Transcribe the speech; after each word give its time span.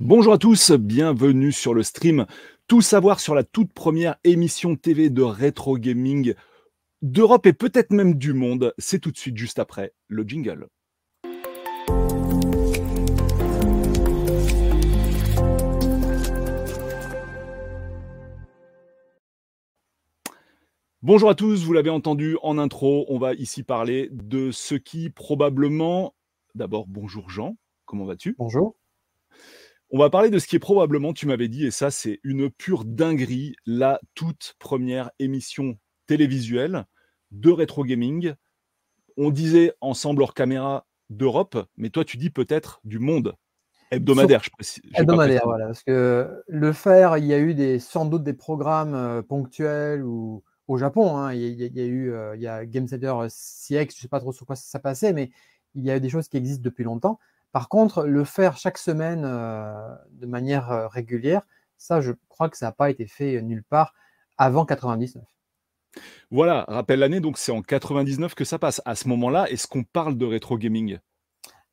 Bonjour 0.00 0.32
à 0.32 0.38
tous, 0.38 0.72
bienvenue 0.72 1.52
sur 1.52 1.72
le 1.72 1.84
stream. 1.84 2.26
Tout 2.66 2.80
savoir 2.80 3.20
sur 3.20 3.32
la 3.36 3.44
toute 3.44 3.72
première 3.72 4.16
émission 4.24 4.74
TV 4.74 5.08
de 5.08 5.22
rétro 5.22 5.78
gaming 5.78 6.34
d'Europe 7.00 7.46
et 7.46 7.52
peut-être 7.52 7.92
même 7.92 8.16
du 8.16 8.32
monde, 8.32 8.74
c'est 8.76 8.98
tout 8.98 9.12
de 9.12 9.16
suite 9.16 9.36
juste 9.36 9.60
après 9.60 9.92
le 10.08 10.24
jingle. 10.24 10.66
Bonjour 21.02 21.30
à 21.30 21.36
tous, 21.36 21.64
vous 21.64 21.72
l'avez 21.72 21.90
entendu 21.90 22.36
en 22.42 22.58
intro, 22.58 23.06
on 23.08 23.18
va 23.18 23.34
ici 23.34 23.62
parler 23.62 24.08
de 24.10 24.50
ce 24.50 24.74
qui 24.74 25.08
probablement... 25.08 26.16
D'abord, 26.56 26.88
bonjour 26.88 27.30
Jean, 27.30 27.56
comment 27.84 28.06
vas-tu? 28.06 28.34
Bonjour. 28.40 28.74
On 29.96 29.98
va 29.98 30.10
parler 30.10 30.28
de 30.28 30.40
ce 30.40 30.48
qui 30.48 30.56
est 30.56 30.58
probablement, 30.58 31.12
tu 31.12 31.24
m'avais 31.24 31.46
dit, 31.46 31.66
et 31.66 31.70
ça 31.70 31.92
c'est 31.92 32.18
une 32.24 32.50
pure 32.50 32.84
dinguerie, 32.84 33.54
la 33.64 34.00
toute 34.16 34.56
première 34.58 35.12
émission 35.20 35.78
télévisuelle 36.08 36.86
de 37.30 37.52
rétro 37.52 37.84
gaming. 37.84 38.34
On 39.16 39.30
disait 39.30 39.72
ensemble 39.80 40.22
hors 40.22 40.34
caméra 40.34 40.84
d'Europe, 41.10 41.68
mais 41.76 41.90
toi 41.90 42.04
tu 42.04 42.16
dis 42.16 42.30
peut-être 42.30 42.80
du 42.82 42.98
monde. 42.98 43.36
Hebdomadaire, 43.92 44.42
je 44.42 44.50
précise. 44.50 44.82
Hebdomadaire, 44.94 45.42
voilà. 45.44 45.66
Parce 45.66 45.84
que 45.84 46.42
le 46.48 46.72
faire, 46.72 47.16
il 47.16 47.26
y 47.26 47.32
a 47.32 47.38
eu 47.38 47.54
des, 47.54 47.78
sans 47.78 48.04
doute 48.04 48.24
des 48.24 48.34
programmes 48.34 48.96
euh, 48.96 49.22
ponctuels 49.22 50.02
ou 50.02 50.42
au 50.66 50.76
Japon. 50.76 51.16
Hein. 51.18 51.34
il, 51.34 51.62
y 51.62 51.80
a, 51.80 51.84
eu 51.84 52.12
euh, 52.12 52.34
il 52.34 52.42
y 52.42 52.48
a 52.48 52.66
Game 52.66 52.88
Center 52.88 53.14
CX, 53.28 53.68
je 53.68 53.78
ne 53.78 53.86
sais 53.90 54.08
pas 54.08 54.18
trop 54.18 54.32
sur 54.32 54.44
quoi 54.44 54.56
ça 54.56 54.80
passait, 54.80 55.12
mais 55.12 55.30
il 55.76 55.84
y 55.84 55.92
a 55.92 56.00
des 56.00 56.08
choses 56.08 56.26
qui 56.26 56.36
existent 56.36 56.64
depuis 56.64 56.82
longtemps. 56.82 57.20
Par 57.54 57.68
contre, 57.68 58.02
le 58.04 58.24
faire 58.24 58.56
chaque 58.56 58.78
semaine 58.78 59.22
euh, 59.24 59.94
de 60.10 60.26
manière 60.26 60.72
euh, 60.72 60.88
régulière, 60.88 61.42
ça, 61.76 62.00
je 62.00 62.10
crois 62.28 62.48
que 62.48 62.56
ça 62.56 62.66
n'a 62.66 62.72
pas 62.72 62.90
été 62.90 63.06
fait 63.06 63.40
nulle 63.42 63.62
part 63.62 63.94
avant 64.36 64.66
99. 64.66 65.22
Voilà, 66.32 66.64
rappelle 66.66 66.98
l'année, 66.98 67.20
donc 67.20 67.38
c'est 67.38 67.52
en 67.52 67.62
99 67.62 68.34
que 68.34 68.44
ça 68.44 68.58
passe. 68.58 68.82
À 68.84 68.96
ce 68.96 69.06
moment-là, 69.06 69.48
est-ce 69.50 69.68
qu'on 69.68 69.84
parle 69.84 70.18
de 70.18 70.26
rétro 70.26 70.58
gaming? 70.58 70.98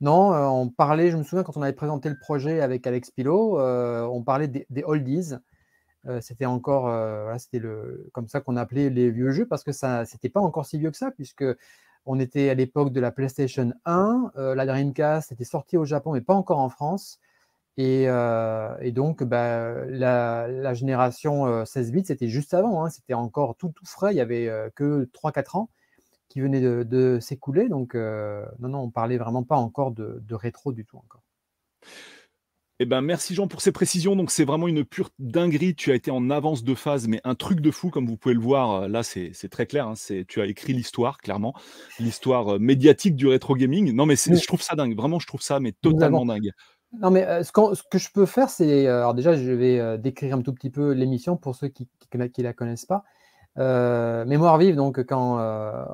Non, 0.02 0.32
euh, 0.34 0.46
on 0.46 0.70
parlait, 0.70 1.10
je 1.10 1.18
me 1.18 1.24
souviens 1.24 1.42
quand 1.42 1.58
on 1.58 1.64
avait 1.64 1.74
présenté 1.74 2.10
le 2.10 2.20
projet 2.20 2.62
avec 2.62 2.86
Alex 2.86 3.10
Pilot, 3.10 3.60
on 3.60 4.22
parlait 4.22 4.50
des, 4.50 4.84
oldies. 4.84 5.34
c'était 6.20 6.46
encore, 6.46 6.94
c'était 7.40 7.58
le, 7.58 8.08
comme 8.14 8.28
ça 8.28 8.40
qu'on 8.40 8.56
appelait 8.56 8.92
les 8.92 9.10
vieux 9.10 9.32
jeux 9.32 9.48
parce 9.48 9.64
que 9.64 9.72
ça, 9.72 10.06
c'était 10.06 10.30
pas 10.30 10.42
encore 10.42 10.68
si 10.68 10.78
vieux 10.78 10.92
que 10.92 10.98
ça 10.98 11.10
puisque 11.10 11.46
on 12.06 12.20
était 12.20 12.50
à 12.50 12.54
l'époque 12.54 12.92
de 12.92 13.00
la 13.00 13.12
PlayStation 13.12 13.72
1. 13.86 14.32
Euh, 14.38 14.56
la 14.56 14.66
Dreamcast 14.66 15.32
était 15.32 15.44
sortie 15.44 15.78
au 15.78 15.86
Japon, 15.86 16.14
mais 16.14 16.22
pas 16.22 16.34
encore 16.34 16.60
en 16.60 16.70
France. 16.70 17.20
Et, 17.78 18.06
euh, 18.08 18.92
donc, 18.92 19.24
bah, 19.24 19.86
la, 19.86 20.74
génération 20.74 21.66
16 21.66 21.90
euh, 21.90 21.92
bits, 21.92 22.06
c'était 22.06 22.28
juste 22.28 22.54
avant. 22.54 22.84
Hein. 22.84 22.90
C'était 22.90 23.14
encore 23.14 23.56
tout, 23.56 23.74
frais. 23.86 24.12
Il 24.12 24.16
n'y 24.16 24.22
avait 24.22 24.50
que 24.76 25.06
3-4 25.14 25.58
ans 25.58 25.70
qui 26.30 26.42
venaient 26.42 26.62
de, 26.62 27.20
s'écouler. 27.22 27.70
Donc, 27.70 27.96
non, 27.96 28.70
non, 28.70 28.80
on 28.80 28.90
parlait 28.90 29.18
vraiment 29.18 29.44
pas 29.44 29.58
encore 29.58 29.92
de, 29.92 30.22
de 30.26 30.36
rétro 30.36 30.72
du 30.72 30.86
tout 30.86 30.98
encore. 30.98 31.24
Eh 32.84 32.86
ben, 32.86 33.02
merci 33.02 33.36
Jean 33.36 33.48
pour 33.48 33.62
ces 33.62 33.72
précisions. 33.72 34.16
Donc, 34.16 34.32
c'est 34.32 34.44
vraiment 34.44 34.68
une 34.68 34.84
pure 34.84 35.12
dinguerie. 35.20 35.76
Tu 35.76 35.92
as 35.92 35.94
été 35.94 36.10
en 36.10 36.32
avance 36.32 36.64
de 36.64 36.74
phase, 36.74 37.08
mais 37.08 37.22
un 37.24 37.36
truc 37.36 37.62
de 37.62 37.70
fou, 37.70 37.92
comme 37.92 38.08
vous 38.08 38.18
pouvez 38.18 38.34
le 38.34 38.42
voir. 38.42 38.72
Euh, 38.72 38.88
là, 38.88 39.04
c'est 39.04 39.50
très 39.52 39.68
clair. 39.68 39.88
Hein. 39.88 39.94
tu 40.28 40.42
as 40.42 40.48
écrit 40.48 40.74
l'histoire, 40.74 41.20
clairement. 41.20 41.54
L'histoire 42.00 42.56
euh, 42.56 42.58
médiatique 42.58 43.16
du 43.16 43.28
rétro 43.28 43.54
gaming. 43.54 43.94
Non, 43.94 44.08
mais 44.08 44.16
je 44.16 44.48
trouve 44.48 44.64
ça 44.64 44.76
dingue. 44.76 44.98
Vraiment, 44.98 45.20
je 45.20 45.28
trouve 45.28 45.44
ça, 45.44 45.60
mais 45.60 45.74
totalement 45.74 46.26
dingue. 46.26 46.54
Non, 47.00 47.12
mais 47.12 47.24
euh, 47.24 47.44
ce, 47.44 47.52
que 47.52 48.00
je 48.00 48.10
peux 48.12 48.26
faire, 48.26 48.50
c'est. 48.50 48.88
alors, 48.88 49.14
déjà, 49.14 49.36
je 49.36 49.52
vais 49.52 50.00
décrire 50.00 50.36
un 50.36 50.42
tout 50.42 50.52
petit 50.52 50.72
peu 50.72 50.94
l'émission 50.94 51.38
pour 51.38 51.54
ceux 51.54 51.68
qui 51.68 51.88
ne 52.16 52.44
la 52.44 52.54
connaissent 52.54 52.88
pas. 52.88 53.04
Mémoire 54.26 54.58
vive, 54.58 54.76
donc, 54.76 55.04
quand 55.04 55.36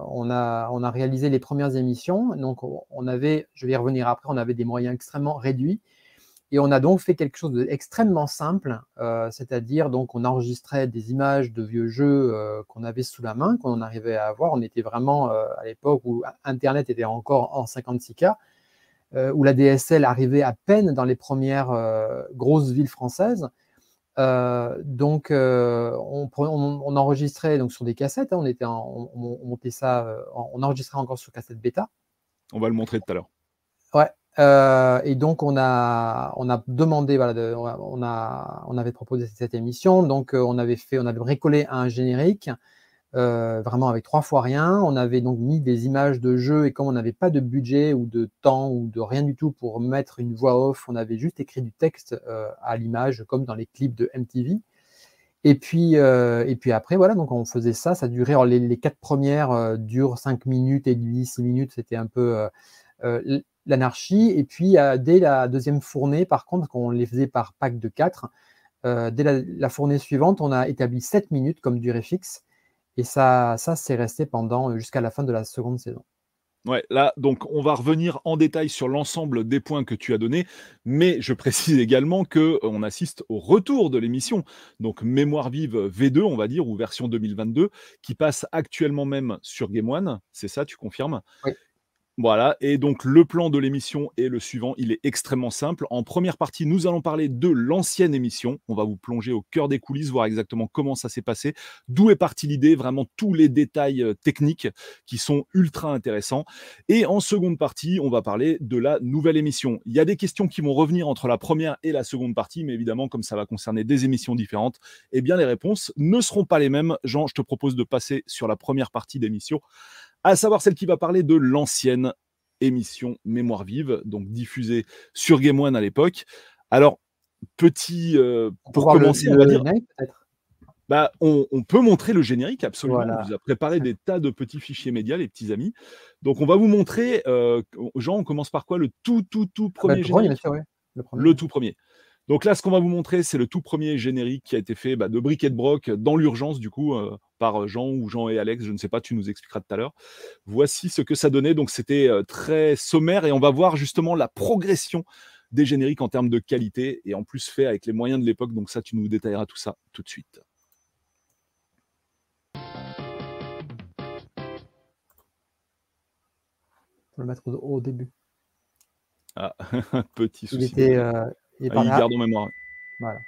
on, 0.08 0.30
a, 0.32 0.70
on 0.72 0.84
a 0.84 0.90
réalisé 0.90 1.30
les 1.30 1.40
premières 1.40 1.76
émissions, 1.76 2.34
donc, 2.38 2.60
on 2.64 3.08
avait, 3.08 3.50
je 3.56 3.66
vais 3.66 3.74
y 3.74 3.76
revenir 3.76 4.08
après, 4.08 4.30
on 4.32 4.38
avait 4.38 4.54
des 4.54 4.64
moyens 4.64 4.96
extrêmement 4.96 5.36
réduits. 5.36 5.82
Et 6.52 6.60
on 6.60 6.72
a 6.72 6.80
donc 6.80 7.02
fait 7.02 7.16
quelque 7.16 7.38
chose 7.38 7.52
d'extrêmement 7.52 8.28
simple, 8.28 8.80
euh, 9.00 9.30
c'est-à-dire 9.32 9.90
donc 9.90 10.16
on 10.16 10.24
enregistrait 10.24 10.88
des 10.88 11.12
images 11.12 11.52
de 11.52 11.62
vieux 11.62 11.88
jeux 11.88 12.34
euh, 12.34 12.64
qu'on 12.70 12.86
avait 12.86 13.04
sous 13.04 13.22
la 13.22 13.34
main, 13.34 13.58
qu'on 13.58 13.82
arrivait 13.82 14.16
à 14.16 14.28
avoir. 14.28 14.54
On 14.54 14.62
était 14.62 14.82
vraiment 14.82 15.30
euh, 15.30 15.46
à 15.58 15.66
l'époque 15.66 16.02
où 16.06 16.24
Internet 16.46 16.90
était 16.90 17.04
encore 17.04 17.58
en 17.58 17.66
56K, 17.66 18.36
où 19.34 19.44
la 19.44 19.54
DSL 19.54 20.06
arrivait 20.06 20.42
à 20.42 20.54
peine 20.66 20.94
dans 20.94 21.06
les 21.06 21.16
premières 21.16 21.70
grosses 22.34 22.72
villes 22.72 22.90
françaises. 22.90 23.48
donc 24.18 25.28
on, 25.32 26.96
enregistrait 26.98 27.58
donc 27.58 27.72
sur 27.72 27.86
des 27.86 27.96
cassettes, 27.96 28.34
hein. 28.34 28.38
on, 28.38 28.46
était 28.46 28.66
on, 28.66 29.10
montait 29.46 29.72
ça, 29.72 30.14
on 30.36 30.62
enregistrait 30.62 30.98
encore 30.98 31.18
sur 31.18 31.32
cassette 31.32 31.60
bêta. 31.60 31.90
On 32.52 32.60
va 32.60 32.68
le 32.68 32.74
montrer 32.74 33.00
tout 33.00 33.10
à 33.12 33.14
l'heure. 33.14 33.30
Ouais, 33.94 34.10
euh, 34.40 35.02
et 35.04 35.16
donc, 35.16 35.42
on 35.42 35.58
a, 35.58 36.34
on 36.38 36.50
a 36.50 36.64
demandé, 36.68 37.18
voilà, 37.18 37.34
on, 37.58 38.04
a, 38.04 38.64
on 38.68 38.78
avait 38.78 38.92
proposé 38.92 39.28
cette 39.28 39.54
émission. 39.54 40.04
Donc, 40.04 40.34
euh, 40.34 40.40
on 40.40 40.58
avait 40.58 40.76
fait, 40.76 41.00
on 41.00 41.06
avait 41.08 41.20
bricolé 41.20 41.66
un 41.70 41.88
générique, 41.90 42.50
euh, 43.16 43.62
vraiment 43.64 43.90
avec 43.90 44.04
trois 44.04 44.22
fois 44.22 44.42
rien. 44.42 44.80
On 44.82 44.96
avait 44.96 45.22
donc 45.22 45.40
mis 45.40 45.60
des 45.60 45.86
images 45.86 46.20
de 46.20 46.38
jeu 46.38 46.68
et 46.68 46.74
comme 46.74 46.88
on 46.88 46.92
n'avait 46.92 47.14
pas 47.14 47.32
de 47.32 47.40
budget 47.40 47.94
ou 47.94 48.06
de 48.06 48.30
temps 48.42 48.70
ou 48.70 48.90
de 48.94 49.00
rien 49.00 49.24
du 49.24 49.36
tout 49.36 49.52
pour 49.52 49.80
mettre 49.80 50.20
une 50.20 50.36
voix 50.36 50.70
off, 50.70 50.88
on 50.88 50.96
avait 50.96 51.18
juste 51.18 51.40
écrit 51.40 51.62
du 51.62 51.72
texte 51.72 52.20
à 52.62 52.78
l'image, 52.78 53.24
comme 53.28 53.46
dans 53.46 53.56
les 53.56 53.66
clips 53.66 53.96
de 53.96 54.10
MTV. 54.14 54.60
Et 55.44 55.56
puis, 55.56 55.96
et 55.96 56.56
puis 56.60 56.72
après, 56.72 56.96
voilà, 56.98 57.16
donc 57.16 57.32
on 57.32 57.46
faisait 57.46 57.74
ça. 57.74 57.96
Ça 57.96 58.08
durait, 58.08 58.36
les, 58.46 58.60
les 58.60 58.78
quatre 58.78 58.98
premières 58.98 59.78
durent 59.80 60.18
cinq 60.20 60.46
minutes 60.46 60.88
et 60.88 60.96
demie, 60.96 61.26
six 61.26 61.42
minutes. 61.42 61.72
C'était 61.76 61.96
un 61.96 62.08
peu 62.08 62.50
l'anarchie. 63.70 64.34
Et 64.36 64.44
puis, 64.44 64.76
dès 65.00 65.20
la 65.20 65.48
deuxième 65.48 65.82
fournée, 65.82 66.26
par 66.26 66.46
contre, 66.46 66.68
qu'on 66.68 66.90
les 66.90 67.06
faisait 67.06 67.28
par 67.28 67.54
pack 67.54 67.80
de 67.80 67.88
4, 67.88 68.30
euh, 68.86 69.12
dès 69.12 69.44
la, 69.44 69.70
fournée 69.70 69.98
suivante, 69.98 70.40
on 70.42 70.52
a 70.52 70.68
établi 70.68 71.02
7 71.02 71.32
minutes 71.32 71.62
comme 71.62 71.80
durée 71.80 72.02
fixe. 72.02 72.44
Et 72.96 73.04
ça, 73.04 73.56
ça 73.58 73.76
c'est 73.76 73.96
resté 73.96 74.26
pendant 74.26 74.72
euh, 74.72 74.78
jusqu'à 74.78 75.02
la 75.02 75.12
fin 75.12 75.24
de 75.24 75.32
la 75.32 75.44
seconde 75.44 75.80
saison. 75.80 76.04
Ouais, 76.66 76.84
là, 76.90 77.14
donc 77.16 77.50
on 77.50 77.62
va 77.62 77.76
revenir 77.76 78.20
en 78.26 78.36
détail 78.36 78.68
sur 78.68 78.90
l'ensemble 78.90 79.48
des 79.48 79.62
points 79.62 79.86
que 79.86 79.96
tu 79.96 80.14
as 80.14 80.18
donnés, 80.18 80.46
mais 80.84 81.22
je 81.22 81.34
précise 81.34 81.80
également 81.80 82.26
que 82.26 82.40
euh, 82.40 82.60
on 82.64 82.84
assiste 82.84 83.24
au 83.30 83.40
retour 83.40 83.90
de 83.90 83.98
l'émission, 83.98 84.44
donc 84.80 85.02
Mémoire 85.02 85.50
vive 85.50 85.76
V2, 85.76 86.22
on 86.22 86.36
va 86.36 86.48
dire, 86.48 86.68
ou 86.68 86.76
version 86.76 87.08
2022, 87.08 87.70
qui 88.02 88.16
passe 88.16 88.46
actuellement 88.52 89.06
même 89.06 89.38
sur 89.42 89.70
Game 89.70 89.90
One. 89.90 90.20
C'est 90.34 90.50
ça, 90.50 90.66
tu 90.66 90.78
confirmes? 90.78 91.22
Oui. 91.46 91.54
Voilà, 92.20 92.58
et 92.62 92.80
donc 92.80 93.04
le 93.06 93.26
plan 93.26 93.52
de 93.52 93.60
l'émission 93.60 94.10
est 94.18 94.28
le 94.28 94.40
suivant, 94.40 94.74
il 94.80 94.92
est 94.92 95.00
extrêmement 95.04 95.52
simple. 95.52 95.86
En 95.92 96.02
première 96.02 96.36
partie, 96.36 96.66
nous 96.66 96.88
allons 96.88 97.00
parler 97.00 97.30
de 97.30 97.48
l'ancienne 97.48 98.16
émission. 98.16 98.58
On 98.68 98.74
va 98.74 98.86
vous 98.86 98.98
plonger 98.98 99.32
au 99.34 99.44
cœur 99.52 99.68
des 99.68 99.78
coulisses, 99.78 100.10
voir 100.10 100.26
exactement 100.26 100.66
comment 100.66 100.96
ça 100.96 101.10
s'est 101.10 101.22
passé, 101.22 101.54
d'où 101.88 102.10
est 102.10 102.16
partie 102.16 102.48
l'idée, 102.48 102.76
vraiment 102.76 103.06
tous 103.18 103.36
les 103.36 103.50
détails 103.50 104.02
euh, 104.02 104.16
techniques 104.16 104.68
qui 105.06 105.20
sont 105.20 105.46
ultra 105.54 105.94
intéressants. 105.94 106.46
Et 106.90 107.06
en 107.06 107.20
seconde 107.20 107.60
partie, 107.60 108.00
on 108.02 108.10
va 108.10 108.24
parler 108.24 108.58
de 108.62 108.78
la 108.78 108.98
nouvelle 109.00 109.38
émission. 109.38 109.80
Il 109.86 109.94
y 109.94 110.00
a 110.00 110.06
des 110.06 110.16
questions 110.16 110.48
qui 110.48 110.62
vont 110.62 110.74
revenir 110.74 111.08
entre 111.08 111.28
la 111.28 111.38
première 111.38 111.78
et 111.84 111.92
la 111.92 112.04
seconde 112.04 112.34
partie, 112.34 112.64
mais 112.64 112.74
évidemment, 112.74 113.10
comme 113.10 113.22
ça 113.22 113.36
va 113.36 113.46
concerner 113.46 113.84
des 113.84 114.06
émissions 114.06 114.34
différentes, 114.34 114.80
eh 115.12 115.22
bien 115.22 115.38
les 115.38 115.46
réponses 115.46 115.94
ne 115.98 116.20
seront 116.20 116.46
pas 116.46 116.58
les 116.58 116.70
mêmes. 116.70 116.98
Jean, 117.04 117.28
je 117.28 117.36
te 117.36 117.44
propose 117.44 117.76
de 117.76 117.84
passer 117.84 118.24
sur 118.26 118.48
la 118.48 118.56
première 118.56 118.90
partie 118.90 119.20
d'émission 119.20 119.62
à 120.32 120.36
savoir 120.36 120.62
celle 120.62 120.76
qui 120.76 120.86
va 120.86 120.98
parler 120.98 121.24
de 121.24 121.36
l'ancienne 121.36 122.14
émission 122.62 123.18
Mémoire 123.26 123.64
vive, 123.64 124.02
donc 124.06 124.28
diffusée 124.30 124.86
sur 125.14 125.40
Game 125.40 125.60
One 125.60 125.76
à 125.76 125.82
l'époque. 125.82 126.26
Alors, 126.72 127.00
petit, 127.56 128.18
euh, 128.18 128.52
pour 128.74 128.88
commencer, 128.88 129.30
on 129.30 129.38
va 129.38 129.46
dire. 129.46 129.64
Bah, 130.90 131.12
on, 131.20 131.46
peut 131.68 131.82
montrer 131.82 132.14
le 132.14 132.22
générique, 132.22 132.64
absolument. 132.64 133.00
On 133.00 133.26
vous 133.26 133.34
a 133.34 133.40
préparé 133.40 133.82
des 133.82 133.94
tas 133.94 134.20
de 134.20 134.30
petits 134.30 134.62
fichiers 134.62 134.92
médias, 134.92 135.18
les 135.18 135.28
petits 135.28 135.52
amis. 135.52 135.74
Donc, 136.22 136.40
on 136.40 136.46
va 136.46 136.56
vous 136.56 136.68
montrer. 136.68 137.24
Euh, 137.28 137.62
Jean, 137.96 138.16
on 138.16 138.24
commence 138.24 138.50
par 138.50 138.66
quoi? 138.66 138.78
Le 138.78 138.90
tout, 139.04 139.22
tout, 139.30 139.48
tout 139.54 139.72
ah 139.76 139.88
bah, 139.88 139.94
premier 139.94 140.04
générique 140.04 140.42
le 141.14 141.34
tout 141.34 141.48
premier. 141.48 141.76
Donc 142.28 142.44
là, 142.44 142.56
ce 142.56 142.62
qu'on 142.62 142.72
va 142.72 142.80
vous 142.80 142.90
montrer, 142.90 143.24
c'est 143.24 143.38
le 143.38 143.48
tout 143.48 143.62
premier 143.62 143.98
générique 143.98 144.44
qui 144.44 144.56
a 144.56 144.60
été 144.60 144.76
fait 144.76 144.98
bah, 144.98 145.08
de 145.08 145.20
briquet 145.20 145.50
de 145.50 145.56
broc 145.56 145.90
dans 145.90 146.18
l'urgence, 146.18 146.60
du 146.60 146.70
coup, 146.70 146.94
euh, 146.94 147.18
par 147.38 147.68
Jean 147.70 147.88
ou 147.90 148.10
Jean 148.10 148.28
et 148.28 148.38
Alex. 148.38 148.66
Je 148.66 148.72
ne 148.72 148.78
sais 148.78 148.90
pas, 148.90 149.00
tu 149.00 149.16
nous 149.16 149.30
expliqueras 149.30 149.62
tout 149.62 149.74
à 149.74 149.78
l'heure. 149.78 149.94
Voici 150.46 150.90
ce 150.90 151.02
que 151.02 151.16
ça 151.16 151.30
donnait. 151.30 151.54
Donc 151.54 151.70
c'était 151.70 152.10
euh, 152.10 152.24
très 152.24 152.76
sommaire 152.76 153.26
et 153.26 153.32
on 153.32 153.40
va 153.40 153.50
voir 153.50 153.78
justement 153.78 154.14
la 154.14 154.28
progression 154.28 155.06
des 155.54 155.66
génériques 155.66 156.02
en 156.02 156.10
termes 156.10 156.28
de 156.28 156.40
qualité 156.40 157.02
et 157.06 157.14
en 157.14 157.24
plus 157.24 157.48
fait 157.48 157.66
avec 157.66 157.86
les 157.86 157.94
moyens 157.94 158.20
de 158.20 158.26
l'époque. 158.26 158.54
Donc 158.54 158.70
ça, 158.70 158.82
tu 158.82 158.98
nous 158.98 159.08
détailleras 159.08 159.46
tout 159.46 159.56
ça 159.56 159.78
tout 159.94 160.04
de 160.04 160.10
suite. 160.10 160.42
On 167.18 167.22
le 167.22 167.26
mettre 167.26 167.42
au, 167.48 167.82
début. 167.82 168.12
Ah, 169.36 169.56
petit 170.16 170.46
souci. 170.46 170.62
Il 170.62 170.64
était, 170.66 170.96
euh, 170.98 171.26
Et 171.62 171.70
ah, 171.72 171.84
il 171.84 171.90
garde 171.90 172.14
en 172.14 172.18
mémoire. 172.18 172.50
Voilà. 173.00 173.22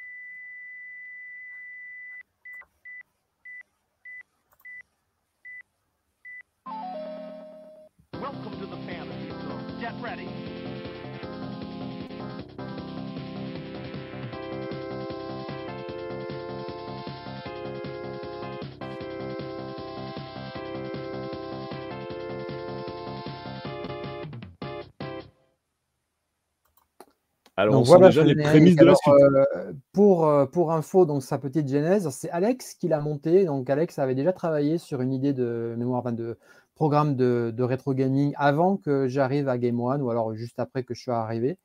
Alors, 27.60 27.84
voilà, 27.84 28.08
déjà 28.08 28.24
les 28.24 28.42
prémices 28.42 28.78
de 28.78 28.86
la 28.86 28.96
suite. 28.96 29.14
Euh, 29.14 29.74
pour, 29.92 30.26
euh, 30.26 30.46
pour 30.46 30.72
info, 30.72 31.06
donc 31.06 31.24
sa 31.24 31.38
petite 31.38 31.68
genèse, 31.68 32.08
c'est 32.10 32.30
Alex 32.30 32.74
qui 32.76 32.88
l'a 32.88 33.02
monté. 33.02 33.44
Donc, 33.44 33.70
Alex 33.70 34.00
avait 34.00 34.16
déjà 34.16 34.32
travaillé 34.32 34.78
sur 34.78 35.02
une 35.02 35.12
idée 35.12 35.34
de 35.34 35.76
mémoire, 35.78 36.10
de 36.14 36.38
programme 36.76 37.18
de, 37.18 37.54
de 37.54 37.64
rétro 37.64 37.94
gaming 37.94 38.32
avant 38.38 38.78
que 38.78 39.10
j'arrive 39.10 39.50
à 39.50 39.58
Game 39.58 39.78
One 39.78 40.02
ou 40.02 40.10
alors 40.10 40.34
juste 40.36 40.58
après 40.58 40.84
que 40.84 40.94
je 40.94 41.02
suis 41.02 41.12
arrivé. 41.12 41.58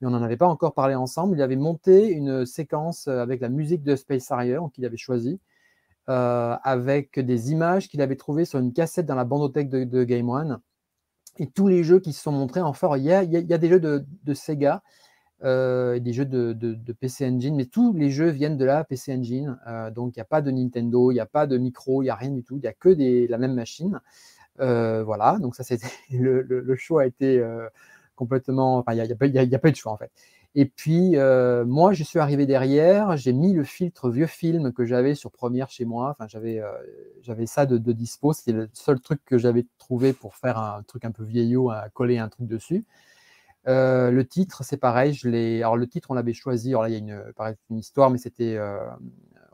Mais 0.00 0.06
on 0.06 0.10
n'en 0.10 0.22
avait 0.22 0.36
pas 0.36 0.46
encore 0.46 0.74
parlé 0.74 0.94
ensemble. 0.94 1.34
Il 1.38 1.40
avait 1.40 1.56
monté 1.56 2.10
une 2.10 2.44
séquence 2.44 3.08
avec 3.08 3.40
la 3.40 3.48
musique 3.48 3.82
de 3.82 3.96
Space 3.96 4.30
Harrier 4.30 4.58
qu'il 4.74 4.84
avait 4.84 4.98
choisi, 4.98 5.40
euh, 6.10 6.56
avec 6.62 7.18
des 7.18 7.52
images 7.52 7.88
qu'il 7.88 8.02
avait 8.02 8.16
trouvées 8.16 8.44
sur 8.44 8.58
une 8.58 8.74
cassette 8.74 9.06
dans 9.06 9.14
la 9.14 9.24
bandothèque 9.24 9.70
de, 9.70 9.84
de 9.84 10.04
Game 10.04 10.28
One. 10.28 10.58
Et 11.38 11.46
tous 11.46 11.68
les 11.68 11.84
jeux 11.84 12.00
qui 12.00 12.12
se 12.12 12.22
sont 12.22 12.32
montrés, 12.32 12.60
enfin, 12.60 12.98
il 12.98 13.04
y 13.04 13.12
a, 13.12 13.22
il 13.22 13.32
y 13.32 13.54
a 13.54 13.58
des 13.58 13.68
jeux 13.70 13.80
de, 13.80 14.04
de 14.24 14.34
Sega 14.34 14.82
euh, 15.44 16.00
des 16.00 16.12
jeux 16.12 16.24
de, 16.24 16.92
PC 16.98 17.24
Engine, 17.24 17.54
mais 17.54 17.66
tous 17.66 17.92
les 17.92 18.10
jeux 18.10 18.28
viennent 18.30 18.56
de 18.56 18.64
la 18.64 18.82
PC 18.82 19.14
Engine. 19.14 19.56
Euh, 19.68 19.90
donc, 19.90 20.16
il 20.16 20.18
n'y 20.18 20.22
a 20.22 20.24
pas 20.24 20.42
de 20.42 20.50
Nintendo, 20.50 21.12
il 21.12 21.14
n'y 21.14 21.20
a 21.20 21.26
pas 21.26 21.46
de 21.46 21.56
micro, 21.58 22.02
il 22.02 22.06
n'y 22.06 22.10
a 22.10 22.16
rien 22.16 22.30
du 22.30 22.42
tout. 22.42 22.56
Il 22.56 22.62
n'y 22.62 22.66
a 22.66 22.72
que 22.72 22.88
des, 22.88 23.28
la 23.28 23.38
même 23.38 23.54
machine. 23.54 24.00
Euh, 24.58 25.04
voilà, 25.04 25.38
donc 25.40 25.54
ça, 25.54 25.62
c'était 25.62 25.86
le, 26.10 26.74
choix 26.76 27.02
a 27.02 27.06
été 27.06 27.40
complètement. 28.16 28.78
Enfin, 28.78 28.94
il 28.94 29.02
n'y 29.02 29.12
a, 29.12 29.16
pas 29.16 29.26
eu 29.68 29.72
de 29.72 29.76
choix 29.76 29.92
en 29.92 29.96
fait. 29.96 30.10
Et 30.56 30.64
puis, 30.64 31.14
moi, 31.66 31.92
je 31.92 32.02
suis 32.02 32.18
arrivé 32.18 32.44
derrière, 32.44 33.16
j'ai 33.16 33.32
mis 33.32 33.52
le 33.52 33.62
filtre 33.62 34.10
vieux 34.10 34.26
film 34.26 34.72
que 34.72 34.84
j'avais 34.84 35.14
sur 35.14 35.30
Première 35.30 35.70
chez 35.70 35.84
moi. 35.84 36.10
Enfin, 36.10 36.26
j'avais 36.26 36.60
j'avais 37.22 37.46
ça 37.46 37.64
de, 37.64 37.78
de 37.78 37.92
dispo. 37.92 38.32
C'était 38.32 38.52
le 38.52 38.68
seul 38.72 38.98
truc 39.00 39.20
que 39.24 39.38
j'avais 39.38 39.66
trouvé 39.78 40.12
pour 40.12 40.34
faire 40.34 40.58
un 40.58 40.82
truc 40.82 41.04
un 41.04 41.12
peu 41.12 41.22
vieillot, 41.22 41.70
à 41.70 41.88
coller 41.90 42.18
un 42.18 42.28
truc 42.28 42.48
dessus. 42.48 42.84
Euh, 43.66 44.10
le 44.10 44.26
titre, 44.26 44.62
c'est 44.64 44.76
pareil. 44.76 45.18
Alors, 45.60 45.76
le 45.76 45.86
titre, 45.86 46.10
on 46.10 46.14
l'avait 46.14 46.32
choisi. 46.32 46.70
Là, 46.70 46.88
il 46.88 46.92
y 46.92 46.94
a 46.94 46.98
une, 46.98 47.32
une 47.70 47.78
histoire, 47.78 48.10
mais 48.10 48.18
c'était. 48.18 48.56
Euh, 48.56 48.86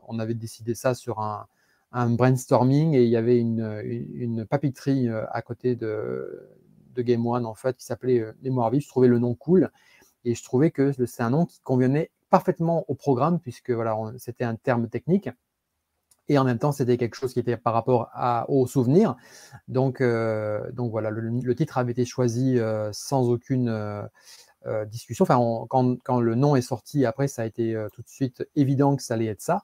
on 0.07 0.19
avait 0.19 0.35
décidé 0.35 0.75
ça 0.75 0.93
sur 0.93 1.19
un, 1.19 1.47
brainstorming 1.91 2.93
et 2.93 3.03
il 3.03 3.09
y 3.09 3.17
avait 3.17 3.39
une, 3.39 4.45
papeterie 4.49 5.07
euh, 5.09 5.25
à 5.31 5.41
côté 5.41 5.75
de, 5.75 6.47
de, 6.93 7.01
Game 7.01 7.25
One, 7.25 7.45
en 7.45 7.55
fait, 7.55 7.77
qui 7.77 7.85
s'appelait 7.85 8.23
Mémoire 8.43 8.69
Vive. 8.69 8.81
Je 8.81 8.87
trouvais 8.89 9.07
le 9.07 9.19
nom 9.19 9.33
cool 9.33 9.71
et 10.23 10.35
je 10.35 10.43
trouvais 10.43 10.71
que 10.71 10.91
c'est 11.05 11.23
un 11.23 11.31
nom 11.31 11.45
qui 11.45 11.59
convenait 11.61 12.11
parfaitement 12.29 12.85
au 12.87 12.95
programme, 12.95 13.39
puisque 13.39 13.71
voilà, 13.71 13.97
c'était 14.17 14.43
un 14.43 14.55
terme 14.55 14.89
technique 14.89 15.29
et 16.27 16.37
en 16.37 16.43
même 16.43 16.59
temps 16.59 16.71
c'était 16.71 16.97
quelque 16.97 17.15
chose 17.15 17.33
qui 17.33 17.39
était 17.39 17.57
par 17.57 17.73
rapport 17.73 18.09
à, 18.13 18.49
au 18.49 18.67
souvenir. 18.67 19.15
Donc, 19.67 20.01
euh, 20.01 20.71
donc 20.71 20.91
voilà, 20.91 21.09
le, 21.09 21.55
titre 21.55 21.77
avait 21.77 21.91
été 21.91 22.05
choisi 22.05 22.59
euh, 22.59 22.89
sans 22.93 23.29
aucune 23.29 23.69
euh, 23.69 24.85
discussion. 24.85 25.23
Enfin, 25.23 25.39
quand, 25.69 25.97
quand, 26.03 26.19
le 26.19 26.35
nom 26.35 26.55
est 26.55 26.61
sorti, 26.61 27.05
après 27.05 27.27
ça 27.27 27.43
a 27.43 27.45
été 27.45 27.75
tout 27.93 28.01
de 28.01 28.09
suite 28.09 28.47
évident 28.55 28.95
que 28.95 29.03
ça 29.03 29.13
allait 29.13 29.27
être 29.27 29.41
ça. 29.41 29.63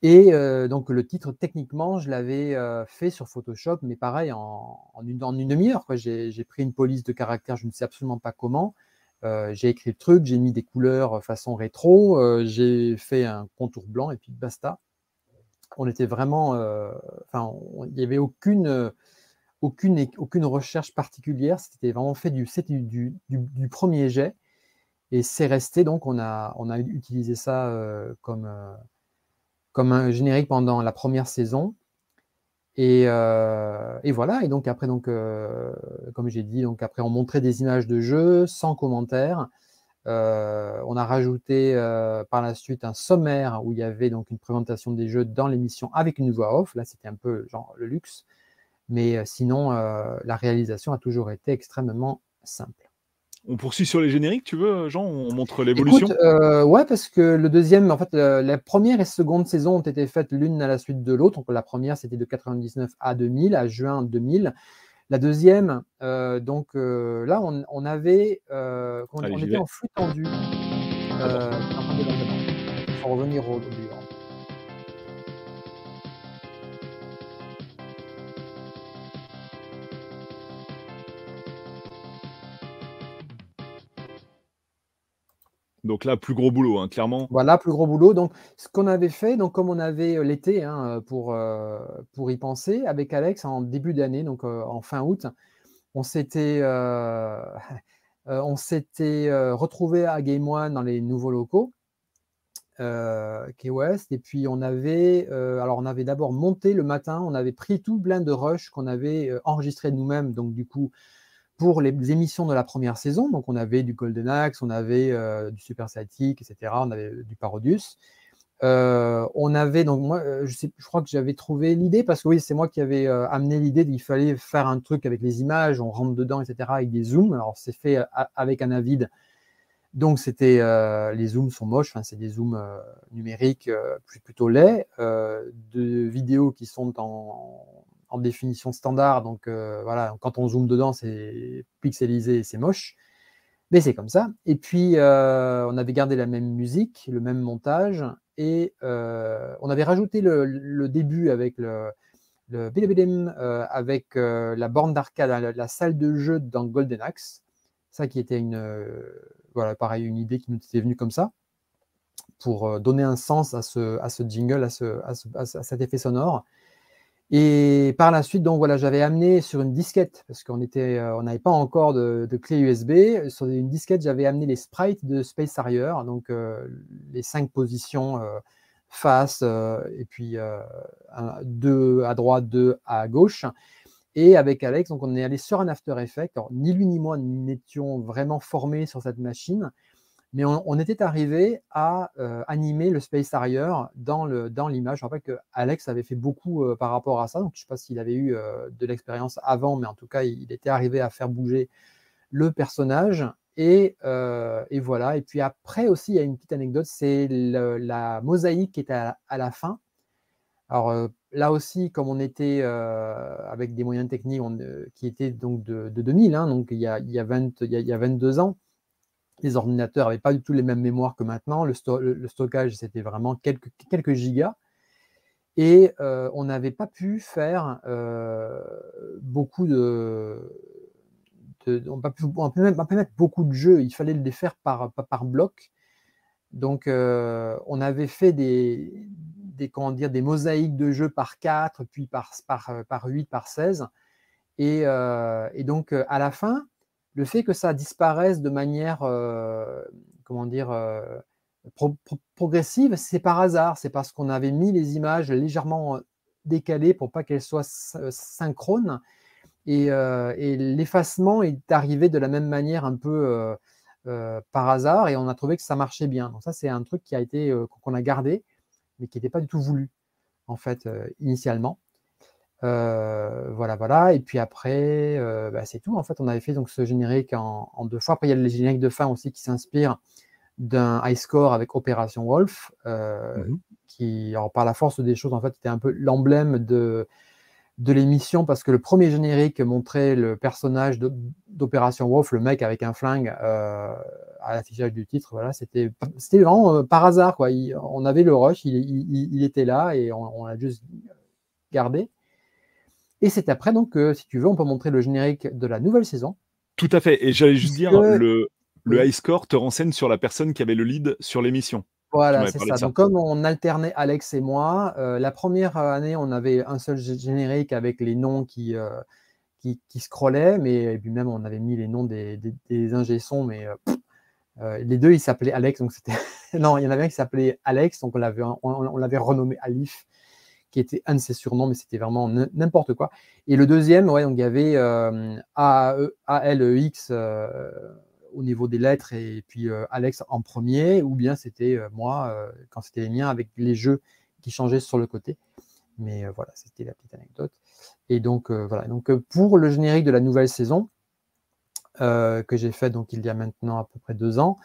Et 0.00 0.30
donc 0.68 0.90
le 0.90 1.04
titre, 1.06 1.32
techniquement, 1.32 1.98
je 1.98 2.08
l'avais 2.08 2.56
fait 2.86 3.10
sur 3.10 3.28
Photoshop, 3.28 3.78
mais 3.82 3.96
pareil, 3.96 4.32
en, 4.32 4.78
une, 5.02 5.22
une 5.22 5.48
demi-heure. 5.48 5.84
J'ai 5.90 6.44
pris 6.44 6.62
une 6.62 6.72
police 6.72 7.02
de 7.02 7.12
caractère, 7.12 7.56
je 7.56 7.66
ne 7.66 7.72
sais 7.72 7.84
absolument 7.84 8.18
pas 8.18 8.32
comment. 8.32 8.74
j'ai 9.22 9.68
écrit 9.68 9.90
le 9.90 9.96
truc, 9.96 10.24
j'ai 10.24 10.38
mis 10.38 10.52
des 10.52 10.62
couleurs 10.62 11.22
façon 11.22 11.54
rétro, 11.54 12.18
j'ai 12.46 12.96
fait 12.96 13.26
un 13.26 13.46
contour 13.58 13.84
blanc 13.88 14.10
et 14.10 14.16
puis 14.16 14.32
basta 14.32 14.78
on 15.76 15.86
était 15.86 16.06
vraiment, 16.06 16.54
euh, 16.54 16.90
enfin, 17.26 17.52
il 17.86 17.94
n'y 17.94 18.02
avait 18.02 18.18
aucune, 18.18 18.92
aucune, 19.60 20.06
aucune 20.16 20.44
recherche 20.44 20.94
particulière. 20.94 21.60
C'était 21.60 21.92
vraiment 21.92 22.14
fait 22.14 22.30
du, 22.30 22.46
du, 22.68 23.14
du, 23.28 23.68
premier 23.68 24.08
jet. 24.08 24.34
Et 25.10 25.22
c'est 25.22 25.46
resté, 25.46 25.84
donc 25.84 26.06
on 26.06 26.18
a, 26.18 26.54
on 26.58 26.68
a 26.68 26.78
utilisé 26.78 27.34
ça 27.34 27.68
euh, 27.68 28.14
comme, 28.20 28.44
euh, 28.46 28.74
comme 29.72 29.92
un 29.92 30.10
générique 30.10 30.48
pendant 30.48 30.82
la 30.82 30.92
première 30.92 31.26
saison. 31.26 31.74
Et, 32.76 33.02
et 33.02 34.12
voilà, 34.12 34.44
et 34.44 34.48
donc 34.48 34.68
après, 34.68 34.86
donc, 34.86 35.10
comme 36.14 36.28
j'ai 36.28 36.44
dit, 36.44 36.62
donc 36.62 36.80
après 36.80 37.02
on 37.02 37.10
montrait 37.10 37.40
des 37.40 37.60
images 37.60 37.88
de 37.88 37.98
jeu 38.00 38.46
sans 38.46 38.76
commentaire. 38.76 39.48
Euh, 40.08 40.80
on 40.86 40.96
a 40.96 41.04
rajouté 41.04 41.74
euh, 41.74 42.24
par 42.24 42.40
la 42.40 42.54
suite 42.54 42.82
un 42.82 42.94
sommaire 42.94 43.60
où 43.62 43.72
il 43.72 43.78
y 43.78 43.82
avait 43.82 44.08
donc 44.08 44.30
une 44.30 44.38
présentation 44.38 44.92
des 44.92 45.06
jeux 45.08 45.26
dans 45.26 45.48
l'émission 45.48 45.90
avec 45.92 46.18
une 46.18 46.32
voix 46.32 46.58
off. 46.58 46.74
Là, 46.74 46.84
c'était 46.86 47.08
un 47.08 47.14
peu 47.14 47.46
genre 47.48 47.74
le 47.76 47.86
luxe. 47.86 48.24
Mais 48.88 49.18
euh, 49.18 49.24
sinon, 49.26 49.70
la 49.70 50.36
réalisation 50.36 50.92
a 50.92 50.98
toujours 50.98 51.30
été 51.30 51.52
extrêmement 51.52 52.22
simple. 52.42 52.90
On 53.46 53.56
poursuit 53.56 53.86
sur 53.86 54.00
les 54.00 54.10
génériques, 54.10 54.44
tu 54.44 54.56
veux, 54.56 54.88
Jean? 54.88 55.04
On 55.04 55.32
montre 55.34 55.62
l'évolution? 55.62 56.08
Ouais, 56.64 56.84
parce 56.86 57.08
que 57.08 57.20
le 57.20 57.48
deuxième, 57.50 57.90
en 57.90 57.98
fait, 57.98 58.12
la 58.14 58.58
première 58.58 59.00
et 59.00 59.04
seconde 59.04 59.46
saison 59.46 59.76
ont 59.76 59.82
été 59.82 60.06
faites 60.06 60.32
l'une 60.32 60.62
à 60.62 60.66
la 60.66 60.78
suite 60.78 61.02
de 61.02 61.12
l'autre. 61.12 61.36
Donc 61.36 61.46
la 61.50 61.62
première, 61.62 61.98
c'était 61.98 62.16
de 62.16 62.24
99 62.24 62.90
à 62.98 63.14
2000, 63.14 63.54
à 63.54 63.68
juin 63.68 64.02
2000. 64.02 64.54
La 65.10 65.16
deuxième, 65.16 65.80
euh, 66.02 66.38
donc 66.38 66.66
euh, 66.74 67.24
là, 67.24 67.40
on, 67.42 67.84
avait, 67.86 68.42
euh, 68.50 69.06
on, 69.14 69.22
était 69.38 69.56
en 69.56 69.64
flux 69.64 69.88
tendu. 69.94 70.26
Il 70.26 70.28
faut 73.00 73.08
revenir 73.08 73.48
au 73.48 73.58
début. 73.58 73.88
Donc 85.88 86.04
là, 86.04 86.18
plus 86.18 86.34
gros 86.34 86.52
boulot, 86.52 86.78
hein, 86.78 86.88
clairement. 86.88 87.26
Voilà, 87.30 87.56
plus 87.56 87.72
gros 87.72 87.86
boulot. 87.86 88.12
Donc, 88.12 88.32
ce 88.58 88.68
qu'on 88.68 88.86
avait 88.86 89.08
fait, 89.08 89.38
donc 89.38 89.52
comme 89.52 89.70
on 89.70 89.78
avait 89.78 90.16
euh, 90.16 90.22
l'été 90.22 90.62
hein, 90.62 90.86
euh, 90.86 91.00
pour, 91.00 91.32
euh, 91.32 91.78
pour 92.12 92.30
y 92.30 92.36
penser, 92.36 92.84
avec 92.86 93.12
Alex 93.14 93.46
en 93.46 93.62
début 93.62 93.94
d'année, 93.94 94.22
donc 94.22 94.44
en 94.44 94.82
fin 94.82 95.00
août, 95.00 95.26
on 95.94 96.02
s'était 96.02 96.62
on 98.26 98.56
s'était 98.56 99.32
retrouvé 99.52 100.04
à 100.04 100.20
Game 100.20 100.46
One 100.46 100.74
dans 100.74 100.82
les 100.82 101.00
nouveaux 101.00 101.30
locaux. 101.30 101.72
Key 102.78 103.70
West 103.70 104.12
et 104.12 104.18
puis 104.18 104.46
on 104.46 104.62
avait 104.62 105.26
alors 105.28 105.78
on 105.78 105.86
avait 105.86 106.04
d'abord 106.04 106.32
monté 106.32 106.74
le 106.74 106.84
matin 106.84 107.20
on 107.20 107.34
avait 107.34 107.50
pris 107.50 107.82
tout 107.82 107.98
plein 107.98 108.20
de 108.20 108.30
rush 108.30 108.70
qu'on 108.70 108.86
avait 108.86 109.32
enregistré 109.42 109.90
nous-mêmes 109.90 110.32
donc 110.32 110.54
du 110.54 110.64
coup 110.64 110.92
pour 111.58 111.82
les 111.82 112.12
émissions 112.12 112.46
de 112.46 112.54
la 112.54 112.64
première 112.64 112.96
saison. 112.96 113.28
Donc, 113.28 113.44
on 113.48 113.56
avait 113.56 113.82
du 113.82 113.92
Golden 113.92 114.28
Axe, 114.28 114.62
on 114.62 114.70
avait 114.70 115.10
euh, 115.10 115.50
du 115.50 115.60
Super 115.60 115.90
Static, 115.90 116.40
etc. 116.40 116.72
On 116.76 116.90
avait 116.92 117.10
du 117.24 117.36
Parodius. 117.36 117.98
Euh, 118.64 119.26
on 119.34 119.54
avait 119.54 119.84
donc 119.84 120.00
moi, 120.02 120.18
euh, 120.20 120.46
je, 120.46 120.66
crois 120.84 121.00
que 121.02 121.08
j'avais 121.08 121.34
trouvé 121.34 121.76
l'idée 121.76 122.02
parce 122.02 122.22
que 122.22 122.28
oui, 122.28 122.40
c'est 122.40 122.54
moi 122.54 122.68
qui 122.68 122.80
avais 122.80 123.06
amené 123.06 123.60
l'idée 123.60 123.84
qu'il 123.84 124.02
fallait 124.02 124.36
faire 124.36 124.66
un 124.66 124.80
truc 124.80 125.04
avec 125.06 125.20
les 125.20 125.40
images, 125.40 125.80
on 125.80 125.90
rentre 125.90 126.14
dedans, 126.14 126.40
etc. 126.40 126.68
avec 126.70 126.90
des 126.90 127.04
zooms. 127.04 127.32
Alors 127.32 127.56
c'est 127.56 127.72
fait 127.72 127.98
avec 128.34 128.60
un 128.62 128.72
avid, 128.72 129.10
donc 129.94 130.18
c'était 130.18 130.56
les 131.14 131.26
zooms 131.28 131.50
sont 131.50 131.66
moches, 131.66 131.90
enfin 131.90 132.02
c'est 132.02 132.16
des 132.16 132.30
zooms 132.30 132.60
numériques 133.12 133.70
plutôt 134.24 134.48
laids, 134.48 134.88
de 134.98 136.08
vidéos 136.08 136.50
qui 136.50 136.66
sont 136.66 136.94
en, 136.98 137.64
en 138.08 138.18
définition 138.18 138.72
standard. 138.72 139.22
Donc 139.22 139.48
euh, 139.48 139.82
voilà, 139.82 140.14
quand 140.20 140.38
on 140.38 140.48
zoome 140.48 140.66
dedans, 140.66 140.92
c'est 140.92 141.64
pixelisé, 141.80 142.42
c'est 142.42 142.58
moche. 142.58 142.96
Mais 143.70 143.80
c'est 143.80 143.94
comme 143.94 144.08
ça. 144.08 144.30
Et 144.46 144.56
puis, 144.56 144.96
euh, 144.96 145.66
on 145.68 145.76
avait 145.76 145.92
gardé 145.92 146.16
la 146.16 146.26
même 146.26 146.54
musique, 146.54 147.06
le 147.12 147.20
même 147.20 147.40
montage, 147.40 148.02
et 148.38 148.72
euh, 148.82 149.54
on 149.60 149.68
avait 149.68 149.84
rajouté 149.84 150.22
le, 150.22 150.88
début 150.88 151.28
avec 151.28 151.58
le, 151.58 151.90
le 152.48 152.72
avec 153.70 154.14
la 154.14 154.68
borne 154.68 154.94
d'arcade, 154.94 155.54
la, 155.54 155.68
salle 155.68 155.98
de 155.98 156.16
jeu 156.16 156.40
dans 156.40 156.64
Golden 156.64 157.02
Axe. 157.02 157.42
Ça 157.90 158.06
qui 158.06 158.18
était 158.20 158.38
une, 158.38 158.58
voilà, 159.54 159.74
pareil, 159.74 160.04
une 160.04 160.16
idée 160.16 160.38
qui 160.38 160.50
nous 160.50 160.56
était 160.56 160.80
venue 160.80 160.96
comme 160.96 161.10
ça, 161.10 161.32
pour 162.40 162.80
donner 162.80 163.02
un 163.02 163.16
sens 163.16 163.52
à 163.52 163.60
ce, 163.60 163.98
à 163.98 164.08
ce 164.08 164.22
jingle, 164.22 164.64
à, 164.64 164.70
ce, 164.70 165.02
à 165.04 165.62
cet 165.62 165.82
effet 165.82 165.98
sonore. 165.98 166.44
Et 167.30 167.94
par 167.98 168.10
la 168.10 168.22
suite, 168.22 168.42
donc 168.42 168.56
voilà, 168.56 168.78
j'avais 168.78 169.02
amené 169.02 169.42
sur 169.42 169.60
une 169.60 169.74
disquette, 169.74 170.24
parce 170.26 170.42
qu'on 170.44 170.58
euh, 170.62 171.22
n'avait 171.22 171.38
pas 171.38 171.50
encore 171.50 171.92
de, 171.92 172.26
clé 172.40 172.58
USB. 172.58 173.28
Sur 173.28 173.46
une 173.46 173.68
disquette, 173.68 174.00
j'avais 174.00 174.24
amené 174.24 174.46
les 174.46 174.56
sprites 174.56 175.04
de 175.04 175.22
Space 175.22 175.58
Harrier, 175.58 175.92
donc 176.06 176.30
euh, 176.30 176.66
les 177.12 177.22
cinq 177.22 177.50
positions 177.50 178.22
euh, 178.22 178.38
face, 178.88 179.42
et 179.42 180.06
puis 180.06 180.36
deux 181.42 182.02
à 182.04 182.14
droite, 182.14 182.48
deux 182.48 182.78
à 182.86 183.06
gauche. 183.08 183.44
Et 184.14 184.36
avec 184.36 184.64
Alex, 184.64 184.88
donc 184.88 185.02
on 185.02 185.14
est 185.14 185.22
allé 185.22 185.36
sur 185.36 185.60
un 185.60 185.68
After 185.68 185.94
Effects. 185.98 186.38
Ni 186.50 186.72
lui 186.72 186.86
ni 186.86 186.98
moi 186.98 187.18
n'étions 187.18 187.98
vraiment 188.00 188.40
formés 188.40 188.86
sur 188.86 189.02
cette 189.02 189.18
machine 189.18 189.70
mais 190.34 190.44
on, 190.44 190.78
était 190.78 191.02
arrivé 191.02 191.62
à 191.70 192.10
euh, 192.18 192.44
animer 192.48 192.90
le 192.90 193.00
Space 193.00 193.32
Harrier 193.32 193.66
dans 193.94 194.26
l'image. 194.26 194.52
Dans 194.52 194.94
je 194.94 195.04
rappelle 195.04 195.22
que 195.22 195.38
Alex 195.54 195.88
avait 195.88 196.02
fait 196.02 196.16
beaucoup 196.16 196.64
euh, 196.64 196.76
par 196.76 196.90
rapport 196.90 197.22
à 197.22 197.28
ça, 197.28 197.40
donc 197.40 197.52
je 197.54 197.60
ne 197.60 197.62
sais 197.62 197.66
pas 197.66 197.78
s'il 197.78 197.98
avait 197.98 198.12
eu 198.12 198.36
euh, 198.36 198.68
de 198.70 198.86
l'expérience 198.86 199.40
avant, 199.42 199.76
mais 199.76 199.86
en 199.86 199.94
tout 199.94 200.06
cas, 200.06 200.24
il, 200.24 200.52
était 200.52 200.68
arrivé 200.68 201.00
à 201.00 201.08
faire 201.08 201.30
bouger 201.30 201.70
le 202.30 202.52
personnage. 202.52 203.24
Et, 203.56 203.96
voilà. 204.82 205.16
Et 205.16 205.22
puis 205.22 205.40
après 205.40 205.88
aussi, 205.88 206.12
il 206.12 206.16
y 206.16 206.18
a 206.18 206.22
une 206.22 206.36
petite 206.36 206.52
anecdote, 206.52 206.86
c'est 206.86 207.26
la 207.28 208.20
mosaïque 208.20 208.72
qui 208.72 208.80
était 208.80 208.92
à, 208.92 209.38
la 209.38 209.50
fin. 209.50 209.80
Alors 210.68 211.08
là 211.32 211.50
aussi, 211.52 211.90
comme 211.90 212.08
on 212.08 212.20
était 212.20 212.62
avec 212.62 213.74
des 213.74 213.82
moyens 213.82 214.08
techniques 214.08 214.42
qui 214.94 215.06
étaient 215.06 215.30
donc 215.30 215.64
de, 215.64 215.88
2000, 215.88 216.34
hein, 216.34 216.46
donc 216.48 216.68
il 216.70 216.78
y, 216.78 216.86
a, 216.86 217.00
il, 217.00 217.10
y 217.10 217.18
a 217.18 217.24
20, 217.24 217.62
il 217.62 217.72
y 217.72 217.92
a 217.92 217.98
22 217.98 218.38
ans, 218.38 218.56
les 219.42 219.56
ordinateurs 219.56 220.06
n'avaient 220.06 220.18
pas 220.18 220.32
du 220.32 220.42
tout 220.42 220.52
les 220.52 220.62
mêmes 220.62 220.80
mémoires 220.80 221.14
que 221.16 221.24
maintenant. 221.24 221.64
Le, 221.64 221.74
stockage, 221.74 222.76
c'était 222.76 223.02
vraiment 223.02 223.36
quelques, 223.36 223.70
quelques, 223.90 224.14
gigas. 224.14 224.54
Et 225.56 225.92
euh, 226.00 226.30
on 226.34 226.44
n'avait 226.44 226.70
pas 226.70 226.86
pu 226.86 227.20
faire 227.20 227.80
euh, 227.86 228.62
beaucoup 229.20 229.66
de. 229.66 230.54
on 231.66 231.96
ne 231.96 232.00
peut, 232.00 232.12
pas 232.74 232.94
mettre 232.94 233.12
beaucoup 233.16 233.44
de 233.44 233.52
jeux. 233.52 233.82
Il 233.82 233.90
fallait 233.90 234.14
les 234.14 234.30
faire 234.30 234.54
par, 234.56 234.92
par 234.92 235.24
bloc. 235.24 235.70
Donc, 236.52 236.86
euh, 236.86 237.58
on 237.66 237.80
avait 237.80 238.06
fait 238.06 238.32
des, 238.32 239.06
des, 239.08 239.68
comment 239.68 239.92
dire, 239.92 240.10
des 240.10 240.22
mosaïques 240.22 240.76
de 240.76 240.92
jeux 240.92 241.10
par 241.10 241.38
4, 241.38 241.84
puis 241.84 242.06
par, 242.06 242.32
par, 242.46 242.72
par 242.88 243.06
8, 243.06 243.28
par 243.28 243.48
16. 243.48 243.86
Et, 244.58 244.80
et 244.80 245.64
donc, 245.64 245.92
à 245.92 246.18
la 246.18 246.30
fin, 246.30 246.66
le 247.18 247.24
fait 247.24 247.42
que 247.42 247.52
ça 247.52 247.74
disparaisse 247.74 248.40
de 248.40 248.48
manière, 248.48 249.02
euh, 249.02 249.82
comment 250.22 250.46
dire, 250.46 250.70
euh, 250.70 251.18
progressive, 252.36 252.94
c'est 252.94 253.18
par 253.18 253.40
hasard. 253.40 253.76
C'est 253.76 253.90
parce 253.90 254.12
qu'on 254.12 254.28
avait 254.28 254.52
mis 254.52 254.70
les 254.70 254.94
images 254.94 255.32
légèrement 255.32 255.96
euh, 255.96 256.00
décalées 256.44 256.94
pour 256.94 257.10
pas 257.10 257.24
qu'elles 257.24 257.42
soient 257.42 257.64
synchrones. 257.64 259.00
Et, 259.66 259.86
l'effacement 260.56 261.42
est 261.42 261.72
arrivé 261.72 262.08
de 262.08 262.18
la 262.18 262.28
même 262.28 262.46
manière 262.46 262.84
un 262.84 262.96
peu 262.96 263.56
par 264.52 264.68
hasard 264.68 265.08
et 265.08 265.16
on 265.16 265.28
a 265.28 265.34
trouvé 265.34 265.56
que 265.56 265.62
ça 265.62 265.76
marchait 265.76 266.06
bien. 266.06 266.30
Donc 266.30 266.42
ça, 266.44 266.52
c'est 266.52 266.68
un 266.68 266.84
truc 266.84 267.02
qui 267.02 267.16
a 267.16 267.20
été 267.20 267.52
qu'on 267.82 267.94
a 267.94 268.00
gardé, 268.00 268.44
mais 268.98 269.08
qui 269.08 269.18
n'était 269.18 269.28
pas 269.28 269.40
du 269.40 269.48
tout 269.48 269.60
voulu 269.60 269.90
en 270.46 270.56
fait 270.56 270.88
initialement. 271.20 271.80
Euh, 272.64 273.50
voilà, 273.52 273.76
voilà. 273.76 274.12
Et 274.14 274.20
puis 274.20 274.38
après, 274.38 275.16
euh, 275.18 275.50
bah, 275.50 275.64
c'est 275.64 275.80
tout. 275.80 275.96
En 275.96 276.02
fait, 276.02 276.20
on 276.20 276.28
avait 276.28 276.40
fait 276.40 276.52
donc 276.52 276.70
ce 276.70 276.84
générique 276.84 277.32
en, 277.32 277.84
deux 277.84 278.00
fois. 278.00 278.14
Après, 278.14 278.26
il 278.26 278.30
y 278.30 278.32
a 278.32 278.36
les 278.36 278.48
génériques 278.48 278.80
de 278.80 278.88
fin 278.88 279.06
aussi 279.06 279.32
qui 279.32 279.40
s'inspirent 279.40 279.98
d'un 280.58 281.00
high 281.04 281.16
score 281.16 281.52
avec 281.52 281.74
Opération 281.76 282.24
Wolf, 282.24 282.72
euh, 282.86 283.36
mmh 283.44 283.58
qui, 283.86 284.34
alors, 284.36 284.52
par 284.52 284.66
la 284.66 284.74
force 284.74 285.00
des 285.00 285.14
choses, 285.14 285.32
en 285.32 285.40
fait, 285.40 285.56
était 285.56 285.70
un 285.70 285.78
peu 285.78 285.90
l'emblème 285.90 286.58
de, 286.58 287.08
de 287.78 287.92
l'émission 287.92 288.44
parce 288.44 288.62
que 288.62 288.70
le 288.70 288.78
premier 288.78 289.10
générique 289.10 289.60
montrait 289.62 290.14
le 290.14 290.36
personnage 290.36 290.98
d'Opération 291.48 292.06
Wolf, 292.06 292.32
le 292.32 292.40
mec 292.40 292.60
avec 292.60 292.82
un 292.82 292.92
flingue 292.92 293.28
à 293.28 294.54
l'affichage 294.54 294.92
du 294.92 295.06
titre. 295.06 295.30
Voilà, 295.32 295.54
c'était 295.54 295.90
vraiment 296.34 296.84
par 296.84 297.06
hasard. 297.06 297.34
Quoi. 297.34 297.48
on 297.82 298.04
avait 298.04 298.24
le 298.24 298.36
rush, 298.36 298.66
il, 298.66 298.76
il, 299.34 299.42
était 299.42 299.64
là 299.64 299.96
et 299.96 300.12
on, 300.12 300.42
on 300.42 300.44
l'a 300.44 300.58
juste 300.58 300.82
gardé. 301.72 302.10
Et 303.20 303.30
c'est 303.30 303.48
après, 303.48 303.72
donc, 303.72 303.98
si 304.14 304.26
tu 304.26 304.38
veux, 304.38 304.46
on 304.46 304.56
peut 304.56 304.64
montrer 304.64 304.90
le 304.90 305.00
générique 305.00 305.48
de 305.52 305.66
la 305.66 305.80
nouvelle 305.80 306.04
saison. 306.04 306.36
Tout 306.76 306.88
à 306.92 307.00
fait. 307.00 307.26
Et 307.26 307.32
j'allais 307.32 307.56
juste 307.56 307.74
dire, 307.74 308.00
le, 308.00 308.48
le 308.84 309.04
high 309.04 309.12
score 309.12 309.46
te 309.46 309.56
renseigne 309.56 309.92
sur 309.92 310.08
la 310.08 310.18
personne 310.18 310.54
qui 310.54 310.62
avait 310.62 310.74
le 310.74 310.84
lead 310.84 311.16
sur 311.20 311.42
l'émission. 311.42 311.84
Voilà, 312.12 312.46
c'est 312.46 312.58
ça. 312.58 312.76
Donc, 312.76 312.94
comme 312.94 313.16
on 313.16 313.44
alternait 313.44 313.92
Alex 313.94 314.32
et 314.32 314.40
moi, 314.40 314.94
euh, 314.96 315.18
la 315.18 315.30
première 315.30 315.76
année, 315.76 316.16
on 316.16 316.32
avait 316.32 316.64
un 316.64 316.78
seul 316.78 316.96
générique 316.96 317.72
avec 317.72 318.00
les 318.00 318.14
noms 318.14 318.44
qui, 318.44 318.74
euh, 318.74 318.88
qui, 319.60 319.78
scrollaient, 319.96 320.58
mais 320.58 320.94
et 320.94 320.98
puis 320.98 321.10
même 321.10 321.28
on 321.28 321.44
avait 321.44 321.58
mis 321.58 321.76
les 321.76 321.86
noms 321.86 322.04
des, 322.04 322.38
des, 322.38 322.54
mais 322.70 323.66
euh, 324.60 324.78
les 324.78 324.96
deux, 324.96 325.12
ils 325.12 325.20
s'appelaient 325.20 325.52
Alex. 325.52 325.80
Donc, 325.80 325.92
c'était. 325.92 326.16
non, 326.58 326.78
il 326.78 326.84
y 326.84 326.86
en 326.86 326.90
avait 326.90 327.02
un 327.02 327.08
qui 327.08 327.14
s'appelait 327.14 327.60
Alex, 327.64 328.00
donc 328.00 328.16
on 328.16 328.18
l'avait 328.18 328.42
on, 328.42 328.58
on 328.62 328.96
l'avait 328.96 329.18
renommé 329.18 329.58
Alif 329.60 330.06
qui 330.78 330.96
était 330.96 331.02
un 331.06 331.16
de 331.16 331.20
ses 331.20 331.34
surnoms, 331.34 331.66
mais 331.66 331.74
c'était 331.74 331.98
vraiment 331.98 332.28
n'importe 332.28 332.94
quoi. 332.94 333.10
Et 333.48 333.56
le 333.56 333.66
deuxième, 333.66 334.08
ouais, 334.08 334.22
donc 334.22 334.34
il 334.36 334.40
y 334.40 334.44
avait 334.44 334.76
euh, 334.76 335.36
A-L-E-X 335.56 337.08
euh, 337.10 337.70
au 338.32 338.44
niveau 338.44 338.68
des 338.68 338.78
lettres 338.78 339.12
et 339.12 339.42
puis 339.48 339.68
euh, 339.68 339.86
Alex 339.90 340.22
en 340.28 340.40
premier, 340.40 341.02
ou 341.02 341.16
bien 341.16 341.34
c'était 341.34 341.78
moi 341.92 342.52
quand 342.70 342.80
c'était 342.80 343.00
les 343.00 343.08
miens 343.08 343.28
avec 343.28 343.48
les 343.56 343.74
jeux 343.74 344.00
qui 344.40 344.52
changeaient 344.52 344.80
sur 344.80 344.98
le 344.98 345.08
côté. 345.08 345.36
Mais 345.98 346.28
voilà, 346.28 346.52
c'était 346.54 346.84
la 346.84 346.94
petite 346.94 347.14
anecdote. 347.14 347.52
Et 348.08 348.20
donc 348.20 348.52
voilà, 348.52 348.86
donc 348.86 349.10
pour 349.30 349.58
le 349.58 349.70
générique 349.70 350.04
de 350.04 350.12
la 350.12 350.20
nouvelle 350.20 350.48
saison 350.48 350.90
que 351.98 352.44
j'ai 352.52 352.70
fait 352.70 352.90
donc 352.90 353.12
il 353.12 353.26
y 353.26 353.28
a 353.28 353.34
maintenant 353.34 353.78
à 353.78 353.88
peu 353.92 353.98
près 353.98 354.14
deux 354.14 354.38
ans, 354.38 354.58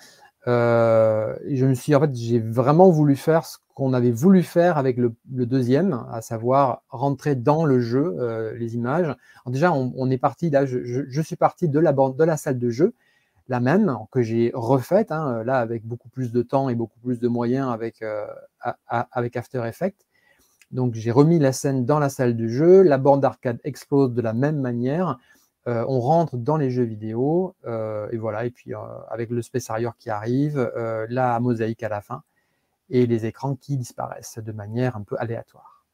je 0.46 1.66
me 1.66 1.74
suis 1.74 1.96
en 1.96 2.02
fait 2.02 2.16
j'ai 2.16 2.40
vraiment 2.40 2.90
voulu 2.90 3.16
faire 3.16 3.46
ce 3.46 3.58
qu'on 3.74 3.94
avait 3.94 4.12
voulu 4.12 4.44
faire 4.44 4.78
avec 4.78 4.98
le, 4.98 5.16
deuxième, 5.26 6.06
à 6.12 6.22
savoir 6.22 6.84
rentrer 6.90 7.36
dans 7.36 7.66
le 7.66 7.80
jeu 7.80 8.16
euh, 8.20 8.56
les 8.56 8.76
images. 8.76 9.16
déjà, 9.48 9.74
on, 9.74 10.10
est 10.10 10.18
parti 10.18 10.50
là, 10.50 10.66
je, 10.66 11.22
suis 11.22 11.36
parti 11.36 11.70
de 11.70 11.80
la, 11.80 11.92
de 11.92 12.24
la 12.24 12.38
salle 12.38 12.60
de 12.60 12.70
jeu, 12.70 12.94
la 13.48 13.60
même 13.60 13.98
que 14.12 14.22
j'ai 14.22 14.52
refaite, 14.54 15.12
hein, 15.12 15.44
là 15.44 15.58
avec 15.58 15.86
beaucoup 15.86 16.10
plus 16.10 16.32
de 16.32 16.42
temps 16.44 16.70
et 16.70 16.76
beaucoup 16.76 17.00
plus 17.00 17.20
de 17.20 17.28
moyens 17.28 17.70
avec, 17.72 18.02
euh, 18.02 18.26
avec 18.88 19.36
After 19.36 19.64
Effects. 19.66 20.06
Donc 20.72 20.94
j'ai 20.94 21.12
remis 21.12 21.40
la 21.40 21.52
scène 21.52 21.86
dans 21.86 22.00
la 22.00 22.10
salle 22.10 22.36
de 22.36 22.48
jeu, 22.48 22.84
la 22.84 22.98
borne 22.98 23.22
d'arcade 23.22 23.60
explose 23.64 24.14
de 24.14 24.22
la 24.22 24.34
même 24.34 24.60
manière. 24.60 25.18
Euh, 25.68 25.86
on 25.88 26.00
rentre 26.00 26.38
dans 26.38 26.58
les 26.58 26.70
jeux 26.70 26.84
vidéo 26.84 27.56
et 27.66 28.18
voilà. 28.18 28.46
Et 28.46 28.52
puis 28.52 28.72
avec 29.10 29.30
le 29.30 29.42
Space 29.42 29.70
Harrier 29.70 29.90
qui 29.98 30.10
arrive, 30.10 30.72
la 31.10 31.40
mosaïque 31.40 31.84
à 31.84 31.90
la 31.90 32.02
fin 32.02 32.24
et 32.90 33.06
les 33.06 33.26
écrans 33.26 33.56
qui 33.56 33.78
disparaissent 33.78 34.40
de 34.40 34.52
manière 34.52 34.96
un 34.96 35.04
peu 35.04 35.16
aléatoire. 35.18 35.86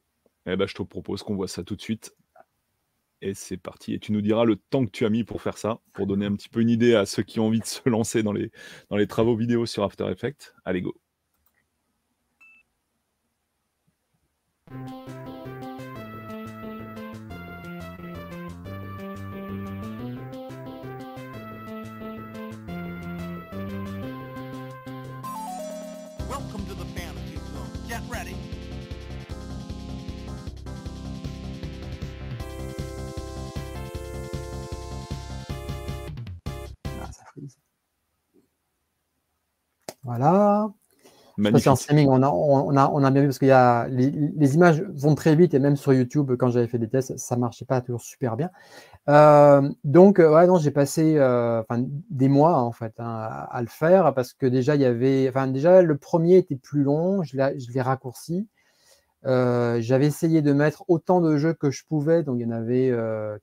Eh 0.46 0.56
ben, 0.56 0.68
je 0.68 0.74
te 0.74 0.82
propose 0.82 1.24
qu'on 1.24 1.36
voit 1.36 1.48
ça 1.48 1.64
tout 1.64 1.76
de 1.76 1.82
suite. 1.82 2.16
Et 3.22 3.34
c'est 3.34 3.58
parti. 3.58 3.94
Et 3.94 4.00
tu 4.00 4.12
nous 4.14 4.22
diras 4.22 4.46
le 4.46 4.56
temps 4.56 4.86
que 4.86 4.92
tu 4.92 5.06
as 5.06 5.10
mis 5.10 5.24
pour 5.24 5.42
faire 5.42 5.58
ça, 5.58 5.80
pour 5.94 6.08
donner 6.08 6.26
un 6.26 6.36
petit 6.36 6.50
peu 6.50 6.62
une 6.62 6.70
idée 6.70 6.96
à 6.96 7.06
ceux 7.06 7.24
qui 7.24 7.40
ont 7.40 7.48
envie 7.48 7.60
de 7.60 7.66
se 7.66 7.88
lancer 7.90 8.24
dans 8.24 8.32
les, 8.32 8.52
dans 8.90 8.96
les 8.96 9.08
travaux 9.08 9.36
vidéo 9.36 9.66
sur 9.66 9.84
After 9.84 10.10
Effects. 10.10 10.54
Allez, 10.64 10.82
go. 10.82 10.96
Voilà. 40.20 40.70
En 41.66 41.76
streaming, 41.76 42.10
on 42.10 42.22
a, 42.22 42.30
on, 42.30 42.76
a, 42.76 42.90
on 42.90 43.04
a 43.04 43.12
bien 43.12 43.22
vu 43.22 43.28
parce 43.30 43.40
que 43.40 43.46
y 43.46 43.52
a, 43.52 43.88
les, 43.88 44.56
images 44.56 44.84
vont 44.94 45.16
très 45.16 45.36
vite 45.36 45.54
et 45.54 45.60
même 45.60 45.78
sur 45.78 45.94
YouTube, 45.94 46.36
quand 46.38 46.50
j'avais 46.50 46.68
fait 46.68 46.78
des 46.78 46.90
tests, 46.90 47.18
ça 47.18 47.36
ne 47.36 47.42
marchait 47.42 47.66
pas 47.66 47.80
toujours 47.80 48.02
super 48.02 48.36
bien. 48.36 48.50
Euh, 49.08 49.70
donc, 49.86 50.20
euh, 50.20 50.34
ouais, 50.34 50.48
non, 50.48 50.58
j'ai 50.58 50.72
passé 50.72 51.16
euh, 51.18 51.64
des 52.10 52.28
mois 52.28 52.58
en 52.58 52.74
fait 52.74 52.94
hein, 53.00 53.48
à, 53.50 53.62
le 53.62 53.68
faire 53.68 54.14
parce 54.14 54.34
que 54.34 54.46
déjà, 54.46 54.76
il 54.76 54.82
y 54.82 54.86
avait, 54.86 55.30
enfin, 55.30 55.48
déjà, 55.48 55.82
le 55.82 55.98
premier 55.98 56.38
était 56.38 56.58
plus 56.58 56.84
long, 56.84 57.24
je 57.24 57.38
l'ai 57.38 57.82
raccourci. 57.82 58.48
j'avais 59.24 60.08
essayé 60.08 60.42
de 60.42 60.52
mettre 60.52 60.84
autant 60.90 61.22
de 61.22 61.38
jeux 61.38 61.54
que 61.54 61.72
je 61.72 61.86
pouvais, 61.88 62.24
donc 62.24 62.38
il 62.40 62.42
y 62.42 62.46
en 62.46 62.52
avait 62.52 62.94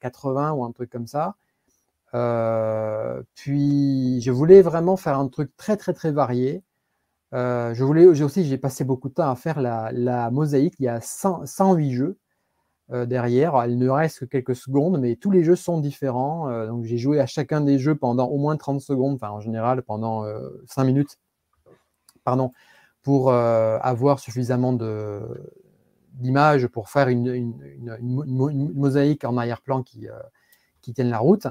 80 0.00 0.52
ou 0.52 0.64
un 0.64 0.72
truc 0.72 0.90
comme 0.90 1.06
ça. 1.06 1.36
Euh, 2.16 3.22
puis 3.34 4.20
je 4.22 4.30
voulais 4.30 4.62
vraiment 4.62 4.96
faire 4.96 5.18
un 5.18 5.28
truc 5.28 5.54
très 5.56 5.76
très 5.76 5.92
très 5.92 6.12
varié. 6.12 6.62
Euh, 7.34 7.74
je 7.74 7.84
voulais, 7.84 8.14
j'ai 8.14 8.24
aussi 8.24 8.44
j'ai 8.44 8.58
passé 8.58 8.84
beaucoup 8.84 9.08
de 9.08 9.14
temps 9.14 9.30
à 9.30 9.36
faire 9.36 9.60
la, 9.60 10.30
mosaïque. 10.30 10.74
Il 10.78 10.84
y 10.84 10.88
a 10.88 11.00
108 11.00 11.92
jeux. 11.92 12.18
derrière. 12.90 13.66
Il 13.66 13.78
ne 13.78 13.88
reste 13.88 14.20
que 14.20 14.24
quelques 14.26 14.56
secondes, 14.56 15.00
mais 15.00 15.16
tous 15.16 15.30
les 15.30 15.44
jeux 15.44 15.56
sont 15.56 15.80
différents. 15.80 16.66
donc 16.68 16.84
j'ai 16.84 16.98
joué 16.98 17.20
à 17.20 17.26
chacun 17.26 17.60
des 17.60 17.78
jeux 17.78 17.96
pendant 17.96 18.26
au 18.28 18.38
moins 18.38 18.56
30 18.56 18.80
secondes, 18.80 19.16
enfin 19.16 19.30
en 19.30 19.40
général 19.40 19.82
pendant 19.82 20.24
5 20.66 20.84
minutes, 20.84 21.18
pardon, 22.24 22.52
pour 23.02 23.32
avoir 23.32 24.20
suffisamment 24.20 24.72
d'images 26.14 26.68
pour 26.68 26.88
faire 26.90 27.08
une, 27.08 27.54
mosaïque 28.74 29.24
en 29.24 29.36
arrière-plan 29.36 29.82
qui 29.82 30.08
tienne 30.94 31.10
la 31.10 31.18
route. 31.18 31.48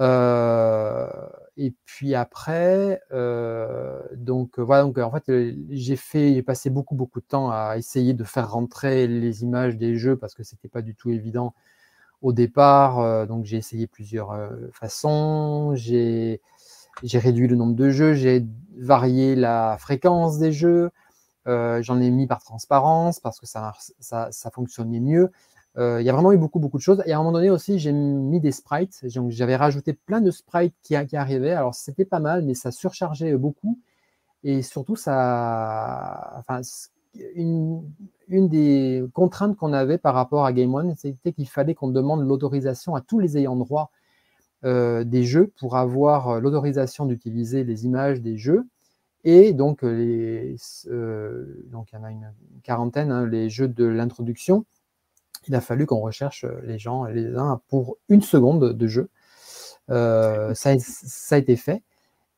Euh, 0.00 1.06
et 1.56 1.72
puis 1.84 2.14
après, 2.14 3.00
euh, 3.12 4.00
donc 4.16 4.58
voilà, 4.58 4.84
donc 4.84 4.98
en 4.98 5.10
fait, 5.10 5.30
j'ai 5.70 6.42
passé 6.42 6.70
beaucoup 6.70 6.94
beaucoup 6.94 7.20
de 7.20 7.26
temps 7.26 7.50
à 7.50 7.76
essayer 7.76 8.14
de 8.14 8.24
faire 8.24 8.50
rentrer 8.52 9.06
les 9.06 9.42
images 9.42 9.76
des 9.76 9.96
jeux 9.96 10.16
parce 10.16 10.34
que 10.34 10.42
c'était 10.44 10.68
pas 10.68 10.82
du 10.82 10.94
tout 10.94 11.10
évident 11.10 11.54
au 12.22 12.32
départ. 12.32 13.00
Euh, 13.00 13.26
donc 13.26 13.44
j'ai 13.46 13.58
essayé 13.58 13.86
plusieurs 13.86 14.36
façons. 14.72 15.74
J'ai 15.76 16.40
réduit 17.04 17.48
le 17.48 17.56
nombre 17.56 17.74
de 17.76 17.90
jeux, 17.90 18.14
j'ai 18.14 18.46
varié 18.78 19.36
la 19.36 19.76
fréquence 19.78 20.38
des 20.38 20.52
jeux. 20.52 20.90
J'en 21.46 22.00
ai 22.00 22.10
mis 22.10 22.26
par 22.26 22.42
transparence 22.42 23.20
parce 23.20 23.40
que 23.40 23.46
ça, 23.46 23.72
ça 24.00 24.50
fonctionnait 24.52 25.00
mieux. 25.00 25.30
Euh, 25.78 26.02
il 26.02 26.04
y 26.04 26.10
a 26.10 26.12
vraiment 26.12 26.32
eu 26.32 26.38
beaucoup, 26.38 26.58
beaucoup 26.58 26.76
de 26.76 26.82
choses. 26.82 27.02
Et 27.06 27.12
à 27.12 27.16
un 27.16 27.18
moment 27.18 27.32
donné 27.32 27.50
aussi, 27.50 27.78
j'ai 27.78 27.92
mis 27.92 28.40
des 28.40 28.52
sprites. 28.52 29.00
J'avais 29.28 29.56
rajouté 29.56 29.92
plein 29.94 30.20
de 30.20 30.30
sprites 30.30 30.74
qui, 30.82 30.94
arrivaient. 30.96 31.52
Alors, 31.52 31.74
c'était 31.74 32.04
pas 32.04 32.20
mal, 32.20 32.42
mais 32.44 32.54
ça 32.54 32.70
surchargeait 32.70 33.36
beaucoup. 33.36 33.78
Et 34.44 34.62
surtout, 34.62 34.96
ça. 34.96 36.34
Enfin, 36.38 36.60
une, 37.34 37.82
des 38.28 39.04
contraintes 39.12 39.56
qu'on 39.56 39.72
avait 39.72 39.98
par 39.98 40.14
rapport 40.14 40.46
à 40.46 40.52
Game 40.52 40.74
One, 40.74 40.94
c'était 40.96 41.32
qu'il 41.32 41.48
fallait 41.48 41.74
qu'on 41.74 41.88
demande 41.88 42.26
l'autorisation 42.26 42.94
à 42.94 43.00
tous 43.00 43.18
les 43.18 43.36
ayants 43.38 43.56
droit 43.56 43.90
euh, 44.64 45.04
des 45.04 45.24
jeux 45.24 45.52
pour 45.58 45.76
avoir 45.76 46.40
l'autorisation 46.40 47.06
d'utiliser 47.06 47.64
les 47.64 47.84
images 47.86 48.20
des 48.20 48.36
jeux. 48.38 48.66
Et 49.24 49.52
donc, 49.52 49.82
les, 49.82 50.56
euh, 50.88 51.64
donc 51.70 51.92
il 51.92 51.96
y 51.96 51.98
en 51.98 52.04
a 52.04 52.10
une 52.10 52.32
quarantaine, 52.62 53.12
hein, 53.12 53.26
les 53.26 53.50
jeux 53.50 53.68
de 53.68 53.84
l'introduction 53.84 54.64
il 55.48 55.54
a 55.54 55.60
fallu 55.60 55.86
qu'on 55.86 56.00
recherche 56.00 56.44
euh, 56.44 56.60
les 56.64 56.78
gens 56.78 57.04
les 57.04 57.36
uns 57.36 57.60
pour 57.68 57.96
une 58.08 58.22
seconde 58.22 58.72
de 58.72 58.86
jeu. 58.86 59.08
Euh, 59.90 60.54
ça, 60.54 60.70
a 60.70 61.38
été 61.38 61.56
fait. 61.56 61.82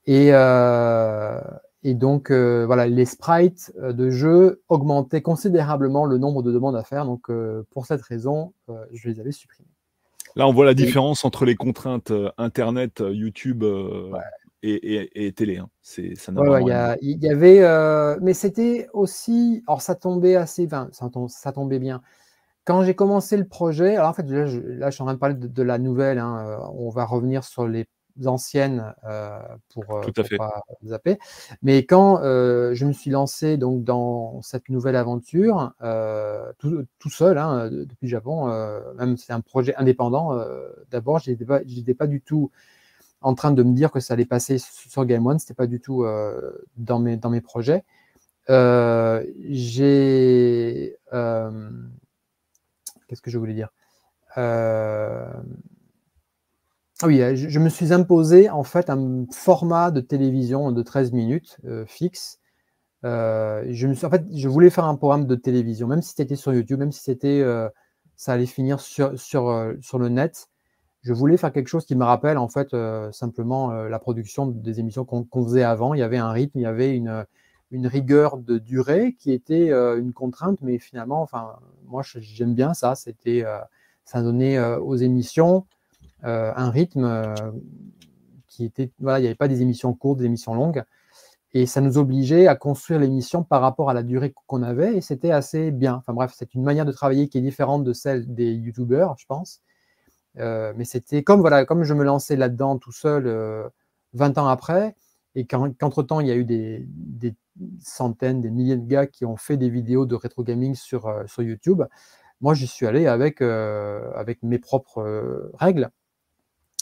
Et, 0.06 0.28
euh, 0.32 1.40
donc, 1.84 2.30
voilà, 2.30 2.86
les 2.86 3.04
sprites 3.04 3.72
de 3.76 4.10
jeu 4.10 4.62
augmentaient 4.68 5.20
considérablement 5.20 6.06
le 6.06 6.16
nombre 6.16 6.42
de 6.42 6.50
demandes 6.50 6.76
à 6.76 6.82
faire. 6.82 7.04
Donc, 7.04 7.30
pour 7.70 7.84
cette 7.84 8.00
raison, 8.00 8.54
je 8.92 9.08
les 9.10 9.20
avais 9.20 9.32
supprimés. 9.32 9.68
Là, 10.34 10.48
on 10.48 10.52
voit 10.52 10.64
la 10.64 10.74
différence 10.74 11.26
entre 11.26 11.44
les 11.44 11.56
contraintes 11.56 12.10
Internet, 12.38 13.02
YouTube 13.06 13.64
et, 14.62 15.32
télé. 15.36 15.58
Hein. 15.58 15.68
C'est, 15.82 16.14
ça 16.16 16.32
il 17.02 17.18
y, 17.22 17.28
avait, 17.28 18.18
mais 18.22 18.32
c'était 18.32 18.88
aussi, 18.94 19.62
alors 19.66 19.82
ça 19.82 19.94
tombait 19.94 20.36
assez, 20.36 20.64
enfin, 20.64 20.88
ça 21.28 21.52
tombait 21.52 21.78
bien 21.78 22.00
quand 22.64 22.82
j'ai 22.82 22.94
commencé 22.94 23.36
le 23.36 23.46
projet, 23.46 23.96
alors 23.96 24.08
en 24.08 24.14
fait, 24.14 24.26
là, 24.28 24.46
je, 24.46 24.58
suis 24.90 25.02
en 25.02 25.06
train 25.06 25.14
de 25.14 25.18
parler 25.18 25.34
de, 25.34 25.62
la 25.62 25.78
nouvelle. 25.78 26.18
Hein, 26.18 26.44
euh, 26.46 26.56
on 26.72 26.88
va 26.88 27.04
revenir 27.04 27.44
sur 27.44 27.68
les 27.68 27.86
anciennes 28.24 28.94
euh, 29.04 29.38
pour, 29.72 29.84
ne 30.00 30.06
euh, 30.06 30.36
pas 30.38 30.62
zapper. 30.84 31.18
Mais 31.62 31.84
quand 31.84 32.20
je 32.22 32.84
me 32.84 32.92
suis 32.92 33.10
lancé 33.10 33.56
donc 33.58 33.84
dans 33.84 34.40
cette 34.42 34.68
nouvelle 34.70 34.96
aventure, 34.96 35.72
tout, 36.58 37.10
seul 37.10 37.38
hein, 37.38 37.68
depuis 37.70 38.06
le 38.06 38.10
Japon, 38.10 38.46
même 38.96 39.16
c'est 39.18 39.32
un 39.32 39.40
projet 39.40 39.74
indépendant. 39.76 40.38
D'abord, 40.90 41.18
je 41.18 41.32
n'étais 41.32 41.94
pas, 41.94 42.06
du 42.06 42.22
tout 42.22 42.50
en 43.20 43.34
train 43.34 43.52
de 43.52 43.62
me 43.62 43.74
dire 43.74 43.90
que 43.90 44.00
ça 44.00 44.14
allait 44.14 44.24
passer 44.24 44.56
sur 44.58 45.04
Game 45.04 45.26
One. 45.26 45.38
C'était 45.38 45.54
pas 45.54 45.66
du 45.66 45.80
tout 45.80 46.06
dans 46.78 46.98
mes 46.98 47.18
dans 47.18 47.30
mes 47.30 47.42
projets. 47.42 47.84
j'ai 49.50 50.96
Qu'est-ce 53.14 53.22
que 53.22 53.30
je 53.30 53.38
voulais 53.38 53.54
dire 53.54 53.68
euh, 54.38 55.32
Oui, 57.04 57.22
euh, 57.22 57.36
je, 57.36 57.60
me 57.60 57.68
suis 57.68 57.92
imposé 57.92 58.50
en 58.50 58.64
fait 58.64 58.90
un 58.90 59.24
format 59.30 59.92
de 59.92 60.00
télévision 60.00 60.72
de 60.72 60.82
13 60.82 61.12
minutes 61.12 61.58
euh, 61.64 61.86
fixe. 61.86 62.40
je 63.04 64.04
en 64.04 64.10
fait, 64.10 64.24
je 64.34 64.48
voulais 64.48 64.70
faire 64.70 64.86
un 64.86 64.96
programme 64.96 65.28
de 65.28 65.36
télévision, 65.36 65.86
même 65.86 66.02
si 66.02 66.12
c'était 66.16 66.34
sur 66.34 66.52
YouTube, 66.52 66.80
même 66.80 66.90
si 66.90 67.02
c'était, 67.02 67.44
ça 68.16 68.32
allait 68.32 68.46
finir 68.46 68.80
sur, 68.80 69.16
sur, 69.16 69.72
sur 69.80 70.00
le 70.00 70.08
net. 70.08 70.48
Je 71.02 71.12
voulais 71.12 71.36
faire 71.36 71.52
quelque 71.52 71.68
chose 71.68 71.86
qui 71.86 71.94
me 71.94 72.04
rappelle 72.04 72.36
en 72.36 72.48
fait 72.48 72.74
simplement 73.12 73.70
la 73.70 73.98
production 74.00 74.46
des 74.46 74.80
émissions 74.80 75.04
qu'on 75.04 75.44
faisait 75.44 75.62
avant. 75.62 75.94
Il 75.94 76.00
y 76.00 76.02
avait 76.02 76.18
un 76.18 76.32
rythme, 76.32 76.58
il 76.58 76.62
y 76.62 76.66
avait 76.66 76.96
une, 76.96 77.24
une 77.70 77.86
rigueur 77.86 78.38
de 78.38 78.58
durée 78.58 79.16
qui 79.18 79.32
était 79.32 79.70
euh, 79.70 79.98
une 79.98 80.12
contrainte, 80.12 80.58
mais 80.62 80.78
finalement, 80.78 81.22
enfin, 81.22 81.56
moi 81.86 82.02
j'aime 82.04 82.54
bien 82.54 82.74
ça. 82.74 82.94
C'était, 82.94 83.44
euh, 83.44 83.58
ça 84.04 84.22
donnait 84.22 84.56
euh, 84.56 84.78
aux 84.78 84.96
émissions 84.96 85.66
un 86.26 86.70
rythme 86.70 87.34
qui 88.48 88.64
était, 88.64 88.90
voilà, 88.98 89.18
il 89.18 89.22
n'y 89.22 89.28
avait 89.28 89.34
pas 89.34 89.48
des 89.48 89.60
émissions 89.60 89.92
courtes, 89.92 90.20
des 90.20 90.24
émissions 90.24 90.54
longues, 90.54 90.82
et 91.52 91.66
ça 91.66 91.82
nous 91.82 91.98
obligeait 91.98 92.46
à 92.46 92.56
construire 92.56 92.98
l'émission 92.98 93.44
par 93.44 93.60
rapport 93.60 93.90
à 93.90 93.94
la 93.94 94.02
durée 94.02 94.32
qu'on 94.46 94.62
avait, 94.62 94.96
et 94.96 95.02
c'était 95.02 95.32
assez 95.32 95.70
bien. 95.70 95.96
Enfin 95.96 96.14
bref, 96.14 96.32
c'est 96.34 96.54
une 96.54 96.62
manière 96.62 96.86
de 96.86 96.92
travailler 96.92 97.28
qui 97.28 97.36
est 97.36 97.42
différente 97.42 97.84
de 97.84 97.92
celle 97.92 98.32
des 98.32 98.54
youtubeurs, 98.54 99.16
je 99.18 99.26
pense. 99.26 99.60
mais 100.36 100.84
c'était 100.84 101.22
comme 101.22 101.40
voilà, 101.40 101.66
comme 101.66 101.84
je 101.84 101.92
me 101.92 102.04
lançais 102.04 102.36
là-dedans 102.36 102.78
tout 102.78 102.92
seul 102.92 103.70
20 104.14 104.38
ans 104.38 104.48
après, 104.48 104.94
et 105.34 105.46
qu'entre-temps, 105.46 106.20
il 106.20 106.28
y 106.28 106.30
a 106.30 106.36
eu 106.36 106.44
des, 106.44 106.86
centaines, 107.80 108.40
des 108.40 108.50
milliers 108.50 108.76
de 108.76 108.86
gars 108.86 109.06
qui 109.06 109.24
ont 109.24 109.36
fait 109.36 109.56
des 109.56 109.68
vidéos 109.68 110.06
de 110.06 110.14
rétro 110.14 110.44
gaming 110.44 110.74
sur, 110.74 111.06
euh, 111.06 111.24
sur 111.26 111.42
YouTube. 111.42 111.82
Moi, 112.40 112.54
j'y 112.54 112.66
suis 112.66 112.86
allé 112.86 113.06
avec, 113.06 113.40
euh, 113.40 114.10
avec 114.14 114.42
mes 114.42 114.58
propres 114.58 114.98
euh, 114.98 115.50
règles 115.54 115.90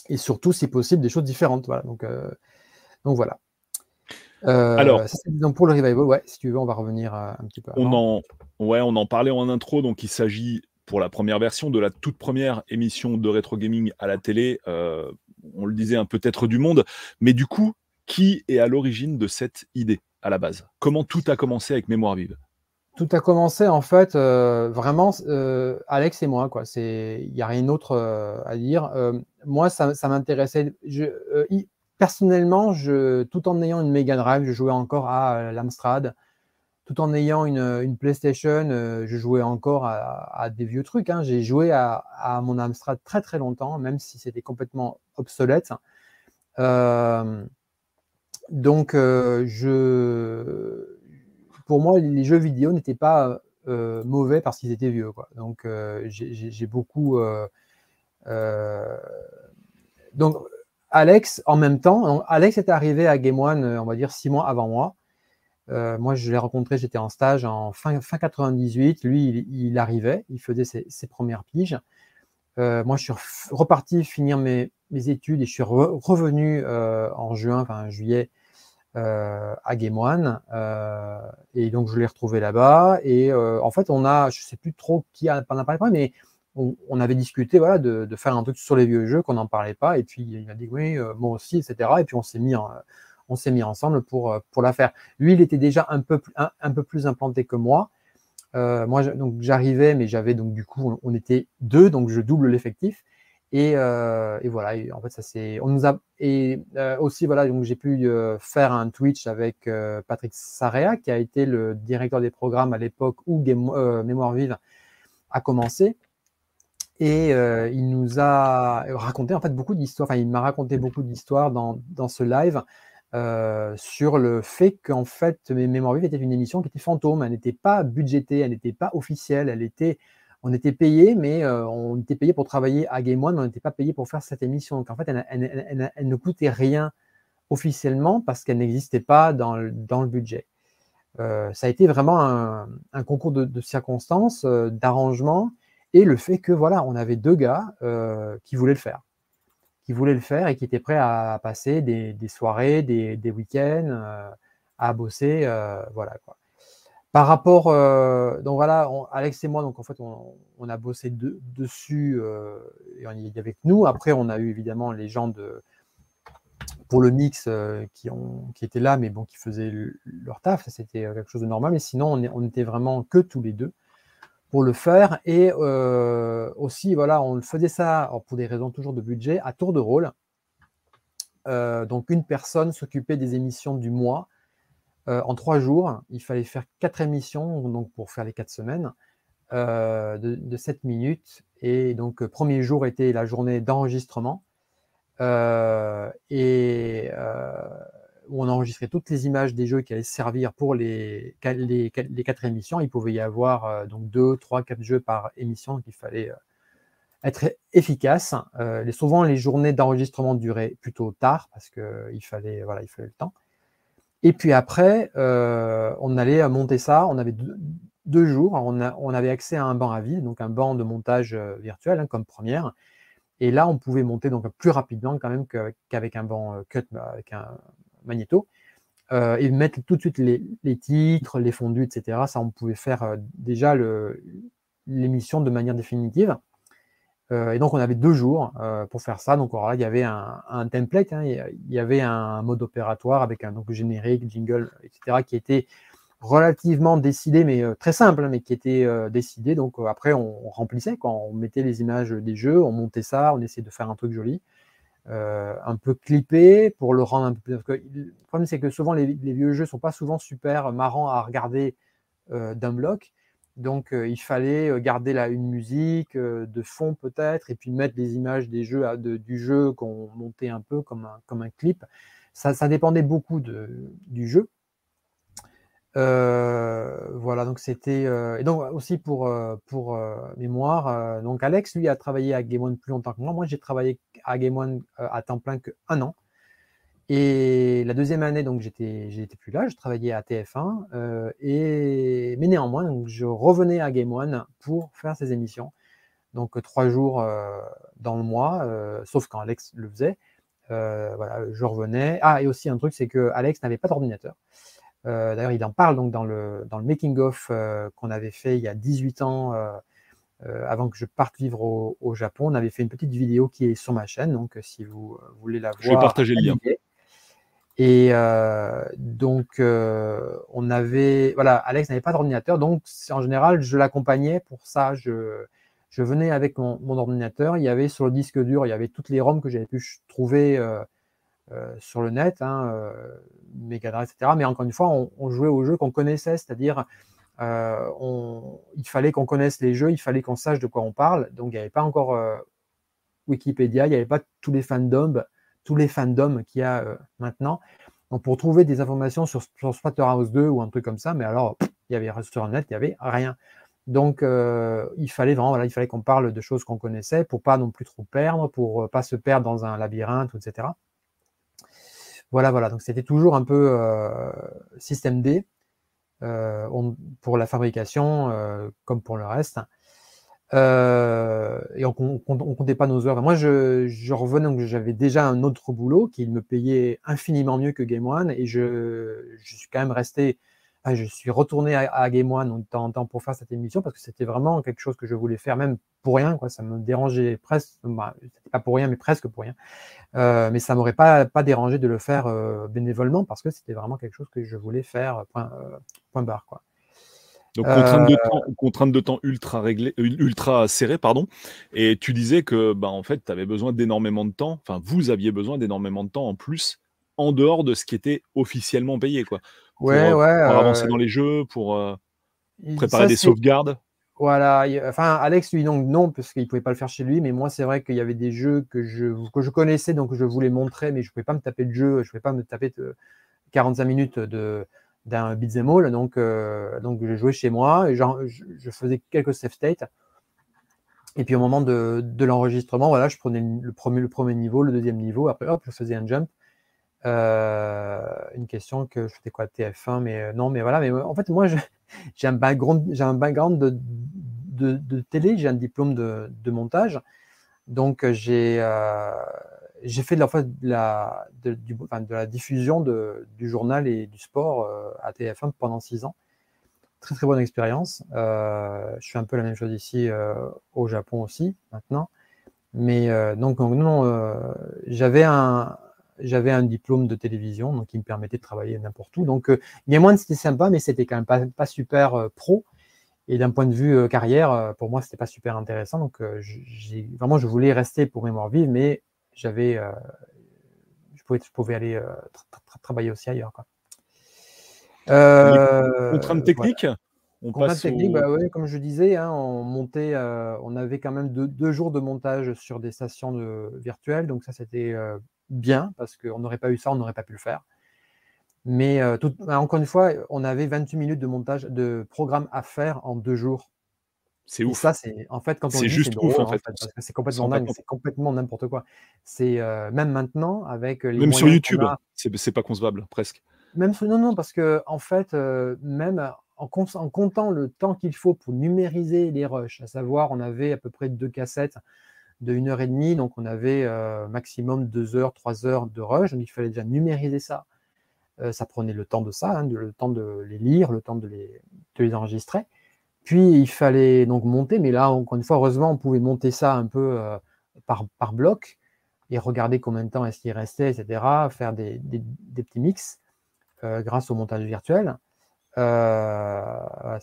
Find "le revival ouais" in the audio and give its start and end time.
5.69-6.23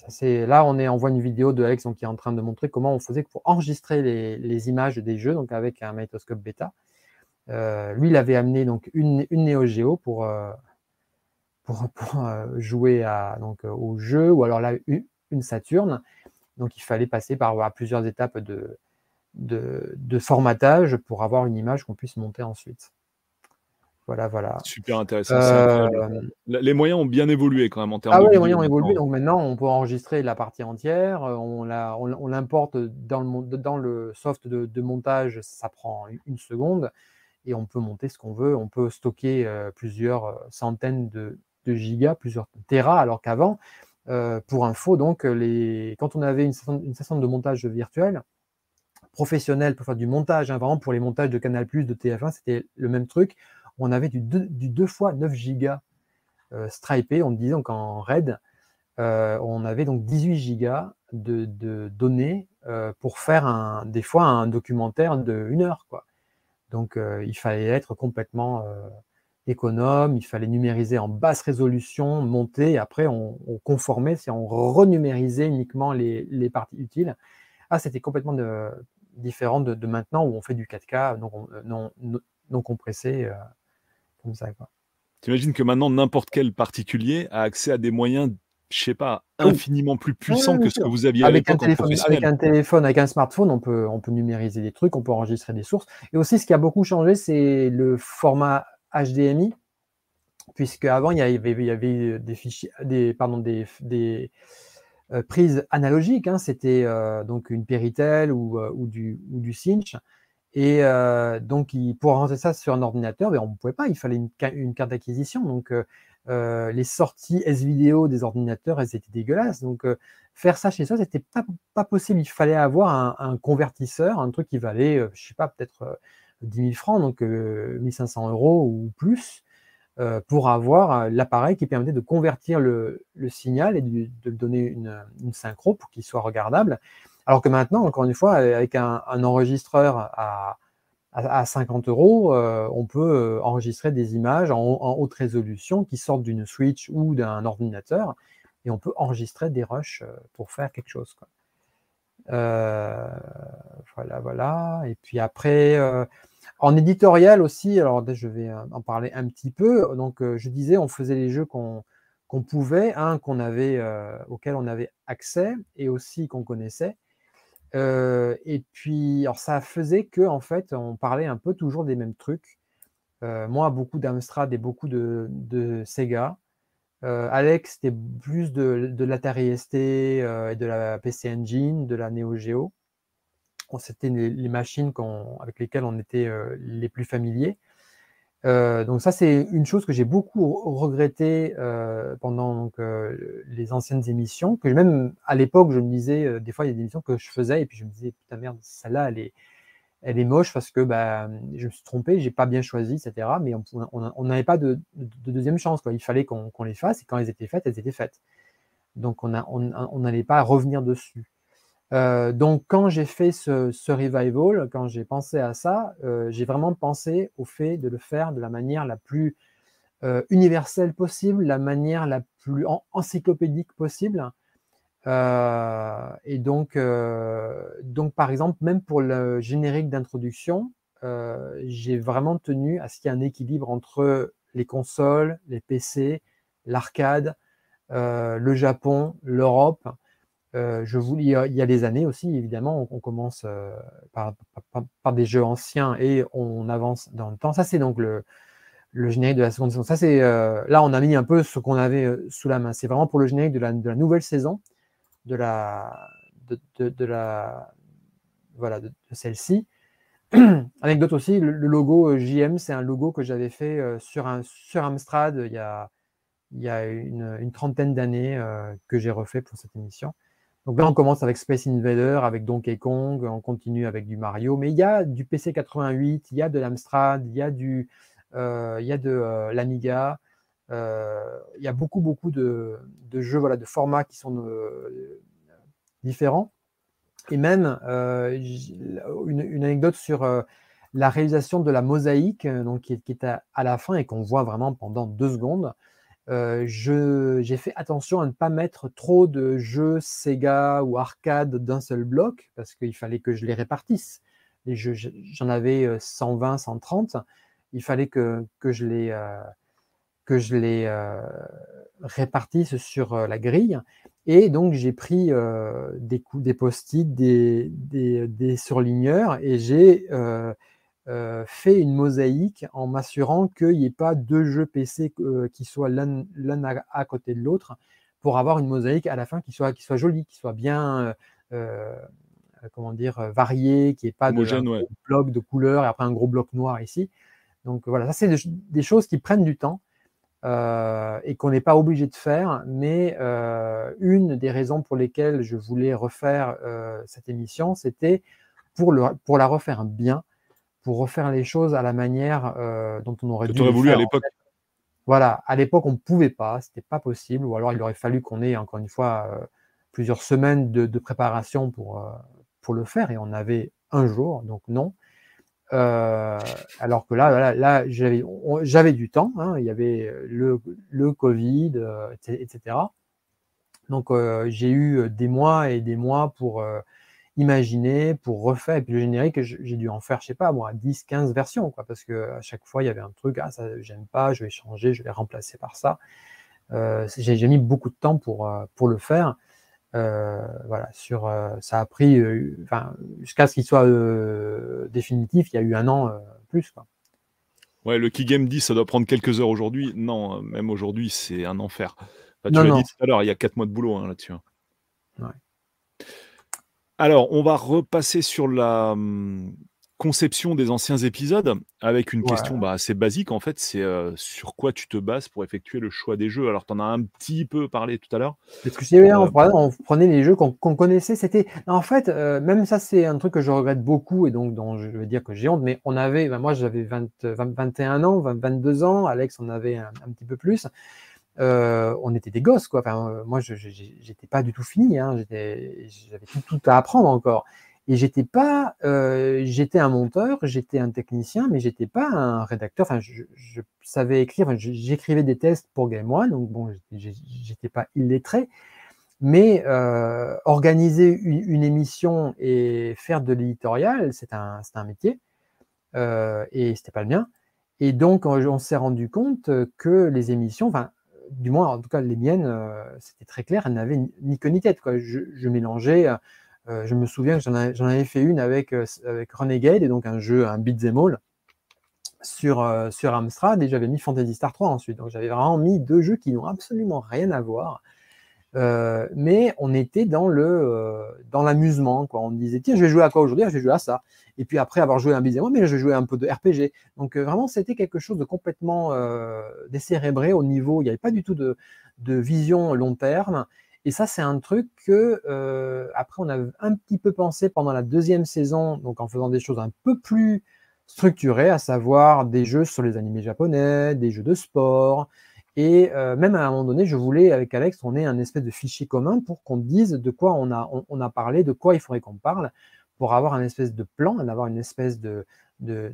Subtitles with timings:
[0.08, 2.70] c'est là, on est envoie une vidéo de Alex qui est en train de montrer
[2.70, 6.72] comment on faisait pour enregistrer les, les images des jeux, donc avec un magnétoscope bêta.
[7.48, 10.26] lui, il avait amené donc une, une Neo Geo pour
[11.96, 14.74] pour, euh, jouer à, donc, euh, au jeu, ou alors là,
[15.42, 16.02] Saturne.
[16.58, 18.78] Donc il fallait passer par plusieurs étapes de,
[19.34, 22.92] de, formatage pour avoir une image qu'on puisse monter ensuite.
[24.08, 24.58] Voilà, voilà.
[24.64, 25.36] Super intéressant.
[25.36, 25.88] Euh,
[26.48, 28.96] les moyens ont bien évolué quand même en termes ah oui, les moyens ont évolué.
[28.96, 31.22] Donc maintenant, on peut enregistrer la partie entière.
[31.22, 36.92] On l'importe on, dans, le, dans le soft de, de, montage, ça prend une seconde.
[37.46, 38.56] Et on peut monter ce qu'on veut.
[38.56, 41.38] On peut stocker plusieurs centaines de,
[41.68, 43.60] de gigas, plusieurs terras, alors qu'avant,
[44.10, 45.96] euh, pour info, donc, les...
[46.00, 48.24] quand on avait une station, de montage virtuel,
[49.12, 52.66] professionnel pour faire du montage, hein, vraiment pour les montages de Canal+, de TF1, c'était
[52.76, 53.36] le même truc.
[53.78, 55.82] On avait du 2, du 2 fois 9 gigas
[56.54, 58.40] euh, stripé, on disait donc en RAID,
[59.00, 61.46] euh, on avait donc 18 gigas de,
[61.90, 62.48] données
[63.00, 65.86] pour faire un, des fois un documentaire de une heure.
[65.90, 66.06] Quoi.
[66.72, 68.64] Donc il fallait être complètement
[69.48, 75.48] économe, il fallait numériser en basse résolution, monter, et après on, conformait, c'est on renumérisait
[75.48, 77.16] uniquement les, parties utiles.
[77.70, 78.36] Ah, c'était complètement
[79.14, 81.92] différent de, maintenant où on fait du 4K non,
[82.50, 83.34] non, compressé, euh,
[84.24, 84.48] comme ça.
[85.22, 88.32] Tu imagines que maintenant n'importe quel particulier a accès à des moyens
[88.70, 92.24] je sais pas, infiniment plus puissants que ce que vous aviez avec un téléphone, Avec
[92.24, 95.54] un téléphone, avec un smartphone, on peut, on peut numériser des trucs, on peut enregistrer
[95.54, 95.88] des sources.
[96.14, 99.54] Et aussi, ce qui a beaucoup changé, c'est le format HDMI,
[100.56, 101.40] puisque avant il y avait,
[103.82, 104.32] des
[105.12, 106.28] euh, prises analogiques.
[106.28, 109.96] Hein, C'était euh, donc une Péritel ou, euh, du, Cinch.
[110.54, 110.82] Et
[111.42, 114.74] donc, pour rentrer ça sur un ordinateur, ben, on ne pouvait pas, il fallait une,
[114.74, 115.44] carte d'acquisition.
[115.44, 115.72] Donc,
[116.28, 119.62] les sorties S-Vidéo des ordinateurs, elles étaient dégueulasses.
[119.62, 119.86] Donc,
[120.34, 122.20] faire ça chez soi, c'était pas, pas possible.
[122.20, 126.00] Il fallait avoir un, convertisseur, un truc qui valait, je sais pas, peut-être
[126.42, 129.44] 10 000 francs, donc 1500 euh, euros ou plus,
[130.00, 135.04] euh, pour avoir euh, l'appareil qui permettait de convertir le, signal et de, donner une,
[135.34, 136.80] synchro pour qu'il soit regardable.
[137.26, 140.58] Alors que maintenant, encore une fois, avec un, enregistreur à,
[141.12, 146.90] à, 50 euros, on peut enregistrer des images en, haute résolution qui sortent d'une Switch
[146.92, 148.16] ou d'un ordinateur
[148.66, 151.16] et on peut enregistrer des rushs pour faire quelque chose.
[152.26, 154.82] Voilà, voilà.
[154.88, 155.78] Et puis après,
[156.60, 159.96] en éditorial aussi, alors je vais en parler un petit peu.
[159.96, 161.84] Donc, je disais, on faisait les jeux qu'on
[162.48, 163.82] pouvait, hein, qu'on avait,
[164.28, 166.98] auxquels on avait accès et aussi qu'on connaissait.
[167.74, 172.60] et puis, ça faisait que en fait, on parlait un peu toujours des mêmes trucs.
[173.22, 176.38] moi, beaucoup d'Amstrad et beaucoup de, Sega.
[177.02, 182.36] Alex, c'était plus de, de l'Atari ST et de la PC Engine, de la Neo
[182.36, 182.74] Geo.
[183.78, 184.92] C'était les, machines
[185.40, 186.30] avec lesquelles on était
[186.60, 187.58] les plus familiers.
[188.46, 194.08] Euh, donc ça, c'est une chose que j'ai beaucoup regretté euh, pendant euh, les anciennes
[194.08, 197.02] émissions, que même à l'époque, je me disais, des fois, il y a des émissions
[197.02, 199.34] que je faisais, et puis je me disais, putain merde, celle-là, elle est,
[200.04, 203.28] elle est moche parce que bah, je me suis trompé, j'ai pas bien choisi, etc.
[203.42, 203.54] Mais
[203.92, 205.82] on n'avait pas de, deuxième chance.
[205.82, 205.94] Quoi.
[205.94, 208.22] Il fallait qu'on les fasse, et quand elles étaient faites, elles étaient faites.
[208.96, 211.26] Donc on n'allait pas revenir dessus.
[211.92, 216.74] Euh, donc, quand j'ai fait ce, revival, quand j'ai pensé à ça, euh, j'ai vraiment
[216.74, 219.36] pensé au fait de le faire de la manière la plus
[220.04, 224.32] euh, universelle possible, la manière la plus encyclopédique possible.
[225.06, 226.78] et donc,
[227.84, 230.72] donc, par exemple, même pour le générique d'introduction,
[231.02, 236.22] j'ai vraiment tenu à ce qu'il y ait un équilibre entre les consoles, les PC,
[236.66, 237.36] l'arcade,
[237.90, 239.88] le Japon, l'Europe.
[240.56, 243.72] Euh, je vous, il, y a, des années aussi, évidemment, on, commence euh,
[244.14, 247.54] par, des jeux anciens et on avance dans le temps.
[247.54, 248.24] Ça, c'est donc le,
[248.94, 249.84] générique de la seconde saison.
[249.84, 252.74] Ça, c'est, euh, là, on a mis un peu ce qu'on avait sous la main.
[252.74, 254.60] C'est vraiment pour le générique de la, nouvelle saison,
[255.26, 256.10] de la,
[256.80, 257.74] de, la,
[258.56, 259.68] voilà, de, celle-ci.
[260.82, 265.44] Anecdote aussi, le, logo JM, c'est un logo que j'avais fait sur, un, sur Amstrad
[265.46, 265.90] il y a,
[266.52, 268.40] il y a une, une trentaine d'années
[268.88, 270.14] que j'ai refait pour cette émission.
[270.70, 274.56] Donc là, on commence avec Space Invader, avec Donkey Kong, on continue avec du Mario,
[274.56, 277.50] mais il y a du PC 88, il y a de l'Amstrad, il y a
[277.50, 277.90] du,
[278.36, 280.20] euh, il y a de euh, l'Amiga,
[280.70, 282.78] euh, il y a beaucoup beaucoup de,
[283.12, 284.46] jeux, voilà, de formats qui sont
[286.04, 286.52] différents.
[287.32, 290.24] Et même une, anecdote sur
[290.94, 294.44] la réalisation de la mosaïque, donc qui est, à, à, la fin et qu'on voit
[294.44, 295.74] vraiment pendant deux secondes.
[296.30, 301.82] Euh, j'ai fait attention à ne pas mettre trop de jeux Sega ou arcade d'un
[301.82, 304.22] seul bloc parce qu'il fallait que je les répartisse.
[304.66, 307.18] Les j'en avais 120, euh, 130.
[307.74, 309.42] Il fallait que, que je les, euh,
[310.26, 310.88] que je les
[312.02, 313.80] répartisse sur la grille.
[314.28, 315.32] Et donc, j'ai pris
[315.98, 320.08] des, des post-it, des, des, des, surligneurs et j'ai
[321.10, 325.66] euh, fait une mosaïque en m'assurant qu'il n'y ait pas deux jeux PC euh, qui
[325.66, 326.26] soient l'un
[326.92, 327.78] à, côté de l'autre
[328.22, 331.16] pour avoir une mosaïque à la fin qui soit, qui soit jolie, qui soit bien
[331.52, 331.96] euh,
[332.74, 336.54] comment dire, variée, qui n'ait pas de bloc de couleurs et après un gros bloc
[336.54, 337.10] noir ici.
[337.66, 339.82] Donc voilà, ça c'est des, choses qui prennent du temps
[340.44, 342.64] et qu'on n'est pas obligé de faire.
[342.68, 343.18] Mais
[344.00, 346.56] une des raisons pour lesquelles je voulais refaire
[347.08, 348.22] cette émission, c'était
[348.76, 348.94] pour,
[349.26, 350.24] pour la refaire bien
[350.90, 353.62] pour refaire les choses à la manière euh, dont on aurait dû.
[353.62, 354.24] voulu à l'époque.
[355.06, 358.24] Voilà, à l'époque on ne pouvait pas, c'était pas possible, ou alors il aurait fallu
[358.24, 359.46] qu'on ait encore une fois euh,
[359.92, 362.10] plusieurs semaines de, préparation pour, euh,
[362.62, 364.96] pour le faire, et on avait un jour, donc non.
[365.70, 371.74] alors que là, là, j'avais du temps, hein, il y avait le, le Covid,
[372.28, 372.78] etc.
[373.90, 374.10] Donc
[374.48, 376.64] j'ai eu des mois et des mois pour
[377.40, 378.76] imaginer, pour refaire.
[378.76, 381.72] Et puis le générique, j'ai dû en faire, je sais pas, moi, 10, 15 versions,
[381.72, 384.34] quoi, parce que à chaque fois, il y avait un truc, ah, ça, j'aime pas,
[384.34, 386.00] je vais changer, je vais remplacer par ça.
[386.72, 389.36] Euh, j'ai mis beaucoup de temps pour, euh, pour le faire.
[389.96, 392.22] Euh, voilà, sur, ça a pris,
[392.64, 393.88] enfin, jusqu'à ce qu'il soit
[394.90, 396.12] définitif, il y a eu un an
[396.50, 396.86] plus, quoi.
[397.86, 399.94] Ouais, le Keygame 10, ça doit prendre quelques heures aujourd'hui.
[399.96, 401.96] Non, même aujourd'hui, c'est un enfer.
[402.46, 404.34] tu l'as dit tout à l'heure, il y a 4 mois de boulot hein, là-dessus.
[404.34, 404.42] Hein.
[405.20, 406.06] Ouais.
[407.02, 409.54] Alors, on va repasser sur la hum,
[409.98, 414.56] conception des anciens épisodes avec une question bah, assez basique en fait, c'est euh, sur
[414.58, 416.50] quoi tu te bases pour effectuer le choix des jeux.
[416.50, 418.36] Alors, tu en as un petit peu parlé tout à l'heure.
[418.64, 422.80] Parce que euh, on, prenait les jeux qu'on connaissait, c'était en fait, euh, même ça
[422.80, 425.48] c'est un truc que je regrette beaucoup et donc dont je veux dire que j'ai
[425.48, 430.12] honte, mais on avait, ben, moi j'avais 21 ans, 22 ans, Alex en avait un
[430.14, 430.68] petit peu plus.
[431.40, 432.82] Euh, on était des gosses, quoi.
[432.82, 435.00] Enfin, euh, moi, je n'étais pas du tout fini.
[435.00, 435.18] Hein.
[435.30, 435.80] J'avais
[436.48, 437.46] tout, à apprendre encore.
[437.88, 442.86] Et j'étais pas, euh, j'étais un monteur, j'étais un technicien, mais j'étais pas un rédacteur.
[442.86, 443.24] Enfin, je,
[443.82, 448.48] savais écrire, j'écrivais des tests pour Game One, donc bon, j'étais pas illettré.
[449.22, 449.66] Mais
[450.46, 455.20] organiser une, émission et faire de l'éditorial, c'est un, un métier,
[455.96, 457.28] euh, et c'était pas le mien.
[457.80, 460.92] Et donc, on, s'est rendu compte que les émissions, enfin,
[461.32, 464.50] du moins, en tout cas, les miennes, euh, c'était très clair, elles n'avaient ni queue
[464.50, 464.80] ni tête.
[464.98, 466.08] Je, mélangeais
[466.70, 470.06] euh, je me souviens que j'en avais, fait une avec, euh, avec Renegade, et donc
[470.06, 471.20] un jeu, un beat'em all,
[472.22, 474.98] sur, euh, sur Amstrad, et j'avais mis Fantasy Star 3 ensuite.
[474.98, 477.82] Donc j'avais vraiment mis deux jeux qui n'ont absolument rien à voir.
[478.54, 482.22] Mais on était dans le dans l'amusement quoi.
[482.22, 483.46] On disait tiens je vais jouer à quoi aujourd'hui?
[483.46, 484.04] Ah, Je vais jouer à ça.
[484.38, 486.28] Et puis après avoir joué un beat'em all, mais je vais jouer un peu de
[486.28, 486.72] RPG.
[486.98, 488.92] Donc vraiment c'était quelque chose de complètement
[489.70, 490.82] décérébré au niveau.
[490.82, 491.58] Il n'y avait pas du tout de,
[492.00, 493.46] de vision long terme.
[493.86, 497.72] Et ça, c'est un truc que, euh, après, on a un petit peu pensé pendant
[497.72, 500.44] la deuxième saison, donc en faisant des choses un peu plus
[500.88, 505.08] structurées, à savoir des jeux sur les animés japonais, des jeux de sport.
[505.56, 508.44] Et euh, même à un moment donné, je voulais, avec Alex, qu'on ait un espèce
[508.44, 511.76] de fichier commun pour qu'on dise de quoi on a, on, a parlé, de quoi
[511.76, 512.52] il faudrait qu'on parle,
[512.98, 515.26] pour avoir un espèce de plan, avoir une espèce de,
[515.60, 515.92] de,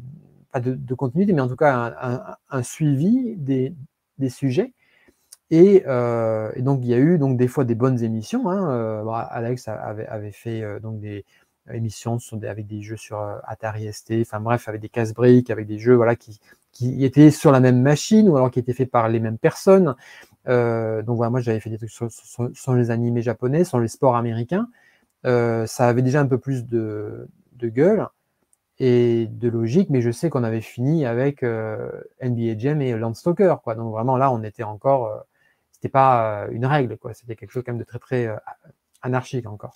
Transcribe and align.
pas 0.51 0.59
de, 0.59 0.95
continuité, 0.95 1.33
mais 1.33 1.41
en 1.41 1.47
tout 1.47 1.55
cas 1.55 2.37
un, 2.49 2.63
suivi 2.63 3.35
des, 3.37 3.73
des 4.17 4.29
sujets. 4.29 4.73
Euh, 5.53 6.51
et, 6.55 6.61
donc, 6.61 6.79
il 6.83 6.87
y 6.87 6.93
a 6.93 6.97
eu 6.97 7.17
donc 7.17 7.37
des 7.37 7.47
fois 7.47 7.65
des 7.65 7.75
bonnes 7.75 8.03
émissions. 8.03 8.49
Hein, 8.49 8.69
euh, 8.71 9.03
bah, 9.03 9.19
Alex 9.19 9.67
avait, 9.67 10.31
fait 10.31 10.61
euh, 10.61 10.79
donc 10.79 10.99
des 10.99 11.25
émissions 11.71 12.17
avec 12.43 12.67
des 12.67 12.81
jeux 12.81 12.97
sur 12.97 13.19
Atari 13.45 13.91
ST, 13.91 14.13
enfin 14.21 14.39
bref, 14.39 14.67
avec 14.67 14.81
des 14.81 14.89
casse-briques, 14.89 15.49
avec 15.49 15.67
des 15.67 15.79
jeux 15.79 15.95
voilà, 15.95 16.15
qui, 16.15 16.39
qui, 16.75 17.03
étaient 17.03 17.31
sur 17.31 17.51
la 17.51 17.59
même 17.59 17.81
machine 17.81 18.29
ou 18.29 18.37
alors 18.37 18.51
qui 18.51 18.59
étaient 18.59 18.73
faits 18.73 18.91
par 18.91 19.09
les 19.09 19.19
mêmes 19.19 19.39
personnes. 19.39 19.95
donc 20.45 21.15
voilà, 21.17 21.29
moi 21.31 21.39
j'avais 21.39 21.59
fait 21.59 21.71
des 21.71 21.77
trucs 21.77 21.91
sur, 21.91 22.73
les 22.75 22.91
animés 22.91 23.23
japonais, 23.23 23.63
sur 23.63 23.79
les 23.79 23.87
sports 23.87 24.15
américains. 24.15 24.67
ça 25.23 25.87
avait 25.87 26.03
déjà 26.03 26.21
un 26.21 26.27
peu 26.27 26.37
plus 26.37 26.65
de, 26.65 27.27
gueule 27.63 28.07
et 28.79 29.27
de 29.31 29.49
logique, 29.49 29.89
mais 29.89 30.01
je 30.01 30.11
sais 30.11 30.29
qu'on 30.29 30.43
avait 30.43 30.61
fini 30.61 31.05
avec 31.05 31.43
NBA 31.43 32.57
Jam 32.57 32.81
et 32.81 32.91
Landstalker. 32.93 33.55
Quoi. 33.63 33.75
Donc 33.75 33.91
vraiment 33.91 34.17
là, 34.17 34.31
on 34.31 34.43
était 34.43 34.63
encore 34.63 35.25
c'était 35.75 35.91
pas 35.91 36.45
euh, 36.45 36.47
une 36.51 36.65
règle, 36.65 36.97
quoi. 36.97 37.13
C'était 37.13 37.35
quelque 37.35 37.51
chose 37.51 37.63
quand 37.65 37.73
même 37.73 37.79
de 37.79 37.83
très 37.83 37.99
très 37.99 38.27
euh, 38.27 38.37
anarchique 39.01 39.45
encore. 39.45 39.75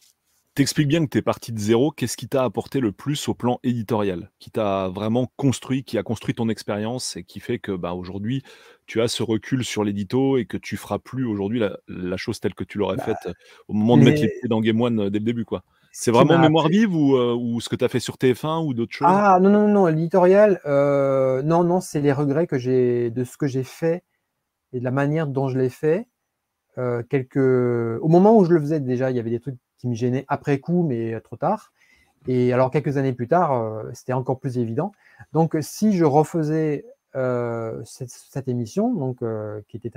T'expliques 0.60 0.90
bien 0.90 1.06
que 1.06 1.10
tu 1.10 1.18
es 1.20 1.22
parti 1.22 1.54
de 1.54 1.58
zéro. 1.58 1.90
Qu'est-ce 1.90 2.18
qui 2.18 2.28
t'a 2.28 2.44
apporté 2.44 2.82
le 2.82 2.92
plus 2.92 3.30
au 3.30 3.34
plan 3.34 3.62
éditorial 3.64 4.30
Qui 4.40 4.52
t'a 4.52 4.90
vraiment 4.90 5.32
construit, 5.38 5.86
qui 5.86 5.98
a 5.98 6.04
construit 6.04 6.36
ton 6.36 6.50
expérience 6.50 7.16
et 7.16 7.24
qui 7.24 7.40
fait 7.40 7.60
que 7.60 7.72
bah, 7.72 7.94
aujourd'hui, 7.94 8.44
tu 8.86 9.00
as 9.00 9.08
ce 9.08 9.24
recul 9.24 9.64
sur 9.64 9.86
l'édito 9.86 10.36
et 10.36 10.44
que 10.44 10.58
tu 10.58 10.76
feras 10.76 11.00
plus 11.00 11.26
aujourd'hui 11.26 11.62
la, 11.88 12.18
chose 12.18 12.42
telle 12.42 12.56
que 12.56 12.66
tu 12.66 12.78
l'aurais 12.78 12.98
bah, 12.98 13.06
faite 13.06 13.28
euh, 13.28 13.34
au 13.70 13.74
moment 13.74 13.96
de 13.96 14.04
mettre 14.04 14.22
les 14.22 14.28
pieds 14.28 14.50
dans 14.50 14.60
Game 14.60 14.82
One 14.82 15.08
dès 15.10 15.20
le 15.20 15.24
début. 15.24 15.46
quoi. 15.46 15.64
C'est 15.94 16.12
vraiment 16.12 16.38
mémoire 16.38 16.68
vive 16.68 16.94
ou, 16.94 17.62
ce 17.62 17.70
que 17.70 17.78
tu 17.78 17.86
as 17.86 17.88
fait 17.88 18.02
sur 18.02 18.16
TF1 18.16 18.66
ou 18.66 18.74
d'autres 18.74 18.92
choses? 18.92 19.08
Ah 19.10 19.40
non, 19.42 19.50
non, 19.50 19.70
non, 19.70 19.86
l'éditorial, 19.86 20.60
non, 20.66 21.64
non, 21.64 21.80
c'est 21.80 22.02
les 22.02 22.12
regrets 22.12 22.48
que 22.48 22.58
j'ai 22.58 23.12
de 23.12 23.24
ce 23.24 23.38
que 23.38 23.48
j'ai 23.48 23.64
fait 23.64 24.04
et 24.74 24.80
de 24.80 24.84
la 24.84 24.92
manière 24.92 25.28
dont 25.28 25.48
je 25.48 25.58
l'ai 25.58 25.70
fait. 25.70 26.10
Euh. 26.80 28.00
Au 28.02 28.08
moment 28.08 28.38
où 28.38 28.46
je 28.46 28.54
le 28.54 28.60
faisais, 28.60 28.80
déjà, 28.80 29.12
il 29.12 29.18
y 29.18 29.20
avait 29.20 29.30
des 29.30 29.40
trucs 29.40 29.58
qui 29.78 29.88
me 29.88 29.96
gênaient 29.96 30.26
après 30.28 30.60
coup, 30.60 30.84
mais 30.84 31.20
trop 31.22 31.36
tard. 31.36 31.72
Et 32.28 32.54
alors, 32.54 32.72
quelques 32.72 32.98
années 32.98 33.14
plus 33.14 33.28
tard, 33.28 33.54
euh, 33.54 33.84
c'était 33.94 34.14
encore 34.14 34.40
plus 34.40 34.58
évident. 34.58 34.92
Donc, 35.34 35.58
si 35.62 35.94
je 35.96 36.06
refaisais 36.06 36.86
euh, 37.16 37.82
cette, 37.86 38.48
émission, 38.48 38.94
donc, 38.94 39.20
qui 39.68 39.78
était 39.78 39.92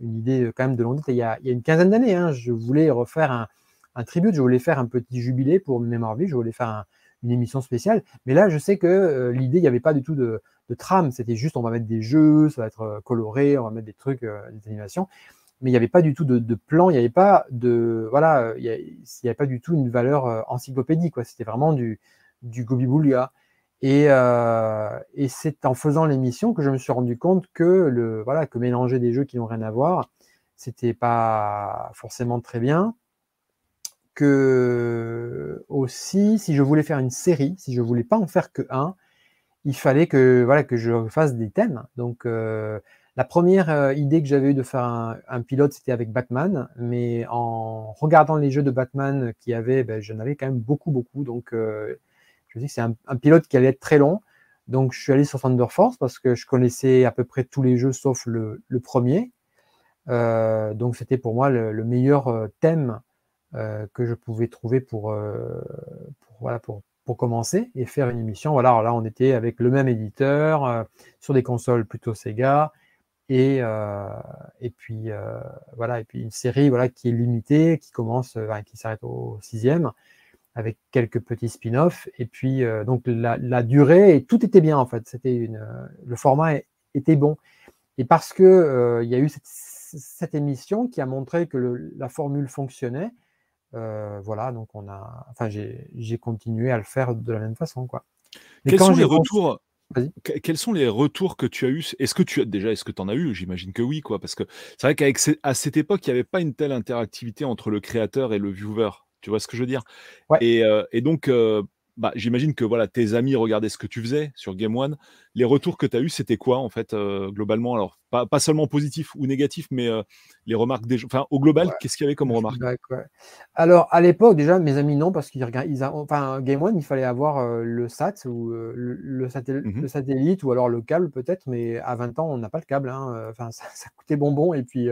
une 0.00 0.18
idée 0.18 0.50
quand 0.54 0.64
même 0.64 0.76
de 0.76 0.82
longue 0.82 0.96
date, 0.96 1.08
il 1.08 1.16
y 1.16 1.22
a, 1.22 1.38
une 1.44 1.62
quinzaine 1.62 1.90
d'années, 1.90 2.14
hein, 2.14 2.32
je 2.32 2.52
voulais 2.52 2.90
refaire 2.90 3.32
un, 3.32 3.48
un 3.94 4.04
tribute, 4.04 4.34
je 4.34 4.40
voulais 4.40 4.58
faire 4.58 4.78
un 4.78 4.86
petit 4.86 5.20
jubilé 5.20 5.58
pour 5.58 5.80
Mémoire 5.80 6.16
Vie, 6.16 6.28
je 6.28 6.34
voulais 6.34 6.52
faire 6.52 6.84
une 7.22 7.30
émission 7.30 7.60
spéciale. 7.60 8.02
Mais 8.26 8.34
là, 8.34 8.48
je 8.48 8.58
sais 8.58 8.78
que 8.78 9.30
l'idée, 9.30 9.58
il 9.58 9.62
n'y 9.62 9.68
avait 9.68 9.80
pas 9.80 9.94
du 9.94 10.02
tout 10.02 10.14
de, 10.14 10.42
de 10.68 10.74
trame. 10.74 11.10
C'était 11.10 11.36
juste, 11.36 11.56
on 11.56 11.62
va 11.62 11.70
mettre 11.70 11.86
des 11.86 12.02
jeux, 12.02 12.48
ça 12.48 12.62
va 12.62 12.66
être 12.66 12.82
euh, 12.82 13.00
coloré, 13.00 13.58
on 13.58 13.64
va 13.64 13.70
mettre 13.70 13.86
des 13.86 13.92
trucs, 13.92 14.22
euh, 14.22 14.40
des 14.52 14.68
animations. 14.68 15.08
Mais 15.60 15.70
il 15.70 15.72
n'y 15.72 15.76
avait 15.76 15.88
pas 15.88 16.02
du 16.02 16.14
tout 16.14 16.24
de, 16.24 16.54
plan, 16.54 16.90
il 16.90 16.94
n'y 16.94 16.98
avait 16.98 17.08
pas 17.08 17.46
de, 17.50 18.06
voilà, 18.10 18.54
il 18.58 18.62
n'y 18.62 19.28
avait, 19.28 19.34
pas 19.34 19.46
du 19.46 19.60
tout 19.60 19.74
une 19.74 19.88
valeur 19.88 20.26
euh, 20.26 20.42
encyclopédique, 20.48 21.14
quoi. 21.14 21.24
C'était 21.24 21.44
vraiment 21.44 21.72
du, 21.72 22.00
du. 22.42 22.66
Et, 23.82 24.04
et 24.06 25.28
c'est 25.28 25.64
en 25.66 25.74
faisant 25.74 26.06
l'émission 26.06 26.54
que 26.54 26.62
je 26.62 26.70
me 26.70 26.78
suis 26.78 26.92
rendu 26.92 27.18
compte 27.18 27.46
que 27.52 27.64
le, 27.64 28.22
voilà, 28.22 28.46
que 28.46 28.58
mélanger 28.58 28.98
des 28.98 29.12
jeux 29.12 29.24
qui 29.24 29.36
n'ont 29.36 29.46
rien 29.46 29.62
à 29.62 29.70
voir, 29.70 30.10
c'était 30.56 30.94
pas 30.94 31.90
forcément 31.94 32.40
très 32.40 32.60
bien. 32.60 32.94
Que 34.14 35.64
aussi, 35.68 36.38
si 36.38 36.54
je 36.54 36.62
voulais 36.62 36.82
faire 36.82 36.98
une 36.98 37.10
série, 37.10 37.54
si 37.58 37.74
je 37.74 37.82
voulais 37.82 38.04
pas 38.04 38.16
en 38.18 38.26
faire 38.26 38.50
que 38.50 38.62
un, 38.70 38.94
il 39.66 39.76
fallait 39.76 40.06
que, 40.06 40.42
voilà, 40.44 40.64
que 40.64 40.76
je 40.76 41.08
fasse 41.08 41.34
des 41.34 41.50
thèmes. 41.50 41.84
Donc, 41.96 42.24
euh, 42.24 42.80
la 43.16 43.24
première 43.24 43.70
euh, 43.70 43.94
idée 43.94 44.22
que 44.22 44.28
j'avais 44.28 44.50
eue 44.50 44.54
de 44.54 44.62
faire 44.62 44.84
un, 44.84 45.42
pilote, 45.42 45.72
c'était 45.72 45.92
avec 45.92 46.12
Batman. 46.12 46.68
Mais 46.76 47.26
en 47.28 47.92
regardant 47.92 48.36
les 48.36 48.50
jeux 48.50 48.62
de 48.62 48.70
Batman 48.70 49.32
qu'il 49.40 49.52
y 49.52 49.54
avait, 49.54 49.84
ben, 49.84 50.00
j'en 50.00 50.18
avais 50.18 50.36
quand 50.36 50.46
même 50.46 50.58
beaucoup, 50.58 50.90
beaucoup. 50.90 51.24
Donc, 51.24 51.52
euh, 51.52 51.96
je 52.48 52.58
me 52.58 52.62
dis 52.62 52.68
que 52.68 52.72
c'est 52.72 52.82
un, 52.82 53.16
pilote 53.16 53.46
qui 53.48 53.56
allait 53.56 53.68
être 53.68 53.80
très 53.80 53.98
long. 53.98 54.20
Donc, 54.68 54.92
je 54.92 55.00
suis 55.00 55.12
allé 55.12 55.24
sur 55.24 55.40
Thunder 55.40 55.66
Force 55.70 55.96
parce 55.96 56.18
que 56.18 56.34
je 56.34 56.46
connaissais 56.46 57.04
à 57.04 57.12
peu 57.12 57.24
près 57.24 57.44
tous 57.44 57.62
les 57.62 57.78
jeux 57.78 57.92
sauf 57.92 58.26
le, 58.26 58.62
premier. 58.82 59.32
donc, 60.08 60.96
c'était 60.96 61.18
pour 61.18 61.34
moi 61.34 61.50
le, 61.50 61.84
meilleur 61.84 62.48
thème 62.60 63.00
que 63.52 64.04
je 64.04 64.14
pouvais 64.14 64.48
trouver 64.48 64.80
pour, 64.80 65.14
pour, 66.20 66.36
voilà, 66.40 66.58
pour, 66.58 66.82
pour 67.06 67.16
commencer 67.16 67.70
et 67.74 67.86
faire 67.86 68.10
une 68.10 68.18
émission. 68.18 68.52
Voilà, 68.52 68.70
alors 68.70 68.82
là, 68.82 68.92
on 68.92 69.04
était 69.04 69.32
avec 69.32 69.60
le 69.60 69.70
même 69.70 69.88
éditeur 69.88 70.64
euh, 70.64 70.84
sur 71.20 71.32
des 71.32 71.42
consoles 71.42 71.86
plutôt 71.86 72.14
Sega 72.14 72.72
et, 73.28 73.58
euh, 73.60 74.08
et 74.60 74.70
puis 74.70 75.10
euh, 75.10 75.40
voilà, 75.76 76.00
et 76.00 76.04
puis 76.04 76.22
une 76.22 76.30
série 76.30 76.68
voilà 76.68 76.88
qui 76.88 77.08
est 77.08 77.12
limitée, 77.12 77.78
qui 77.78 77.90
commence, 77.90 78.38
qui 78.66 78.76
s'arrête 78.76 79.02
au 79.02 79.38
sixième 79.42 79.92
avec 80.54 80.78
quelques 80.90 81.20
petits 81.20 81.50
spin-offs 81.50 82.08
et 82.18 82.26
puis 82.26 82.62
donc 82.86 83.02
la, 83.06 83.36
la, 83.36 83.62
durée 83.62 84.16
et 84.16 84.24
tout 84.24 84.44
était 84.44 84.62
bien 84.62 84.78
en 84.78 84.86
fait. 84.86 85.06
C'était 85.06 85.34
une, 85.34 85.60
le 86.04 86.16
format 86.16 86.54
était 86.94 87.16
bon 87.16 87.36
et 87.98 88.04
parce 88.04 88.32
que 88.32 89.00
il 89.02 89.08
y 89.08 89.14
a 89.14 89.18
eu 89.18 89.28
cette, 89.28 89.42
cette, 89.44 90.34
émission 90.34 90.88
qui 90.88 91.00
a 91.00 91.06
montré 91.06 91.46
que 91.46 91.90
la 91.96 92.08
formule 92.08 92.48
fonctionnait 92.48 93.10
euh, 93.74 94.20
voilà, 94.22 94.52
donc 94.52 94.68
on 94.74 94.88
a, 94.88 95.26
enfin, 95.30 95.48
j'ai 95.48 96.18
continué 96.18 96.70
à 96.70 96.78
le 96.78 96.84
faire 96.84 97.14
de 97.14 97.32
la 97.32 97.38
même 97.38 97.56
façon, 97.56 97.86
quoi. 97.86 98.04
quels 98.66 98.78
sont 98.78 98.94
les 98.94 99.04
retours 99.04 99.60
Quels 100.42 100.58
sont 100.58 100.72
les 100.72 100.88
retours 100.88 101.36
que 101.36 101.46
tu 101.46 101.64
as 101.64 101.68
eu 101.68 101.84
Est-ce 101.98 102.14
que 102.14 102.22
tu 102.22 102.40
as 102.40 102.44
déjà, 102.44 102.72
est-ce 102.72 102.84
que 102.84 102.92
tu 102.92 103.00
en 103.00 103.08
as 103.08 103.14
eu? 103.14 103.34
J'imagine 103.34 103.72
que 103.72 103.82
oui, 103.82 104.00
quoi, 104.00 104.18
parce 104.18 104.34
que 104.34 104.44
c'est 104.78 104.82
vrai 104.82 104.94
qu'à 104.94 105.54
cette 105.54 105.76
époque, 105.76 106.06
il 106.06 106.10
n'y 106.10 106.14
avait 106.14 106.24
pas 106.24 106.40
une 106.40 106.54
telle 106.54 106.72
interactivité 106.72 107.44
entre 107.44 107.70
le 107.70 107.80
créateur 107.80 108.32
et 108.32 108.38
le 108.38 108.50
viewer. 108.50 108.90
Tu 109.20 109.30
vois 109.30 109.40
ce 109.40 109.46
que 109.46 109.56
je 109.56 109.62
veux 109.62 109.66
dire? 109.66 109.82
Et, 110.40 110.64
euh, 110.64 110.84
et, 110.92 111.00
donc, 111.00 111.28
euh, 111.28 111.62
bah, 111.96 112.12
j'imagine 112.16 112.54
que 112.54 112.64
voilà, 112.64 112.88
tes 112.88 113.14
amis 113.14 113.36
regardaient 113.36 113.68
ce 113.68 113.78
que 113.78 113.86
tu 113.86 114.02
faisais 114.02 114.32
sur 114.34 114.54
Game 114.54 114.76
One. 114.76 114.96
Les 115.34 115.44
retours 115.44 115.78
que 115.78 115.86
tu 115.86 115.96
as 115.96 116.00
eu, 116.00 116.08
c'était 116.08 116.36
quoi 116.36 116.58
en 116.58 116.68
fait 116.68 116.94
globalement? 116.94 117.74
Alors, 117.74 117.98
pas, 118.10 118.38
seulement 118.38 118.66
positifs 118.66 119.14
ou 119.16 119.26
négatifs, 119.26 119.66
mais 119.70 119.88
les 120.46 120.54
remarques 120.54 120.86
des 120.86 120.98
gens. 120.98 121.06
Enfin, 121.06 121.26
au 121.30 121.40
global, 121.40 121.72
qu'est-ce 121.80 121.96
qu'il 121.96 122.04
y 122.04 122.08
avait 122.08 122.14
comme 122.14 122.32
remarques? 122.32 122.60
Alors, 123.54 123.88
à 123.90 124.00
l'époque, 124.00 124.36
déjà, 124.36 124.58
mes 124.58 124.76
amis, 124.76 124.96
non, 124.96 125.12
parce 125.12 125.30
qu'ils 125.30 125.46
ils 125.68 125.84
enfin, 125.84 126.40
Game 126.40 126.62
One, 126.62 126.76
il 126.76 126.84
fallait 126.84 127.04
avoir 127.04 127.62
le 127.62 127.88
SAT 127.88 128.26
ou 128.26 128.50
le, 128.50 129.26
mmh 129.26 129.80
le, 129.80 129.88
satellite 129.88 130.42
ou 130.42 130.52
alors 130.52 130.68
le 130.68 130.80
câble 130.80 131.10
peut-être, 131.10 131.46
mais 131.46 131.78
à 131.78 131.94
20 131.94 132.18
ans, 132.18 132.28
on 132.30 132.38
n'a 132.38 132.48
pas 132.48 132.58
le 132.58 132.64
câble. 132.64 132.88
Hein, 132.88 133.28
enfin, 133.30 133.50
ça, 133.50 133.66
coûtait 133.96 134.16
bonbon 134.16 134.54
et 134.54 134.62
puis 134.62 134.88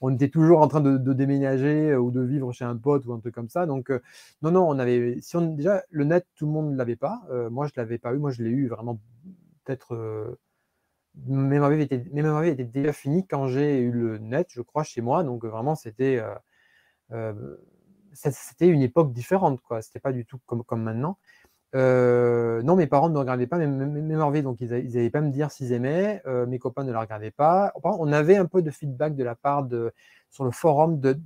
on 0.00 0.14
était 0.14 0.28
toujours 0.28 0.60
en 0.60 0.68
train 0.68 0.80
de, 0.80 1.12
déménager 1.12 1.94
ou 1.94 2.10
de 2.10 2.20
vivre 2.20 2.52
chez 2.52 2.64
un 2.64 2.76
pote 2.76 3.06
ou 3.06 3.12
un 3.12 3.20
truc 3.20 3.34
comme 3.34 3.48
ça. 3.48 3.66
Donc, 3.66 3.90
non, 4.42 4.50
non, 4.50 4.68
on 4.68 4.78
avait. 4.78 5.18
Si 5.20 5.36
on, 5.36 5.54
déjà, 5.54 5.82
le 5.90 6.04
net, 6.04 6.26
tout 6.36 6.46
le 6.46 6.52
monde 6.52 6.72
ne 6.72 6.76
l'avait 6.76 6.96
pas. 6.96 7.22
moi, 7.50 7.66
je 7.66 7.72
ne 7.76 7.82
l'avais 7.82 7.98
pas 7.98 8.12
eu. 8.14 8.18
Moi, 8.18 8.30
je 8.30 8.42
l'ai 8.42 8.50
eu 8.50 8.68
vraiment 8.68 8.98
peut-être 9.64 10.36
mes 11.24 11.58
ma 11.58 11.74
était, 11.74 11.96
était 11.96 12.64
déjà 12.64 12.92
fini 12.92 13.26
quand 13.26 13.48
j'ai 13.48 13.78
eu 13.78 13.90
le 13.90 14.18
net, 14.18 14.48
je 14.50 14.60
crois, 14.60 14.82
chez 14.82 15.00
moi. 15.00 15.24
Donc 15.24 15.44
vraiment, 15.44 15.74
c'était 15.74 16.18
euh, 16.18 16.34
euh, 17.12 17.56
c'était 18.12 18.68
une 18.68 18.82
époque 18.82 19.12
différente, 19.12 19.60
quoi. 19.60 19.82
C'était 19.82 20.00
pas 20.00 20.12
du 20.12 20.24
tout 20.24 20.38
comme, 20.46 20.64
comme 20.64 20.82
maintenant. 20.82 21.18
Euh, 21.74 22.62
non, 22.62 22.76
mes 22.76 22.86
parents 22.86 23.08
ne 23.10 23.18
regardaient 23.18 23.46
pas 23.46 23.58
mes 23.58 24.42
donc 24.42 24.60
ils 24.60 24.70
n'avaient 24.70 25.10
pas 25.10 25.20
me 25.20 25.30
dire 25.30 25.50
s'ils 25.50 25.72
aimaient. 25.72 26.22
mes 26.46 26.58
copains 26.58 26.84
ne 26.84 26.92
la 26.92 27.00
regardaient 27.00 27.30
pas. 27.30 27.72
On 27.82 28.12
avait 28.12 28.36
un 28.36 28.46
peu 28.46 28.62
de 28.62 28.70
feedback 28.70 29.14
de 29.14 29.24
la 29.24 29.34
part 29.34 29.64
de 29.64 29.92
sur 30.30 30.44
le 30.44 30.50
forum 30.50 31.00
de, 31.00 31.18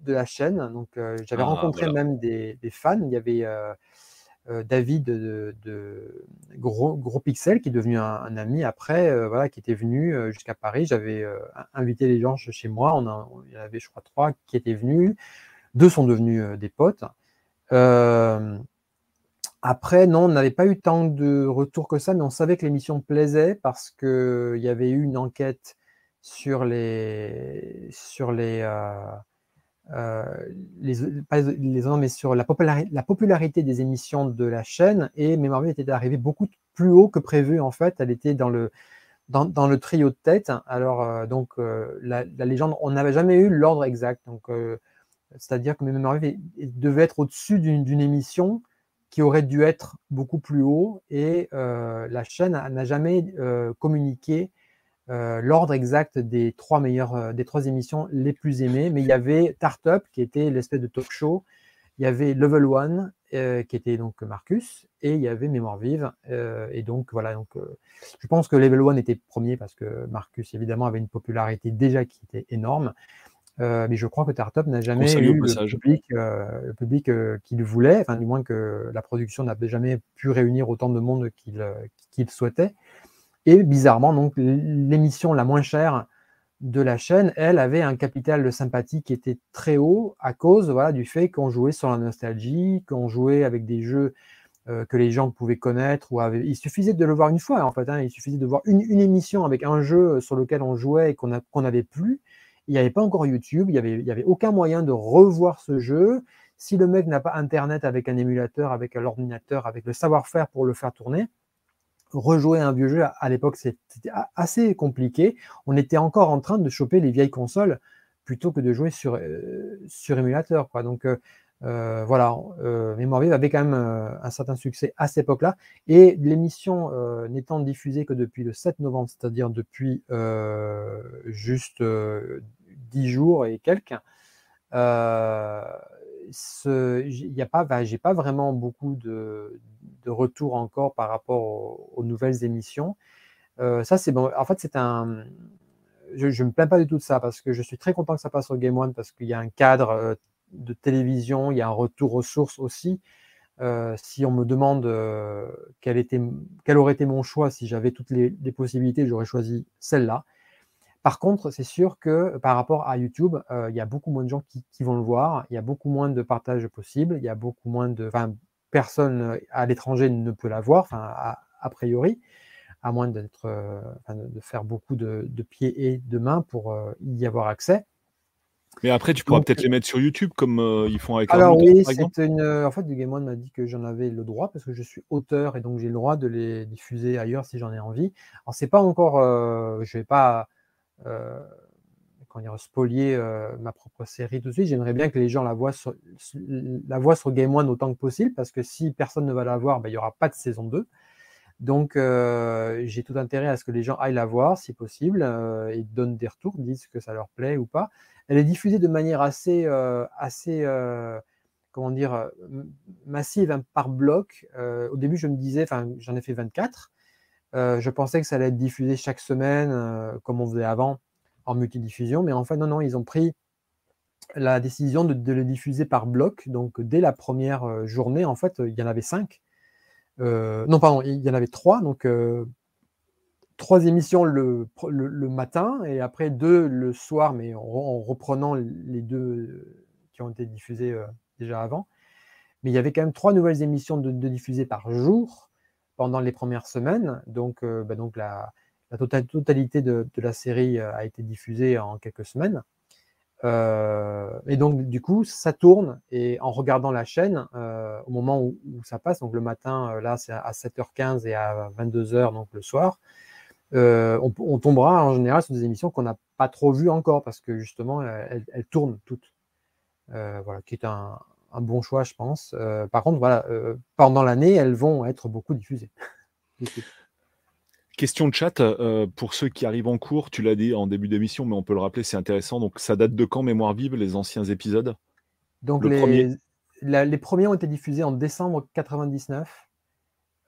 de 0.00 0.12
la 0.12 0.24
chaîne. 0.24 0.56
Donc 0.72 0.88
j'avais 0.94 1.42
ah, 1.42 1.46
rencontré 1.46 1.90
même 1.90 2.18
des, 2.18 2.58
des, 2.60 2.70
fans. 2.70 3.00
Il 3.00 3.10
y 3.10 3.16
avait 3.16 3.46
David 4.48 5.04
de, 5.04 6.26
Gros, 6.56 6.96
Gros, 6.96 7.20
Pixel, 7.20 7.60
qui 7.60 7.70
est 7.70 7.72
devenu 7.72 7.98
un, 7.98 8.36
ami 8.36 8.62
après, 8.62 9.08
euh, 9.08 9.28
voilà, 9.28 9.48
qui 9.48 9.60
était 9.60 9.74
venu 9.74 10.14
euh, 10.14 10.30
jusqu'à 10.32 10.54
Paris. 10.54 10.86
J'avais 10.86 11.24
invité 11.72 12.06
les 12.08 12.20
gens 12.20 12.36
chez 12.36 12.68
moi. 12.68 12.94
On 12.94 13.42
il 13.46 13.52
y 13.54 13.56
en 13.56 13.60
avait, 13.60 13.80
je 13.80 13.88
crois, 13.88 14.02
trois 14.02 14.32
qui 14.46 14.56
étaient 14.56 14.74
venus. 14.74 15.16
Deux 15.74 15.88
sont 15.88 16.06
devenus 16.06 16.58
des 16.58 16.68
potes. 16.68 17.04
après, 19.62 20.06
non, 20.06 20.24
on 20.24 20.28
n'avait 20.28 20.50
pas 20.50 20.66
eu 20.66 20.78
tant 20.78 21.04
de 21.04 21.46
retours 21.46 21.88
que 21.88 21.98
ça, 21.98 22.14
mais 22.14 22.22
on 22.22 22.30
savait 22.30 22.56
que 22.56 22.66
l'émission 22.66 23.00
plaisait 23.00 23.54
parce 23.54 23.90
qu'il 23.90 24.60
y 24.60 24.68
avait 24.68 24.90
eu 24.90 25.02
une 25.02 25.16
enquête 25.16 25.76
sur 26.20 26.64
les, 26.64 27.88
sur 27.90 28.32
les, 28.32 28.62
euh, 29.92 30.24
les, 30.80 30.94
les, 31.58 31.82
mais 31.98 32.08
sur 32.08 32.34
la 32.34 32.44
popularité, 32.44 32.88
la 32.92 33.02
popularité, 33.02 33.62
des 33.62 33.80
émissions 33.80 34.24
de 34.24 34.44
la 34.44 34.62
chaîne 34.62 35.10
et 35.14 35.36
Mémoire 35.36 35.66
était 35.66 35.90
arrivée 35.90 36.16
beaucoup 36.16 36.48
plus 36.74 36.90
haut 36.90 37.08
que 37.08 37.18
prévu 37.18 37.60
en 37.60 37.70
fait. 37.70 37.96
Elle 37.98 38.10
était 38.10 38.34
dans 38.34 38.48
le, 38.48 38.70
dans, 39.28 39.44
dans 39.44 39.66
le 39.66 39.78
trio 39.78 40.10
de 40.10 40.16
tête. 40.22 40.50
Alors 40.66 41.02
euh, 41.02 41.26
donc 41.26 41.50
euh, 41.58 41.98
la, 42.02 42.24
légende, 42.24 42.74
on 42.80 42.92
n'avait 42.92 43.12
jamais 43.12 43.36
eu 43.36 43.48
l'ordre 43.50 43.84
exact. 43.84 44.22
Donc 44.26 44.48
c'est-à-dire 45.36 45.76
que 45.76 45.84
Mémoire 45.84 46.18
devait 46.58 47.02
être 47.02 47.18
au-dessus 47.18 47.58
d'une 47.58 48.00
émission 48.00 48.62
qui 49.10 49.22
aurait 49.22 49.42
dû 49.42 49.62
être 49.62 49.96
beaucoup 50.10 50.38
plus 50.38 50.62
haut 50.62 51.02
et 51.10 51.48
la 51.52 52.24
chaîne 52.24 52.52
n'a 52.52 52.84
jamais 52.84 53.34
communiqué 53.78 54.50
euh, 55.10 55.42
l'ordre 55.42 55.74
exact 55.74 56.18
des 56.18 56.52
trois 56.52 56.80
meilleures, 56.80 57.14
euh, 57.14 57.32
des 57.34 57.44
trois 57.44 57.66
émissions 57.66 58.08
les 58.10 58.32
plus 58.32 58.62
aimées, 58.62 58.88
mais 58.88 59.02
il 59.02 59.06
y 59.06 59.12
avait 59.12 59.52
Startup 59.56 60.02
qui 60.12 60.22
était 60.22 60.48
l'espèce 60.48 60.80
de 60.80 60.86
talk 60.86 61.10
show, 61.10 61.44
il 61.98 62.04
y 62.04 62.06
avait 62.06 62.32
Level 62.32 62.64
One 62.64 63.12
euh, 63.34 63.62
qui 63.62 63.76
était 63.76 63.98
donc 63.98 64.22
Marcus. 64.22 64.86
Et 65.02 65.14
il 65.14 65.20
y 65.20 65.28
avait 65.28 65.48
Mémoire 65.48 65.76
Vive. 65.76 66.10
Et 66.72 66.82
donc 66.82 67.12
voilà 67.12 67.34
donc 67.34 67.48
je 68.18 68.26
pense 68.26 68.48
que 68.48 68.56
Level 68.56 68.80
One 68.80 68.96
était 68.96 69.20
premier 69.28 69.58
parce 69.58 69.74
que 69.74 70.06
Marcus 70.06 70.54
évidemment 70.54 70.86
avait 70.86 70.98
une 70.98 71.08
popularité 71.08 71.70
déjà 71.70 72.06
qui 72.06 72.20
était 72.24 72.46
énorme. 72.48 72.94
mais 73.58 73.96
je 73.96 74.06
crois 74.06 74.24
que 74.24 74.32
Startup 74.32 74.66
n'a 74.66 74.80
jamais 74.80 75.12
eu 75.12 75.34
le 75.34 75.66
public, 75.66 76.06
le 76.08 76.72
public 76.72 77.10
qu'il 77.44 77.62
voulait, 77.62 78.00
enfin 78.00 78.16
du 78.16 78.24
moins 78.24 78.42
que 78.42 78.90
la 78.94 79.02
production 79.02 79.44
n'avait 79.44 79.68
jamais 79.68 80.00
pu 80.14 80.30
réunir 80.30 80.70
autant 80.70 80.88
de 80.88 81.00
monde 81.00 81.28
qu'il 81.36 82.30
souhaitait. 82.30 82.74
Et 83.46 83.62
bizarrement, 83.62 84.14
donc 84.14 84.34
l'émission 84.36 85.32
la 85.34 85.44
moins 85.44 85.62
chère 85.62 86.06
de 86.60 86.80
la 86.80 86.96
chaîne, 86.96 87.32
elle 87.36 87.58
avait 87.58 87.82
un 87.82 87.94
capital 87.96 88.42
de 88.42 88.50
sympathie 88.50 89.02
qui 89.02 89.12
était 89.12 89.38
très 89.52 89.76
haut 89.76 90.16
à 90.18 90.32
cause 90.32 90.70
voilà, 90.70 90.92
du 90.92 91.04
fait 91.04 91.28
qu'on 91.28 91.50
jouait 91.50 91.72
sur 91.72 91.90
la 91.90 91.98
nostalgie, 91.98 92.82
qu'on 92.88 93.08
jouait 93.08 93.44
avec 93.44 93.66
des 93.66 93.82
jeux 93.82 94.14
euh, 94.68 94.86
que 94.86 94.96
les 94.96 95.10
gens 95.10 95.30
pouvaient 95.30 95.58
connaître. 95.58 96.10
Ou 96.10 96.22
Il 96.42 96.56
suffisait 96.56 96.94
de 96.94 97.04
le 97.04 97.12
voir 97.12 97.28
une 97.28 97.38
fois, 97.38 97.64
en 97.64 97.72
fait. 97.72 97.86
Hein. 97.90 98.00
il 98.00 98.10
suffisait 98.10 98.38
de 98.38 98.46
voir 98.46 98.62
une, 98.64 98.80
émission 98.80 99.44
avec 99.44 99.62
un 99.62 99.82
jeu 99.82 100.20
sur 100.20 100.36
lequel 100.36 100.62
on 100.62 100.74
jouait 100.74 101.10
et 101.10 101.14
qu'on 101.14 101.60
n'avait 101.60 101.82
plus. 101.82 102.20
Il 102.66 102.72
n'y 102.72 102.78
avait 102.78 102.90
pas 102.90 103.02
encore 103.02 103.26
YouTube, 103.26 103.68
il 103.68 103.72
n'y 103.72 103.78
avait, 103.78 104.10
avait 104.10 104.24
aucun 104.24 104.52
moyen 104.52 104.82
de 104.82 104.92
revoir 104.92 105.60
ce 105.60 105.78
jeu. 105.78 106.24
Si 106.56 106.78
le 106.78 106.86
mec 106.86 107.06
n'a 107.06 107.20
pas 107.20 107.34
Internet 107.34 107.84
avec 107.84 108.08
un 108.08 108.16
émulateur, 108.16 108.72
avec 108.72 108.94
l'ordinateur, 108.94 109.66
avec 109.66 109.84
le 109.84 109.92
savoir-faire 109.92 110.48
pour 110.48 110.64
le 110.64 110.72
faire 110.72 110.92
tourner, 110.92 111.26
rejouer 112.14 112.60
un 112.60 112.72
vieux 112.72 112.88
jeu, 112.88 113.04
à, 113.04 113.28
l'époque, 113.28 113.56
c'était 113.56 114.10
assez 114.36 114.74
compliqué. 114.74 115.36
On 115.66 115.76
était 115.76 115.96
encore 115.96 116.30
en 116.30 116.40
train 116.40 116.58
de 116.58 116.68
choper 116.68 117.00
les 117.00 117.10
vieilles 117.10 117.30
consoles 117.30 117.80
plutôt 118.24 118.52
que 118.52 118.60
de 118.60 118.72
jouer 118.72 118.90
sur, 118.90 119.14
euh, 119.16 119.78
émulateur. 120.08 120.68
Quoi. 120.68 120.82
Donc 120.82 121.04
euh, 121.04 121.16
euh, 121.62 122.04
voilà, 122.04 122.36
Mémoire 122.96 123.20
Vive 123.20 123.32
avait 123.32 123.50
quand 123.50 123.64
même 123.64 123.74
un 123.74 124.30
certain 124.30 124.56
succès 124.56 124.92
à 124.96 125.08
cette 125.08 125.24
époque-là. 125.24 125.56
Et 125.86 126.16
l'émission 126.20 126.90
n'étant 127.28 127.60
diffusée 127.60 128.04
que 128.04 128.12
depuis 128.12 128.44
le 128.44 128.52
7 128.52 128.80
novembre, 128.80 129.08
c'est-à-dire 129.08 129.50
depuis 129.50 130.02
juste 131.26 131.82
10 131.82 133.08
jours 133.08 133.46
et 133.46 133.58
quelques, 133.60 133.94
il 136.64 137.32
n'y 137.32 137.42
a 137.42 137.46
pas, 137.46 137.84
j'ai 137.84 137.98
pas 137.98 138.12
vraiment 138.12 138.52
beaucoup 138.52 138.94
de, 138.94 139.60
de 140.04 140.10
retour 140.10 140.54
encore 140.54 140.94
par 140.94 141.08
rapport 141.08 141.98
aux, 141.98 142.04
nouvelles 142.04 142.44
émissions. 142.44 142.96
Euh, 143.60 143.84
ça, 143.84 143.98
c'est 143.98 144.12
bon. 144.12 144.30
En 144.36 144.44
fait, 144.44 144.60
c'est 144.60 144.76
un. 144.76 145.24
Je 146.14 146.26
ne 146.26 146.48
me 146.48 146.52
plains 146.52 146.66
pas 146.66 146.78
du 146.78 146.86
tout 146.86 146.98
de 146.98 147.02
ça 147.02 147.18
parce 147.18 147.40
que 147.40 147.52
je 147.52 147.62
suis 147.62 147.78
très 147.78 147.92
content 147.92 148.14
que 148.14 148.20
ça 148.20 148.30
passe 148.30 148.46
sur 148.46 148.56
Game 148.56 148.76
One 148.78 148.94
parce 148.94 149.10
qu'il 149.10 149.26
y 149.26 149.32
a 149.32 149.38
un 149.38 149.48
cadre 149.48 149.90
euh, 149.90 150.14
de 150.52 150.72
télévision, 150.72 151.50
il 151.50 151.58
y 151.58 151.62
a 151.62 151.66
un 151.66 151.70
retour 151.70 152.14
aux 152.14 152.22
sources 152.22 152.58
aussi. 152.58 153.00
Euh, 153.60 153.94
si 153.96 154.26
on 154.26 154.30
me 154.32 154.44
demande 154.44 154.84
quel, 155.80 155.96
était, 155.96 156.20
quel 156.64 156.78
aurait 156.78 156.94
été 156.94 157.06
mon 157.06 157.22
choix 157.22 157.50
si 157.50 157.66
j'avais 157.66 157.92
toutes 157.92 158.10
les, 158.10 158.30
possibilités, 158.52 159.06
j'aurais 159.06 159.24
choisi 159.24 159.66
celle-là. 159.80 160.24
Par 161.04 161.20
contre, 161.20 161.52
c'est 161.52 161.62
sûr 161.62 162.00
que 162.00 162.38
par 162.38 162.56
rapport 162.56 162.88
à 162.88 162.96
YouTube, 162.96 163.36
il 163.50 163.74
y 163.74 163.80
a 163.80 163.86
beaucoup 163.86 164.10
moins 164.10 164.24
de 164.24 164.28
gens 164.30 164.42
qui, 164.48 164.64
qui, 164.72 164.82
vont 164.82 164.96
le 164.96 165.02
voir, 165.02 165.46
il 165.50 165.54
y 165.54 165.56
a 165.56 165.62
beaucoup 165.62 165.88
moins 165.88 166.08
de 166.08 166.22
partages 166.22 166.66
possibles, 166.66 167.18
il 167.18 167.22
y 167.22 167.28
a 167.28 167.36
beaucoup 167.36 167.68
moins 167.68 167.88
de, 167.88 168.08
enfin, 168.08 168.34
personne 168.74 169.20
euh, 169.22 169.38
à 169.52 169.66
l'étranger 169.66 170.10
ne 170.10 170.32
peut 170.32 170.48
la 170.48 170.60
voir, 170.60 170.82
enfin, 170.82 170.98
a, 170.98 171.70
priori, 171.70 172.20
à 172.82 172.90
moins 172.90 173.06
d'être, 173.06 173.44
euh, 173.44 173.80
de 174.10 174.40
faire 174.40 174.64
beaucoup 174.64 174.96
de, 174.96 175.24
pieds 175.48 175.86
et 175.86 175.98
de 175.98 176.18
mains 176.18 176.42
pour 176.42 176.72
euh, 176.72 176.92
y 177.00 177.24
avoir 177.24 177.46
accès. 177.46 177.86
Mais 178.82 178.90
après, 178.90 179.14
tu 179.14 179.22
pourras 179.22 179.40
peut-être 179.42 179.62
les 179.62 179.68
mettre 179.68 179.86
sur 179.86 180.00
YouTube 180.00 180.32
comme 180.36 180.58
ils 180.90 180.98
font 180.98 181.14
avec 181.14 181.32
Alors 181.32 181.56
oui, 181.56 181.84
c'est 181.84 182.24
une. 182.24 182.42
En 182.42 182.72
fait, 182.72 182.84
Game 182.88 183.12
One 183.12 183.24
m'a 183.24 183.36
dit 183.36 183.52
que 183.52 183.66
j'en 183.66 183.84
avais 183.84 184.10
le 184.10 184.24
droit 184.24 184.50
parce 184.50 184.64
que 184.64 184.74
je 184.74 184.82
suis 184.82 185.04
auteur 185.10 185.56
et 185.56 185.60
donc 185.60 185.78
j'ai 185.78 185.86
le 185.86 185.94
droit 185.94 186.16
de 186.16 186.26
les 186.26 186.66
diffuser 186.66 187.16
ailleurs 187.16 187.46
si 187.46 187.60
j'en 187.60 187.72
ai 187.72 187.78
envie. 187.78 188.12
Alors 188.44 188.54
c'est 188.54 188.66
pas 188.66 188.82
encore. 188.82 189.20
je 189.84 189.96
vais 189.96 190.02
pas 190.02 190.48
dire, 192.40 192.58
spolier 192.58 193.14
euh, 193.14 193.56
ma 193.58 193.72
propre 193.72 194.04
série 194.04 194.40
tout 194.40 194.48
de 194.48 194.52
suite. 194.52 194.66
J'aimerais 194.66 194.92
bien 194.92 195.08
que 195.08 195.18
les 195.18 195.28
gens 195.28 195.42
la 195.42 195.52
voient, 195.52 195.72
sur, 195.72 195.94
la 196.88 196.98
voient 196.98 197.16
sur 197.16 197.32
Game 197.32 197.54
One 197.54 197.68
autant 197.68 197.92
que 197.92 197.98
possible, 197.98 198.32
parce 198.34 198.50
que 198.50 198.62
si 198.62 198.92
personne 198.92 199.26
ne 199.26 199.32
va 199.32 199.44
la 199.44 199.56
voir, 199.56 199.80
ben, 199.80 199.88
il 199.88 199.92
n'y 199.92 199.98
aura 199.98 200.12
pas 200.18 200.28
de 200.28 200.34
saison 200.34 200.64
2. 200.64 200.86
Donc, 201.60 201.96
euh, 201.96 202.82
j'ai 202.86 203.04
tout 203.04 203.16
intérêt 203.16 203.46
à 203.46 203.56
ce 203.56 203.64
que 203.64 203.70
les 203.70 203.82
gens 203.82 203.94
aillent 203.96 204.14
la 204.14 204.26
voir, 204.26 204.58
si 204.58 204.72
possible, 204.72 205.22
euh, 205.22 205.68
et 205.68 205.82
donnent 205.84 206.16
des 206.16 206.28
retours, 206.28 206.54
disent 206.58 206.88
que 206.88 207.00
ça 207.00 207.12
leur 207.12 207.28
plaît 207.28 207.56
ou 207.56 207.66
pas. 207.66 207.90
Elle 208.26 208.38
est 208.38 208.44
diffusée 208.44 208.78
de 208.78 208.88
manière 208.88 209.20
assez, 209.20 209.66
assez 210.16 210.66
comment 211.72 211.90
dire, 211.90 212.30
massive 213.06 213.50
hein, 213.50 213.62
par 213.74 213.90
bloc. 213.90 214.46
au 214.56 214.96
début, 214.96 215.18
je 215.18 215.26
me 215.26 215.36
disais, 215.36 215.62
enfin, 215.64 215.88
j'en 215.98 216.16
ai 216.16 216.22
fait 216.22 216.32
24. 216.32 216.90
Je 217.54 217.90
pensais 217.90 218.20
que 218.20 218.26
ça 218.26 218.36
allait 218.36 218.48
être 218.48 218.56
diffusé 218.56 218.96
chaque 218.96 219.20
semaine, 219.20 219.70
comme 220.24 220.40
on 220.40 220.46
faisait 220.46 220.64
avant 220.64 220.98
en 221.46 221.54
multidiffusion, 221.54 222.22
mais 222.22 222.32
en 222.32 222.44
fait, 222.44 222.56
non, 222.56 222.66
non, 222.66 222.80
ils 222.80 222.96
ont 222.96 223.04
pris 223.04 223.32
la 224.34 224.60
décision 224.60 225.04
de, 225.04 225.32
le 225.32 225.44
diffuser 225.44 225.84
par 225.84 226.06
bloc. 226.06 226.48
Donc, 226.48 226.80
dès 226.80 227.00
la 227.00 227.12
première 227.12 227.64
euh, 227.64 227.86
journée, 227.86 228.24
en 228.24 228.34
fait, 228.34 228.54
il 228.58 228.74
y 228.74 228.82
en 228.82 228.86
avait 228.86 229.02
cinq. 229.02 229.42
Euh, 230.20 230.64
non, 230.66 230.80
pardon, 230.80 231.02
il 231.02 231.22
y 231.22 231.30
en 231.30 231.34
avait 231.34 231.46
trois. 231.46 231.80
Donc, 231.80 232.06
euh, 232.06 232.46
trois 233.56 233.84
émissions 233.86 234.24
le, 234.24 234.68
le, 234.88 235.28
matin 235.28 235.82
et 235.84 236.00
après 236.00 236.30
deux 236.30 236.66
le 236.66 236.92
soir, 236.92 237.32
mais 237.32 237.54
en, 237.54 238.00
reprenant 238.00 238.54
les 238.54 239.02
deux 239.02 239.86
qui 240.12 240.22
ont 240.22 240.30
été 240.30 240.46
diffusées 240.46 240.96
déjà 241.38 241.62
avant. 241.62 241.86
Mais 242.62 242.70
il 242.70 242.74
y 242.74 242.78
avait 242.78 242.92
quand 242.92 243.02
même 243.02 243.12
trois 243.12 243.32
nouvelles 243.32 243.62
émissions 243.62 243.96
de, 243.96 244.10
de 244.10 244.64
par 244.64 244.90
jour 244.90 245.50
pendant 245.96 246.20
les 246.20 246.32
premières 246.32 246.66
semaines. 246.66 247.22
Donc, 247.26 247.64
bah, 247.64 247.94
donc 247.94 248.16
la, 248.16 248.52
tota-, 248.98 249.22
totalité 249.22 249.82
de, 249.82 250.06
la 250.16 250.32
série 250.32 250.78
a 250.80 251.04
été 251.04 251.22
diffusée 251.22 251.78
en 251.78 251.98
quelques 251.98 252.26
semaines. 252.26 252.62
et 253.42 254.56
donc, 254.56 254.82
du 254.82 255.00
coup, 255.00 255.24
ça 255.24 255.52
tourne. 255.52 256.00
Et 256.10 256.38
en 256.40 256.50
regardant 256.50 256.92
la 256.92 257.04
chaîne, 257.04 257.46
au 257.54 258.10
moment 258.10 258.40
où, 258.42 258.56
ça 258.84 258.98
passe, 258.98 259.20
donc 259.20 259.34
le 259.34 259.40
matin, 259.40 260.00
là, 260.00 260.16
c'est 260.16 260.32
à 260.32 260.52
7h15 260.52 261.26
et 261.26 261.34
à 261.34 261.70
22h, 261.76 262.32
donc 262.32 262.48
le 262.52 262.62
soir, 262.62 262.98
on, 263.72 264.58
tombera 264.58 265.04
en 265.04 265.14
général 265.14 265.42
sur 265.42 265.54
des 265.54 265.64
émissions 265.64 265.90
qu'on 265.90 266.02
n'a 266.02 266.16
pas 266.36 266.48
trop 266.48 266.72
vues 266.72 266.90
encore 266.90 267.22
parce 267.22 267.40
que 267.40 267.58
justement, 267.58 268.02
elles, 268.02 268.66
tournent 268.70 268.98
toutes. 269.04 269.32
voilà, 270.08 270.62
qui 270.62 270.74
est 270.74 270.84
un, 270.84 271.18
un 271.54 271.60
bon 271.60 271.82
choix, 271.82 272.02
je 272.04 272.14
pense. 272.14 272.54
Euh, 272.58 272.86
par 272.88 273.02
contre, 273.02 273.18
voilà, 273.18 273.46
euh, 273.48 273.76
pendant 273.96 274.22
l'année, 274.22 274.52
elles 274.52 274.74
vont 274.74 275.04
être 275.04 275.28
beaucoup 275.28 275.54
diffusées. 275.54 275.90
Question 277.96 278.28
de 278.28 278.34
chat, 278.34 278.58
euh, 278.60 279.06
pour 279.14 279.34
ceux 279.34 279.48
qui 279.48 279.66
arrivent 279.66 279.86
en 279.86 279.98
cours, 279.98 280.30
tu 280.30 280.42
l'as 280.42 280.56
dit 280.56 280.74
en 280.74 280.88
début 280.88 281.06
d'émission, 281.06 281.44
mais 281.44 281.54
on 281.54 281.62
peut 281.62 281.74
le 281.74 281.80
rappeler, 281.80 282.02
c'est 282.02 282.16
intéressant. 282.16 282.58
Donc, 282.58 282.80
ça 282.80 282.96
date 282.96 283.14
de 283.14 283.24
quand, 283.24 283.44
Mémoire 283.44 283.72
vive, 283.72 283.94
les 283.94 284.16
anciens 284.16 284.42
épisodes? 284.42 284.96
Donc, 285.62 285.84
les, 285.84 286.36
les 286.82 287.18
premiers 287.18 287.46
ont 287.46 287.54
été 287.54 287.68
diffusés 287.68 288.02
en 288.02 288.10
décembre 288.10 288.66
99 288.74 289.68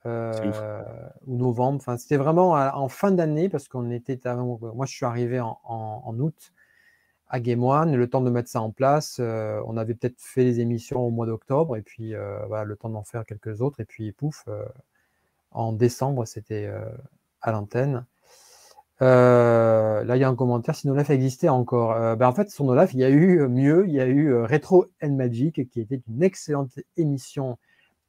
ou 0.05 1.37
novembre. 1.37 1.77
Enfin, 1.77 1.97
c'était 1.97 2.17
vraiment 2.17 2.53
en 2.53 2.89
fin 2.89 3.11
d'année 3.13 3.49
parce 3.49 3.67
qu'on 3.69 3.91
était. 3.91 4.21
Moi, 4.25 4.87
je 4.87 4.93
suis 4.93 5.07
arrivé 5.07 5.41
en 5.41 6.19
août 6.19 6.53
à 7.29 7.41
Game 7.41 7.63
One, 7.65 7.95
le 7.97 8.09
temps 8.09 8.21
de 8.21 8.31
mettre 8.31 8.49
ça 8.49 8.61
en 8.61 8.71
place. 8.71 9.19
Euh, 9.21 9.61
on 9.67 9.77
avait 9.77 9.95
peut-être 9.95 10.21
fait 10.21 10.45
les 10.45 10.61
émissions 10.61 11.01
au 11.01 11.11
mois 11.11 11.27
d'octobre, 11.27 11.77
et 11.77 11.83
puis 11.83 12.15
euh, 12.15 12.65
le 12.65 12.77
temps 12.77 12.89
d'en 12.89 13.05
faire 13.05 13.25
quelques 13.25 13.61
autres, 13.61 13.81
et 13.81 13.85
puis 13.85 14.13
pouf, 14.13 14.45
euh, 14.49 14.65
en 15.51 15.73
décembre, 15.73 16.27
c'était 16.27 16.71
à 17.41 17.53
l'antenne. 17.53 18.05
là, 19.01 20.03
il 20.15 20.19
y 20.19 20.25
a 20.25 20.29
un 20.29 20.35
commentaire 20.37 20.75
si 20.75 20.87
Nolaf 20.87 21.11
existait 21.11 21.49
encore. 21.49 22.17
Ben, 22.17 22.29
en 22.29 22.33
fait, 22.33 22.51
sur 22.51 22.65
Nolaf, 22.65 22.93
il 22.95 23.01
y 23.01 23.05
a 23.05 23.11
eu 23.11 23.49
mieux, 23.49 23.87
il 23.89 23.95
y 23.95 24.01
a 24.01 24.07
eu 24.07 24.35
Retro 24.45 24.87
and 25.03 25.13
Magic, 25.13 25.69
qui 25.71 25.81
était 25.81 26.03
une 26.09 26.23
excellente 26.23 26.79
émission 26.97 27.59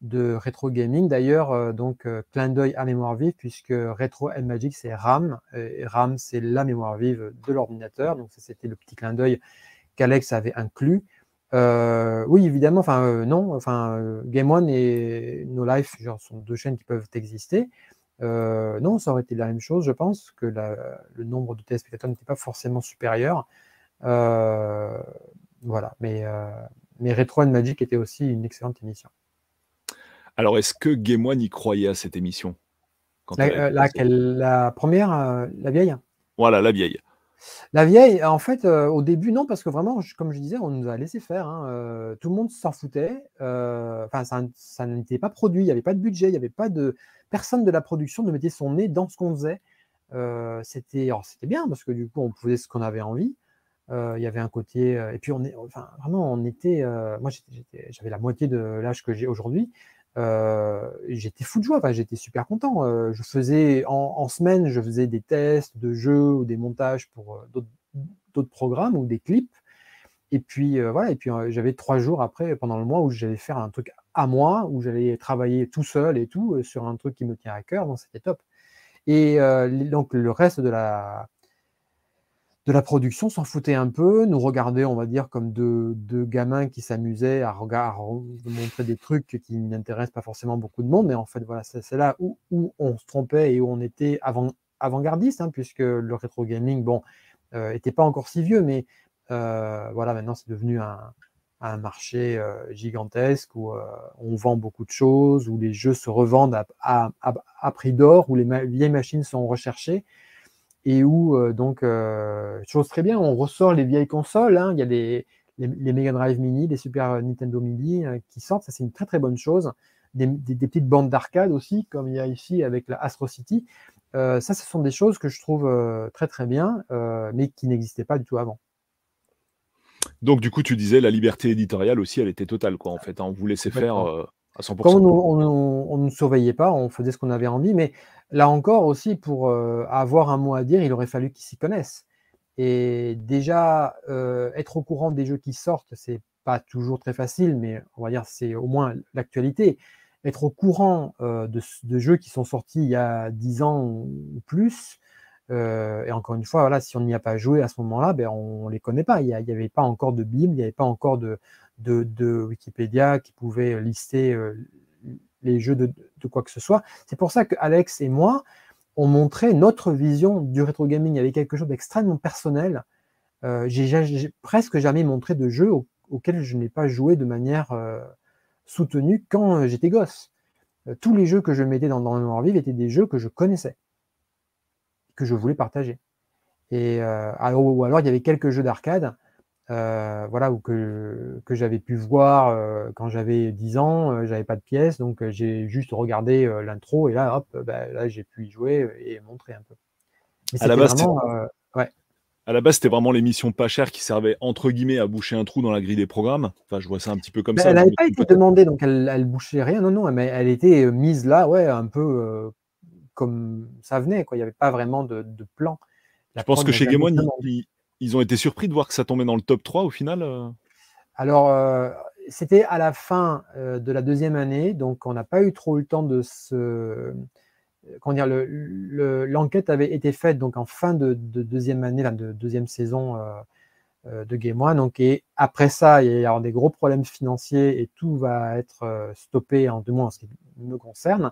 de 0.02 0.34
rétro 0.34 0.70
gaming. 0.70 1.08
D'ailleurs, 1.08 1.52
euh, 1.52 1.74
donc 1.74 2.06
euh, 2.06 2.22
clin 2.32 2.50
d'œil 2.50 2.74
à 2.76 2.86
mémoire 2.86 3.16
vive, 3.16 3.34
puisque 3.34 3.70
Retro 3.74 4.32
and 4.32 4.44
Magic, 4.44 4.76
c'est 4.76 4.94
RAM. 4.94 5.40
Et 5.54 5.86
RAM, 5.86 6.18
c'est 6.18 6.40
la 6.40 6.64
mémoire 6.64 6.98
vive 6.98 7.34
de 7.48 7.54
l'ordinateur. 7.54 8.16
Donc, 8.16 8.30
c'était 8.38 8.68
le 8.68 8.76
petit 8.76 8.96
clin 8.96 9.14
d'œil 9.14 9.40
qu'Alex 9.96 10.32
avait 10.34 10.54
inclus. 10.56 11.04
Euh, 11.54 12.26
oui, 12.28 12.46
évidemment, 12.46 12.82
enfin, 12.82 13.26
non, 13.26 13.54
enfin, 13.54 14.22
Game 14.26 14.52
One 14.52 14.70
et 14.70 15.46
No 15.48 15.66
Life 15.66 15.96
sont 16.20 16.38
deux 16.40 16.56
chaînes 16.56 16.78
qui 16.78 16.84
peuvent 16.84 17.08
exister. 17.14 17.70
non, 18.22 19.00
ça 19.00 19.12
aurait 19.12 19.24
été 19.24 19.36
la 19.36 19.48
même 19.48 19.60
chose, 19.62 19.86
je 19.86 19.92
pense, 19.92 20.32
que 20.32 20.46
le 20.46 21.24
nombre 21.24 21.56
de 21.56 21.64
téléspectateurs 21.64 22.10
n'était 22.10 22.26
pas 22.26 22.36
forcément 22.36 22.82
supérieur. 22.82 23.48
voilà, 24.02 25.96
mais, 26.00 26.26
mais 27.00 27.14
Retro 27.14 27.44
and 27.44 27.52
Magic 27.52 27.82
était 27.82 27.98
aussi 27.98 28.28
une 28.30 28.46
excellente 28.46 28.82
émission. 28.84 29.10
Alors, 30.38 30.60
est-ce 30.60 30.76
que 30.76 30.90
Game 30.90 31.26
One 31.26 31.42
y 31.42 31.50
croyait 31.50 31.88
à 31.88 31.96
cette 31.96 32.16
émission 32.16 32.56
la, 33.38 33.72
la, 33.72 34.72
première, 34.72 35.12
euh, 35.12 35.48
la 35.58 35.72
vieille? 35.72 35.96
Voilà, 36.38 36.62
la 36.62 36.72
vieille. 36.72 37.00
La 37.74 37.86
vieille, 37.86 38.24
en 38.24 38.38
fait, 38.38 38.64
euh, 38.64 38.88
au 38.88 39.02
début, 39.02 39.32
non, 39.32 39.48
parce 39.48 39.64
que 39.64 39.70
vraiment, 39.70 40.00
comme 40.16 40.32
je 40.32 40.40
disais, 40.40 40.58
on 40.60 40.70
nous 40.70 40.88
a 40.88 40.96
laissé 40.96 41.20
faire. 41.20 41.48
Hein, 41.48 41.68
euh, 41.70 42.16
tout 42.16 42.30
le 42.30 42.36
monde 42.36 42.52
s'en 42.52 42.72
foutait. 42.72 43.24
Enfin, 43.40 44.24
ça, 44.24 44.86
n'était 44.86 45.18
pas 45.18 45.30
produit, 45.30 45.64
il 45.64 45.66
n'y 45.66 45.72
avait 45.72 45.82
pas 45.82 45.96
de 45.96 46.00
budget, 46.00 46.28
il 46.28 46.32
n'y 46.32 46.38
avait 46.38 46.50
pas 46.50 46.70
de. 46.70 46.96
Personne 47.32 47.66
de 47.66 47.72
la 47.72 47.82
production 47.82 48.24
ne 48.24 48.32
mettait 48.32 48.50
son 48.50 48.74
nez 48.74 48.88
dans 48.88 49.10
ce 49.10 49.18
qu'on 49.18 49.36
faisait. 49.36 49.60
c'était, 50.64 51.10
c'était 51.24 51.48
bien 51.48 51.68
parce 51.68 51.84
que 51.84 51.92
du 51.92 52.08
coup, 52.08 52.22
on 52.22 52.32
faisait 52.32 52.58
ce 52.58 52.68
qu'on 52.68 52.82
avait 52.82 53.02
envie. 53.02 53.36
Il 53.90 54.22
y 54.22 54.28
avait 54.28 54.40
un 54.40 54.50
côté. 54.50 54.92
et 55.14 55.18
puis, 55.20 55.32
on 55.32 55.44
est, 55.44 55.56
enfin, 55.56 55.90
vraiment, 56.00 56.32
on 56.32 56.46
était. 56.46 56.84
moi, 57.20 57.32
j'avais 57.90 58.12
la 58.12 58.20
moitié 58.20 58.48
de 58.48 58.58
l'âge 58.58 59.04
que 59.04 59.14
j'ai 59.14 59.28
aujourd'hui. 59.28 59.72
Euh, 60.18 60.90
j'étais 61.08 61.44
fou 61.44 61.60
de 61.60 61.64
joie, 61.66 61.80
j'étais 61.92 62.16
super 62.16 62.48
content. 62.48 62.84
Euh, 62.84 63.14
je 63.14 63.24
faisais 63.24 63.84
en, 63.88 64.28
semaine, 64.30 64.68
je 64.68 64.82
faisais 64.82 65.08
des 65.08 65.22
tests 65.22 65.78
de 65.78 65.94
jeux 65.94 66.34
ou 66.34 66.46
des 66.46 66.58
montages 66.58 67.10
pour 67.12 67.36
euh, 67.36 67.64
d'autres 68.34 68.50
programmes 68.50 68.98
ou 68.98 69.06
des 69.06 69.20
clips. 69.20 69.56
Et 70.32 70.40
puis 70.40 70.82
voilà, 70.82 71.12
et 71.12 71.16
puis 71.16 71.30
j'avais 71.50 71.72
trois 71.72 72.00
jours 72.00 72.22
après, 72.22 72.58
pendant 72.58 72.78
le 72.78 72.84
mois, 72.84 73.00
où 73.00 73.10
j'allais 73.10 73.38
faire 73.38 73.58
un 73.58 73.70
truc 73.70 73.92
à 74.14 74.28
moi, 74.28 74.68
où 74.70 74.82
j'allais 74.82 75.16
travailler 75.16 75.70
tout 75.70 75.84
seul 75.84 76.18
et 76.18 76.28
tout 76.28 76.62
sur 76.64 76.86
un 76.86 76.98
truc 76.98 77.16
qui 77.16 77.24
me 77.24 77.38
tient 77.38 77.54
à 77.54 77.64
cœur. 77.64 77.86
Donc 77.86 78.00
c'était 78.00 78.20
top. 78.20 78.42
Et 79.08 79.38
donc 79.90 80.14
le 80.14 80.32
reste 80.32 80.60
de 80.60 80.68
la 80.68 81.30
de 82.68 82.74
la 82.74 82.82
production 82.82 83.30
s'en 83.30 83.46
foutait 83.46 83.76
un 83.76 83.88
peu, 83.88 84.26
nous 84.26 84.40
regardait, 84.40 84.84
on 84.84 84.94
va 84.94 85.06
dire, 85.06 85.30
comme 85.30 85.54
deux, 85.54 86.26
gamins 86.26 86.68
qui 86.68 86.82
s'amusaient 86.82 87.42
à, 87.42 87.56
montrer 88.46 88.84
des 88.84 88.98
trucs 88.98 89.40
qui 89.42 89.56
n'intéressent 89.56 90.14
pas 90.14 90.22
forcément 90.22 90.58
beaucoup 90.58 90.84
de 90.84 90.90
monde. 90.90 91.08
Mais 91.08 91.16
en 91.16 91.26
fait, 91.26 91.42
voilà, 91.46 91.64
c'est 91.64 91.96
là 91.96 92.18
où, 92.20 92.38
on 92.52 92.98
se 92.98 93.06
trompait 93.06 93.54
et 93.54 93.62
où 93.62 93.72
on 93.72 93.80
était 93.80 94.20
avant, 94.22 94.52
avant-gardiste, 94.82 95.40
hein, 95.40 95.50
puisque 95.50 95.80
le 95.80 96.14
rétro 96.16 96.44
gaming, 96.44 96.84
bon, 96.84 97.04
n'était 97.54 97.92
euh, 97.92 97.94
pas 97.94 98.04
encore 98.04 98.28
si 98.28 98.44
vieux, 98.44 98.62
mais 98.62 98.86
euh, 99.32 99.90
voilà, 99.94 100.14
maintenant 100.14 100.36
c'est 100.36 100.50
devenu 100.50 100.82
un, 100.82 101.14
marché 101.62 102.38
euh, 102.38 102.72
gigantesque 102.74 103.56
où 103.56 103.72
on 104.20 104.36
vend 104.36 104.58
beaucoup 104.58 104.84
de 104.84 104.92
choses, 104.92 105.48
où 105.48 105.58
les 105.58 105.72
jeux 105.72 105.94
se 105.94 106.10
revendent 106.10 106.62
à 106.82 107.72
prix 107.74 107.94
d'or, 107.94 108.30
où 108.30 108.36
les 108.36 108.44
vieilles 108.66 108.90
machines 108.90 109.24
sont 109.24 109.48
recherchées 109.48 110.04
et 110.88 111.04
où, 111.04 111.36
euh, 111.36 111.52
donc, 111.52 111.84
euh, 111.84 112.62
chose 112.66 112.88
très 112.88 113.04
bien, 113.04 113.20
on 113.20 113.36
ressort 113.36 113.74
les 113.74 113.84
vieilles 113.84 114.08
consoles. 114.08 114.58
Hein. 114.58 114.72
il 114.72 114.80
y 114.80 114.82
a 114.82 114.86
des, 114.86 115.28
les, 115.58 115.92
Mega 115.92 116.14
Drive 116.14 116.40
Mini, 116.40 116.66
les 116.66 116.78
Super 116.78 117.22
Nintendo 117.22 117.60
Mini 117.60 118.06
euh, 118.06 118.20
qui 118.30 118.40
sortent. 118.40 118.64
Ça, 118.64 118.72
c'est 118.72 118.86
une 118.86 118.94
très 118.94 119.06
très 119.06 119.20
bonne 119.20 119.38
chose. 119.38 119.74
Des, 120.14 120.28
petites 120.56 120.88
bandes 120.88 121.10
d'arcade 121.10 121.52
aussi, 121.52 121.86
comme 121.92 122.08
il 122.08 122.16
y 122.16 122.20
a 122.20 122.26
ici 122.26 122.64
avec 122.64 122.88
la 122.88 122.96
Astro 123.04 123.28
City. 123.28 123.66
ça, 124.14 124.40
ce 124.40 124.66
sont 124.66 124.80
des 124.80 124.90
choses 124.90 125.20
que 125.20 125.28
je 125.28 125.40
trouve 125.40 125.70
très 126.12 126.28
très 126.28 126.48
bien, 126.48 126.84
mais 127.36 127.50
qui 127.50 127.68
n'existaient 127.68 128.06
pas 128.06 128.18
du 128.18 128.26
tout 128.26 128.40
avant. 128.40 128.58
Donc, 130.24 130.42
du 130.42 130.50
coup, 130.50 130.64
tu 130.64 130.76
disais 130.76 131.02
la 131.02 131.12
liberté 131.12 131.52
éditoriale 131.52 132.00
aussi, 132.00 132.20
elle 132.20 132.30
était 132.30 132.48
totale, 132.48 132.78
quoi, 132.78 132.94
en 132.94 132.98
fait. 132.98 133.22
Hein. 133.22 133.26
on 133.26 133.32
vous 133.32 133.46
laissait 133.46 133.70
faire 133.70 134.28
à 134.58 134.62
100%. 134.62 134.82
Comme 134.82 135.06
on 135.06 135.98
ne 135.98 136.10
surveillait 136.10 136.54
pas, 136.54 136.72
on 136.72 136.90
faisait 136.90 137.12
ce 137.12 137.18
qu'on 137.18 137.30
avait 137.30 137.48
envie, 137.48 137.74
mais 137.74 137.94
Là 138.32 138.50
encore 138.50 138.86
aussi, 138.86 139.16
pour 139.16 139.50
euh, 139.50 139.86
avoir 139.90 140.30
un 140.30 140.38
mot 140.38 140.56
à 140.56 140.64
dire, 140.64 140.84
il 140.84 140.92
aurait 140.92 141.08
fallu 141.08 141.32
qu'ils 141.32 141.46
s'y 141.46 141.58
connaissent. 141.58 142.06
Et 142.58 143.16
déjà, 143.16 143.96
euh, 144.10 144.52
être 144.56 144.78
au 144.78 144.84
courant 144.84 145.12
des 145.12 145.26
jeux 145.26 145.38
qui 145.38 145.54
sortent, 145.54 145.94
c'est 145.94 146.22
pas 146.44 146.60
toujours 146.60 147.00
très 147.00 147.14
facile, 147.14 147.56
mais 147.56 147.82
on 147.96 148.04
va 148.04 148.10
dire 148.10 148.26
c'est 148.26 148.56
au 148.56 148.68
moins 148.68 148.96
l'actualité. 149.14 149.78
Être 150.26 150.44
au 150.44 150.50
courant 150.50 151.16
euh, 151.22 151.48
de, 151.48 152.00
jeux 152.00 152.18
qui 152.18 152.30
sont 152.30 152.44
sortis 152.44 152.84
il 152.84 152.90
y 152.90 152.96
a 152.96 153.32
10 153.32 153.62
ans 153.62 153.84
ou 153.84 154.42
plus, 154.46 155.00
et 155.50 156.12
encore 156.12 156.36
une 156.36 156.44
fois, 156.44 156.62
voilà, 156.62 156.82
si 156.82 156.98
on 156.98 157.00
n'y 157.00 157.14
a 157.14 157.20
pas 157.20 157.38
joué 157.38 157.62
à 157.62 157.70
ce 157.70 157.80
moment-là, 157.80 158.12
ben, 158.12 158.28
on 158.28 158.66
ne 158.66 158.72
les 158.72 158.82
connaît 158.82 159.06
pas. 159.06 159.22
Il 159.22 159.28
n'y 159.28 159.34
avait 159.34 159.70
pas 159.70 159.84
encore 159.84 160.12
de 160.12 160.26
Bible, 160.26 160.52
il 160.54 160.58
n'y 160.58 160.64
avait 160.64 160.74
pas 160.74 160.84
encore 160.84 161.18
de, 161.18 161.40
de, 161.78 162.44
Wikipédia 162.44 163.20
qui 163.20 163.32
pouvait 163.32 163.82
lister 163.82 164.36
les 165.44 165.60
jeux 165.60 165.76
de, 165.76 165.94
quoi 166.30 166.44
que 166.44 166.52
ce 166.52 166.60
soit. 166.60 166.84
C'est 167.06 167.16
pour 167.16 167.32
ça 167.32 167.46
que 167.46 167.56
Alex 167.60 168.02
et 168.02 168.10
moi, 168.10 168.44
on 168.96 169.08
montrait 169.08 169.54
notre 169.54 169.92
vision 169.92 170.42
du 170.42 170.62
rétro 170.62 170.88
gaming 170.88 171.20
avec 171.20 171.36
quelque 171.36 171.56
chose 171.56 171.68
d'extrêmement 171.68 172.18
personnel. 172.18 172.84
Euh, 173.44 173.68
j'ai 173.68 174.34
presque 174.42 174.80
jamais 174.80 175.04
montré 175.04 175.36
de 175.36 175.50
jeux 175.50 175.72
auxquels 176.10 176.42
je 176.42 176.58
n'ai 176.58 176.70
pas 176.70 176.88
joué 176.88 177.16
de 177.16 177.26
manière 177.26 177.72
euh, 177.72 178.02
soutenue 178.66 179.24
quand 179.30 179.58
euh, 179.58 179.68
j'étais 179.68 179.90
gosse. 179.90 180.32
tous 181.00 181.16
les 181.16 181.28
jeux 181.28 181.42
que 181.42 181.54
je 181.54 181.64
mettais 181.64 181.88
dans, 181.88 182.00
dans 182.00 182.16
le 182.16 182.22
mémoire 182.22 182.42
vive 182.42 182.56
étaient 182.56 182.74
des 182.74 182.90
jeux 182.90 183.06
que 183.06 183.20
je 183.20 183.28
connaissais, 183.28 183.76
que 185.16 185.26
je 185.26 185.36
voulais 185.36 185.54
partager. 185.54 186.00
Et 186.72 187.00
ou 187.00 187.84
alors 187.86 188.02
il 188.02 188.06
y 188.06 188.10
avait 188.10 188.22
quelques 188.22 188.50
jeux 188.50 188.64
d'arcade 188.64 189.16
euh, 189.70 190.28
voilà, 190.30 190.52
ou 190.52 190.60
que, 190.60 191.42
que 191.46 191.54
j'avais 191.54 191.80
pu 191.80 191.96
voir 191.96 192.50
euh, 192.50 192.90
quand 192.96 193.10
j'avais 193.10 193.52
10 193.52 193.78
ans, 193.78 194.12
euh, 194.12 194.26
j'avais 194.26 194.46
pas 194.46 194.56
de 194.56 194.62
pièces, 194.62 194.98
donc 194.98 195.28
j'ai 195.30 195.68
juste 195.68 195.92
regardé 195.92 196.50
l'intro 196.64 197.10
et 197.10 197.14
là, 197.14 197.36
hop, 197.36 197.48
bah, 197.66 197.88
là 197.88 198.08
j'ai 198.08 198.24
pu 198.24 198.46
y 198.46 198.50
jouer 198.50 198.90
et 199.06 199.20
montrer 199.20 199.54
un 199.54 199.62
peu. 199.68 199.76
à, 200.62 200.68
la 200.68 200.78
base, 200.78 200.96
ouais. 201.76 201.90
à 202.46 202.54
la 202.54 202.62
base, 202.62 202.76
c'était 202.76 202.88
vraiment 202.88 203.12
l'émission 203.12 203.52
pas 203.52 203.68
chère 203.68 203.92
qui 203.92 204.02
servait 204.02 204.38
entre 204.40 204.72
guillemets 204.72 205.00
à 205.00 205.08
boucher 205.08 205.36
un 205.36 205.44
trou 205.44 205.62
dans 205.62 205.72
la 205.72 205.82
grille 205.82 205.98
des 205.98 206.08
programmes. 206.08 206.52
Enfin, 206.64 206.80
je 206.80 206.88
vois 206.88 207.02
ça 207.02 207.12
un 207.12 207.18
petit 207.18 207.32
peu 207.32 207.44
comme 207.44 207.58
ça. 207.58 207.70
Elle 207.70 207.76
n'avait 207.76 207.92
pas 207.92 208.08
été 208.08 208.24
demandée, 208.24 208.64
donc 208.64 208.82
elle, 208.82 209.10
elle 209.12 209.26
bouchait 209.26 209.64
rien. 209.64 209.82
Non, 209.82 209.92
non, 209.92 210.10
mais 210.14 210.28
elle 210.28 210.48
était 210.48 210.90
mise 210.94 211.26
là, 211.26 211.50
ouais, 211.50 211.68
un 211.68 211.88
peu 211.88 212.54
comme 213.16 213.68
ça 213.82 214.00
venait. 214.00 214.24
Quoi. 214.24 214.38
Il 214.38 214.40
n'y 214.40 214.44
avait 214.44 214.54
pas 214.54 214.72
vraiment 214.72 215.04
de, 215.04 215.24
de 215.24 215.46
plan. 215.58 215.78
je 216.38 216.44
pense 216.44 216.64
que 216.64 216.72
chez 216.72 216.86
Game 216.86 217.04
One, 217.04 217.22
ils 217.42 217.66
ont 218.16 218.22
été 218.22 218.38
surpris 218.38 218.68
de 218.68 218.74
voir 218.74 218.88
que 218.88 218.94
ça 218.94 219.06
tombait 219.06 219.26
dans 219.26 219.36
le 219.36 219.42
top 219.42 219.64
3 219.64 219.84
au 219.84 219.90
final 219.90 220.22
euh 220.22 220.50
Alors, 221.16 221.50
euh, 221.50 221.90
c'était 222.30 222.64
à 222.64 222.78
la 222.78 222.94
fin 222.94 223.44
euh, 223.56 223.80
de 223.80 223.92
la 223.92 224.02
deuxième 224.02 224.36
année, 224.36 224.74
donc 224.74 225.06
on 225.06 225.14
n'a 225.14 225.24
pas 225.24 225.42
eu 225.44 225.54
trop 225.54 225.78
le 225.78 225.86
temps 225.86 226.04
de 226.04 226.22
se, 226.22 227.14
dire, 228.08 228.28
l'enquête 228.28 229.70
avait 229.70 229.94
été 229.94 230.12
faite 230.12 230.38
donc 230.38 230.58
en 230.58 230.66
fin 230.66 230.94
de, 230.94 231.14
deuxième 231.14 231.84
année, 231.84 232.04
de 232.04 232.32
deuxième 232.34 232.68
saison 232.68 233.18
de 234.06 234.36
Game 234.36 234.62
One. 234.62 234.78
Donc, 234.78 235.00
et 235.00 235.24
après 235.36 235.70
ça, 235.70 236.04
il 236.04 236.20
y 236.22 236.26
a 236.26 236.40
des 236.40 236.52
gros 236.52 236.70
problèmes 236.70 237.06
financiers 237.06 237.82
et 237.82 237.90
tout 237.96 238.18
va 238.18 238.58
être 238.58 239.12
stoppé 239.16 239.70
en 239.70 239.80
deux 239.82 239.94
mois 239.94 240.06
en 240.06 240.12
ce 240.12 240.20
qui 240.20 240.30
me 240.58 240.78
concerne. 240.78 241.32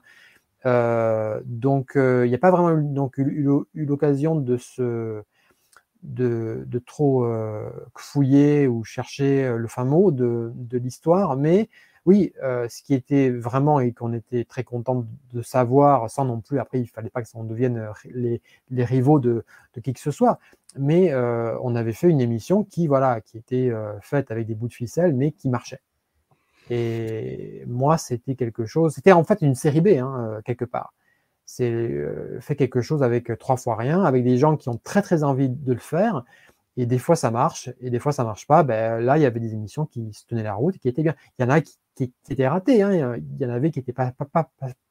donc, 0.64 1.92
il 1.96 2.30
n'y 2.30 2.36
a 2.36 2.40
pas 2.40 2.52
vraiment 2.52 2.76
donc, 2.82 3.18
eu 3.18 3.46
l'occasion 3.76 4.36
de 4.36 4.58
se 4.58 5.22
de, 6.06 6.82
trop 6.86 7.26
euh, 7.26 7.70
fouiller 7.96 8.68
ou 8.68 8.84
chercher 8.84 9.46
euh, 9.46 9.58
le 9.58 9.68
fin 9.68 9.86
mot 9.86 10.12
de, 10.12 10.54
l'histoire, 10.72 11.36
mais 11.36 11.70
oui, 12.06 12.34
euh, 12.44 12.68
ce 12.70 12.84
qui 12.84 12.94
était 12.94 13.32
vraiment 13.32 13.80
et 13.80 13.92
qu'on 13.92 14.14
était 14.14 14.46
très 14.46 14.64
content 14.64 15.06
de 15.34 15.42
savoir, 15.42 16.10
sans 16.10 16.26
non 16.26 16.40
plus, 16.40 16.60
après, 16.60 16.80
il 16.80 16.88
fallait 16.88 17.10
pas 17.10 17.22
que 17.22 17.28
ça 17.28 17.40
devienne 17.42 17.90
les, 18.06 18.42
rivaux 18.84 19.20
de, 19.20 19.44
qui 19.84 19.94
que 19.94 20.00
ce 20.00 20.12
soit, 20.12 20.40
mais 20.78 21.16
on 21.16 21.76
avait 21.76 21.94
fait 21.94 22.10
une 22.10 22.22
émission 22.22 22.64
qui, 22.64 22.88
voilà, 22.88 23.22
qui 23.22 23.38
était 23.38 23.72
faite 24.02 24.30
avec 24.30 24.46
des 24.46 24.54
bouts 24.54 24.68
de 24.68 24.74
ficelle, 24.74 25.16
mais 25.16 25.32
qui 25.32 25.50
marchait. 25.50 25.82
Et 26.70 27.64
moi, 27.68 27.98
c'était 27.98 28.36
quelque 28.36 28.66
chose, 28.66 28.94
c'était 28.94 29.12
en 29.12 29.24
fait 29.24 29.42
une 29.42 29.56
série 29.56 29.82
B, 29.82 29.88
hein, 30.00 30.42
quelque 30.46 30.66
part 30.66 30.94
c'est 31.46 31.72
euh, 31.72 32.40
fait 32.42 32.56
quelque 32.56 32.82
chose 32.82 33.04
avec 33.04 33.30
euh, 33.30 33.36
trois 33.38 33.58
fois 33.58 33.76
rien, 33.76 34.04
avec 34.04 34.24
des 34.24 34.38
gens 34.38 34.58
qui 34.58 34.70
ont 34.70 34.78
très 34.84 35.02
très 35.02 35.24
envie 35.24 35.50
de 35.50 35.74
le 35.74 35.80
faire. 35.80 36.24
Et 36.78 36.86
des 36.86 37.00
fois 37.00 37.16
ça 37.16 37.32
marche, 37.32 37.70
et 37.80 37.90
des 37.90 38.00
fois 38.00 38.12
ça 38.12 38.24
marche 38.24 38.48
pas. 38.48 38.64
Ben, 38.64 39.00
là, 39.02 39.18
il 39.18 39.22
y 39.22 39.26
avait 39.26 39.40
des 39.40 39.54
émissions 39.54 39.86
qui 39.86 40.14
se 40.14 40.26
tenaient 40.26 40.44
la 40.44 40.56
route, 40.56 40.78
qui 40.78 40.90
étaient 40.90 41.04
bien. 41.04 41.16
Il 41.40 41.44
y 41.44 41.46
en 41.46 41.50
a 41.50 41.62
qui, 41.62 41.78
étaient 42.30 42.48
ratées, 42.48 42.82
hein. 42.82 43.16
il 43.18 43.42
y 43.42 43.46
en 43.46 43.50
avait 43.50 43.72
qui 43.72 43.80
n'étaient 43.80 43.94
pas, 43.94 44.14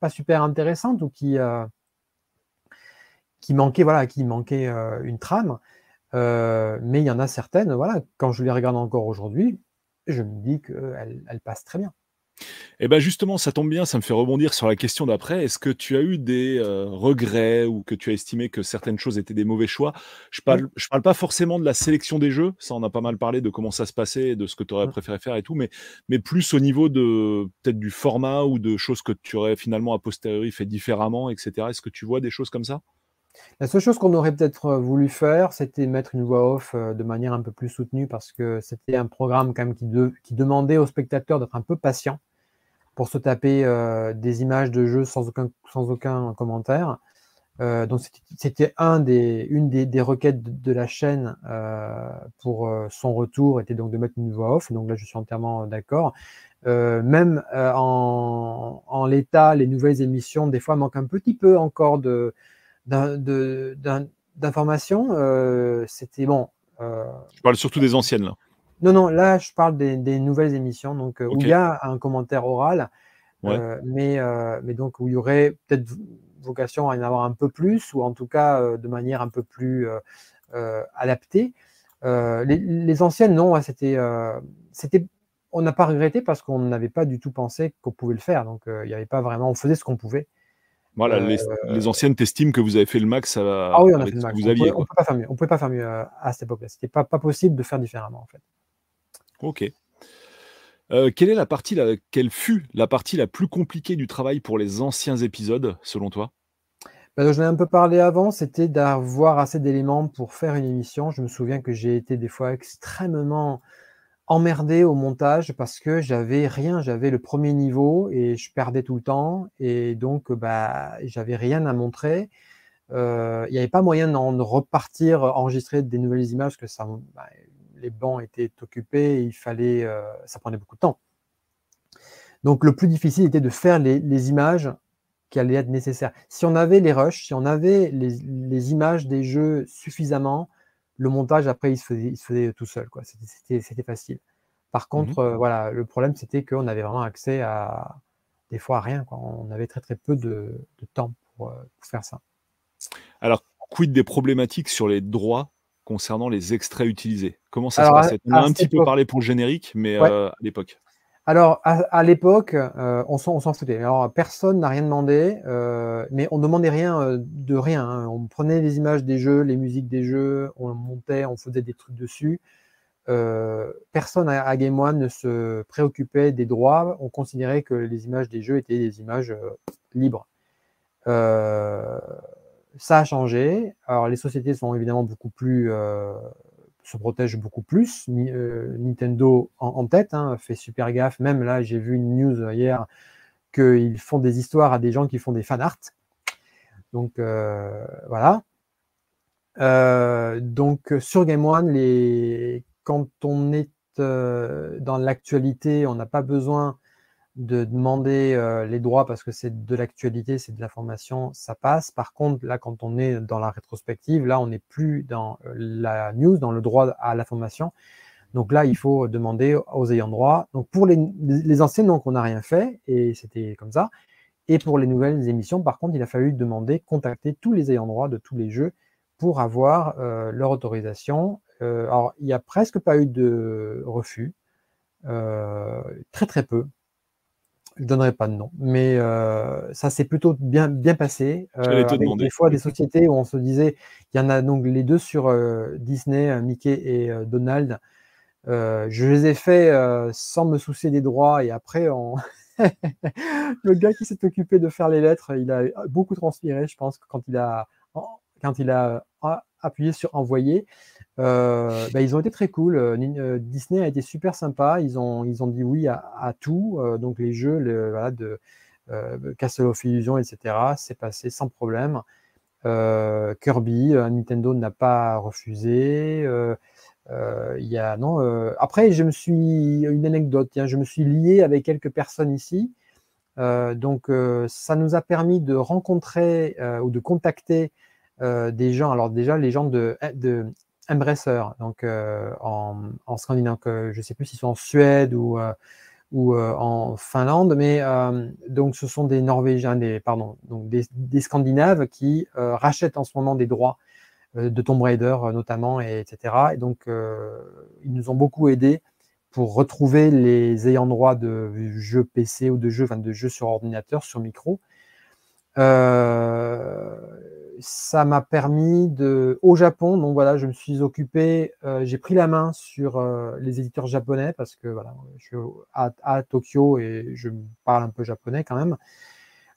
super 0.09 0.43
intéressantes 0.43 1.03
ou 1.03 1.11
qui, 1.11 1.39
euh, 1.39 1.67
manquaient, 3.51 3.83
voilà, 3.83 4.07
qui 4.07 4.25
manquaient 4.25 4.69
une 5.03 5.19
trame. 5.19 5.59
mais 6.15 7.01
il 7.01 7.05
y 7.05 7.11
en 7.11 7.19
a 7.19 7.27
certaines, 7.27 7.75
voilà, 7.75 8.03
quand 8.17 8.33
je 8.33 8.45
les 8.45 8.51
regarde 8.51 8.77
encore 8.77 9.07
aujourd'hui, 9.07 9.61
je 10.07 10.23
me 10.23 10.41
dis 10.43 10.61
qu'elles 10.63 11.23
elles 11.29 11.41
passent 11.41 11.65
très 11.65 11.79
bien. 11.79 11.93
Et 12.81 12.89
ben 12.89 12.99
justement, 12.99 13.39
ça 13.39 13.53
tombe 13.53 13.71
bien, 13.71 13.85
ça 13.85 13.99
me 13.99 14.03
fait 14.03 14.13
rebondir 14.13 14.55
sur 14.55 14.67
la 14.67 14.77
question 14.77 15.07
d'après. 15.07 15.45
Est-ce 15.45 15.59
que 15.59 15.71
tu 15.71 15.97
as 15.97 16.03
eu 16.03 16.19
des 16.19 16.59
euh, 16.59 16.87
regrets 16.87 17.65
ou 17.65 17.83
que 17.83 17.95
tu 17.95 18.11
as 18.11 18.13
estimé 18.13 18.49
que 18.49 18.63
certaines 18.63 18.99
choses 18.99 19.19
étaient 19.19 19.35
des 19.35 19.45
mauvais 19.45 19.67
choix? 19.67 19.93
Je 20.31 20.41
parle, 20.41 20.69
je 20.77 20.89
parle 20.89 21.03
pas 21.03 21.15
forcément 21.15 21.59
de 21.59 21.65
la 21.65 21.75
sélection 21.75 22.19
des 22.19 22.31
jeux, 22.31 22.53
ça 22.59 22.75
on 22.75 22.83
a 22.83 22.91
pas 22.91 23.01
mal 23.01 23.17
parlé 23.17 23.41
de 23.41 23.49
comment 23.51 23.71
ça 23.71 23.87
se 23.87 23.93
passait, 23.93 24.37
de 24.37 24.47
ce 24.47 24.57
que 24.57 24.65
tu 24.65 24.75
aurais 24.75 24.89
préféré 24.89 25.19
faire 25.19 25.37
et 25.37 25.43
tout, 25.43 25.55
mais, 25.55 25.71
mais 26.09 26.19
plus 26.19 26.53
au 26.55 26.61
niveau 26.61 26.89
de 26.89 27.47
peut-être 27.63 27.79
du 27.79 27.91
format 27.91 28.43
ou 28.43 28.59
de 28.59 28.77
choses 28.77 29.03
que 29.03 29.13
tu 29.13 29.37
aurais 29.37 29.57
finalement 29.57 29.95
a 29.95 29.99
posteriori 29.99 30.51
fait 30.51 30.67
différemment, 30.67 31.31
etc. 31.31 31.69
Est-ce 31.71 31.83
que 31.83 31.91
tu 31.91 32.05
vois 32.05 32.21
des 32.21 32.31
choses 32.31 32.51
comme 32.51 32.65
ça? 32.65 32.83
La 33.61 33.67
seule 33.67 33.81
chose 33.81 33.99
qu'on 33.99 34.15
aurait 34.15 34.35
peut-être 34.35 34.67
euh, 34.67 34.79
voulu 34.79 35.09
faire, 35.09 35.53
c'était 35.53 35.87
mettre 35.87 36.15
une 36.15 36.23
voix 36.23 36.55
off 36.55 36.73
euh, 36.75 36.95
de 36.95 37.03
manière 37.03 37.33
un 37.33 37.43
peu 37.43 37.53
plus 37.53 37.69
soutenue 37.69 38.07
parce 38.07 38.33
que 38.33 38.61
c'était 38.61 38.97
un 38.97 39.07
programme 39.07 39.55
quand 39.55 39.65
même 39.65 39.75
qui, 39.75 40.35
demandait 40.35 40.77
aux 40.77 40.87
spectateurs 40.87 41.41
d'être 41.41 41.55
un 41.55 41.61
peu 41.61 41.77
patient 41.77 42.19
pour 42.95 43.09
se 43.09 43.19
taper 43.19 43.65
euh, 43.65 44.13
des 44.13 44.43
images 44.43 44.71
de 44.71 44.87
jeux 44.87 45.05
sans 45.05 45.29
aucun, 45.29 45.51
sans 45.73 45.91
aucun 45.91 46.35
commentaire. 46.35 46.99
Donc 47.61 48.01
c'était 48.37 48.75
un 48.79 48.99
des, 48.99 49.47
une 49.49 49.71
des, 49.71 49.87
des 49.87 50.01
requêtes 50.01 50.43
de, 50.43 50.73
la 50.73 50.89
chaîne 50.89 51.37
pour 52.43 52.69
son 52.91 53.15
retour 53.15 53.61
était 53.61 53.75
donc 53.75 53.93
de 53.93 53.97
mettre 53.97 54.15
une 54.17 54.33
voix 54.33 54.57
off. 54.57 54.73
Donc 54.73 54.89
là, 54.89 54.97
je 54.97 55.05
suis 55.05 55.17
entièrement 55.17 55.69
d'accord. 55.69 56.15
même 56.65 57.45
en, 57.55 58.83
en 58.85 59.07
l'état, 59.07 59.55
les 59.55 59.69
nouvelles 59.69 60.03
émissions 60.03 60.49
des 60.49 60.59
fois 60.59 60.75
manquent 60.75 60.97
un 60.97 61.05
petit 61.05 61.35
peu 61.35 61.57
encore 61.57 61.99
de 61.99 62.35
d'informations. 62.87 65.09
c'était 65.87 66.27
bon. 66.27 66.49
je 66.81 67.43
parle 67.43 67.57
surtout 67.57 67.81
des 67.81 67.95
anciennes 67.95 68.25
là. 68.25 68.35
Non, 68.85 68.93
non, 68.93 69.09
là, 69.09 69.39
je 69.39 69.51
parle 69.55 69.79
des, 69.79 70.19
nouvelles 70.19 70.55
émissions, 70.55 70.95
donc 70.95 71.23
euh, 71.23 71.27
où 71.27 71.41
il 71.41 71.49
y 71.49 71.53
a 71.53 71.81
un 71.85 71.97
commentaire 71.97 72.47
oral, 72.47 72.91
euh, 73.45 73.81
mais, 73.83 74.19
euh, 74.19 74.61
mais 74.63 74.75
donc 74.75 75.01
où 75.01 75.09
il 75.09 75.13
y 75.13 75.17
aurait 75.17 75.57
peut-être 75.67 75.89
vocation 76.43 76.91
à 76.91 76.97
en 76.97 77.03
avoir 77.03 77.25
un 77.25 77.33
peu 77.33 77.49
plus, 77.49 77.95
ou 77.95 78.03
en 78.03 78.13
tout 78.13 78.27
cas 78.27 78.77
de 78.77 78.89
manière 78.89 79.23
un 79.23 79.29
peu 79.29 79.43
plus 79.43 79.89
adaptée. 80.95 81.55
Les, 82.03 83.03
anciennes, 83.03 83.35
non, 83.35 83.61
c'était, 83.63 83.97
c'était, 84.73 85.07
on 85.53 85.63
n'a 85.63 85.73
pas 85.73 85.87
regretté 85.87 86.21
parce 86.21 86.43
qu'on 86.43 86.59
n'avait 86.59 86.91
pas 86.91 87.07
du 87.07 87.19
tout 87.19 87.31
pensé 87.31 87.75
qu'on 87.81 87.93
pouvait 87.93 88.15
le 88.15 88.21
faire, 88.21 88.45
donc 88.45 88.65
il 88.67 88.87
n'y 88.87 88.95
avait 88.95 89.07
pas 89.07 89.23
vraiment, 89.23 89.49
on 89.49 89.55
faisait 89.55 89.77
ce 89.77 89.85
qu'on 89.85 89.97
pouvait. 89.97 90.29
Voilà, 90.97 91.19
les, 91.19 91.89
anciennes, 91.89 92.15
t'estimes 92.15 92.53
que 92.53 92.61
vous 92.61 92.77
avez 92.77 92.87
fait 92.87 93.01
le 93.01 93.07
max 93.07 93.37
à, 93.37 93.75
ah 93.75 93.83
oui, 93.83 93.93
on 93.95 94.01
a 94.01 94.05
fait 94.05 94.13
le 94.13 94.21
max. 94.21 94.41
Vous 94.41 94.49
aviez, 94.49 94.73
on 94.73 94.81
ne 94.81 94.85
pouvait 94.85 94.97
pas 94.97 95.05
faire 95.05 95.17
mieux. 95.17 95.27
On 95.29 95.35
pouvait 95.35 95.49
pas 95.49 95.59
faire 95.59 95.71
mieux 95.71 95.87
à, 95.87 96.33
cette 96.33 96.45
époque-là. 96.45 96.69
C'était 96.69 96.89
pas, 96.89 97.05
pas 97.05 97.19
possible 97.19 97.57
de 97.57 97.63
faire 97.63 97.81
différemment, 97.81 98.21
en 98.21 98.27
fait. 98.27 98.41
Ok. 99.41 99.73
Euh, 100.93 101.11
quelle 101.11 101.31
est 101.31 101.35
la 101.35 101.47
partie, 101.47 101.77
quelle 102.11 102.31
fut 102.31 102.67
la 102.75 102.87
partie 102.87 103.17
la 103.17 103.27
plus 103.27 103.49
compliquée 103.49 103.97
du 103.97 104.07
travail 104.07 104.41
pour 104.41 104.59
les 104.59 104.81
anciens 104.81 105.17
épisodes, 105.17 105.77
selon 105.83 106.11
toi? 106.11 106.31
Ben, 107.17 107.33
Je 107.33 107.41
l'ai 107.41 107.47
un 107.47 107.55
peu 107.55 107.67
parlé 107.67 107.99
avant, 107.99 108.31
c'était 108.31 108.69
d'avoir 108.69 109.39
assez 109.39 109.59
d'éléments 109.59 110.09
pour 110.09 110.35
faire 110.35 110.55
une 110.55 110.65
émission. 110.65 111.11
Je 111.11 111.23
me 111.23 111.29
souviens 111.29 111.61
que 111.61 111.73
j'ai 111.73 111.97
été 111.97 112.17
des 112.17 112.29
fois 112.29 112.53
extrêmement 112.53 113.63
emmerdé 114.27 114.85
au 114.85 114.95
montage 114.95 115.53
parce 115.53 115.81
que 115.81 116.01
j'avais 116.01 116.47
rien, 116.47 116.81
j'avais 116.81 117.11
le 117.11 117.19
premier 117.19 117.53
niveau 117.53 118.09
et 118.11 118.37
je 118.37 118.53
perdais 118.53 118.83
tout 118.83 118.95
le 118.97 119.03
temps 119.03 119.49
et 119.61 119.95
donc 119.95 120.33
bah 120.33 120.97
j'avais 121.03 121.37
rien 121.37 121.67
à 121.67 121.73
montrer. 121.73 122.31
Euh, 122.93 123.47
il 123.49 123.53
n'y 123.53 123.59
avait 123.59 123.69
pas 123.69 123.83
moyen 123.83 124.09
de 124.09 124.43
repartir 124.43 125.23
enregistrer 125.23 125.83
des 125.83 125.99
nouvelles 125.99 126.31
images 126.31 126.57
que 126.57 126.67
ça, 126.67 126.87
bah, 127.15 127.29
les 127.77 127.91
bancs 127.91 128.23
étaient 128.23 128.51
occupés, 128.63 129.23
il 129.25 129.33
fallait, 129.33 129.85
euh, 129.85 130.03
ça 130.27 130.39
prenait 130.39 130.57
beaucoup 130.57 130.77
de 130.77 130.81
temps. 130.81 130.99
Donc 132.45 132.65
le 132.65 132.75
plus 132.75 132.89
difficile 132.89 133.25
était 133.25 133.41
de 133.41 133.49
faire 133.49 133.79
les, 133.79 134.29
images 134.29 134.71
qui 135.31 135.39
allaient 135.39 135.55
être 135.55 135.69
nécessaires. 135.69 136.13
Si 136.29 136.45
on 136.45 136.57
avait 136.57 136.81
les 136.81 136.93
rushs, 136.93 137.27
si 137.27 137.35
on 137.35 137.47
avait 137.47 137.91
les, 137.91 138.71
images 138.71 139.07
des 139.07 139.23
jeux 139.23 139.65
suffisamment, 139.67 140.49
le 140.97 141.09
montage 141.09 141.47
après 141.47 141.73
il 141.73 141.79
se 141.79 142.15
faisait, 142.17 142.53
tout 142.53 142.67
seul, 142.67 142.89
quoi. 142.89 143.03
C'était 143.05 143.83
facile. 143.83 144.19
Par 144.73 144.89
contre, 144.89 145.23
mhm. 145.23 145.33
euh, 145.33 145.37
voilà, 145.37 145.71
le 145.71 145.85
problème 145.85 146.17
c'était 146.17 146.45
qu'on 146.45 146.67
avait 146.67 146.83
vraiment 146.83 147.03
accès 147.03 147.41
à 147.41 147.97
des 148.51 148.59
fois 148.59 148.79
à 148.79 148.81
rien. 148.81 149.05
On 149.11 149.51
avait 149.51 149.67
très 149.67 149.81
très 149.81 149.97
peu 149.97 150.17
de, 150.17 150.67
temps 150.95 151.15
pour, 151.37 151.51
euh, 151.51 151.55
pour 151.55 151.87
faire 151.89 152.05
ça. 152.05 152.21
Alors, 153.21 153.43
quid 153.71 153.93
des 153.93 154.05
problématiques 154.05 154.69
sur 154.69 154.89
les 154.89 155.01
droits 155.01 155.53
concernant 155.85 156.29
les 156.29 156.55
extraits 156.55 156.87
utilisés? 156.87 157.39
Comment 157.51 157.71
ça 157.71 157.87
se 157.87 157.91
passe? 157.91 158.15
On 158.27 158.33
a 158.33 158.41
un 158.41 158.53
petit 158.53 158.69
peu 158.69 158.85
parlé 158.85 159.05
pour 159.05 159.21
le 159.21 159.25
générique, 159.25 159.73
mais 159.75 159.97
euh, 159.97 160.29
à 160.29 160.35
l'époque. 160.41 160.81
Alors, 161.27 161.61
à, 161.65 162.03
l'époque, 162.03 162.53
euh, 162.55 163.03
on 163.09 163.17
s'en 163.17 163.53
foutait. 163.55 163.79
Alors, 163.79 164.13
personne 164.13 164.61
n'a 164.61 164.69
rien 164.69 164.83
demandé, 164.83 165.41
euh, 165.47 166.07
mais 166.11 166.29
on 166.31 166.37
ne 166.37 166.43
demandait 166.43 166.69
rien 166.69 167.17
de 167.19 167.55
rien. 167.57 167.83
Hein. 167.89 168.07
On 168.09 168.27
prenait 168.27 168.61
les 168.61 168.77
images 168.77 169.05
des 169.05 169.19
jeux, 169.19 169.41
les 169.41 169.57
musiques 169.57 169.89
des 169.89 170.05
jeux, 170.05 170.53
on 170.57 170.75
montait, 170.75 171.25
on 171.25 171.37
faisait 171.39 171.63
des 171.63 171.73
trucs 171.73 171.97
dessus. 171.97 172.41
personne 173.93 174.29
à, 174.29 174.57
Game 174.57 174.79
One 174.79 174.99
ne 174.99 175.09
se 175.09 175.63
préoccupait 175.63 176.33
des 176.33 176.47
droits. 176.47 176.97
On 177.01 177.09
considérait 177.09 177.63
que 177.63 177.75
les 177.75 178.05
images 178.05 178.29
des 178.29 178.43
jeux 178.43 178.59
étaient 178.59 178.79
des 178.79 179.01
images 179.01 179.35
libres 179.95 180.27
ça 182.79 182.99
a 183.01 183.05
changé. 183.05 183.75
Alors, 183.87 184.09
les 184.09 184.17
sociétés 184.17 184.55
sont 184.55 184.75
évidemment 184.75 185.05
beaucoup 185.05 185.31
plus, 185.31 185.71
euh, 185.73 186.15
se 186.85 186.97
protègent 186.97 187.39
beaucoup 187.39 187.63
plus. 187.63 188.07
Euh, 188.09 188.77
Nintendo 188.79 189.51
en, 189.59 189.87
tête 189.87 190.15
hein, 190.15 190.37
fait 190.39 190.55
super 190.55 190.93
gaffe. 190.93 191.19
Même 191.19 191.43
là, 191.43 191.63
j'ai 191.63 191.79
vu 191.79 191.97
une 191.97 192.17
news 192.17 192.51
hier 192.51 192.87
qu'ils 193.53 193.99
font 193.99 194.19
des 194.19 194.39
histoires 194.39 194.73
à 194.73 194.79
des 194.79 194.93
gens 194.93 195.09
qui 195.09 195.19
font 195.19 195.33
des 195.33 195.43
fan 195.43 195.61
art. 195.61 195.79
Donc 196.93 197.19
euh, 197.19 197.87
voilà. 198.09 198.43
donc 200.41 200.95
sur 201.01 201.25
Game 201.25 201.45
One, 201.45 201.71
les... 201.71 202.65
quand 202.85 203.09
on 203.25 203.53
est 203.53 203.71
dans 203.97 204.99
l'actualité, 204.99 205.87
on 205.87 205.95
n'a 205.95 206.07
pas 206.07 206.23
besoin 206.23 206.79
de 207.37 207.65
demander 207.65 208.35
euh, 208.35 208.65
les 208.65 208.79
droits 208.79 209.07
parce 209.07 209.25
que 209.25 209.33
c'est 209.33 209.65
de 209.65 209.75
l'actualité, 209.75 210.39
c'est 210.39 210.55
de 210.55 210.61
l'information, 210.61 211.33
ça 211.33 211.55
passe. 211.55 211.91
Par 211.91 212.13
contre, 212.13 212.45
là, 212.47 212.59
quand 212.59 212.83
on 212.83 212.97
est 212.97 213.21
dans 213.21 213.39
la 213.41 213.51
rétrospective, 213.51 214.25
là, 214.25 214.41
on 214.41 214.47
n'est 214.47 214.61
plus 214.61 215.03
dans 215.03 215.39
euh, 215.47 215.55
la 215.57 216.13
news, 216.13 216.39
dans 216.39 216.53
le 216.53 216.61
droit 216.61 216.91
à 217.01 217.15
l'information. 217.15 217.73
Donc 218.35 218.53
là, 218.53 218.65
il 218.65 218.77
faut 218.77 219.09
demander 219.09 219.59
aux 219.73 219.91
ayants 219.93 220.09
droit. 220.09 220.49
Donc 220.55 220.69
pour 220.71 220.87
les, 220.87 220.99
les 221.21 221.63
anciennes, 221.63 221.89
donc 221.89 222.07
on 222.07 222.13
n'a 222.13 222.23
rien 222.23 222.43
fait 222.43 222.81
et 222.87 223.15
c'était 223.15 223.57
comme 223.57 223.73
ça. 223.73 223.91
Et 224.49 224.59
pour 224.59 224.79
les 224.79 224.87
nouvelles 224.87 225.29
émissions, 225.29 225.63
par 225.63 225.79
contre, 225.79 225.97
il 225.97 226.03
a 226.03 226.07
fallu 226.07 226.33
demander, 226.33 226.81
contacter 226.81 227.35
tous 227.35 227.53
les 227.53 227.73
ayants 227.73 227.87
droit 227.87 228.09
de 228.09 228.19
tous 228.19 228.37
les 228.37 228.51
jeux 228.51 228.73
pour 229.19 229.41
avoir 229.41 229.99
euh, 230.01 230.33
leur 230.33 230.51
autorisation. 230.51 231.41
alors, 231.61 232.15
il 232.19 232.27
n'y 232.27 232.33
a 232.33 232.39
presque 232.41 232.79
pas 232.79 232.99
eu 232.99 233.07
de 233.07 233.83
refus, 233.87 234.35
très 235.05 236.27
très 236.27 236.43
peu. 236.43 236.67
Je 237.77 237.83
ne 237.83 237.89
donnerai 237.89 238.13
pas 238.13 238.29
de 238.29 238.35
nom, 238.35 238.51
mais 238.59 238.97
euh, 238.97 239.73
ça 239.73 239.91
s'est 239.91 240.05
plutôt 240.05 240.37
bien, 240.39 240.69
bien 240.69 240.95
passé. 240.95 241.49
Euh, 241.59 241.85
avec 241.85 242.17
des 242.17 242.31
fois 242.31 242.49
des 242.49 242.59
sociétés 242.59 243.09
où 243.09 243.15
on 243.15 243.25
se 243.25 243.37
disait, 243.37 243.77
il 244.13 244.19
y 244.19 244.21
en 244.21 244.29
a 244.29 244.43
donc 244.43 244.65
les 244.65 244.85
deux 244.85 244.99
sur 244.99 245.29
euh, 245.29 245.77
Disney, 245.79 246.41
Mickey 246.41 246.71
et 246.73 247.11
Donald. 247.27 247.81
je 248.47 249.07
les 249.07 249.27
ai 249.27 249.35
fait 249.35 249.73
sans 250.13 250.45
me 250.45 250.59
soucier 250.59 250.91
des 250.91 251.01
droits 251.01 251.45
et 251.45 251.51
après, 251.51 251.89
on... 251.89 252.15
le 252.59 253.75
gars 253.75 253.93
qui 253.93 254.05
s'est 254.05 254.25
occupé 254.25 254.61
de 254.61 254.69
faire 254.69 254.89
les 254.89 255.01
lettres, 255.01 255.37
il 255.37 255.51
a 255.51 255.65
beaucoup 255.89 256.15
transpiré, 256.15 256.69
je 256.69 256.77
pense, 256.77 256.99
quand 257.09 257.23
il 257.27 257.37
a, 257.37 257.67
quand 258.41 258.59
il 258.61 258.71
a 258.71 259.05
appuyé 259.61 259.93
sur 259.93 260.15
envoyer. 260.15 260.67
Euh, 261.21 261.89
bah, 261.93 262.01
ils 262.01 262.17
ont 262.17 262.21
été 262.21 262.31
très 262.31 262.49
cool. 262.49 262.77
Euh, 262.77 262.97
euh, 263.19 263.39
Disney 263.39 263.81
a 263.81 263.87
été 263.87 264.03
super 264.03 264.35
sympa. 264.35 264.81
Ils 264.81 264.99
ont, 264.99 265.25
ils 265.25 265.43
ont 265.43 265.47
dit 265.47 265.63
oui 265.63 265.87
à, 265.89 266.35
tout. 266.41 266.81
donc 266.99 267.19
les 267.19 267.33
jeux 267.33 267.61
de 267.61 268.41
Castle 269.39 269.67
of 269.67 269.83
Illusion, 269.85 270.19
etc. 270.19 270.75
C'est 270.77 270.99
passé 270.99 271.31
sans 271.31 271.49
problème. 271.49 272.03
Kirby, 272.65 273.93
Nintendo 273.93 274.55
n'a 274.55 274.71
pas 274.71 275.19
refusé. 275.19 276.27
il 277.11 277.67
y 277.67 277.79
a, 277.79 277.97
non, 277.97 278.19
après, 278.59 278.93
je 278.93 279.05
me 279.05 279.11
suis 279.11 279.83
une 279.85 280.07
anecdote. 280.07 280.51
je 280.55 280.77
me 280.77 280.85
suis 280.85 281.05
lié 281.05 281.43
avec 281.43 281.65
quelques 281.65 281.91
personnes 281.91 282.33
ici. 282.33 282.73
donc, 283.37 284.11
ça 284.49 284.77
nous 284.77 284.95
a 284.95 285.03
permis 285.03 285.41
de 285.41 285.55
rencontrer 285.55 286.57
ou 286.83 286.91
de 286.91 287.01
contacter 287.01 287.71
des 288.21 288.73
gens. 288.73 288.91
Alors 288.91 289.11
déjà, 289.11 289.39
les 289.39 289.51
gens 289.51 289.65
de 289.65 289.97
Embracer, 290.89 291.43
donc 291.61 291.85
euh, 291.85 292.33
en, 292.41 293.17
Scandinave, 293.17 293.59
je 293.65 293.97
ne 293.97 294.03
sais 294.03 294.15
plus 294.15 294.27
s'ils 294.27 294.39
sont 294.39 294.49
en 294.49 294.55
Suède 294.55 295.15
ou, 295.15 295.39
euh, 295.39 295.53
euh, 296.15 296.55
en 296.55 296.97
Finlande, 296.97 297.55
mais 297.57 297.81
donc 298.49 298.77
ce 298.77 298.87
sont 298.87 299.05
des 299.05 299.23
Norvégiens, 299.23 299.79
pardon, 300.05 300.37
donc 300.45 300.69
des, 300.69 301.21
Scandinaves 301.21 301.89
qui 301.89 302.27
rachètent 302.35 302.97
en 302.97 303.05
ce 303.05 303.13
moment 303.15 303.35
des 303.35 303.47
droits 303.47 303.79
de 304.35 304.63
Tomb 304.63 304.83
Raider 304.83 305.17
notamment, 305.33 305.81
et, 305.81 306.01
etc. 306.01 306.35
Et 306.55 306.57
donc 306.57 306.85
ils 306.87 307.93
nous 307.93 308.11
ont 308.11 308.15
beaucoup 308.15 308.49
aidés 308.49 308.83
pour 309.31 309.55
retrouver 309.55 310.11
les 310.11 310.69
ayants 310.69 310.87
droit 310.87 311.15
de 311.17 311.51
jeux 311.77 312.05
PC 312.05 312.51
ou 312.51 312.59
de 312.59 312.69
jeux, 312.69 312.85
enfin 312.85 312.97
de 312.97 313.13
jeux 313.13 313.29
sur 313.29 313.49
ordinateur, 313.49 314.05
sur 314.05 314.21
micro. 314.21 314.61
Ça 317.61 318.05
m'a 318.05 318.21
permis 318.21 318.89
de, 318.89 319.39
au 319.43 319.57
Japon, 319.57 319.97
donc 319.97 320.15
voilà, 320.15 320.37
je 320.37 320.47
me 320.47 320.53
suis 320.53 320.81
occupé, 320.81 321.53
euh, 321.65 321.85
j'ai 321.85 321.99
pris 321.99 322.15
la 322.15 322.27
main 322.27 322.53
sur 322.53 322.97
euh, 322.97 323.37
les 323.41 323.61
éditeurs 323.61 323.87
japonais 323.87 324.33
parce 324.33 324.57
que 324.57 324.69
voilà, 324.69 324.95
je 325.19 325.27
suis 325.27 325.37
à, 325.73 326.23
Tokyo 326.23 326.79
et 326.79 327.13
je 327.15 327.31
parle 327.65 327.85
un 327.85 327.91
peu 327.91 328.05
japonais 328.05 328.45
quand 328.45 328.57
même. 328.57 328.77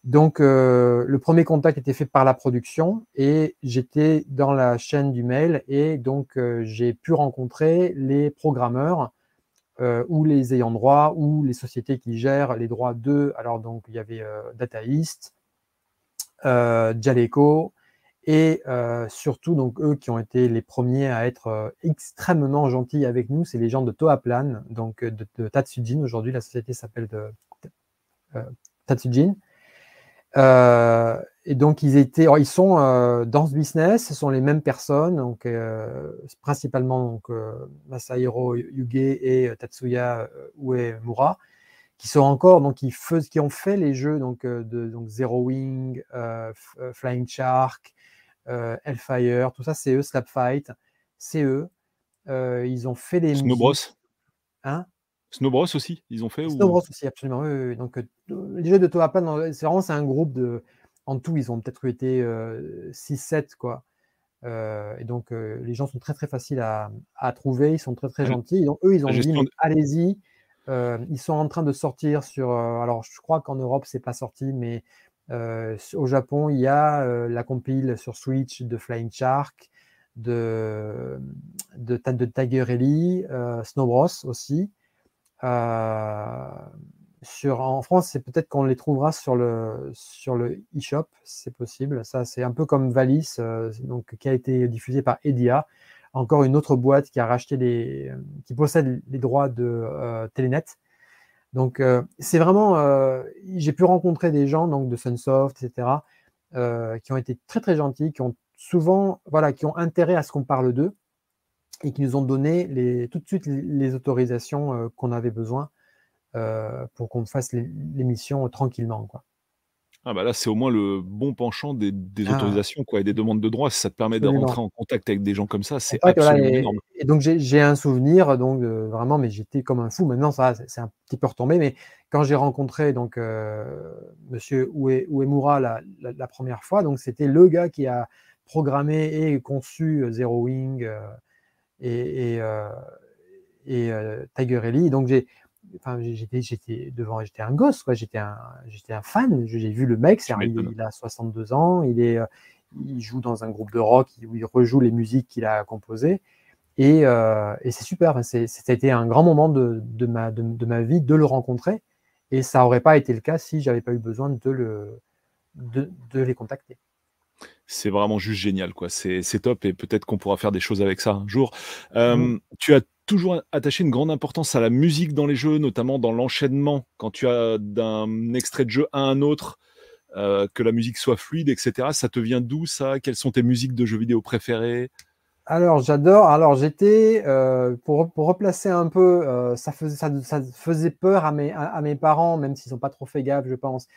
Donc, 0.04 0.40
euh, 0.40 1.04
le 1.08 1.20
premier 1.20 1.44
contact 1.44 1.78
était 1.78 1.94
fait 1.94 2.06
par 2.06 2.24
la 2.24 2.34
production 2.34 3.06
et 3.16 3.56
j'étais 3.64 4.24
dans 4.28 4.54
la 4.54 4.78
chaîne 4.78 5.12
du 5.12 5.24
mail 5.24 5.64
et 5.68 5.98
donc 5.98 6.40
j'ai 6.62 6.94
pu 6.94 7.14
rencontrer 7.14 7.94
les 7.96 8.30
programmeurs 8.30 9.12
ou 10.08 10.26
les 10.26 10.56
ayants 10.56 10.72
droit 10.72 11.14
ou 11.16 11.44
les 11.44 11.54
sociétés 11.54 12.00
qui 12.00 12.18
gèrent 12.18 12.56
les 12.56 12.68
droits 12.68 12.94
de. 12.94 13.34
Alors, 13.38 13.60
donc, 13.60 13.84
il 13.90 13.96
y 13.96 14.00
avait 14.00 14.24
Data 14.56 14.84
East, 14.84 15.34
Jaleco, 16.44 17.74
et 18.30 18.62
euh, 18.68 19.08
surtout, 19.08 19.56
donc, 19.56 19.80
eux 19.80 19.96
qui 19.96 20.10
ont 20.10 20.20
été 20.20 20.50
les 20.50 20.62
premiers 20.62 21.08
à 21.08 21.26
être 21.26 21.48
euh, 21.48 21.70
extrêmement 21.82 22.70
gentils 22.70 23.06
avec 23.06 23.30
nous, 23.30 23.46
c'est 23.46 23.58
les 23.58 23.70
gens 23.70 23.82
de 23.82 23.92
Toaplan, 23.94 24.64
donc 24.70 25.06
de, 25.06 25.26
de 25.38 25.48
Tatsujin. 25.48 26.02
Aujourd'hui, 26.02 26.34
la 26.34 26.42
société 26.42 26.74
s'appelle 26.74 27.08
de, 27.08 27.32
euh, 28.36 28.44
Tatsujin. 28.86 29.36
et 31.46 31.56
donc, 31.56 31.84
ils 31.84 31.96
étaient, 31.96 32.28
ils 32.38 32.46
sont 32.46 32.76
dans 33.26 33.48
ce 33.48 33.54
business, 33.54 34.08
ce 34.08 34.14
sont 34.14 34.30
les 34.30 34.42
mêmes 34.42 34.62
personnes, 34.62 35.16
donc 35.16 35.48
principalement 36.42 37.12
donc, 37.14 37.30
Masahiro 37.88 38.56
Yuge 38.56 38.96
et 38.96 39.54
Tatsuya 39.58 40.30
Uemura, 40.62 41.38
qui 41.98 42.10
sont 42.10 42.22
encore 42.22 42.60
donc 42.60 42.76
qui, 42.76 42.94
qui 43.32 43.40
ont 43.40 43.50
fait 43.50 43.78
les 43.78 43.94
jeux 43.94 44.20
donc 44.20 44.46
de 44.46 44.88
donc 44.88 45.08
Zero 45.08 45.42
Wing, 45.44 46.04
Flying 46.94 47.28
Shark, 47.28 47.96
euh, 48.48 48.78
Hellfire, 48.84 49.52
tout 49.54 49.64
ça, 49.64 49.74
c'est 49.74 49.94
eux, 49.94 50.02
Slapfight, 50.02 50.72
c'est 51.18 51.44
eux. 51.44 51.70
Euh, 52.30 52.66
ils 52.66 52.88
ont 52.88 52.96
fait 52.96 53.20
des. 53.20 53.36
Snowbros 53.36 53.74
Hein? 54.64 54.86
Snowbros 55.32 55.76
aussi, 55.76 56.04
ils 56.10 56.24
ont 56.24 56.30
fait 56.30 56.48
Snowbros 56.48 56.84
aussi, 56.90 57.08
absolument. 57.08 57.40
Oui, 57.40 57.76
Donc, 57.76 57.98
euh, 57.98 58.08
les 58.58 58.70
jeux 58.70 58.80
de 58.80 58.88
Toaplan, 58.88 59.52
c'est 59.54 59.66
vraiment 59.66 59.90
un 59.90 60.04
groupe 60.04 60.34
de. 60.34 60.64
En 61.06 61.20
tout, 61.20 61.38
ils 61.38 61.52
ont 61.52 61.62
peut-être 61.62 61.86
été 61.86 62.22
6-7, 62.92 63.56
quoi. 63.56 63.86
et 64.44 65.06
donc, 65.06 65.32
les 65.32 65.74
gens 65.74 65.88
sont 65.88 66.00
très 66.00 66.14
très 66.14 66.28
faciles 66.28 66.60
à, 66.60 67.32
trouver, 67.34 67.74
ils 67.74 67.80
sont 67.80 67.96
très 67.96 68.10
très 68.10 68.26
gentils. 68.26 68.66
Donc, 68.66 68.80
eux, 68.84 68.94
ils 68.94 69.06
ont 69.06 69.10
dit 69.10 69.34
allez-y. 69.58 70.18
ils 70.68 71.18
sont 71.18 71.34
en 71.34 71.48
train 71.48 71.64
de 71.64 71.72
sortir 71.72 72.26
sur. 72.26 72.52
alors, 72.52 73.04
je 73.04 73.22
crois 73.22 73.40
qu'en 73.40 73.56
Europe, 73.56 73.86
c'est 73.86 74.02
pas 74.02 74.12
sorti, 74.12 74.52
mais 74.52 74.78
euh, 74.78 74.82
au 75.30 76.06
Japon, 76.06 76.50
il 76.50 76.58
y 76.60 76.68
a 76.68 77.02
euh, 77.02 77.28
la 77.28 77.44
compile 77.44 77.98
sur 77.98 78.16
Switch 78.16 78.62
de 78.62 78.78
Flying 78.78 79.12
Shark, 79.12 79.70
de, 80.16 81.20
de, 81.76 81.98
de 81.98 82.26
Tiger 82.26 82.66
Ellie, 82.70 83.26
euh, 83.30 83.64
Snow 83.64 83.86
Bros 83.86 84.08
aussi. 84.24 84.72
Sur, 87.24 87.62
en 87.62 87.82
France, 87.82 88.10
c'est 88.10 88.20
peut-être 88.20 88.48
qu'on 88.48 88.64
les 88.64 88.76
trouvera 88.76 89.12
sur 89.12 89.36
le 89.36 89.90
sur 89.94 90.36
le 90.36 90.64
eShop, 90.76 91.08
c'est 91.24 91.54
possible. 91.54 92.06
Ça, 92.06 92.26
c'est 92.26 92.44
un 92.44 92.52
peu 92.52 92.66
comme 92.66 92.92
Valis, 92.92 93.38
donc 93.84 94.16
qui 94.20 94.30
a 94.30 94.34
été 94.34 94.68
diffusé 94.68 95.02
par 95.02 95.18
Edia, 95.24 95.68
encore 96.14 96.44
une 96.44 96.56
autre 96.56 96.76
boîte 96.76 97.10
qui 97.10 97.20
a 97.20 97.26
racheté 97.26 97.58
les, 97.58 98.12
qui 98.46 98.54
possède 98.54 99.02
les 99.10 99.18
droits 99.18 99.50
de 99.50 100.30
Telenet 100.36 100.64
donc, 101.54 101.80
euh, 101.80 102.04
c'est 102.20 102.40
vraiment, 102.40 102.78
euh, 102.78 103.24
j'ai 103.56 103.74
pu 103.74 103.84
rencontrer 103.84 104.32
des 104.32 104.48
gens 104.48 104.68
donc 104.68 104.90
de 104.90 104.96
Sunsoft, 104.96 105.64
etc., 105.64 105.88
euh, 106.56 107.00
qui 107.00 107.12
ont 107.14 107.18
été 107.18 107.38
très 107.48 107.62
très 107.62 107.76
gentils, 107.76 108.12
qui 108.12 108.22
ont 108.22 108.36
souvent, 108.56 109.22
voilà, 109.26 109.54
qui 109.54 109.66
ont 109.66 109.76
intérêt 109.78 110.16
à 110.16 110.24
ce 110.24 110.32
qu'on 110.32 110.44
parle 110.44 110.74
d'eux 110.74 110.96
et 111.84 111.92
qui 111.92 112.02
nous 112.02 112.16
ont 112.16 112.22
donné 112.22 112.68
les, 112.68 113.08
tout 113.10 113.20
de 113.20 113.28
suite 113.28 113.46
les, 113.46 113.96
autorisations 113.96 114.90
qu'on 114.96 115.12
avait 115.12 115.32
besoin 115.32 115.70
pour 116.96 117.10
qu'on 117.10 117.26
fasse 117.26 117.54
l'émission 117.54 118.48
tranquillement. 118.50 119.08
Ah 120.08 120.14
bah 120.14 120.24
là, 120.24 120.32
c'est 120.32 120.50
au 120.50 120.56
moins 120.56 120.72
le 120.72 121.02
bon 121.02 121.34
penchant 121.34 121.74
des, 121.74 121.92
ah. 122.28 122.36
autorisations 122.36 122.84
quoi, 122.86 123.02
et 123.02 123.04
des 123.04 123.14
demandes 123.14 123.42
de 123.42 123.50
droit. 123.50 123.70
Si 123.70 123.80
ça 123.80 123.90
te 123.90 123.96
permet 123.96 124.20
de 124.20 124.28
rentrer 124.28 124.62
en 124.62 124.70
contact 124.70 125.10
avec 125.10 125.22
des 125.22 125.34
gens 125.34 125.48
comme 125.48 125.64
ça, 125.64 125.80
c'est 125.80 126.00
absolument 126.02 126.48
et, 126.48 126.60
énorme. 126.60 126.78
Et 126.96 127.06
donc 127.06 127.22
j'ai 127.22 127.62
un 127.62 127.76
souvenir, 127.76 128.38
donc 128.38 128.62
vraiment, 128.62 129.18
mais 129.18 129.30
j'étais 129.30 129.64
comme 129.64 129.80
un 129.80 129.90
fou. 129.90 130.06
Maintenant, 130.06 130.32
ça, 130.32 130.54
c'est 130.68 130.82
un 130.82 130.90
petit 131.06 131.18
peu 131.18 131.28
retombé, 131.28 131.58
mais 131.58 131.76
quand 132.10 132.24
j'ai 132.24 132.36
rencontré 132.36 132.94
donc 132.94 133.18
euh, 133.18 133.66
Monsieur 134.30 134.72
Uemura 134.74 135.60
la, 135.60 135.82
la, 136.02 136.28
première 136.28 136.64
fois, 136.64 136.84
donc 136.84 137.00
c'était 137.00 137.28
le 137.28 137.48
gars 137.48 137.68
qui 137.68 137.86
a 137.86 138.08
programmé 138.48 139.14
et 139.14 139.42
conçu 139.42 140.04
euh, 140.04 140.12
Zero 140.12 140.42
Wing 140.42 140.84
euh, 140.84 141.00
et, 141.80 142.34
et, 142.34 142.42
euh, 142.42 142.70
et 143.66 143.92
Tiger 144.36 144.62
Ellie. 144.64 144.90
Donc 144.90 145.08
j'ai 145.08 145.28
enfin, 145.76 146.00
j'étais, 146.02 146.42
j'étais 146.42 146.92
devant, 146.96 147.24
j'étais 147.24 147.42
un 147.42 147.52
gosse, 147.52 147.84
quoi. 147.84 147.94
J'étais 147.94 148.18
un, 148.18 148.38
j'étais 148.68 148.94
un 148.94 149.02
fan. 149.02 149.46
J'ai 149.48 149.70
vu 149.70 149.86
le 149.86 149.98
mec, 149.98 150.22
il, 150.28 150.82
a 150.82 150.92
62 150.92 151.54
ans, 151.54 151.84
il 151.84 152.00
est, 152.00 152.18
euh, 152.18 152.26
il 152.86 153.02
joue 153.02 153.22
dans 153.22 153.44
un 153.44 153.50
groupe 153.50 153.72
de 153.72 153.80
rock 153.80 154.10
où 154.28 154.36
il 154.36 154.46
rejoue 154.46 154.80
les 154.80 154.92
musiques 154.92 155.28
qu'il 155.28 155.46
a 155.46 155.64
composées. 155.64 156.22
Et, 156.78 157.06
euh, 157.06 157.56
et 157.62 157.72
c'est 157.72 157.84
super. 157.84 158.24
C'est, 158.24 158.48
c'était 158.48 158.92
un 158.92 159.08
grand 159.08 159.24
moment 159.24 159.50
de, 159.50 159.82
de 159.84 160.06
ma, 160.06 160.32
de, 160.32 160.66
ma 160.66 160.82
vie 160.82 161.02
de 161.02 161.16
le 161.16 161.26
rencontrer. 161.26 161.82
Et 162.32 162.44
ça 162.44 162.60
n'aurait 162.60 162.82
pas 162.82 162.98
été 162.98 163.14
le 163.14 163.22
cas 163.22 163.38
si 163.38 163.62
j'avais 163.62 163.82
pas 163.82 163.94
eu 163.94 164.00
besoin 164.00 164.30
de, 164.30 164.50
le, 164.50 165.00
de, 165.56 165.92
de 166.12 166.22
les 166.22 166.36
contacter 166.36 166.78
c'est 167.68 167.90
vraiment 167.90 168.18
juste 168.18 168.40
génial, 168.40 168.74
quoi. 168.74 168.90
C'est, 168.90 169.22
c'est 169.22 169.40
top 169.40 169.66
et 169.66 169.74
peut-être 169.74 170.06
qu'on 170.06 170.18
pourra 170.18 170.38
faire 170.38 170.52
des 170.52 170.62
choses 170.62 170.82
avec 170.82 171.02
ça 171.02 171.12
un 171.12 171.28
jour. 171.28 171.52
Euh, 171.96 172.16
mmh. 172.16 172.40
Tu 172.60 172.74
as 172.74 172.82
toujours 173.08 173.42
attaché 173.52 173.84
une 173.84 173.90
grande 173.90 174.12
importance 174.12 174.54
à 174.54 174.60
la 174.60 174.70
musique 174.70 175.14
dans 175.16 175.26
les 175.26 175.36
jeux, 175.36 175.58
notamment 175.58 175.98
dans 175.98 176.12
l'enchaînement, 176.12 176.86
quand 176.98 177.10
tu 177.10 177.28
as 177.28 177.58
d'un 177.58 178.34
extrait 178.36 178.66
de 178.66 178.70
jeu 178.70 178.88
à 178.92 179.00
un 179.00 179.22
autre, 179.24 179.58
euh, 180.16 180.48
que 180.54 180.62
la 180.62 180.72
musique 180.72 180.98
soit 180.98 181.18
fluide, 181.18 181.50
etc. 181.50 181.90
Ça 181.92 182.10
te 182.10 182.20
vient 182.20 182.42
d'où 182.42 182.66
ça? 182.66 183.00
Quelles 183.00 183.16
sont 183.16 183.32
tes 183.32 183.44
musiques 183.44 183.74
de 183.74 183.86
jeux 183.86 183.98
vidéo 183.98 184.22
préférées? 184.22 184.92
Alors 185.46 185.80
j'adore. 185.80 186.28
Alors 186.28 186.56
j'étais 186.56 187.24
pour, 187.86 188.12
pour, 188.12 188.28
replacer 188.28 188.70
un 188.70 188.88
peu, 188.88 189.28
euh, 189.28 189.56
ça, 189.56 189.72
faisait, 189.72 189.96
ça, 189.96 190.42
faisait 190.54 190.92
peur 190.92 191.26
à 191.26 191.32
mes, 191.32 191.52
à, 191.54 191.82
mes 191.82 191.96
parents, 191.96 192.38
même 192.38 192.56
s'ils 192.56 192.74
n'ont 192.74 192.80
pas 192.80 192.90
trop 192.90 193.06
fait 193.06 193.24
gaffe, 193.24 193.48
je 193.48 193.56
pense. 193.56 193.88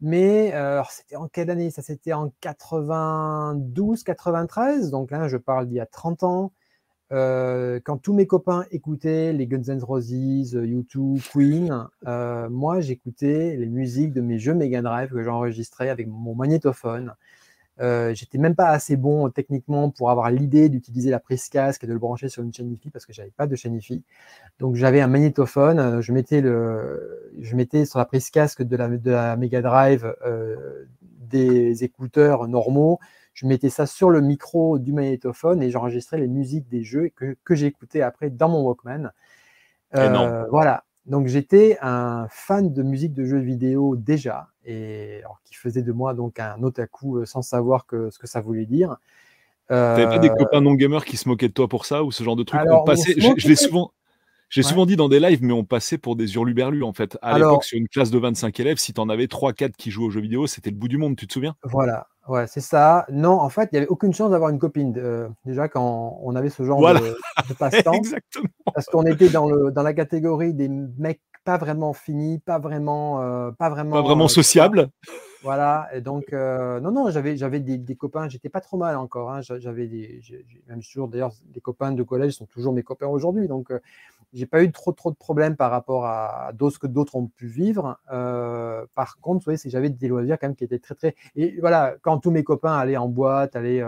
Mais 0.00 0.52
euh, 0.54 0.82
c'était 0.90 1.16
en 1.16 1.28
quelle 1.28 1.50
année? 1.50 1.70
Ça 1.70 1.82
c'était 1.82 2.12
en 2.12 2.32
92, 2.40 4.02
93. 4.04 4.90
Donc 4.90 5.10
là, 5.10 5.28
je 5.28 5.36
parle 5.36 5.66
d'il 5.66 5.76
y 5.76 5.80
a 5.80 5.86
30 5.86 6.22
ans. 6.24 6.52
Quand 7.10 7.98
tous 8.02 8.12
mes 8.12 8.26
copains 8.26 8.64
écoutaient 8.70 9.32
les 9.32 9.46
Guns 9.46 9.68
N' 9.68 9.82
Roses, 9.82 10.52
YouTube, 10.52 11.18
Queen, 11.32 11.86
moi 12.50 12.80
j'écoutais 12.80 13.56
les 13.56 13.68
musiques 13.68 14.12
de 14.12 14.20
mes 14.20 14.38
jeux 14.38 14.54
Mega 14.54 14.82
Drive 14.82 15.10
que 15.10 15.22
j'enregistrais 15.22 15.90
avec 15.90 16.08
mon 16.08 16.34
magnétophone. 16.34 17.14
Euh, 17.80 18.14
j'étais 18.14 18.38
même 18.38 18.54
pas 18.54 18.68
assez 18.68 18.96
bon 18.96 19.28
techniquement 19.30 19.90
pour 19.90 20.10
avoir 20.10 20.30
l'idée 20.30 20.68
d'utiliser 20.68 21.10
la 21.10 21.18
prise 21.18 21.48
casque 21.48 21.82
et 21.82 21.86
de 21.88 21.92
le 21.92 21.98
brancher 21.98 22.28
sur 22.28 22.42
une 22.42 22.52
chaîne 22.52 22.72
IFI 22.72 22.90
parce 22.90 23.04
que 23.04 23.12
j'avais 23.12 23.32
pas 23.36 23.46
de 23.46 23.56
chaîne 23.56 23.74
IFI. 23.74 24.02
Donc 24.60 24.76
j'avais 24.76 25.00
un 25.00 25.08
magnétophone, 25.08 25.78
euh, 25.78 26.00
je 26.00 26.12
mettais 26.12 26.40
le, 26.40 27.32
je 27.40 27.56
mettais 27.56 27.84
sur 27.84 27.98
la 27.98 28.04
prise 28.04 28.30
casque 28.30 28.62
de 28.62 28.76
la, 28.76 28.88
de 28.88 29.10
la 29.10 29.36
Mega 29.36 29.60
Drive 29.60 30.14
euh, 30.24 30.86
des 31.02 31.82
écouteurs 31.84 32.46
normaux. 32.46 33.00
Je 33.34 33.46
mettais 33.46 33.68
ça 33.68 33.86
sur 33.86 34.10
le 34.10 34.20
micro 34.20 34.78
du 34.78 34.92
magnétophone 34.92 35.62
et 35.62 35.70
j'enregistrais 35.70 36.18
les 36.18 36.28
musiques 36.28 36.68
des 36.68 36.84
jeux 36.84 37.10
que, 37.14 37.36
que 37.44 37.54
j'écoutais 37.54 38.00
après 38.00 38.30
dans 38.30 38.48
mon 38.48 38.62
Walkman. 38.62 39.10
Euh, 39.96 40.44
voilà. 40.50 40.84
Donc 41.06 41.26
j'étais 41.26 41.76
un 41.82 42.26
fan 42.30 42.72
de 42.72 42.82
musique 42.82 43.12
de 43.12 43.24
jeux 43.24 43.40
vidéo 43.40 43.94
déjà, 43.94 44.48
et 44.64 45.18
alors, 45.18 45.40
qui 45.44 45.54
faisait 45.54 45.82
de 45.82 45.92
moi 45.92 46.14
donc 46.14 46.40
un 46.40 46.62
otaku 46.62 47.18
euh, 47.18 47.26
sans 47.26 47.42
savoir 47.42 47.84
que, 47.86 48.08
ce 48.08 48.18
que 48.18 48.26
ça 48.26 48.40
voulait 48.40 48.64
dire. 48.64 48.96
Euh... 49.70 49.96
T'avais 49.96 50.08
pas 50.08 50.18
des 50.18 50.30
copains 50.30 50.62
non 50.62 50.74
gamers 50.74 51.04
qui 51.04 51.18
se 51.18 51.28
moquaient 51.28 51.48
de 51.48 51.52
toi 51.52 51.68
pour 51.68 51.84
ça 51.84 52.04
ou 52.04 52.10
ce 52.10 52.24
genre 52.24 52.36
de 52.36 52.42
truc? 52.42 52.60
on 52.70 52.84
passait, 52.84 53.14
Je, 53.18 53.48
l'ai 53.48 53.56
souvent. 53.56 53.92
J'ai 54.48 54.62
souvent 54.62 54.86
dit 54.86 54.96
dans 54.96 55.08
des 55.08 55.20
lives, 55.20 55.42
mais 55.42 55.52
on 55.52 55.64
passait 55.64 55.98
pour 55.98 56.16
des 56.16 56.34
hurluberlus 56.34 56.84
en 56.84 56.92
fait. 56.92 57.18
À 57.20 57.38
l'époque, 57.38 57.64
sur 57.64 57.76
une 57.76 57.88
classe 57.88 58.10
de 58.10 58.18
25 58.18 58.58
élèves, 58.60 58.78
si 58.78 58.94
tu 58.94 59.00
en 59.00 59.08
avais 59.08 59.26
3-4 59.26 59.72
qui 59.72 59.90
jouaient 59.90 60.06
aux 60.06 60.10
jeux 60.10 60.20
vidéo, 60.20 60.46
c'était 60.46 60.70
le 60.70 60.76
bout 60.76 60.88
du 60.88 60.96
monde, 60.96 61.16
tu 61.16 61.26
te 61.26 61.32
souviens? 61.32 61.56
Voilà, 61.64 62.06
ouais, 62.28 62.46
c'est 62.46 62.60
ça. 62.60 63.06
Non, 63.10 63.40
en 63.40 63.48
fait, 63.48 63.68
il 63.72 63.74
n'y 63.74 63.78
avait 63.78 63.88
aucune 63.88 64.12
chance 64.12 64.30
d'avoir 64.30 64.50
une 64.50 64.58
copine. 64.58 64.94
Euh, 64.96 65.28
déjà, 65.44 65.68
quand 65.68 66.18
on 66.22 66.34
avait 66.34 66.50
ce 66.50 66.62
genre 66.64 66.80
de, 66.80 66.98
de 67.48 67.54
passe-temps. 67.58 67.92
Exactement. 67.92 68.48
Parce 68.74 68.86
qu'on 68.86 69.04
était 69.06 69.28
dans, 69.28 69.48
le, 69.48 69.70
dans 69.70 69.82
la 69.82 69.94
catégorie 69.94 70.54
des 70.54 70.68
mecs 70.68 71.20
pas 71.44 71.58
vraiment 71.58 71.92
finis, 71.92 72.38
pas 72.38 72.58
vraiment. 72.58 73.22
Euh, 73.22 73.50
pas 73.52 73.68
vraiment, 73.68 73.96
pas 73.96 74.02
vraiment 74.02 74.24
euh, 74.24 74.28
sociable. 74.28 74.88
Voilà, 75.44 75.90
et 75.92 76.00
donc, 76.00 76.32
euh, 76.32 76.80
non, 76.80 76.90
non, 76.90 77.10
j'avais, 77.10 77.60
des, 77.60 77.96
copains, 77.96 78.30
j'étais 78.30 78.48
pas 78.48 78.62
trop 78.62 78.78
mal 78.78 78.96
encore. 78.96 79.30
Hein, 79.30 79.42
j'avais 79.42 79.86
des, 79.86 80.22
même 80.68 80.82
toujours, 80.82 81.06
d'ailleurs, 81.06 81.32
des 81.52 81.60
copains 81.60 81.92
de 81.92 82.02
collège 82.02 82.32
sont 82.32 82.46
toujours 82.46 82.72
mes 82.72 82.82
copains 82.82 83.08
aujourd'hui. 83.08 83.46
Donc, 83.46 83.70
j'ai 84.32 84.46
pas 84.46 84.62
eu 84.62 84.72
trop, 84.72 84.92
trop 84.92 85.10
de 85.10 85.16
problèmes 85.16 85.54
par 85.54 85.70
rapport 85.70 86.06
à, 86.06 86.52
d'autres 86.54 86.78
que 86.78 86.86
d'autres 86.86 87.16
ont 87.16 87.26
pu 87.26 87.46
vivre. 87.46 87.98
par 88.94 89.18
contre, 89.20 89.40
vous 89.40 89.52
voyez, 89.52 89.60
j'avais 89.66 89.90
des 89.90 90.08
loisirs 90.08 90.38
quand 90.40 90.48
même 90.48 90.56
qui 90.56 90.64
étaient 90.64 90.78
très, 90.78 90.94
très. 90.94 91.14
Et 91.36 91.60
voilà, 91.60 91.94
quand 92.00 92.18
tous 92.20 92.30
mes 92.30 92.42
copains 92.42 92.76
allaient 92.78 92.96
en 92.96 93.08
boîte, 93.08 93.54
allaient. 93.54 93.84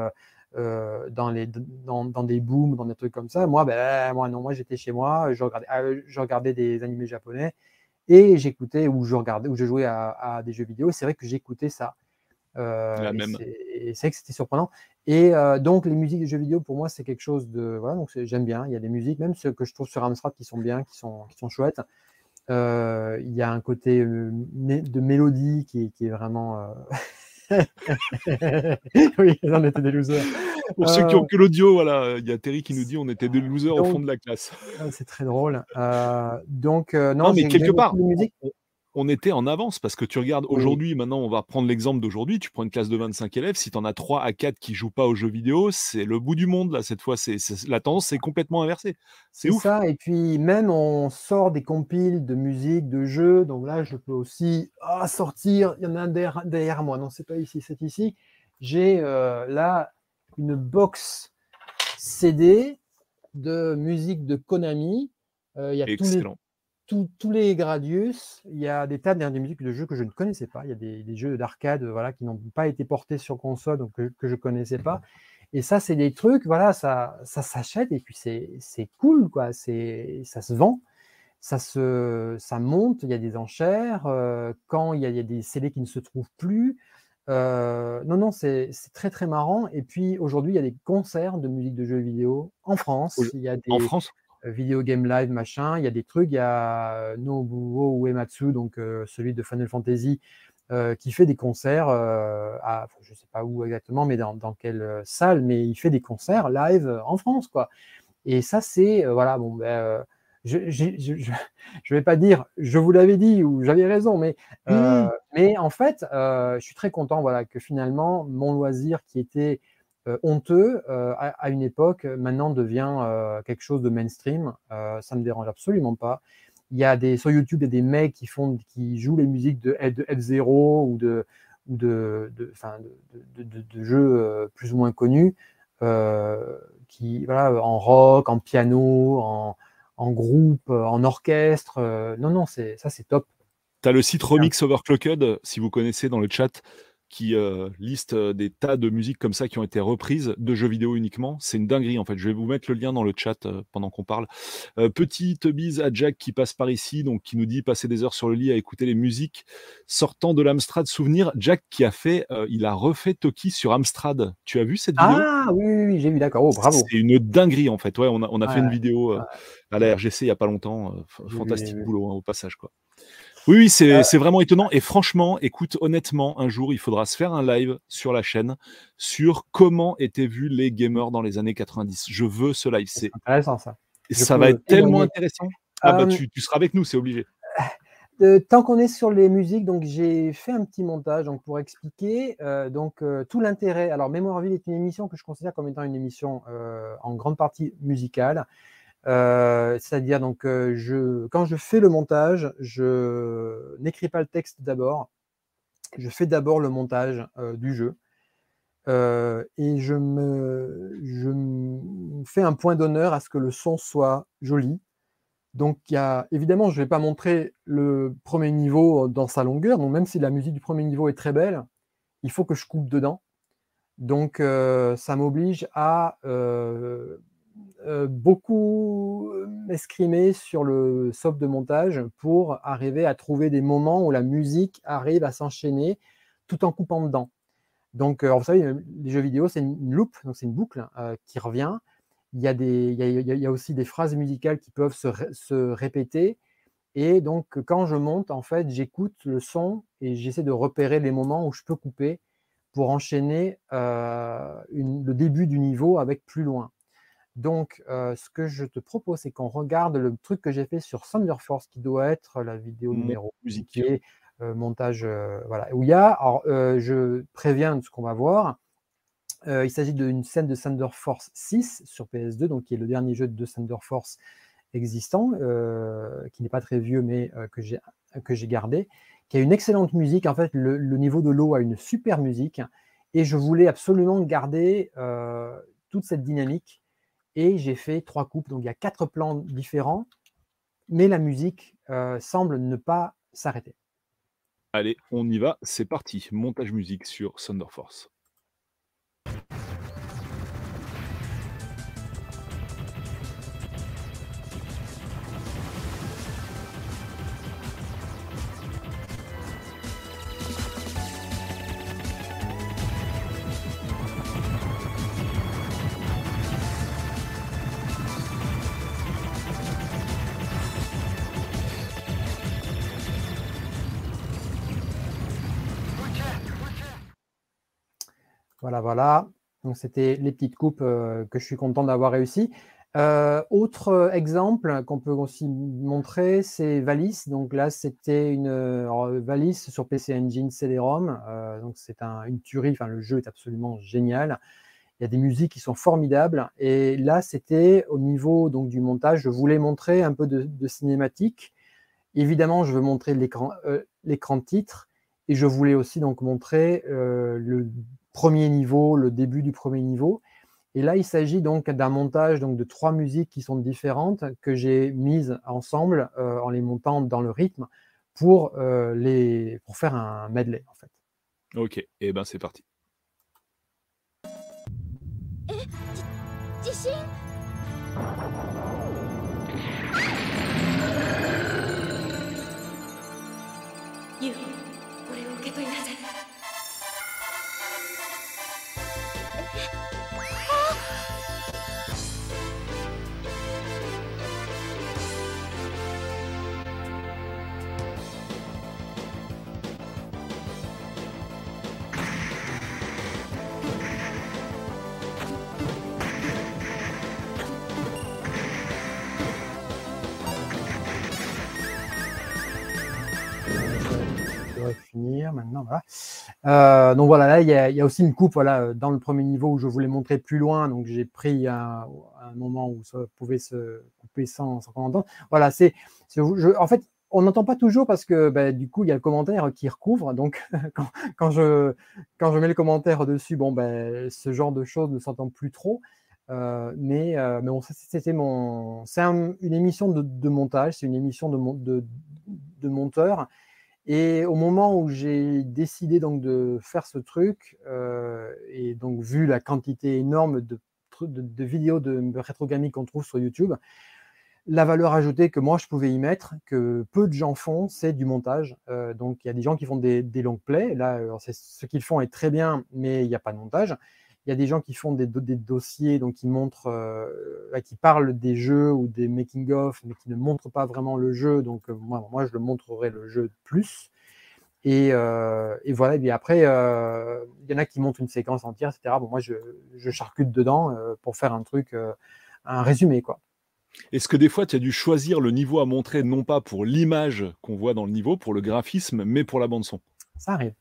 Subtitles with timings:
[0.55, 3.47] dans, les, dans, dans, des booms, dans des trucs comme ça.
[3.47, 7.55] Moi, ben, moi non, moi j'étais chez moi, je regardais, je regardais des animés japonais
[8.09, 10.91] et j'écoutais ou je regardais ou je jouais à, des jeux vidéo.
[10.93, 11.95] C'est vrai que j'écoutais ça.
[12.57, 14.71] Euh, et c'est vrai que c'était surprenant.
[15.07, 17.97] Et euh, donc les musiques de jeux vidéo pour moi c'est quelque chose de voilà
[17.97, 18.67] donc j'aime bien.
[18.67, 20.83] Il y a des musiques même ceux que je trouve sur Amstrad qui sont bien,
[20.85, 21.81] qui sont qui sont chouettes.
[22.49, 26.75] Euh, il y a un côté de mélodie qui, qui est vraiment
[29.18, 30.22] oui, on était des losers.
[30.74, 33.09] Pour ceux qui ont que l'audio, voilà, il y a Terry qui nous dit on
[33.09, 34.53] était des losers au fond de la classe.
[34.80, 35.64] Ah, c'est très drôle.
[35.76, 37.94] Euh, donc, euh, non, mais quelque part,
[38.97, 42.38] on était en avance parce que tu regardes aujourd'hui, maintenant on va prendre l'exemple d'aujourd'hui,
[42.38, 44.74] tu prends une classe de 25 élèves, si tu en as 3 à 4 qui
[44.74, 47.36] jouent pas aux jeux vidéo, c'est le bout du monde là cette fois, c'est
[47.68, 48.97] la tendance c'est complètement inversée.
[49.32, 53.84] C'est ça et puis même on sort des compiles de musique, de jeux, donc là
[53.84, 57.36] je peux aussi ah, sortir, il y en a un derrière, moi, non c'est pas
[57.36, 58.16] ici, c'est ici.
[58.61, 59.90] J'ai euh, là
[60.38, 61.34] une box
[61.99, 62.78] CD
[63.34, 65.11] de musique de Konami.
[65.59, 65.86] Euh, il y a
[66.87, 70.11] Tous les Gradius, il y a des tas de musiques de jeux que je ne
[70.11, 70.62] connaissais pas.
[70.64, 73.93] Il y a des, jeux d'arcade voilà, qui n'ont pas été portés sur console, donc
[73.95, 75.01] que, je ne connaissais pas.
[75.53, 79.53] Et ça, c'est des trucs, voilà, ça, ça s'achète et puis c'est cool, quoi.
[79.53, 80.80] Ça se vend,
[81.41, 84.07] ça, se, ça monte, il y a des enchères.
[84.07, 86.76] Euh, quand il y, a, il y, a, des CD qui ne se trouvent plus.
[87.28, 89.68] Euh, non, non, c'est très très marrant.
[89.72, 93.20] Et puis aujourd'hui, il y a des concerts de musique de jeux vidéo en France.
[93.34, 94.11] Il y a des, en France?
[94.47, 95.78] Euh, Video Game Live, machin.
[95.78, 96.30] Il y a des trucs.
[96.30, 100.20] Il y a euh, Nobuo Uematsu, donc euh, celui de Final Fantasy,
[100.99, 105.64] qui fait des concerts à, je sais pas où exactement, mais dans, quelle salle, mais
[105.64, 107.68] il fait des concerts live en France, quoi.
[108.24, 110.05] Et ça, c'est, voilà, bon, ben,
[110.44, 114.34] je ne vais pas dire je vous l'avais dit ou j'avais raison, mais,
[114.66, 115.07] mmh.
[115.36, 119.61] mais en fait, je suis très content voilà, que finalement, mon loisir qui était
[120.23, 124.53] honteux euh, à, une époque, maintenant devient euh, quelque chose de mainstream.
[124.71, 126.23] ça me dérange absolument pas.
[126.71, 129.17] Il y a des sur YouTube, il y a des mecs qui font, qui jouent
[129.17, 131.27] les musiques de, de F0 ou de
[131.69, 132.53] ou de, de,
[133.37, 135.35] de, de, jeux plus ou moins connus,
[136.89, 139.57] qui voilà, en rock, en piano, en,
[139.97, 141.81] en groupe, en orchestre.
[142.19, 143.27] non, non, c'est ça, c'est top.
[143.83, 146.63] Tu as le site Remix Overclocked, si vous connaissez dans le chat,
[147.09, 150.55] qui euh, liste euh, des tas de musiques comme ça qui ont été reprises de
[150.55, 151.37] jeux vidéo uniquement.
[151.41, 152.17] C'est une dinguerie en fait.
[152.17, 154.27] Je vais vous mettre le lien dans le chat euh, pendant qu'on parle.
[154.95, 158.15] petite bise à Jack qui passe par ici, donc qui nous dit passer des heures
[158.15, 159.45] sur le lit à écouter les musiques
[159.87, 161.33] sortant de l'Amstrad Souvenir.
[161.37, 164.35] Jack qui a fait, il a refait Toki sur Amstrad.
[164.45, 165.17] Tu as vu cette vidéo?
[165.19, 166.45] Ah oui, oui, j'ai vu, d'accord.
[166.45, 166.79] Oh, bravo.
[166.91, 167.97] C'est une dinguerie en fait.
[167.99, 169.13] Ouais, on a, on a fait une vidéo
[169.71, 170.95] à la RGC il y a pas longtemps.
[171.29, 172.71] fantastique boulot hein, au passage quoi.
[173.49, 174.68] Oui, oui euh, c'est vraiment étonnant.
[174.72, 178.57] Et franchement, écoute, honnêtement, un jour, il faudra se faire un live sur la chaîne
[178.97, 182.07] sur comment étaient vus les gamers dans les années 90.
[182.09, 182.88] Je veux ce live.
[182.90, 183.76] C'est intéressant, ça.
[184.11, 185.47] ça va être tellement intéressant.
[185.80, 187.24] Ah, bah, euh, tu, tu, seras avec nous, c'est obligé.
[188.22, 191.59] Euh, tant qu'on est sur les musiques, donc j'ai fait un petit montage donc pour
[191.59, 192.36] expliquer
[192.70, 193.90] donc tout l'intérêt.
[193.90, 196.42] Alors Mémoire Ville est une émission que je considère comme étant une émission
[197.03, 198.47] en grande partie musicale.
[199.07, 205.11] Euh, c'est-à-dire, donc, euh, quand je fais le montage, je n'écris pas le texte d'abord.
[205.99, 207.97] Je fais d'abord le montage euh, du jeu.
[208.89, 211.03] et je me,
[212.27, 214.81] fais un point d'honneur à ce que le son soit joli.
[215.55, 215.79] Donc,
[216.33, 219.79] évidemment, je ne vais pas montrer le premier niveau dans sa longueur.
[219.79, 221.65] Donc, même si la musique du premier niveau est très belle,
[222.23, 223.23] il faut que je coupe dedans.
[223.99, 226.19] Donc, ça m'oblige à
[228.09, 229.33] beaucoup
[229.67, 234.81] m'escrimer sur le soft de montage pour arriver à trouver des moments où la musique
[234.85, 235.99] arrive à s'enchaîner
[236.49, 237.31] tout en coupant dedans.
[237.95, 240.87] Donc, vous savez, les jeux vidéo, c'est une, loupe, donc c'est une boucle
[241.25, 241.79] qui revient.
[242.35, 246.37] Il y, a aussi des phrases musicales qui peuvent se, répéter.
[246.95, 251.11] Et donc, quand je monte, en fait, j'écoute le son et j'essaie de repérer les
[251.11, 252.21] moments où je peux couper
[252.73, 256.71] pour enchaîner le début du niveau avec plus loin.
[257.37, 261.03] Donc, ce que je te propose, c'est qu'on regarde le truc que j'ai fait sur
[261.07, 263.80] Thunder Force, qui doit être la vidéo numéro musique
[264.41, 265.07] montage,
[265.47, 268.59] voilà, où il y a, alors, je préviens de ce qu'on va voir.
[269.47, 273.14] il s'agit d'une scène de Thunder Force 6 sur PS2, donc qui est le dernier
[273.14, 274.18] jeu de Thunder Force
[274.72, 275.32] existant,
[276.32, 278.89] qui n'est pas très vieux, mais que j'ai gardé
[279.28, 280.26] qui a une excellente musique.
[280.26, 282.61] En fait, le, niveau de l'eau a une super musique.
[283.14, 285.59] Et je voulais absolument garder euh,
[285.89, 286.82] toute cette dynamique.
[287.37, 288.49] Et j'ai fait trois coupes.
[288.49, 290.09] Donc il y a quatre plans différents.
[290.89, 293.76] Mais la musique euh, semble ne pas s'arrêter.
[294.72, 295.59] Allez, on y va.
[295.62, 296.28] C'est parti.
[296.32, 298.11] Montage musique sur Thunder Force.
[328.67, 329.29] Voilà, voilà.
[329.62, 332.51] Donc, c'était les petites coupes euh, que je suis content d'avoir réussi.
[332.97, 337.29] Euh, autre exemple qu'on peut aussi montrer, c'est Valis.
[337.29, 338.51] Donc là, c'était une
[339.21, 341.17] Valis sur PC Engine CD-ROM.
[341.29, 342.73] Euh, donc c'est une tuerie.
[342.73, 344.41] Enfin, le jeu est absolument génial.
[344.99, 346.51] Il y a des musiques qui sont formidables.
[346.59, 349.21] Et là, c'était au niveau donc du montage.
[349.21, 351.55] Je voulais montrer un peu de, cinématique.
[352.17, 353.53] Évidemment, je veux montrer l'écran
[354.03, 354.89] l'écran de titre.
[355.29, 357.71] Et je voulais aussi donc montrer le
[358.17, 360.23] premier niveau, le début du premier niveau.
[360.75, 364.55] Et là, il s'agit donc d'un montage donc, de trois musiques qui sont différentes que
[364.55, 367.67] j'ai mises ensemble euh, en les montant dans le rythme
[368.14, 371.61] pour, euh, les, pour faire un medley en fait.
[371.61, 372.64] Ok, et eh ben c'est parti.
[414.73, 415.64] Finir maintenant.
[415.64, 415.83] Voilà.
[416.47, 419.49] Euh, donc voilà, là, il y, a, aussi une coupe voilà, dans le premier niveau
[419.49, 420.69] où je voulais montrer plus loin.
[420.69, 421.87] Donc j'ai pris un,
[422.35, 425.05] moment où ça pouvait se couper sans, sans commentaire.
[425.31, 425.75] Voilà, c'est.
[426.59, 429.01] En fait, on n'entend pas toujours parce que bah, du coup, il y a le
[429.01, 430.12] commentaire qui recouvre.
[430.14, 430.43] Donc,
[431.17, 431.75] quand, je,
[432.19, 435.51] quand je mets le commentaire dessus, bon, ben, ce genre de choses ne s'entend plus
[435.51, 435.81] trop.
[436.29, 438.85] Euh, mais, euh, mais bon, c'était mon.
[438.85, 441.85] C'est une émission de, montage, c'est une émission de,
[442.61, 443.29] de monteur.
[443.87, 449.26] Et au moment où j'ai décidé donc de faire ce truc, euh, et donc vu
[449.26, 450.59] la quantité énorme de,
[451.45, 453.55] vidéos de rétrogamie qu'on trouve sur YouTube,
[454.49, 457.93] la valeur ajoutée que moi je pouvais y mettre, que peu de gens font, c'est
[457.93, 458.57] du montage.
[458.68, 460.74] Euh, donc il y a des gens qui font des, des long plays.
[460.74, 463.76] Là, ce qu'ils font est très bien, mais il n'y a pas de montage.
[464.27, 468.18] Il y a des gens qui font des, dossiers, donc qui montrent, euh, qui parlent
[468.18, 471.43] des jeux ou des making-of, mais qui ne montrent pas vraiment le jeu.
[471.43, 473.93] Donc, euh, moi, moi, je le montrerai le jeu plus.
[474.65, 478.97] Et, euh, voilà, et après, il y en a qui montrent une séquence entière, etc.
[479.01, 479.35] Bon, moi, je,
[479.77, 481.77] je charcute dedans pour faire un truc,
[482.44, 483.20] un résumé, quoi.
[483.93, 486.65] Est-ce que des fois, tu as dû choisir le niveau à montrer, non pas pour
[486.65, 489.81] l'image qu'on voit dans le niveau, pour le graphisme, mais pour la bande-son?
[490.19, 490.55] Ça arrive.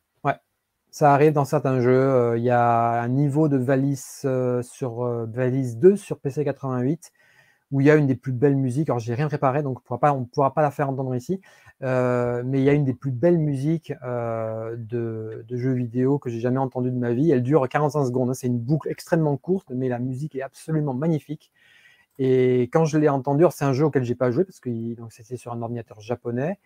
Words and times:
Ça 0.96 1.14
arrive 1.14 1.34
dans 1.34 1.44
certains 1.44 1.82
jeux. 1.82 1.92
Euh, 1.92 2.38
il 2.38 2.44
y 2.46 2.50
a 2.50 3.02
un 3.02 3.10
niveau 3.10 3.50
de 3.50 3.58
valise 3.58 4.22
euh, 4.24 4.62
sur 4.62 5.04
euh, 5.04 5.26
valise 5.26 5.78
2 5.78 5.98
sur 5.98 6.20
PC 6.20 6.46
88 6.46 7.12
où 7.72 7.82
il 7.82 7.88
y 7.88 7.92
a 7.92 7.96
une 7.96 8.08
des 8.08 8.16
plus 8.16 8.32
belles 8.32 8.56
musiques. 8.56 8.90
Alors, 8.90 9.00
j'ai 9.00 9.14
rien 9.14 9.28
préparé, 9.28 9.62
donc 9.62 9.80
on 9.90 10.20
ne 10.22 10.26
pourra 10.26 10.54
pas 10.54 10.62
la 10.62 10.72
faire 10.72 10.90
entendre 10.90 11.14
ici. 11.14 11.42
Mais 11.82 12.60
il 12.60 12.62
y 12.62 12.70
a 12.70 12.74
une 12.74 12.86
des 12.86 12.94
plus 12.94 13.12
belles 13.12 13.40
musiques 13.40 13.92
de, 13.92 15.46
jeux 15.50 15.74
vidéo 15.74 16.18
que 16.18 16.30
j'ai 16.30 16.40
jamais 16.40 16.60
entendues 16.60 16.92
de 16.92 16.98
ma 16.98 17.12
vie. 17.12 17.30
Elle 17.30 17.44
dure 17.44 17.68
45 17.68 18.06
secondes. 18.06 18.30
Hein. 18.30 18.34
C'est 18.34 18.48
une 18.48 18.60
boucle 18.60 18.88
extrêmement 18.90 19.36
courte, 19.36 19.72
mais 19.76 19.90
la 19.90 20.00
musique 20.00 20.36
est 20.36 20.44
absolument 20.44 20.94
magnifique. 20.94 21.52
Et 22.20 22.70
quand 22.72 22.86
je 22.86 22.98
l'ai 22.98 23.10
entendue, 23.10 23.44
c'est 23.52 23.66
un 23.66 23.74
jeu 23.74 23.86
auquel 23.86 24.06
j'ai 24.06 24.16
pas 24.16 24.32
joué 24.32 24.46
parce 24.46 24.62
que 24.62 24.70
c'était 25.10 25.36
sur 25.36 25.52
un 25.52 25.62
ordinateur 25.62 26.00
japonais. 26.00 26.58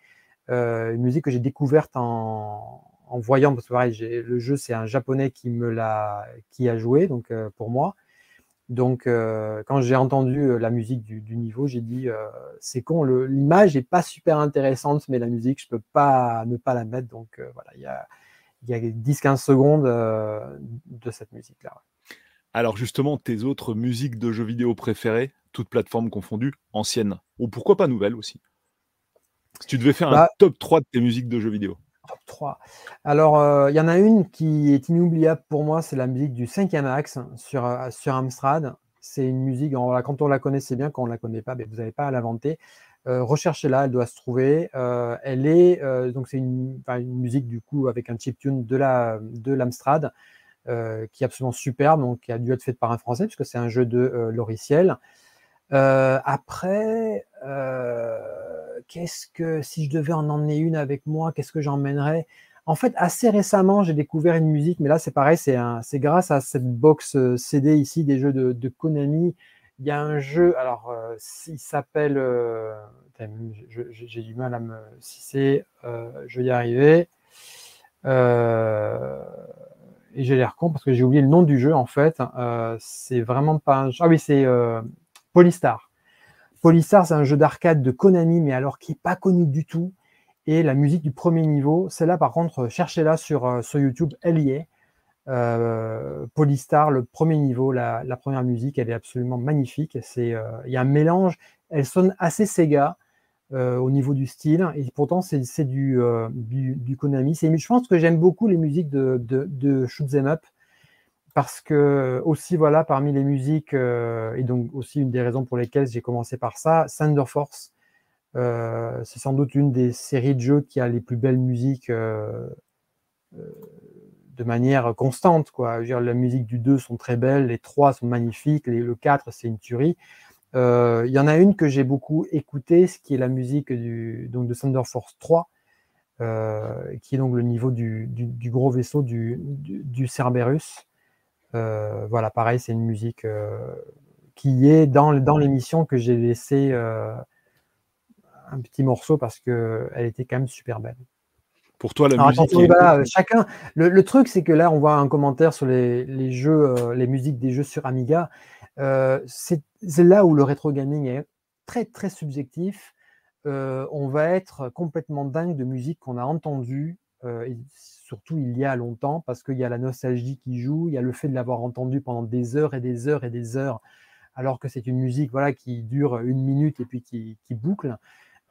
Une 0.49 1.01
musique 1.01 1.23
que 1.23 1.31
j'ai 1.31 1.39
découverte 1.39 1.95
en, 1.95 2.83
voyant, 3.17 3.55
parce 3.55 3.67
que 3.67 3.73
pareil, 3.73 3.97
le 3.99 4.37
jeu 4.39 4.55
c'est 4.55 4.73
un 4.73 4.85
japonais 4.85 5.31
qui 5.31 5.49
me 5.49 5.71
l'a, 5.71 6.27
qui 6.51 6.69
a 6.69 6.77
joué, 6.77 7.07
donc 7.07 7.33
pour 7.57 7.71
moi. 7.71 7.95
Donc, 8.69 9.07
euh, 9.07 9.63
quand 9.65 9.81
j'ai 9.81 9.95
entendu 9.95 10.41
euh, 10.41 10.57
la 10.59 10.69
musique 10.69 11.03
du, 11.03 11.35
niveau, 11.35 11.65
j'ai 11.65 11.81
dit 11.81 12.07
euh, 12.07 12.27
c'est 12.59 12.83
con, 12.83 13.03
l'image 13.03 13.75
n'est 13.75 13.81
pas 13.81 14.03
super 14.03 14.37
intéressante, 14.37 15.09
mais 15.09 15.17
la 15.17 15.25
musique, 15.25 15.59
je 15.59 15.65
ne 15.65 15.77
peux 15.77 15.83
pas 15.91 16.45
ne 16.45 16.55
pas 16.55 16.75
la 16.75 16.85
mettre. 16.85 17.07
Donc, 17.07 17.41
voilà, 17.55 17.71
il 17.75 17.81
y 17.81 17.87
a, 17.87 18.07
y 18.67 18.73
a 18.73 18.79
10-15 18.79 19.37
secondes 19.43 19.85
de 19.85 21.11
cette 21.11 21.31
musique-là. 21.31 21.81
Alors, 22.53 22.77
justement, 22.77 23.17
tes 23.17 23.43
autres 23.43 23.73
musiques 23.73 24.19
de 24.19 24.31
jeux 24.31 24.43
vidéo 24.43 24.75
préférées, 24.75 25.33
toutes 25.51 25.69
plateformes 25.69 26.11
confondues, 26.11 26.53
anciennes, 26.71 27.19
ou 27.39 27.47
pourquoi 27.47 27.75
pas 27.75 27.87
nouvelles 27.87 28.15
aussi? 28.15 28.39
Si 29.61 29.67
tu 29.67 29.77
devais 29.79 29.93
faire 29.93 30.09
un 30.09 30.11
bah 30.11 30.29
top 30.37 30.59
3 30.59 30.81
de 30.81 30.85
tes 30.91 31.01
musiques 31.01 31.27
de 31.27 31.39
jeux 31.39 31.49
vidéo. 31.49 31.77
3. 32.25 32.59
Alors, 33.03 33.39
euh, 33.39 33.71
il 33.71 33.75
y 33.75 33.79
en 33.79 33.87
a 33.87 33.97
une 33.97 34.29
qui 34.29 34.73
est 34.73 34.89
inoubliable 34.89 35.41
pour 35.49 35.63
moi, 35.63 35.81
c'est 35.81 35.95
la 35.95 36.07
musique 36.07 36.33
du 36.33 36.47
cinquième 36.47 36.85
axe 36.85 37.19
sur, 37.35 37.65
euh, 37.65 37.89
sur 37.89 38.15
Amstrad. 38.15 38.75
C'est 39.01 39.27
une 39.27 39.43
musique, 39.43 39.73
quand 39.73 40.21
on 40.21 40.27
la 40.27 40.39
connaît, 40.39 40.59
c'est 40.59 40.75
bien, 40.75 40.89
quand 40.89 41.03
on 41.03 41.05
ne 41.05 41.11
la 41.11 41.17
connaît 41.17 41.41
pas, 41.41 41.55
vous 41.55 41.77
n'avez 41.77 41.91
pas 41.91 42.07
à 42.07 42.11
l'inventer. 42.11 42.59
Euh, 43.07 43.23
recherchez-la, 43.23 43.85
elle 43.85 43.91
doit 43.91 44.05
se 44.05 44.15
trouver. 44.15 44.69
elle 44.73 45.45
est, 45.45 45.81
donc 46.11 46.27
c'est 46.27 46.37
une, 46.37 46.81
musique 47.05 47.47
du 47.47 47.61
coup 47.61 47.87
avec 47.87 48.09
un 48.09 48.17
chiptune 48.17 48.65
de 48.65 48.77
de 49.21 49.53
l'Amstrad 49.53 50.11
qui 50.65 51.23
est 51.23 51.25
absolument 51.25 51.53
superbe, 51.53 52.01
donc 52.01 52.19
qui 52.19 52.31
a 52.31 52.37
dû 52.37 52.51
être 52.53 52.61
faite 52.61 52.77
par 52.77 52.91
un 52.91 52.97
Français 52.97 53.25
puisque 53.25 53.45
c'est 53.45 53.57
un 53.57 53.69
jeu 53.69 53.85
de 53.85 54.29
logiciel. 54.31 54.97
Après, 55.71 57.25
qu'est-ce 58.87 59.27
que 59.33 59.61
si 59.61 59.85
je 59.85 59.89
devais 59.91 60.13
en 60.13 60.29
emmener 60.29 60.57
une 60.57 60.75
avec 60.75 61.05
moi, 61.05 61.31
qu'est-ce 61.31 61.51
que 61.51 61.61
j'emmènerais? 61.61 62.27
En 62.69 62.75
fait, 62.75 62.93
assez 62.97 63.31
récemment, 63.31 63.81
j'ai 63.81 63.95
découvert 63.95 64.35
une 64.35 64.51
musique, 64.51 64.79
mais 64.79 64.89
là 64.89 64.99
c'est 64.99 65.09
pareil, 65.09 65.37
c'est 65.37 65.99
grâce 65.99 66.29
à 66.29 66.39
cette 66.39 66.71
box 66.71 67.15
euh, 67.15 67.35
CD 67.35 67.75
ici 67.75 68.03
des 68.03 68.19
jeux 68.19 68.31
de, 68.31 68.69
Konami. 68.69 69.35
Il 69.79 69.85
y 69.87 69.91
a 69.91 69.99
un 69.99 70.19
jeu, 70.19 70.55
alors 70.55 70.91
euh, 70.91 71.15
il 71.47 71.57
s'appelle, 71.57 72.15
euh, 72.19 72.75
j'ai 73.19 74.21
du 74.21 74.35
mal 74.35 74.53
à 74.53 74.59
me, 74.59 74.75
si 74.99 75.23
c'est, 75.23 75.65
je 75.83 76.39
vais 76.39 76.45
y 76.45 76.51
arriver. 76.51 77.07
et 78.05 78.09
j'ai 80.23 80.35
l'air 80.35 80.55
con 80.55 80.69
parce 80.69 80.83
que 80.83 80.93
j'ai 80.93 81.03
oublié 81.03 81.23
le 81.23 81.27
nom 81.27 81.41
du 81.41 81.57
jeu 81.57 81.73
en 81.73 81.87
fait. 81.87 82.21
c'est 82.79 83.21
vraiment 83.21 83.57
pas 83.57 83.77
un. 83.77 83.89
Ah 83.99 84.07
oui, 84.07 84.19
c'est 84.19 84.45
Polystar. 85.39 85.89
Polystar, 86.61 87.07
c'est 87.07 87.13
un 87.13 87.23
jeu 87.23 87.37
d'arcade 87.37 87.81
de 87.81 87.91
Konami, 87.91 88.41
mais 88.41 88.51
alors 88.51 88.77
qui 88.77 88.91
n'est 88.91 88.99
pas 89.01 89.15
connu 89.15 89.47
du 89.47 89.63
tout. 89.63 89.93
Et 90.47 90.63
la 90.63 90.73
musique 90.73 91.01
du 91.01 91.11
premier 91.11 91.47
niveau, 91.47 91.87
celle-là, 91.87 92.17
par 92.17 92.33
contre, 92.33 92.67
cherchez-la 92.67 93.15
sur, 93.15 93.45
euh, 93.45 93.61
sur 93.61 93.79
YouTube, 93.79 94.15
elle 94.21 94.37
y 94.37 94.49
est. 94.49 94.67
Euh, 95.29 96.25
Polystar, 96.33 96.91
le 96.91 97.05
premier 97.05 97.37
niveau, 97.37 97.71
la, 97.71 98.03
première 98.21 98.43
musique, 98.43 98.77
elle 98.79 98.89
est 98.89 98.93
absolument 98.93 99.37
magnifique. 99.37 99.97
Euh, 100.17 100.61
il 100.65 100.73
y 100.73 100.75
a 100.75 100.81
un 100.81 100.83
mélange, 100.83 101.37
elle 101.69 101.85
sonne 101.85 102.17
assez 102.19 102.45
Sega 102.45 102.97
au 103.53 103.89
niveau 103.89 104.13
du 104.13 104.27
style, 104.27 104.67
et 104.75 104.91
pourtant 104.93 105.21
c'est, 105.21 105.39
du, 105.63 106.01
du, 106.33 106.97
Konami. 106.97 107.33
je 107.33 107.67
pense 107.67 107.87
que 107.87 107.97
j'aime 107.97 108.17
beaucoup 108.17 108.49
les 108.49 108.57
musiques 108.57 108.89
de, 108.89 109.17
de, 109.23 109.45
de 109.49 109.87
Shoot 109.87 110.13
Up 110.15 110.41
parce 111.33 111.61
que 111.61 112.21
aussi 112.25 112.57
voilà 112.57 112.83
parmi 112.83 113.11
les 113.11 113.23
musiques 113.23 113.73
euh, 113.73 114.35
et 114.35 114.43
donc 114.43 114.69
aussi 114.73 115.01
une 115.01 115.11
des 115.11 115.21
raisons 115.21 115.45
pour 115.45 115.57
lesquelles 115.57 115.87
j'ai 115.87 116.01
commencé 116.01 116.37
par 116.37 116.57
ça, 116.57 116.85
Thunder 116.97 117.25
Force, 117.27 117.73
euh, 118.35 119.01
c'est 119.03 119.19
sans 119.19 119.33
doute 119.33 119.55
une 119.55 119.71
des 119.71 119.91
séries 119.91 120.35
de 120.35 120.41
jeux 120.41 120.61
qui 120.61 120.79
a 120.79 120.87
les 120.87 121.01
plus 121.01 121.17
belles 121.17 121.37
musiques 121.37 121.89
euh, 121.89 122.47
de 123.33 124.43
manière 124.43 124.95
constante 124.95 125.51
quoi. 125.51 125.81
Dire, 125.83 125.99
la 125.99 126.13
musique 126.13 126.45
du 126.45 126.59
2 126.59 126.77
sont 126.77 126.97
très 126.97 127.17
belles, 127.17 127.47
les 127.47 127.59
3 127.59 127.93
sont 127.93 128.07
magnifiques, 128.07 128.67
le 128.67 128.95
4 128.95 129.31
c'est 129.31 129.47
une 129.47 129.59
tuerie. 129.59 129.97
Il 130.55 131.11
y 131.11 131.19
en 131.19 131.27
a 131.27 131.37
une 131.37 131.55
que 131.55 131.67
j'ai 131.67 131.83
beaucoup 131.83 132.25
écoutée, 132.31 132.87
ce 132.87 132.99
qui 132.99 133.13
est 133.13 133.17
la 133.17 133.27
musique 133.27 133.71
du, 133.71 134.29
donc 134.31 134.47
de 134.47 134.53
Thunder 134.55 134.81
Force 134.85 135.15
3. 135.19 135.49
qui 137.01 137.15
est 137.15 137.17
donc 137.17 137.35
le 137.35 137.43
niveau 137.43 137.71
du, 137.71 138.09
gros 138.51 138.71
vaisseau 138.71 139.03
du, 139.03 139.37
du 139.39 140.07
Cerberus. 140.07 140.88
Euh, 141.55 142.05
voilà, 142.07 142.29
pareil, 142.29 142.59
c'est 142.59 142.71
une 142.71 142.85
musique 142.85 143.25
euh, 143.25 143.75
qui 144.35 144.69
est 144.69 144.87
dans, 144.87 145.13
dans 145.13 145.37
l'émission 145.37 145.85
que 145.85 145.97
j'ai 145.97 146.15
laissé 146.15 146.69
euh, 146.71 147.15
un 148.51 148.61
petit 148.61 148.83
morceau 148.83 149.17
parce 149.17 149.39
qu'elle 149.39 150.05
était 150.05 150.25
quand 150.25 150.37
même 150.37 150.47
super 150.47 150.79
belle. 150.79 150.97
Pour 151.77 151.93
toi, 151.93 152.09
la 152.09 152.27
musique. 152.27 152.51
chacun. 153.05 153.45
Le, 153.73 154.03
truc, 154.03 154.27
c'est 154.27 154.43
que 154.43 154.51
là, 154.51 154.69
on 154.69 154.79
voit 154.79 154.95
un 154.95 155.07
commentaire 155.07 155.53
sur 155.53 155.65
les, 155.65 156.31
jeux, 156.31 156.91
les 156.93 157.07
musiques 157.07 157.39
des 157.39 157.51
jeux 157.51 157.63
sur 157.63 157.85
Amiga. 157.85 158.29
c'est 159.25 159.63
là 159.97 160.25
où 160.25 160.35
le 160.35 160.43
rétro 160.43 160.73
gaming 160.73 161.05
est 161.05 161.25
très 161.65 161.85
très 161.85 162.09
subjectif. 162.09 162.93
on 163.45 164.09
va 164.09 164.29
être 164.31 164.67
complètement 164.67 165.23
dingue 165.23 165.55
de 165.55 165.63
musique 165.63 165.99
qu'on 165.99 166.17
a 166.17 166.25
entendue 166.25 166.97
surtout 168.09 168.39
il 168.39 168.57
y 168.57 168.65
a 168.65 168.75
longtemps, 168.75 169.23
parce 169.27 169.43
qu'il 169.43 169.57
y 169.57 169.63
a 169.63 169.69
la 169.69 169.77
nostalgie 169.77 170.37
qui 170.37 170.59
joue, 170.59 170.87
il 170.87 170.95
y 170.95 170.97
a 170.97 171.01
le 171.01 171.11
fait 171.11 171.27
de 171.27 171.35
l'avoir 171.35 171.61
entendu 171.61 172.01
pendant 172.01 172.23
des 172.23 172.57
heures 172.57 172.73
et 172.73 172.81
des 172.81 173.07
heures 173.07 173.23
et 173.23 173.29
des 173.29 173.55
heures, 173.55 173.81
alors 174.33 174.59
que 174.59 174.67
c'est 174.67 174.87
une 174.87 174.97
musique 174.97 175.29
voilà, 175.31 175.53
qui 175.53 175.83
dure 175.83 176.17
une 176.17 176.43
minute 176.43 176.79
et 176.79 176.85
puis 176.85 177.03
qui, 177.03 177.37
boucle. 177.51 177.97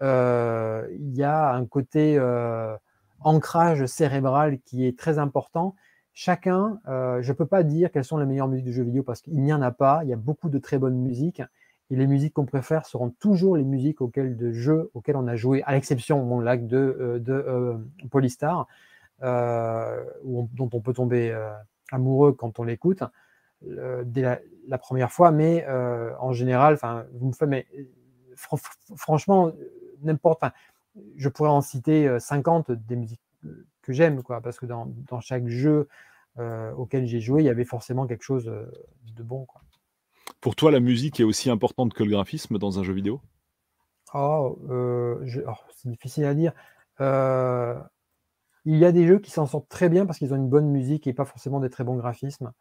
Euh, 0.01 0.87
il 0.93 1.13
y 1.13 1.25
a 1.25 1.53
un 1.53 1.67
côté 1.67 2.17
euh, 2.19 2.77
ancrage 3.19 3.85
cérébral 3.87 4.61
qui 4.61 4.87
est 4.87 4.97
très 4.97 5.19
important. 5.19 5.75
Chacun, 6.15 6.79
euh, 6.87 7.21
je 7.21 7.33
ne 7.33 7.37
peux 7.37 7.47
pas 7.47 7.65
dire 7.65 7.91
quelles 7.91 8.05
sont 8.05 8.19
les 8.19 8.27
meilleures 8.27 8.47
musiques 8.47 8.67
de 8.67 8.73
jeux 8.73 8.85
vidéo 8.85 9.03
parce 9.03 9.23
qu'il 9.23 9.43
n'y 9.43 9.53
en 9.53 9.61
a 9.61 9.73
pas. 9.73 10.03
Il 10.05 10.11
y 10.11 10.13
a 10.13 10.17
beaucoup 10.17 10.51
de 10.51 10.59
très 10.59 10.79
bonnes 10.79 10.99
musiques. 10.99 11.43
Et 11.91 11.97
les 11.97 12.07
musiques 12.07 12.35
qu'on 12.35 12.45
préfère 12.45 12.87
seront 12.87 13.11
toujours 13.19 13.57
les 13.57 13.65
musiques 13.65 14.03
auxquelles 14.03 14.37
de 14.37 14.53
jeux 14.53 14.91
auxquels 14.95 15.17
on 15.17 15.27
a 15.27 15.37
joué, 15.37 15.63
à 15.65 15.73
l'exception 15.73 16.23
mon 16.23 16.39
lac 16.39 16.67
de, 16.67 17.21
de 17.25 17.79
Polystar. 18.11 18.69
Euh, 19.23 20.05
dont 20.23 20.71
on 20.73 20.81
peut 20.81 20.93
tomber 20.93 21.33
euh, 21.33 21.51
amoureux 21.91 22.33
quand 22.33 22.61
on 22.61 22.63
l'écoute 22.63 23.03
dès 23.61 24.23
la, 24.69 24.79
première 24.79 25.11
fois, 25.11 25.33
mais 25.33 25.65
euh, 25.67 26.13
en 26.21 26.33
général, 26.33 26.75
enfin, 26.75 27.07
vous 27.15 27.27
me 27.27 27.33
faites, 27.33 27.49
mais 27.49 27.67
franchement, 28.37 29.51
n'importe, 30.03 30.45
je 31.17 31.29
pourrais 31.29 31.51
en 31.51 31.61
citer 31.61 32.21
50 32.21 32.71
des 32.71 32.95
musiques 32.95 33.21
que 33.83 33.93
j'aime, 33.93 34.23
quoi, 34.23 34.41
parce 34.41 34.61
que 34.61 34.67
dans, 34.67 34.87
chaque 35.21 35.49
jeu 35.49 35.89
auquel 36.77 37.07
j'ai 37.07 37.21
joué, 37.21 37.43
il 37.43 37.47
y 37.47 37.51
avait 37.51 37.65
forcément 37.65 38.07
quelque 38.07 38.23
chose 38.23 38.45
de 38.45 39.23
bon. 39.25 39.45
Quoi. 39.45 39.61
Pour 40.41 40.55
toi, 40.55 40.71
la 40.71 40.79
musique 40.79 41.19
est 41.19 41.25
aussi 41.25 41.51
importante 41.51 41.93
que 41.93 42.05
le 42.05 42.11
graphisme 42.11 42.59
dans 42.59 42.79
un 42.79 42.85
jeu 42.85 42.93
vidéo? 42.93 43.21
Oh, 44.15 44.57
oh, 44.71 45.17
c'est 45.75 45.89
difficile 45.89 46.27
à 46.27 46.35
dire. 46.35 46.53
Il 48.65 48.77
y 48.77 48.85
a 48.85 48.93
des 48.93 49.07
jeux 49.07 49.19
qui 49.19 49.31
s'en 49.31 49.47
sortent 49.47 49.69
très 49.69 49.89
bien 49.89 50.07
parce 50.07 50.19
qu'ils 50.19 50.33
ont 50.33 50.37
une 50.37 50.49
bonne 50.49 50.69
musique 50.69 51.07
et 51.07 51.13
pas 51.13 51.25
forcément 51.25 51.61
des 51.61 51.71
très 51.71 51.85
bons 51.85 51.97
graphismes. 51.97 52.53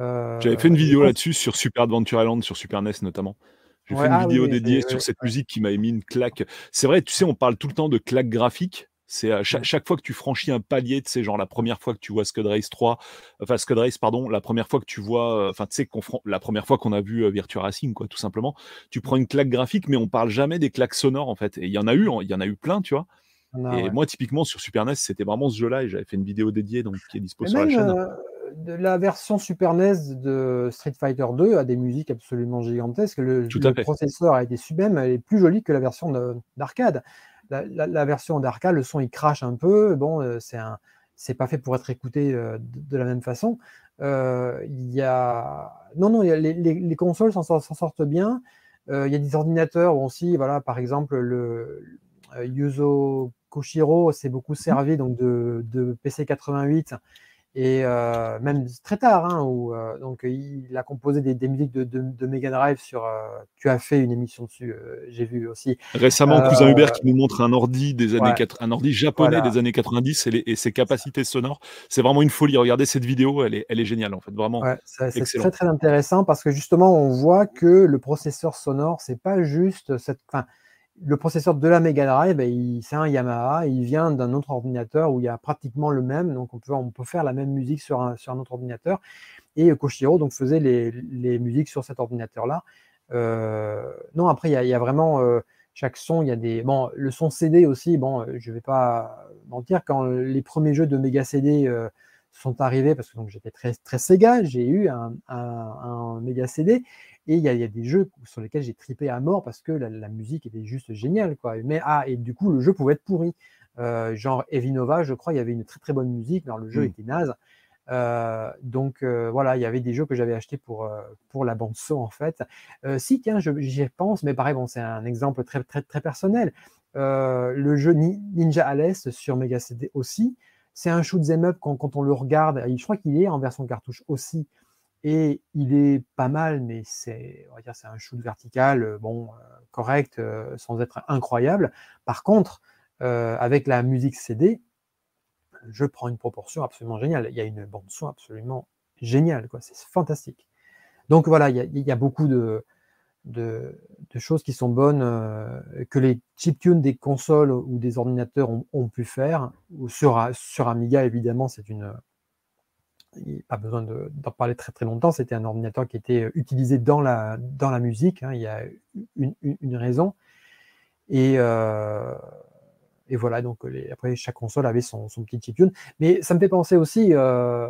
Euh, 0.00 0.40
J'avais 0.40 0.58
fait 0.58 0.68
une 0.68 0.76
vidéo 0.76 1.02
là-dessus 1.02 1.32
sur 1.32 1.56
Super 1.56 1.84
Adventure 1.84 2.20
Island, 2.20 2.42
sur 2.42 2.56
Super 2.56 2.82
NES 2.82 2.92
notamment. 3.02 3.36
J'ai 3.88 3.94
fait 3.94 4.06
une 4.06 4.12
ah 4.12 4.26
vidéo 4.26 4.48
dédiée 4.48 4.82
sur 4.82 5.00
cette 5.00 5.22
musique 5.22 5.46
qui 5.46 5.60
m'a 5.60 5.70
émis 5.70 5.90
une 5.90 6.02
claque. 6.02 6.44
C'est 6.72 6.88
vrai, 6.88 7.02
tu 7.02 7.12
sais, 7.12 7.24
on 7.24 7.34
parle 7.34 7.56
tout 7.56 7.68
le 7.68 7.72
temps 7.72 7.88
de 7.88 7.98
claque 7.98 8.28
graphique. 8.28 8.88
C'est 9.08 9.30
à 9.30 9.44
chaque, 9.44 9.86
fois 9.86 9.96
que 9.96 10.02
tu 10.02 10.12
franchis 10.12 10.50
un 10.50 10.58
palier, 10.58 11.00
tu 11.00 11.08
sais, 11.08 11.22
genre 11.22 11.38
la 11.38 11.46
première 11.46 11.80
fois 11.80 11.94
que 11.94 12.00
tu 12.00 12.12
vois 12.12 12.24
Scud 12.24 12.44
Race 12.44 12.68
3, 12.68 12.98
enfin 13.40 13.56
Scud 13.56 13.78
Race, 13.78 13.98
pardon, 13.98 14.28
la 14.28 14.40
première 14.40 14.66
fois 14.66 14.80
que 14.80 14.84
tu 14.84 15.00
vois, 15.00 15.38
euh, 15.38 15.50
enfin, 15.50 15.66
tu 15.66 15.76
sais, 15.76 15.88
la 16.24 16.40
première 16.40 16.66
fois 16.66 16.76
qu'on 16.76 16.92
a 16.92 17.00
vu 17.00 17.24
euh, 17.24 17.30
Virtua 17.30 17.62
Racing, 17.62 17.94
quoi, 17.94 18.08
tout 18.08 18.18
simplement, 18.18 18.56
tu 18.90 19.00
prends 19.00 19.14
une 19.14 19.28
claque 19.28 19.48
graphique, 19.48 19.88
mais 19.88 19.96
on 19.96 20.08
parle 20.08 20.30
jamais 20.30 20.58
des 20.58 20.70
claques 20.70 20.94
sonores, 20.94 21.28
en 21.28 21.36
fait. 21.36 21.56
Et 21.58 21.66
il 21.66 21.70
y 21.70 21.78
en 21.78 21.86
a 21.86 21.94
eu, 21.94 22.08
il 22.22 22.28
y 22.28 22.34
en 22.34 22.40
a 22.40 22.46
eu 22.46 22.56
plein, 22.56 22.82
tu 22.82 22.94
vois 22.94 23.06
et 23.76 23.90
moi, 23.90 24.06
typiquement, 24.06 24.44
sur 24.44 24.60
Super 24.60 24.84
NES, 24.84 24.94
c'était 24.94 25.24
vraiment 25.24 25.48
ce 25.48 25.58
jeu-là 25.58 25.82
et 25.82 25.88
j'avais 25.88 26.04
fait 26.04 26.16
une 26.16 26.24
vidéo 26.24 26.50
dédiée 26.50 26.82
donc, 26.82 26.96
qui 27.10 27.18
est 27.18 27.20
dispo 27.20 27.46
sur 27.46 27.58
la 27.58 27.68
chaîne. 27.68 27.90
Euh, 27.90 28.06
de 28.54 28.72
la 28.72 28.96
version 28.96 29.38
Super 29.38 29.74
NES 29.74 30.14
de 30.14 30.68
Street 30.72 30.94
Fighter 30.98 31.26
2 31.32 31.58
a 31.58 31.64
des 31.64 31.76
musiques 31.76 32.10
absolument 32.10 32.62
gigantesques. 32.62 33.18
Le, 33.18 33.48
processeur 33.82 34.34
a 34.34 34.42
été 34.42 34.56
sublime, 34.56 34.98
elle 34.98 35.12
est 35.12 35.18
plus 35.18 35.38
jolie 35.38 35.62
que 35.62 35.72
la 35.72 35.80
version 35.80 36.12
d'arcade. 36.56 37.02
La, 37.50 38.04
version 38.04 38.40
d'arcade, 38.40 38.74
le 38.74 38.82
son 38.82 39.00
il 39.00 39.10
crache 39.10 39.42
un 39.42 39.54
peu. 39.54 39.94
Bon, 39.94 40.20
euh, 40.20 40.38
c'est 40.40 40.56
un, 40.56 40.78
c'est 41.14 41.34
pas 41.34 41.46
fait 41.46 41.58
pour 41.58 41.76
être 41.76 41.90
écouté 41.90 42.32
euh, 42.32 42.58
de, 42.60 42.96
la 42.96 43.04
même 43.04 43.22
façon. 43.22 43.58
Il 44.00 44.90
y 44.90 45.02
a, 45.02 45.72
non, 45.96 46.10
non, 46.10 46.22
les, 46.22 46.52
les, 46.52 46.96
consoles 46.96 47.32
s'en 47.32 47.42
sortent 47.42 48.02
bien. 48.02 48.42
il 48.88 49.08
y 49.08 49.14
a 49.14 49.18
des 49.18 49.34
ordinateurs 49.34 49.96
aussi, 49.96 50.36
voilà, 50.36 50.60
par 50.60 50.78
exemple, 50.78 51.16
le 51.18 51.98
Yuzo 52.42 53.32
Koshiro 53.56 54.12
s'est 54.12 54.28
beaucoup 54.28 54.52
mmh 54.52 54.56
servi 54.56 54.96
donc 54.98 55.16
de, 55.16 55.64
de 55.72 55.96
PC88 56.04 56.98
et 57.58 57.86
euh, 57.86 58.38
même 58.40 58.66
très 58.84 58.98
tard, 58.98 59.24
hein, 59.24 59.42
où, 59.42 59.74
euh, 59.74 59.96
donc 59.98 60.20
il 60.24 60.76
a 60.76 60.82
composé 60.82 61.22
des, 61.22 61.48
musiques 61.48 61.72
de, 61.72 61.84
de, 61.84 62.26
Mega 62.26 62.50
Drive 62.50 62.78
sur. 62.78 63.06
Euh, 63.06 63.08
tu 63.56 63.70
as 63.70 63.78
fait 63.78 63.98
une 63.98 64.12
émission 64.12 64.44
dessus, 64.44 64.74
j'ai 65.08 65.24
vu 65.24 65.48
aussi. 65.48 65.78
Récemment, 65.94 66.46
cousin 66.50 66.68
Hubert 66.68 66.92
qui 66.92 67.06
nous 67.06 67.16
montre 67.16 67.40
un 67.40 67.54
ordi 67.54 67.94
des 67.94 68.14
années 68.14 68.34
un 68.60 68.72
ordi 68.72 68.92
japonais 68.92 69.40
des 69.40 69.56
années 69.56 69.72
90 69.72 70.28
et, 70.46 70.54
ses 70.54 70.72
capacités 70.72 71.24
sonores. 71.24 71.60
C'est 71.88 72.02
vraiment 72.02 72.20
une 72.20 72.28
folie. 72.28 72.58
Regardez 72.58 72.84
cette 72.84 73.06
vidéo, 73.06 73.42
elle 73.42 73.54
est, 73.54 73.64
elle 73.70 73.80
est 73.80 73.86
géniale 73.86 74.12
en 74.12 74.20
fait, 74.20 74.32
vraiment. 74.32 74.62
c'est 74.84 75.24
très 75.24 75.50
très 75.50 75.66
intéressant 75.66 76.24
parce 76.24 76.42
que 76.42 76.50
justement, 76.50 76.94
on 76.94 77.08
voit 77.08 77.46
que 77.46 77.86
le 77.86 77.98
processeur 77.98 78.54
sonore, 78.54 79.00
c'est 79.00 79.18
pas 79.18 79.42
juste 79.42 79.96
cette 79.96 80.20
le 81.04 81.16
processeur 81.16 81.54
de 81.54 81.68
la 81.68 81.80
Mega 81.80 82.06
Drive, 82.06 82.36
ben, 82.36 82.80
c'est 82.82 82.96
un 82.96 83.06
Yamaha, 83.06 83.66
il 83.66 83.84
vient 83.84 84.10
d'un 84.10 84.32
autre 84.32 84.50
ordinateur 84.50 85.12
où 85.12 85.20
il 85.20 85.24
y 85.24 85.28
a 85.28 85.36
pratiquement 85.38 85.90
le 85.90 86.02
même, 86.02 86.32
donc 86.34 86.54
on 86.54 86.90
peut, 86.90 87.04
faire 87.04 87.24
la 87.24 87.32
même 87.32 87.50
musique 87.50 87.82
sur 87.82 88.00
un, 88.00 88.16
autre 88.38 88.52
ordinateur. 88.52 89.00
Et 89.56 89.74
Koshiro 89.74 90.18
donc, 90.18 90.32
faisait 90.32 90.60
les, 90.60 91.38
musiques 91.38 91.68
sur 91.68 91.84
cet 91.84 92.00
ordinateur-là. 92.00 92.64
Euh, 93.12 93.92
non, 94.14 94.28
après, 94.28 94.48
il 94.48 94.52
y 94.52 94.56
a, 94.56 94.64
il 94.64 94.68
y 94.68 94.74
a 94.74 94.78
vraiment 94.78 95.20
euh, 95.20 95.40
chaque 95.74 95.96
son, 95.96 96.22
il 96.22 96.28
y 96.28 96.30
a 96.30 96.36
des. 96.36 96.62
Bon, 96.62 96.90
le 96.94 97.10
son 97.10 97.30
CD 97.30 97.66
aussi, 97.66 97.98
bon, 97.98 98.22
euh, 98.22 98.36
je 98.38 98.50
ne 98.50 98.54
vais 98.54 98.60
pas 98.60 99.28
mentir, 99.48 99.82
quand 99.84 100.04
les 100.04 100.42
premiers 100.42 100.74
jeux 100.74 100.86
de 100.86 100.96
Mega 100.96 101.24
CD 101.24 101.70
sont 102.32 102.60
arrivés, 102.60 102.94
parce 102.94 103.10
que 103.10 103.18
j'étais 103.28 103.50
très, 103.50 103.74
très 103.74 103.98
Sega, 103.98 104.42
j'ai 104.42 104.66
eu 104.66 104.88
un, 104.88 105.14
un 105.28 106.20
Mega 106.20 106.46
CD, 106.46 106.82
et 107.28 107.34
il 107.34 107.42
y, 107.42 107.48
a 107.48 107.68
des 107.68 107.84
jeux 107.84 108.08
sur 108.24 108.40
lesquels 108.40 108.62
j'ai 108.62 108.74
tripé 108.74 109.08
à 109.08 109.18
mort 109.18 109.42
parce 109.42 109.60
que 109.60 109.72
la, 109.72 110.08
musique 110.08 110.46
était 110.46 110.64
juste 110.64 110.92
géniale. 110.92 111.36
Quoi. 111.36 111.56
Mais, 111.64 111.80
ah, 111.84 112.04
et 112.06 112.16
du 112.16 112.34
coup, 112.34 112.52
le 112.52 112.60
jeu 112.60 112.72
pouvait 112.72 112.94
être 112.94 113.04
pourri. 113.04 113.34
Euh, 113.78 114.14
genre 114.14 114.44
Evinova, 114.48 115.02
je 115.02 115.12
crois, 115.12 115.32
il 115.32 115.36
y 115.36 115.40
avait 115.40 115.52
une 115.52 115.64
très 115.64 115.80
très 115.80 115.92
bonne 115.92 116.08
musique, 116.08 116.44
mais 116.46 116.52
le 116.58 116.70
jeu 116.70 116.82
mmh. 116.82 116.84
était 116.84 117.02
naze. 117.02 117.34
Euh, 117.88 118.50
donc 118.62 119.02
euh, 119.02 119.30
voilà, 119.30 119.56
il 119.56 119.62
y 119.62 119.64
avait 119.64 119.80
des 119.80 119.92
jeux 119.92 120.06
que 120.06 120.14
j'avais 120.14 120.34
achetés 120.34 120.56
pour, 120.56 120.90
pour 121.28 121.44
la 121.44 121.54
bande 121.54 121.76
son 121.76 121.96
en 121.96 122.10
fait. 122.10 122.42
si, 122.98 123.20
tiens, 123.20 123.38
j'y 123.40 123.88
pense, 123.88 124.22
mais 124.22 124.34
pareil, 124.34 124.54
bon, 124.54 124.66
c'est 124.66 124.80
un 124.80 125.04
exemple 125.04 125.42
très 125.44 125.62
très 125.64 125.82
très 125.82 126.00
personnel. 126.00 126.52
le 126.94 127.76
jeu 127.76 127.92
Ninja 127.92 128.66
Alice 128.66 129.10
sur 129.10 129.36
Mega 129.36 129.58
CD 129.58 129.90
aussi, 129.94 130.36
c'est 130.74 130.90
un 130.90 131.02
shoot 131.02 131.22
'em 131.30 131.44
up 131.44 131.56
quand, 131.60 131.76
quand, 131.76 131.96
on 131.96 132.02
le 132.02 132.12
regarde. 132.12 132.62
Je 132.76 132.82
crois 132.84 132.96
qu'il 132.96 133.20
est 133.20 133.28
en 133.28 133.38
version 133.38 133.66
cartouche 133.66 134.04
aussi. 134.08 134.46
Et 135.08 135.40
il 135.54 135.72
est 135.72 136.02
pas 136.16 136.26
mal, 136.28 136.60
mais 136.60 136.82
c'est, 136.84 137.46
c'est 137.74 137.86
un 137.86 137.96
shoot 137.96 138.20
vertical, 138.20 138.82
euh, 138.82 138.98
bon, 138.98 139.28
euh, 139.28 139.38
correct, 139.70 140.18
euh, 140.18 140.58
sans 140.58 140.80
être 140.80 141.04
incroyable. 141.06 141.72
Par 142.04 142.24
contre, 142.24 142.60
avec 142.98 143.68
la 143.68 143.84
musique 143.84 144.16
CD, 144.16 144.60
je 145.68 145.84
prends 145.84 146.08
une 146.08 146.18
proportion 146.18 146.64
absolument 146.64 146.98
géniale. 146.98 147.28
Il 147.30 147.36
y 147.36 147.40
a 147.40 147.44
une 147.44 147.64
bande 147.66 147.84
son 147.88 148.08
absolument 148.08 148.66
géniale, 149.00 149.48
quoi. 149.48 149.60
C'est 149.60 149.76
fantastique. 149.76 150.48
Donc 151.08 151.28
voilà, 151.28 151.50
il 151.50 151.78
y 151.78 151.92
a, 151.92 151.96
beaucoup 151.96 152.26
de, 152.26 152.64
choses 154.18 154.42
qui 154.42 154.54
sont 154.54 154.70
bonnes 154.70 155.00
que 155.90 155.98
les 155.98 156.20
chiptunes 156.36 156.80
des 156.80 156.96
consoles 156.96 157.52
ou 157.52 157.78
des 157.78 157.98
ordinateurs 157.98 158.50
ont, 158.72 158.88
pu 158.88 159.04
faire. 159.04 159.52
Sur 159.88 160.68
Amiga, 160.68 161.04
évidemment, 161.04 161.48
c'est 161.48 161.68
une, 161.68 161.92
pas 163.48 163.56
besoin 163.56 163.82
d'en 163.82 164.30
parler 164.30 164.54
très 164.54 164.72
très 164.72 164.84
longtemps, 164.84 165.10
c'était 165.10 165.34
un 165.34 165.44
ordinateur 165.44 165.86
qui 165.86 165.96
était 165.96 166.24
euh, 166.24 166.30
utilisé 166.34 166.78
dans 166.78 167.00
la, 167.00 167.36
dans 167.38 167.70
la 167.70 167.80
musique, 167.80 168.22
hein. 168.22 168.32
il 168.32 168.40
y 168.40 168.46
a 168.46 168.62
une, 169.16 169.76
raison. 169.76 170.14
Et, 171.08 171.34
euh, 171.38 172.14
et, 173.08 173.16
voilà, 173.16 173.42
donc 173.42 173.58
après 173.92 174.16
chaque 174.16 174.34
console 174.34 174.66
avait 174.66 174.80
son, 174.80 175.08
son 175.08 175.24
petit 175.24 175.40
chiptune. 175.40 175.72
Mais 176.00 176.20
ça 176.22 176.34
me 176.34 176.40
fait 176.40 176.48
penser 176.48 176.76
aussi, 176.76 177.10
euh, 177.12 177.68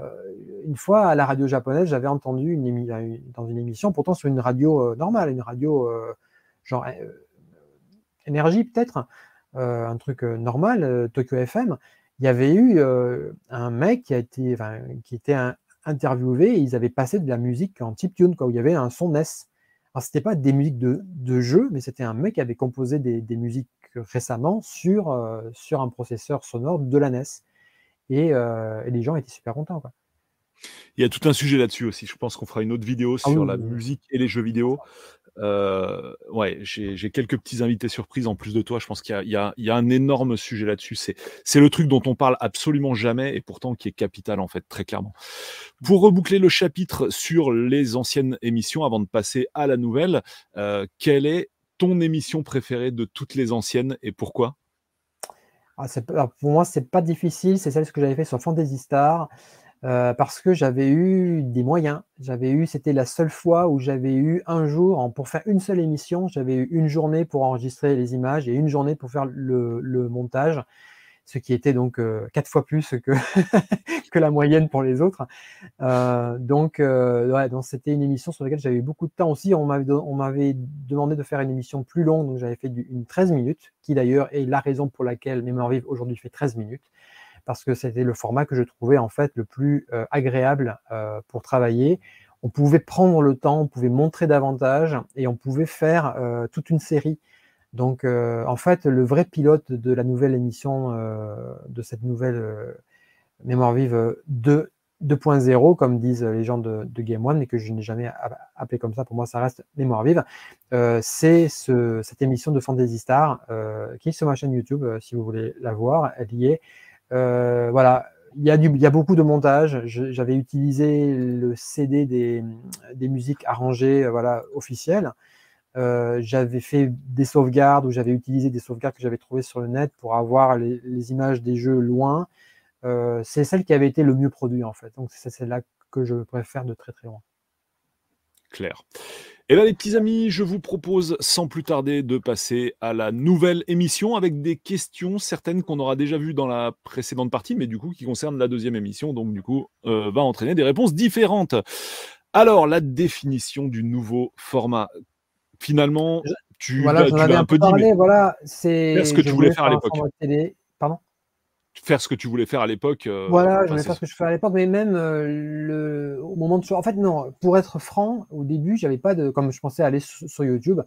une 0.64 0.76
fois 0.76 1.06
à 1.06 1.14
la 1.14 1.26
radio 1.26 1.46
japonaise, 1.46 1.88
j'avais 1.88 2.08
entendu 2.08 2.52
une 2.52 2.86
dans 3.34 3.46
une 3.46 3.58
émission, 3.58 3.92
pourtant 3.92 4.14
sur 4.14 4.28
une 4.28 4.40
radio 4.40 4.94
normale, 4.94 5.30
une 5.30 5.42
radio 5.42 5.90
genre 6.64 6.86
énergie 8.26 8.64
peut-être, 8.64 9.06
un 9.54 9.96
truc 9.98 10.22
normal, 10.22 11.10
Tokyo 11.12 11.36
FM, 11.36 11.76
il 12.18 12.24
y 12.24 12.28
avait 12.28 12.54
eu 12.54 12.80
un 13.50 13.70
mec 13.70 14.04
qui, 14.04 14.14
a 14.14 14.18
été, 14.18 14.56
qui 15.04 15.14
était 15.14 15.36
interviewé 15.84 16.56
et 16.56 16.58
ils 16.58 16.74
avaient 16.74 16.90
passé 16.90 17.20
de 17.20 17.28
la 17.28 17.36
musique 17.36 17.80
en 17.82 17.94
chiptune, 17.94 18.36
quoi, 18.36 18.46
où 18.46 18.50
il 18.50 18.56
y 18.56 18.58
avait 18.58 18.74
un 18.74 18.90
son 18.90 19.10
NES. 19.10 19.22
Alors, 19.94 20.02
c'était 20.02 20.20
pas 20.20 20.34
des 20.34 20.52
musiques 20.52 20.78
de, 20.78 21.00
de 21.04 21.40
jeu, 21.40 21.68
mais 21.70 21.80
c'était 21.80 22.04
un 22.04 22.14
mec 22.14 22.34
qui 22.34 22.40
avait 22.40 22.54
composé 22.54 22.98
des, 22.98 23.20
des 23.20 23.36
musiques 23.36 23.68
récemment 23.94 24.62
sur, 24.62 25.42
sur 25.52 25.80
un 25.80 25.88
processeur 25.88 26.44
sonore 26.44 26.78
de 26.78 26.98
la 26.98 27.10
NES. 27.10 27.22
Et, 28.08 28.28
et 28.28 28.90
les 28.90 29.02
gens 29.02 29.16
étaient 29.16 29.30
super 29.30 29.54
contents. 29.54 29.80
Quoi. 29.80 29.92
Il 30.96 31.02
y 31.02 31.04
a 31.04 31.08
tout 31.08 31.28
un 31.28 31.32
sujet 31.32 31.58
là-dessus 31.58 31.84
aussi. 31.84 32.06
Je 32.06 32.16
pense 32.16 32.36
qu'on 32.36 32.46
fera 32.46 32.62
une 32.62 32.72
autre 32.72 32.86
vidéo 32.86 33.16
ah 33.24 33.30
sur 33.30 33.44
la 33.44 33.56
musique 33.56 34.02
et 34.10 34.18
les 34.18 34.28
jeux 34.28 34.42
vidéo. 34.42 34.78
Euh, 35.38 36.14
ouais, 36.30 36.58
j'ai 36.62 37.10
quelques 37.10 37.38
petits 37.38 37.62
invités 37.62 37.88
surprises 37.88 38.26
en 38.26 38.34
plus 38.34 38.54
de 38.54 38.62
toi. 38.62 38.78
Je 38.78 38.86
pense 38.86 39.02
qu'il 39.02 39.16
y, 39.24 39.36
a 39.36 39.54
un 39.56 39.88
énorme 39.88 40.36
sujet 40.36 40.66
là-dessus. 40.66 40.96
C'est 40.96 41.60
le 41.60 41.70
truc 41.70 41.88
dont 41.88 42.02
on 42.06 42.14
parle 42.14 42.36
absolument 42.40 42.94
jamais 42.94 43.36
et 43.36 43.40
pourtant 43.40 43.74
qui 43.74 43.88
est 43.88 43.92
capital 43.92 44.40
en 44.40 44.48
fait, 44.48 44.64
très 44.68 44.84
clairement. 44.84 45.12
Pour 45.84 46.00
reboucler 46.00 46.38
le 46.38 46.48
chapitre 46.48 47.08
sur 47.10 47.52
les 47.52 47.96
anciennes 47.96 48.38
émissions, 48.42 48.84
avant 48.84 49.00
de 49.00 49.06
passer 49.06 49.46
à 49.54 49.66
la 49.66 49.76
nouvelle, 49.76 50.22
euh, 50.56 50.86
quelle 50.98 51.26
est 51.26 51.50
ton 51.78 52.00
émission 52.00 52.42
préférée 52.42 52.90
de 52.90 53.04
toutes 53.04 53.34
les 53.34 53.52
anciennes 53.52 53.98
et 54.02 54.12
pourquoi? 54.12 54.56
Ah, 55.78 55.86
Pour 56.40 56.52
moi, 56.52 56.64
c'est 56.64 56.90
pas 56.90 57.02
difficile. 57.02 57.58
C'est 57.58 57.70
celle 57.70 57.90
que 57.90 58.00
j'avais 58.00 58.14
fait 58.14 58.24
sur 58.24 58.40
Fantasy 58.40 58.78
Star. 58.78 59.28
Euh, 59.86 60.14
parce 60.14 60.40
que 60.40 60.52
j'avais 60.52 60.88
eu 60.88 61.42
des 61.44 61.62
moyens. 61.62 62.00
J'avais 62.18 62.50
eu, 62.50 62.66
c'était 62.66 62.92
la 62.92 63.04
seule 63.04 63.30
fois 63.30 63.68
où 63.68 63.78
j'avais 63.78 64.14
eu 64.14 64.42
un 64.46 64.66
jour, 64.66 65.12
pour 65.14 65.28
faire 65.28 65.42
une 65.46 65.60
seule 65.60 65.78
émission, 65.78 66.26
j'avais 66.26 66.56
eu 66.56 66.68
une 66.72 66.88
journée 66.88 67.24
pour 67.24 67.44
enregistrer 67.44 67.94
les 67.94 68.12
images 68.12 68.48
et 68.48 68.54
une 68.54 68.68
journée 68.68 68.96
pour 68.96 69.12
faire 69.12 69.26
le, 69.26 70.08
montage, 70.08 70.60
ce 71.24 71.38
qui 71.38 71.52
était 71.52 71.72
donc 71.72 72.00
euh, 72.00 72.26
quatre 72.32 72.48
fois 72.48 72.64
plus 72.64 72.94
que, 73.04 73.12
la 74.18 74.30
moyenne 74.30 74.68
pour 74.68 74.82
les 74.82 75.02
autres. 75.02 75.26
Euh, 75.82 76.38
donc, 76.38 76.82
c'était 77.62 77.92
une 77.92 78.02
émission 78.02 78.32
sur 78.32 78.42
laquelle 78.44 78.58
j'avais 78.58 78.76
eu 78.76 78.82
beaucoup 78.82 79.06
de 79.06 79.12
temps 79.12 79.30
aussi. 79.30 79.54
On 79.54 79.66
m'avait, 79.66 79.92
on 79.92 80.14
m'avait 80.14 80.56
demandé 80.56 81.14
de 81.14 81.22
faire 81.22 81.40
une 81.40 81.50
émission 81.50 81.84
plus 81.84 82.02
longue, 82.02 82.26
donc 82.26 82.38
j'avais 82.38 82.56
fait 82.56 82.72
une 82.90 83.04
13 83.06 83.30
minutes, 83.30 83.72
qui 83.82 83.94
d'ailleurs 83.94 84.34
est 84.34 84.46
la 84.46 84.58
raison 84.58 84.88
pour 84.88 85.04
laquelle 85.04 85.42
Mémoire 85.42 85.68
Vive 85.68 85.84
aujourd'hui 85.86 86.16
fait 86.16 86.30
13 86.30 86.56
minutes 86.56 86.82
parce 87.46 87.64
que 87.64 87.74
c'était 87.74 88.04
le 88.04 88.12
format 88.12 88.44
que 88.44 88.54
je 88.54 88.62
trouvais 88.64 88.98
en 88.98 89.08
fait 89.08 89.32
le 89.36 89.44
plus 89.44 89.86
euh, 89.92 90.04
agréable 90.10 90.78
euh, 90.90 91.20
pour 91.28 91.40
travailler. 91.40 92.00
On 92.42 92.50
pouvait 92.50 92.80
prendre 92.80 93.22
le 93.22 93.36
temps, 93.36 93.62
on 93.62 93.66
pouvait 93.68 93.88
montrer 93.88 94.26
davantage 94.26 94.98
et 95.14 95.26
on 95.26 95.36
pouvait 95.36 95.64
faire 95.64 96.16
euh, 96.18 96.48
toute 96.48 96.68
une 96.68 96.80
série. 96.80 97.18
Donc 97.72 98.04
en 98.04 98.56
fait, 98.56 98.86
le 98.86 99.04
vrai 99.04 99.26
pilote 99.26 99.70
de 99.70 99.92
la 99.92 100.02
nouvelle 100.02 100.34
émission, 100.34 100.92
de 101.68 101.82
cette 101.82 102.02
nouvelle 102.02 102.74
Mémoire 103.44 103.74
vive 103.74 104.16
2.0, 104.32 105.76
comme 105.76 105.98
disent 106.00 106.24
les 106.24 106.42
gens 106.42 106.56
de, 106.56 106.88
Game 107.02 107.26
One, 107.26 107.42
et 107.42 107.46
que 107.46 107.58
je 107.58 107.70
n'ai 107.74 107.82
jamais 107.82 108.10
appelé 108.54 108.78
comme 108.78 108.94
ça, 108.94 109.04
pour 109.04 109.14
moi 109.14 109.26
ça 109.26 109.40
reste 109.40 109.62
Mémoire 109.76 110.04
vive, 110.04 110.24
c'est 111.02 111.50
ce, 111.50 112.00
cette 112.02 112.22
émission 112.22 112.50
de 112.50 112.60
Fantasy 112.60 112.96
Star 112.96 113.44
qui 114.00 114.08
est 114.08 114.12
sur 114.12 114.26
ma 114.26 114.36
chaîne 114.36 114.52
YouTube, 114.52 114.86
si 115.00 115.14
vous 115.14 115.22
voulez 115.22 115.52
la 115.60 115.74
voir, 115.74 116.12
elle 116.16 116.32
y 116.32 116.46
est. 116.46 116.62
Euh, 117.12 117.70
voilà, 117.70 118.10
il 118.36 118.44
y, 118.44 118.50
a 118.86 118.90
beaucoup 118.90 119.16
de 119.16 119.22
montage. 119.22 119.82
J'avais 119.86 120.36
utilisé 120.36 121.14
le 121.14 121.54
CD 121.56 122.04
des, 122.04 123.08
musiques 123.08 123.44
arrangées 123.46 124.04
euh, 124.04 124.10
voilà, 124.10 124.42
officielles. 124.54 125.12
Euh, 125.76 126.20
j'avais 126.22 126.60
fait 126.60 126.90
des 126.90 127.24
sauvegardes 127.24 127.84
ou 127.86 127.90
j'avais 127.90 128.12
utilisé 128.12 128.50
des 128.50 128.58
sauvegardes 128.58 128.94
que 128.94 129.02
j'avais 129.02 129.18
trouvées 129.18 129.42
sur 129.42 129.60
le 129.60 129.68
net 129.68 129.92
pour 129.98 130.14
avoir 130.14 130.56
les, 130.56 131.10
images 131.12 131.42
des 131.42 131.56
jeux 131.56 131.78
loin. 131.78 132.28
C'est 133.24 133.44
celle 133.44 133.64
qui 133.64 133.74
avait 133.74 133.88
été 133.88 134.04
le 134.04 134.14
mieux 134.14 134.30
produit 134.30 134.62
en 134.62 134.72
fait. 134.72 134.94
Donc 134.96 135.10
c'est 135.12 135.30
celle-là 135.30 135.60
que 135.90 136.04
je 136.04 136.14
préfère 136.14 136.64
de 136.64 136.74
très 136.74 136.92
très 136.92 137.08
loin. 137.08 137.20
Claire. 138.50 138.84
Et 139.48 139.54
là, 139.54 139.64
les 139.64 139.74
petits 139.74 139.96
amis, 139.96 140.28
je 140.28 140.42
vous 140.42 140.58
propose 140.58 141.16
sans 141.20 141.46
plus 141.46 141.62
tarder 141.62 142.02
de 142.02 142.18
passer 142.18 142.74
à 142.80 142.92
la 142.92 143.12
nouvelle 143.12 143.62
émission 143.68 144.16
avec 144.16 144.42
des 144.42 144.56
questions, 144.56 145.18
certaines 145.18 145.62
qu'on 145.62 145.78
aura 145.78 145.94
déjà 145.94 146.18
vues 146.18 146.34
dans 146.34 146.48
la 146.48 146.72
précédente 146.82 147.30
partie, 147.30 147.54
mais 147.54 147.68
du 147.68 147.78
coup 147.78 147.90
qui 147.90 148.04
concernent 148.04 148.38
la 148.38 148.48
deuxième 148.48 148.74
émission, 148.74 149.12
donc 149.12 149.32
du 149.32 149.42
coup 149.42 149.68
euh, 149.84 150.10
va 150.10 150.22
entraîner 150.22 150.56
des 150.56 150.64
réponses 150.64 150.94
différentes. 150.94 151.54
Alors, 152.32 152.66
la 152.66 152.80
définition 152.80 153.68
du 153.68 153.84
nouveau 153.84 154.32
format. 154.36 154.88
Finalement, 155.60 156.22
tu, 156.58 156.82
voilà, 156.82 157.08
l'as 157.08 157.38
un 157.38 157.44
peu 157.44 157.56
dit, 157.56 157.92
voilà, 157.94 158.36
c'est 158.44 159.04
ce 159.04 159.14
que 159.14 159.20
tu 159.20 159.30
voulais 159.30 159.52
faire 159.52 159.64
à 159.64 159.70
l'époque. 159.70 159.92
Faire 161.84 162.00
ce 162.00 162.08
que 162.08 162.14
tu 162.14 162.26
voulais 162.26 162.46
faire 162.46 162.60
à 162.60 162.66
l'époque. 162.66 163.08
voilà, 163.28 163.64
je 163.64 163.70
voulais 163.70 163.82
faire 163.82 163.94
ce 163.94 164.00
que 164.00 164.06
je 164.06 164.14
faisais 164.14 164.28
à 164.28 164.30
l'époque, 164.32 164.52
mais 164.54 164.66
même 164.66 164.92
le, 164.92 166.18
au 166.22 166.34
moment 166.34 166.58
de. 166.58 166.72
En 166.72 166.82
fait, 166.82 166.94
non, 166.94 167.32
pour 167.40 167.58
être 167.58 167.78
franc, 167.78 168.26
au 168.30 168.44
début, 168.44 168.76
j'avais 168.76 168.98
pas 168.98 169.14
de. 169.14 169.30
Comme 169.30 169.52
je 169.52 169.60
pensais 169.60 169.82
aller 169.82 170.00
sur, 170.00 170.44
YouTube, 170.44 170.80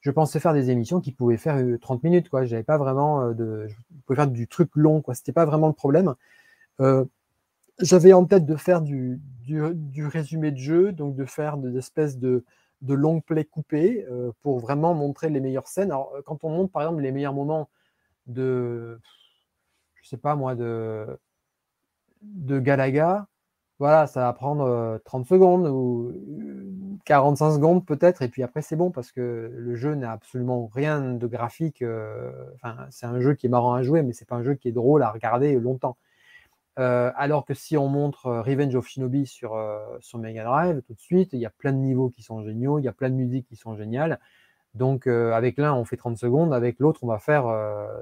je 0.00 0.10
pensais 0.10 0.40
faire 0.40 0.52
des 0.52 0.70
émissions 0.70 1.00
qui 1.00 1.12
pouvaient 1.12 1.38
faire 1.38 1.60
30 1.80 2.02
minutes, 2.04 2.28
quoi. 2.28 2.44
J'avais 2.44 2.62
pas 2.62 2.78
vraiment 2.78 3.30
de. 3.32 3.66
Je 3.68 3.74
pouvais 4.06 4.16
faire 4.16 4.28
du 4.28 4.46
truc 4.46 4.70
long, 4.74 5.00
quoi. 5.00 5.14
C'était 5.14 5.32
pas 5.32 5.46
vraiment 5.46 5.66
le 5.66 5.72
problème. 5.72 6.14
j'avais 7.80 8.12
en 8.12 8.24
tête 8.24 8.46
de 8.46 8.56
faire 8.56 8.82
du, 8.82 9.20
du, 9.46 10.06
résumé 10.06 10.50
de 10.50 10.58
jeu, 10.58 10.92
donc 10.92 11.16
de 11.16 11.24
faire 11.24 11.56
des 11.56 11.78
espèces 11.78 12.18
de, 12.18 12.44
de 12.82 12.94
long 12.94 13.20
play 13.20 13.44
coupés 13.44 14.06
pour 14.42 14.60
vraiment 14.60 14.94
montrer 14.94 15.30
les 15.30 15.40
meilleures 15.40 15.68
scènes. 15.68 15.90
Alors, 15.90 16.12
quand 16.26 16.44
on 16.44 16.50
montre 16.50 16.70
par 16.70 16.82
exemple 16.82 17.02
les 17.02 17.12
meilleurs 17.12 17.34
moments 17.34 17.68
de, 18.26 19.00
je 20.04 20.10
sais 20.10 20.16
pas 20.16 20.36
moi, 20.36 20.54
de, 20.54 21.06
de 22.22 22.60
Galaga, 22.60 23.26
voilà, 23.80 24.06
ça 24.06 24.20
va 24.20 24.32
prendre 24.32 25.00
30 25.04 25.26
secondes 25.26 25.66
ou 25.66 26.12
45 27.06 27.52
secondes 27.54 27.84
peut-être, 27.84 28.22
et 28.22 28.28
puis 28.28 28.42
après 28.42 28.62
c'est 28.62 28.76
bon 28.76 28.90
parce 28.92 29.10
que 29.12 29.50
le 29.52 29.74
jeu 29.74 29.94
n'a 29.96 30.12
absolument 30.12 30.70
rien 30.72 31.00
de 31.14 31.26
graphique. 31.26 31.82
Enfin, 32.54 32.86
c'est 32.90 33.06
un 33.06 33.20
jeu 33.20 33.34
qui 33.34 33.46
est 33.46 33.50
marrant 33.50 33.74
à 33.74 33.82
jouer, 33.82 34.02
mais 34.02 34.12
c'est 34.12 34.28
pas 34.28 34.36
un 34.36 34.44
jeu 34.44 34.54
qui 34.54 34.68
est 34.68 34.72
drôle 34.72 35.02
à 35.02 35.10
regarder 35.10 35.58
longtemps. 35.58 35.96
Euh, 36.78 37.12
alors 37.16 37.44
que 37.44 37.54
si 37.54 37.76
on 37.76 37.88
montre 37.88 38.26
euh, 38.26 38.42
Revenge 38.42 38.74
of 38.74 38.86
Shinobi 38.88 39.26
sur, 39.26 39.54
euh, 39.54 39.78
sur 40.00 40.18
Mega 40.18 40.42
Drive, 40.42 40.82
tout 40.82 40.94
de 40.94 41.00
suite, 41.00 41.32
il 41.32 41.38
y 41.38 41.46
a 41.46 41.50
plein 41.50 41.72
de 41.72 41.78
niveaux 41.78 42.10
qui 42.10 42.22
sont 42.22 42.42
géniaux, 42.42 42.80
il 42.80 42.84
y 42.84 42.88
a 42.88 42.92
plein 42.92 43.10
de 43.10 43.14
musiques 43.14 43.46
qui 43.46 43.56
sont 43.56 43.76
géniales. 43.76 44.18
Donc, 44.74 45.06
avec 45.06 45.56
l'un, 45.56 45.72
on 45.72 45.84
fait 45.84 45.96
30 45.96 46.18
secondes, 46.18 46.52
avec 46.52 46.80
l'autre, 46.80 47.04
on 47.04 47.06
va 47.06 47.20
faire 47.20 47.44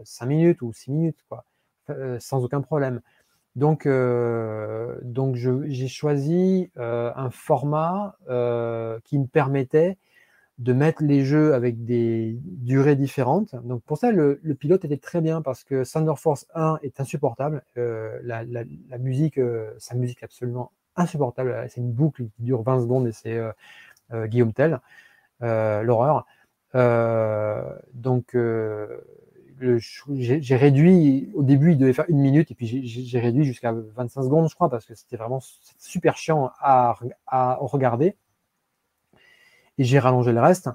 5 0.04 0.24
minutes 0.24 0.62
ou 0.62 0.72
6 0.72 0.90
minutes, 0.90 1.22
quoi, 1.28 1.44
sans 2.18 2.44
aucun 2.44 2.60
problème. 2.60 3.00
Donc, 3.56 3.86
donc 3.86 5.36
j'ai 5.36 5.88
choisi 5.88 6.70
un 6.76 7.30
format 7.30 8.16
qui 9.04 9.18
me 9.18 9.26
permettait 9.26 9.98
de 10.58 10.72
mettre 10.72 11.02
les 11.02 11.24
jeux 11.24 11.54
avec 11.54 11.84
des 11.84 12.38
durées 12.42 12.94
différentes. 12.94 13.54
Donc 13.64 13.82
pour 13.82 13.98
ça, 13.98 14.12
le, 14.12 14.40
pilote 14.58 14.84
était 14.84 14.96
très 14.96 15.20
bien 15.20 15.42
parce 15.42 15.64
que 15.64 15.82
Thunder 15.90 16.14
Force 16.16 16.46
1 16.54 16.78
est 16.82 17.00
insupportable. 17.00 17.62
Euh, 17.78 18.18
la, 18.22 18.64
musique, 18.98 19.38
euh, 19.38 19.72
sa 19.78 19.94
musique 19.96 20.22
est 20.22 20.26
absolument 20.26 20.70
insupportable. 20.94 21.66
C'est 21.68 21.80
une 21.80 21.92
boucle 21.92 22.24
qui 22.36 22.42
dure 22.42 22.62
20 22.62 22.82
secondes 22.82 23.08
et 23.08 23.12
c'est 23.12 23.36
euh, 24.12 24.26
Guillaume 24.26 24.52
Tell, 24.52 24.80
l'horreur. 25.40 26.26
donc 27.94 28.36
j'ai 29.62 30.56
réduit, 30.56 31.30
au 31.34 31.42
début 31.42 31.72
il 31.72 31.78
devait 31.78 31.92
faire 31.92 32.06
une 32.08 32.18
minute 32.18 32.50
et 32.50 32.54
puis 32.54 32.66
j'ai 32.66 33.20
réduit 33.20 33.44
jusqu'à 33.44 33.72
25 33.72 34.22
secondes 34.22 34.48
je 34.48 34.54
crois 34.54 34.68
parce 34.68 34.84
que 34.84 34.94
c'était 34.94 35.16
vraiment 35.16 35.40
super 35.78 36.16
chiant 36.16 36.50
à, 36.60 36.98
regarder 37.60 38.16
et 39.78 39.84
j'ai 39.84 39.98
rallongé 39.98 40.32
le 40.32 40.40
reste. 40.40 40.68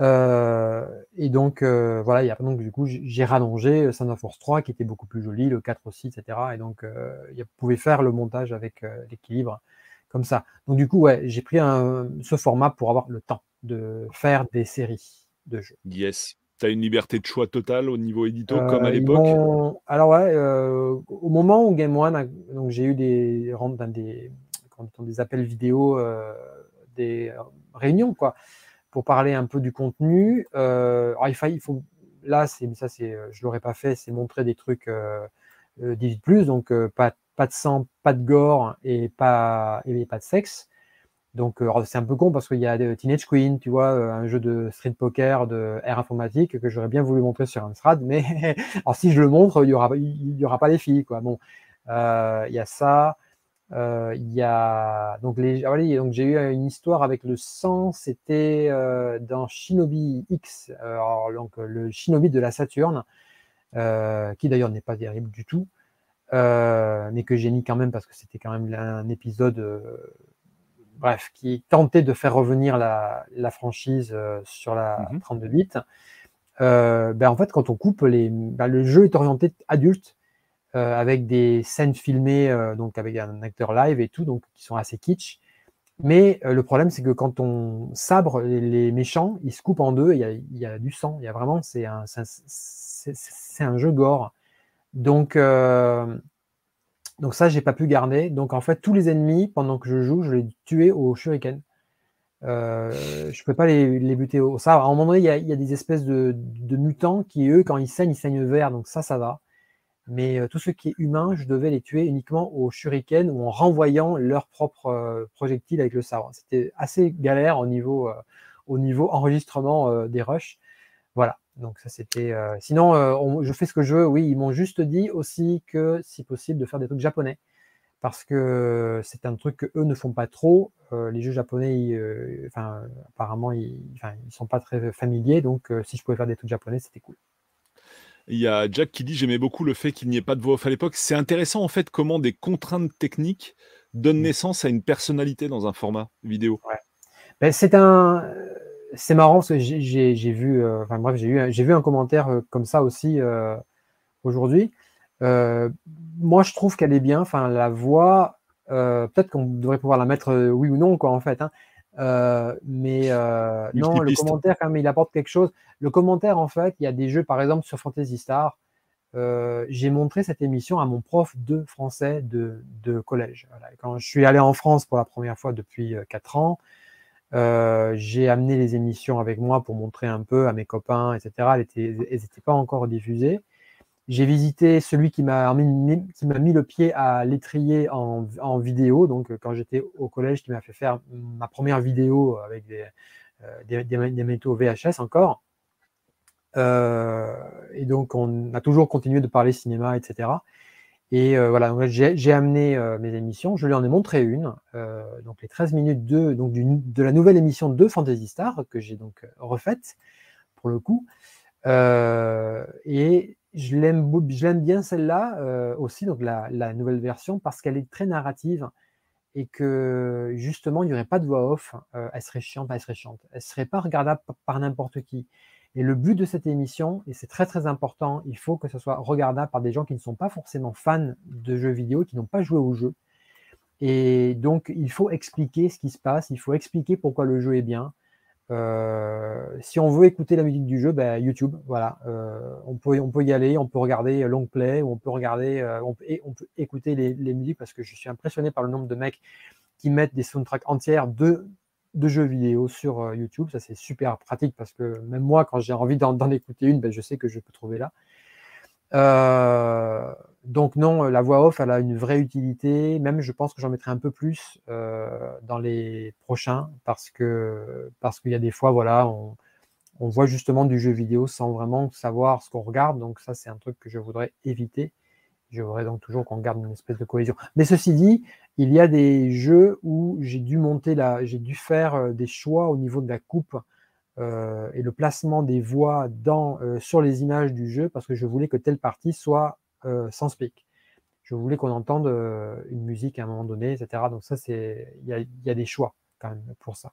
Euh, 0.00 0.86
et 1.16 1.28
donc, 1.28 1.62
euh, 1.62 2.02
voilà, 2.02 2.24
il 2.24 2.26
y 2.26 2.30
a, 2.30 2.36
donc, 2.36 2.58
du 2.58 2.72
coup, 2.72 2.86
j'ai 2.86 3.24
rallongé 3.24 3.92
Son 3.92 4.08
of 4.08 4.18
Force 4.18 4.38
3 4.38 4.62
qui 4.62 4.70
était 4.70 4.84
beaucoup 4.84 5.06
plus 5.06 5.22
joli, 5.22 5.48
le 5.48 5.60
4 5.60 5.80
aussi, 5.84 6.08
etc. 6.08 6.38
Et 6.54 6.56
donc, 6.56 6.82
euh, 6.82 7.16
il 7.36 7.44
pouvait 7.56 7.76
faire 7.76 8.02
le 8.02 8.10
montage 8.10 8.52
avec 8.52 8.84
l'équilibre 9.10 9.60
comme 10.08 10.24
ça. 10.24 10.44
Donc, 10.66 10.76
du 10.76 10.88
coup, 10.88 11.00
ouais, 11.00 11.22
j'ai 11.24 11.42
pris 11.42 11.58
un, 11.58 12.08
ce 12.22 12.36
format 12.36 12.70
pour 12.70 12.90
avoir 12.90 13.08
le 13.08 13.20
temps 13.20 13.42
de 13.62 14.08
faire 14.12 14.46
des 14.52 14.64
séries 14.64 15.26
de 15.46 15.60
jeux. 15.60 15.76
Yes. 15.84 16.36
Tu 16.62 16.66
as 16.66 16.70
une 16.70 16.80
liberté 16.80 17.18
de 17.18 17.26
choix 17.26 17.48
totale 17.48 17.90
au 17.90 17.96
niveau 17.96 18.24
édito, 18.24 18.56
comme 18.68 18.84
à 18.84 18.90
l'époque? 18.90 19.26
Alors, 19.86 20.10
ouais, 20.10 20.32
au 21.08 21.28
moment 21.28 21.66
où 21.66 21.74
Game 21.74 21.96
One, 21.96 22.30
donc 22.54 22.70
j'ai 22.70 22.84
eu 22.84 22.94
des, 22.94 23.52
des, 23.88 24.30
des 25.00 25.20
appels 25.20 25.42
vidéo 25.42 25.98
des 26.94 27.30
euh, 27.30 27.42
réunions, 27.74 28.14
quoi, 28.14 28.34
pour 28.90 29.04
parler 29.04 29.34
un 29.34 29.46
peu 29.46 29.60
du 29.60 29.72
contenu. 29.72 30.46
Euh, 30.54 31.14
alors, 31.20 31.28
il, 31.28 31.54
il 31.54 31.60
faut, 31.60 31.82
là, 32.22 32.46
c'est, 32.46 32.72
ça, 32.74 32.88
c'est, 32.88 33.12
euh, 33.12 33.28
je 33.32 33.42
l'aurais 33.42 33.60
pas 33.60 33.74
fait, 33.74 33.94
c'est 33.94 34.12
montrer 34.12 34.44
des 34.44 34.54
trucs 34.54 34.88
euh, 34.88 35.26
18 35.78 36.22
plus, 36.22 36.46
donc 36.46 36.72
pas, 36.94 37.14
pas 37.36 37.46
de 37.46 37.52
sang, 37.52 37.86
pas 38.02 38.12
de 38.12 38.22
gore 38.22 38.76
et 38.84 39.08
pas, 39.08 39.82
et 39.86 40.06
pas 40.06 40.18
de 40.18 40.24
sexe. 40.24 40.68
Donc 41.34 41.62
c'est 41.86 41.98
un 41.98 42.02
peu 42.02 42.14
con 42.14 42.30
parce 42.30 42.48
qu'il 42.48 42.58
y 42.58 42.66
a 42.66 42.76
Teenage 42.96 43.26
Queen, 43.26 43.58
tu 43.58 43.70
vois, 43.70 43.88
un 43.90 44.26
jeu 44.26 44.38
de 44.38 44.68
street 44.70 44.92
poker, 44.92 45.46
de 45.46 45.80
air 45.84 45.98
informatique 45.98 46.60
que 46.60 46.68
j'aurais 46.68 46.88
bien 46.88 47.02
voulu 47.02 47.22
montrer 47.22 47.46
sur 47.46 47.64
Amstrad, 47.64 48.02
mais 48.02 48.56
alors 48.84 48.96
si 48.96 49.12
je 49.12 49.20
le 49.22 49.28
montre, 49.28 49.64
il 49.64 49.70
y 49.70 49.74
aura, 49.74 50.58
pas 50.58 50.68
les 50.68 50.78
filles, 50.78 51.04
quoi. 51.04 51.20
Bon, 51.20 51.38
il 51.88 52.52
y 52.52 52.58
a 52.58 52.66
ça. 52.66 53.16
Euh, 53.72 54.12
il 54.16 54.32
y 54.34 54.42
a 54.42 55.18
donc 55.22 55.38
les 55.38 55.64
ah, 55.64 55.76
donc 55.96 56.12
j'ai 56.12 56.24
eu 56.24 56.52
une 56.52 56.66
histoire 56.66 57.02
avec 57.02 57.24
le 57.24 57.36
sang, 57.36 57.90
c'était 57.92 58.68
euh, 58.70 59.18
dans 59.18 59.48
Shinobi 59.48 60.26
X, 60.28 60.70
alors, 60.80 61.32
donc 61.32 61.56
le 61.56 61.90
Shinobi 61.90 62.28
de 62.28 62.38
la 62.38 62.50
Saturne, 62.50 63.02
euh, 63.76 64.34
qui 64.34 64.50
d'ailleurs 64.50 64.68
n'est 64.68 64.82
pas 64.82 64.96
terrible 64.96 65.30
du 65.30 65.46
tout, 65.46 65.66
mais 66.32 67.24
que 67.26 67.36
j'ai 67.36 67.50
mis 67.50 67.64
quand 67.64 67.76
même 67.76 67.92
parce 67.92 68.06
que 68.06 68.14
c'était 68.14 68.38
quand 68.38 68.52
même 68.58 68.74
un 68.74 69.08
épisode, 69.08 69.58
bref, 71.02 71.30
qui 71.34 71.62
tentait 71.68 72.02
de 72.02 72.14
faire 72.14 72.32
revenir 72.32 72.78
la, 72.78 73.26
la 73.36 73.50
franchise 73.50 74.16
sur 74.44 74.74
la 74.74 75.10
32 75.20 75.46
mmh 75.46 75.50
bits. 75.50 75.68
ben 76.58 77.28
en 77.28 77.36
fait, 77.36 77.52
quand 77.52 77.68
on 77.68 77.76
coupe 77.76 78.00
les, 78.02 78.30
ben, 78.30 78.68
le 78.68 78.84
jeu 78.84 79.04
est 79.04 79.14
orienté 79.14 79.52
adulte. 79.68 80.16
Euh, 80.74 80.98
avec 80.98 81.26
des 81.26 81.62
scènes 81.64 81.94
filmées, 81.94 82.50
euh, 82.50 82.74
donc 82.74 82.96
avec 82.96 83.14
un 83.18 83.42
acteur 83.42 83.74
live 83.74 84.00
et 84.00 84.08
tout, 84.08 84.24
donc 84.24 84.42
qui 84.54 84.64
sont 84.64 84.76
assez 84.76 84.96
kitsch. 84.96 85.38
Mais 86.02 86.40
euh, 86.46 86.54
le 86.54 86.62
problème, 86.62 86.88
c'est 86.88 87.02
que 87.02 87.10
quand 87.10 87.40
on 87.40 87.90
sabre 87.94 88.40
les, 88.40 88.90
méchants, 88.90 89.38
ils 89.44 89.52
se 89.52 89.60
coupent 89.60 89.80
en 89.80 89.92
deux, 89.92 90.14
il 90.14 90.18
y 90.20 90.24
a, 90.24 90.30
il 90.30 90.58
y 90.58 90.64
a 90.64 90.78
du 90.78 90.90
sang, 90.90 91.18
il 91.20 91.24
y 91.24 91.28
a 91.28 91.32
vraiment, 91.32 91.60
c'est 91.62 91.84
un, 91.84 92.04
c'est 92.06 93.64
un 93.64 93.76
jeu 93.76 93.92
gore. 93.92 94.32
Donc, 94.94 95.36
donc 97.20 97.34
ça, 97.34 97.48
j'ai 97.48 97.60
pas 97.60 97.72
pu 97.72 97.86
garder. 97.86 98.30
Donc 98.30 98.52
en 98.52 98.60
fait, 98.60 98.76
tous 98.80 98.92
les 98.92 99.08
ennemis, 99.08 99.48
pendant 99.48 99.78
que 99.78 99.88
je 99.88 100.02
joue, 100.02 100.22
je 100.22 100.32
les 100.32 100.46
tuais 100.64 100.90
au 100.90 101.14
shuriken. 101.14 101.60
Euh, 102.44 103.30
je 103.32 103.44
peux 103.44 103.54
pas 103.54 103.66
les, 103.66 104.16
buter 104.16 104.40
au 104.40 104.58
ça. 104.58 104.74
À 104.74 104.84
un 104.84 104.88
moment 104.88 105.06
donné, 105.06 105.18
il 105.20 105.24
y 105.24 105.52
a, 105.52 105.56
des 105.56 105.72
espèces 105.72 106.04
de, 106.04 106.34
de, 106.36 106.76
mutants 106.76 107.22
qui, 107.24 107.48
eux, 107.48 107.62
quand 107.64 107.76
ils 107.76 107.88
saignent, 107.88 108.10
ils 108.12 108.16
saignent 108.16 108.44
vert. 108.44 108.70
Donc 108.70 108.88
ça, 108.88 109.02
ça 109.02 109.18
va 109.18 109.40
mais 110.08 110.38
euh, 110.38 110.48
tout 110.48 110.58
ce 110.58 110.70
qui 110.70 110.90
est 110.90 110.94
humain, 110.98 111.34
je 111.34 111.44
devais 111.44 111.70
les 111.70 111.80
tuer 111.80 112.04
uniquement 112.04 112.52
au 112.54 112.70
shuriken 112.70 113.30
ou 113.30 113.46
en 113.46 113.50
renvoyant 113.50 114.16
leur 114.16 114.46
propre 114.48 114.86
euh, 114.86 115.26
projectile 115.34 115.80
avec 115.80 115.92
le 115.92 116.02
sabre. 116.02 116.30
C'était 116.32 116.72
assez 116.76 117.12
galère 117.12 117.58
au 117.58 117.66
niveau, 117.66 118.08
euh, 118.08 118.14
au 118.66 118.78
niveau 118.78 119.10
enregistrement 119.10 120.06
des 120.06 120.22
rushs. 120.22 120.58
Voilà, 121.14 121.38
donc 121.56 121.78
ça 121.78 121.88
c'était. 121.88 122.34
sinon, 122.60 123.42
je 123.42 123.52
fais 123.52 123.66
ce 123.66 123.72
que 123.72 123.82
je 123.82 123.96
veux. 123.96 124.06
Oui, 124.06 124.28
ils 124.28 124.36
m'ont 124.36 124.52
juste 124.52 124.80
dit 124.80 125.10
aussi 125.10 125.62
que 125.66 126.00
si 126.04 126.24
possible 126.24 126.58
de 126.58 126.66
faire 126.66 126.78
des 126.78 126.86
trucs 126.86 127.00
japonais 127.00 127.38
parce 128.00 128.24
que 128.24 129.00
c'est 129.04 129.26
un 129.26 129.36
truc 129.36 129.56
que 129.56 129.66
eux 129.76 129.84
ne 129.84 129.94
font 129.94 130.12
pas 130.12 130.26
trop. 130.26 130.72
les 130.90 131.22
jeux 131.22 131.32
japonais, 131.32 131.96
enfin, 132.46 132.82
apparemment, 133.08 133.52
ils, 133.52 133.80
ne 134.02 134.30
sont 134.30 134.46
pas 134.46 134.60
très 134.60 134.92
familiers. 134.92 135.40
Donc, 135.40 135.72
si 135.84 135.96
je 135.96 136.02
pouvais 136.02 136.16
faire 136.16 136.26
des 136.26 136.36
trucs 136.36 136.50
japonais, 136.50 136.80
c'était 136.80 137.00
cool. 137.00 137.16
Il 138.28 138.38
y 138.38 138.46
a 138.46 138.70
Jack 138.70 138.92
qui 138.92 139.04
dit 139.04 139.14
j'aimais 139.14 139.38
beaucoup 139.38 139.64
le 139.64 139.74
fait 139.74 139.92
qu'il 139.92 140.08
n'y 140.08 140.16
ait 140.16 140.22
pas 140.22 140.34
de 140.34 140.40
voix 140.40 140.54
off 140.54 140.66
à 140.66 140.70
l'époque. 140.70 140.94
C'est 140.96 141.14
intéressant 141.14 141.62
en 141.62 141.68
fait 141.68 141.90
comment 141.90 142.18
des 142.18 142.32
contraintes 142.32 142.96
techniques 142.98 143.56
donnent 143.94 144.18
mmh. 144.18 144.22
naissance 144.22 144.64
à 144.64 144.68
une 144.68 144.82
personnalité 144.82 145.48
dans 145.48 145.66
un 145.66 145.72
format 145.72 146.08
vidéo. 146.22 146.60
Ben, 147.40 147.52
c'est 147.52 147.74
un, 147.74 148.32
c'est 148.94 149.14
marrant 149.14 149.34
parce 149.34 149.48
que 149.48 149.58
j'ai 149.58 150.32
vu, 150.32 150.62
euh, 150.62 150.82
enfin 150.82 150.98
bref, 150.98 151.16
j'ai 151.16 151.28
eu, 151.28 151.52
j'ai 151.52 151.64
vu 151.64 151.74
un 151.74 151.82
commentaire 151.82 152.28
euh, 152.28 152.40
comme 152.50 152.64
ça 152.64 152.82
aussi 152.82 153.20
euh, 153.20 153.56
aujourd'hui. 154.24 154.72
moi, 155.20 156.42
je 156.42 156.52
trouve 156.52 156.76
qu'elle 156.76 156.92
est 156.92 157.00
bien. 157.00 157.20
Enfin, 157.20 157.48
la 157.48 157.68
voix, 157.68 158.38
peut-être 158.68 159.30
qu'on 159.30 159.46
devrait 159.46 159.78
pouvoir 159.78 159.98
la 159.98 160.04
mettre 160.04 160.34
oui 160.50 160.68
ou 160.68 160.76
non, 160.76 160.96
quoi, 160.96 161.10
en 161.10 161.20
fait. 161.20 161.42
Hein. 161.42 161.50
Mais 162.64 163.08
non, 163.74 164.00
le 164.00 164.14
commentaire, 164.16 164.56
quand 164.60 164.68
même, 164.68 164.78
il 164.78 164.86
apporte 164.86 165.12
quelque 165.12 165.28
chose. 165.28 165.52
Le 165.80 165.90
commentaire, 165.90 166.38
en 166.38 166.48
fait, 166.48 166.74
il 166.80 166.84
y 166.84 166.86
a 166.86 166.92
des 166.92 167.08
jeux, 167.08 167.24
par 167.24 167.40
exemple, 167.40 167.64
sur 167.66 167.78
Fantasy 167.78 168.18
Star. 168.18 168.58
J'ai 169.14 169.90
montré 169.90 170.22
cette 170.22 170.42
émission 170.42 170.80
à 170.80 170.86
mon 170.86 171.00
prof 171.00 171.34
de 171.36 171.64
français 171.66 172.22
de, 172.22 172.64
de 172.82 173.00
collège. 173.00 173.48
Quand 173.78 173.98
je 173.98 174.06
suis 174.06 174.24
allé 174.24 174.38
en 174.38 174.52
France 174.52 174.84
pour 174.84 174.98
la 174.98 175.04
première 175.04 175.38
fois 175.38 175.52
depuis 175.52 175.94
4 176.08 176.36
ans, 176.36 176.58
j'ai 177.32 178.28
amené 178.28 178.56
les 178.56 178.74
émissions 178.74 179.18
avec 179.18 179.38
moi 179.38 179.62
pour 179.62 179.74
montrer 179.74 180.06
un 180.06 180.22
peu 180.22 180.48
à 180.48 180.52
mes 180.52 180.66
copains, 180.66 181.14
etc. 181.14 181.64
Elles 181.76 181.96
n'étaient 182.10 182.40
pas 182.44 182.52
encore 182.52 182.88
diffusées. 182.88 183.40
J'ai 184.08 184.26
visité 184.26 184.80
celui 184.80 185.10
qui 185.10 185.22
m'a 185.22 185.52
mis, 185.54 185.64
mis 186.22 186.52
le 186.52 186.62
pied 186.64 186.92
à 186.92 187.24
l'étrier 187.24 187.88
en, 187.88 188.58
vidéo. 188.58 189.06
Donc, 189.06 189.30
euh, 189.30 189.38
quand 189.40 189.54
j'étais 189.54 189.82
au 189.96 190.08
collège, 190.08 190.42
qui 190.42 190.50
m'a 190.50 190.60
fait 190.60 190.72
faire 190.72 191.00
ma 191.10 191.46
première 191.48 191.80
vidéo 191.80 192.36
avec 192.38 192.66
des, 192.66 192.84
euh, 193.42 194.24
métaux 194.24 194.56
VHS 194.56 194.98
encore. 194.98 195.42
Euh, 196.56 197.34
et 197.72 197.84
donc, 197.84 198.14
on 198.14 198.52
a 198.54 198.60
toujours 198.60 198.88
continué 198.88 199.20
de 199.20 199.28
parler 199.28 199.52
cinéma, 199.52 199.96
etc. 199.96 200.28
Et 201.14 201.38
voilà, 201.38 201.76
j'ai 201.88 202.32
amené 202.32 202.78
mes 202.98 203.14
émissions, 203.14 203.58
je 203.58 203.66
lui 203.66 203.74
en 203.74 203.84
ai 203.84 203.88
montré 203.88 204.22
une, 204.22 204.54
donc 205.24 205.42
les 205.42 205.48
13 205.48 205.74
minutes 205.74 206.06
de, 206.06 206.32
donc 206.32 206.52
de 206.54 207.02
la 207.02 207.12
nouvelle 207.12 207.36
émission 207.36 207.68
de 207.68 207.86
Fantasy 207.86 208.28
Star, 208.28 208.64
que 208.70 208.80
j'ai 208.80 208.96
donc 208.96 209.26
refaite 209.38 209.98
pour 210.56 210.70
le 210.70 210.78
coup. 210.78 211.06
et 211.66 213.36
je 213.52 213.76
l'aime 213.76 214.10
bien 214.62 214.80
celle-là 214.80 215.76
aussi, 215.76 216.06
donc 216.06 216.22
la, 216.22 216.72
nouvelle 216.72 216.98
version, 216.98 217.38
parce 217.38 217.60
qu'elle 217.60 217.76
est 217.76 217.90
très 217.90 218.06
narrative 218.06 218.70
et 219.34 219.44
que 219.46 220.32
justement, 220.36 220.82
il 220.82 220.86
n'y 220.86 220.94
aurait 220.94 221.04
pas 221.04 221.18
de 221.18 221.26
voix 221.26 221.46
off, 221.52 221.74
elle 221.92 222.22
serait 222.22 222.40
chiante, 222.40 222.70
elle 222.72 222.80
serait 222.80 222.94
chiante. 222.94 223.20
Elle 223.32 223.42
serait 223.42 223.66
pas 223.66 223.80
regardable 223.80 224.22
par 224.46 224.58
n'importe 224.58 225.02
qui. 225.02 225.26
Et 225.74 225.82
le 225.82 225.94
but 225.94 226.14
de 226.14 226.24
cette 226.24 226.46
émission, 226.46 227.02
et 227.06 227.14
c'est 227.14 227.26
très 227.26 227.46
très 227.46 227.66
important, 227.66 228.22
il 228.26 228.38
faut 228.38 228.56
que 228.56 228.68
ce 228.68 228.78
soit 228.78 228.96
regardable 228.96 229.50
par 229.50 229.62
des 229.62 229.72
gens 229.72 229.84
qui 229.84 229.94
ne 229.94 229.98
sont 229.98 230.14
pas 230.14 230.28
forcément 230.28 230.74
fans 230.74 231.12
de 231.24 231.56
jeux 231.56 231.70
vidéo, 231.70 232.04
qui 232.04 232.16
n'ont 232.16 232.26
pas 232.26 232.42
joué 232.42 232.58
au 232.58 232.74
jeu. 232.74 232.94
Et 233.80 234.34
donc, 234.34 234.70
il 234.74 234.90
faut 234.92 235.10
expliquer 235.10 235.68
ce 235.68 235.78
qui 235.78 235.90
se 235.90 235.98
passe, 235.98 236.30
il 236.30 236.38
faut 236.38 236.54
expliquer 236.54 236.96
pourquoi 236.96 237.24
le 237.24 237.40
jeu 237.40 237.56
est 237.56 237.62
bien. 237.62 237.92
Euh, 238.50 239.56
si 239.60 239.80
on 239.80 239.88
veut 239.88 240.06
écouter 240.06 240.36
la 240.36 240.42
musique 240.42 240.66
du 240.66 240.78
jeu, 240.78 240.92
ben, 240.92 241.18
YouTube, 241.18 241.56
voilà, 241.66 241.98
euh, 242.06 242.54
on, 242.66 242.74
peut, 242.74 243.00
on 243.00 243.10
peut 243.10 243.24
y 243.24 243.32
aller, 243.32 243.56
on 243.56 243.66
peut 243.66 243.78
regarder 243.78 244.22
long 244.28 244.46
play, 244.46 244.82
on 244.82 244.96
peut 244.96 245.10
regarder, 245.10 245.60
euh, 245.60 245.80
on, 245.82 245.94
peut, 245.94 246.04
écouter 246.58 246.94
les, 246.94 247.34
musiques 247.34 247.58
parce 247.58 247.72
que 247.72 247.82
je 247.82 247.96
suis 247.96 248.10
impressionné 248.10 248.50
par 248.50 248.62
le 248.62 248.70
nombre 248.70 248.86
de 248.86 248.94
mecs 248.94 249.20
qui 249.78 249.90
mettent 249.90 250.14
des 250.14 250.22
soundtracks 250.22 250.68
entières 250.68 251.06
de, 251.08 251.48
de 251.94 252.08
jeux 252.08 252.24
vidéo 252.24 252.68
sur 252.68 253.00
euh, 253.00 253.16
YouTube. 253.16 253.48
Ça, 253.50 253.60
c'est 253.60 253.74
super 253.74 254.18
pratique 254.18 254.54
parce 254.56 254.72
que 254.72 255.00
même 255.00 255.22
moi, 255.22 255.44
quand 255.44 255.60
j'ai 255.60 255.72
envie 255.72 255.96
d'en 255.96 256.30
écouter 256.30 256.66
une, 256.66 256.80
ben, 256.80 256.90
je 256.90 257.00
sais 257.00 257.16
que 257.16 257.28
je 257.28 257.40
peux 257.40 257.52
trouver 257.52 257.78
là. 257.78 257.92
Euh, 258.94 260.14
donc 260.44 260.76
non, 260.76 261.04
la 261.04 261.22
voix 261.22 261.46
off, 261.46 261.60
elle 261.60 261.70
a 261.70 261.78
une 261.78 261.96
vraie 261.96 262.18
utilité. 262.18 262.98
Même, 262.98 263.20
je 263.20 263.32
pense 263.32 263.54
que 263.54 263.60
j'en 263.62 263.70
mettrai 263.70 263.90
un 263.90 263.98
peu 263.98 264.10
plus 264.10 264.58
euh, 264.68 265.32
dans 265.42 265.58
les 265.58 266.14
prochains 266.22 266.70
parce 266.84 267.10
que 267.10 267.90
parce 268.00 268.20
qu'il 268.20 268.32
y 268.32 268.34
a 268.34 268.38
des 268.38 268.50
fois, 268.50 268.70
voilà, 268.72 269.06
on, 269.08 269.36
voit 270.00 270.26
justement 270.26 270.64
du 270.64 270.80
jeu 270.80 270.90
vidéo 270.90 271.26
sans 271.28 271.52
vraiment 271.52 271.90
savoir 271.92 272.42
ce 272.42 272.50
qu'on 272.50 272.62
regarde. 272.62 272.98
Donc 272.98 273.20
ça, 273.20 273.34
c'est 273.34 273.50
un 273.50 273.56
truc 273.56 273.78
que 273.78 273.88
je 273.88 273.98
voudrais 273.98 274.32
éviter. 274.44 274.92
Je 275.52 275.62
voudrais 275.62 275.84
donc 275.84 276.00
toujours 276.00 276.24
qu'on 276.24 276.38
garde 276.38 276.64
une 276.64 276.72
espèce 276.72 276.98
de 276.98 277.04
cohésion. 277.04 277.36
Mais 277.56 277.66
ceci 277.66 277.92
dit, 277.92 278.24
il 278.56 278.72
y 278.72 278.80
a 278.80 278.88
des 278.88 279.30
jeux 279.32 279.78
où 279.82 280.16
j'ai 280.20 280.38
dû 280.38 280.56
monter 280.56 280.94
là, 280.94 281.24
j'ai 281.24 281.38
dû 281.38 281.54
faire 281.54 281.94
euh, 281.94 282.12
des 282.12 282.26
choix 282.26 282.70
au 282.70 282.76
niveau 282.78 283.02
de 283.02 283.08
la 283.08 283.18
coupe 283.18 283.56
euh, 284.18 284.70
et 284.72 284.80
le 284.80 284.92
placement 284.92 285.42
des 285.42 285.60
voix 285.60 286.08
dans, 286.08 286.58
euh, 286.62 286.80
sur 286.80 287.02
les 287.02 287.20
images 287.20 287.52
du 287.52 287.70
jeu 287.70 287.90
parce 287.90 288.06
que 288.06 288.14
je 288.14 288.24
voulais 288.24 288.48
que 288.48 288.56
telle 288.56 288.78
partie 288.78 289.12
soit 289.12 289.58
sans 290.10 290.28
speak. 290.28 290.64
Je 291.24 291.34
voulais 291.34 291.56
qu'on 291.56 291.72
entende 291.72 292.06
une 292.70 292.84
musique 292.84 293.18
à 293.18 293.24
un 293.24 293.26
moment 293.26 293.42
donné, 293.42 293.72
etc. 293.72 294.04
Donc 294.08 294.22
ça, 294.22 294.36
c'est 294.36 294.96
il 295.02 295.08
y, 295.08 295.46
y 295.48 295.50
a, 295.50 295.54
des 295.54 295.64
choix 295.64 295.96
quand 296.20 296.28
même 296.28 296.54
pour 296.60 296.76
ça. 296.76 296.92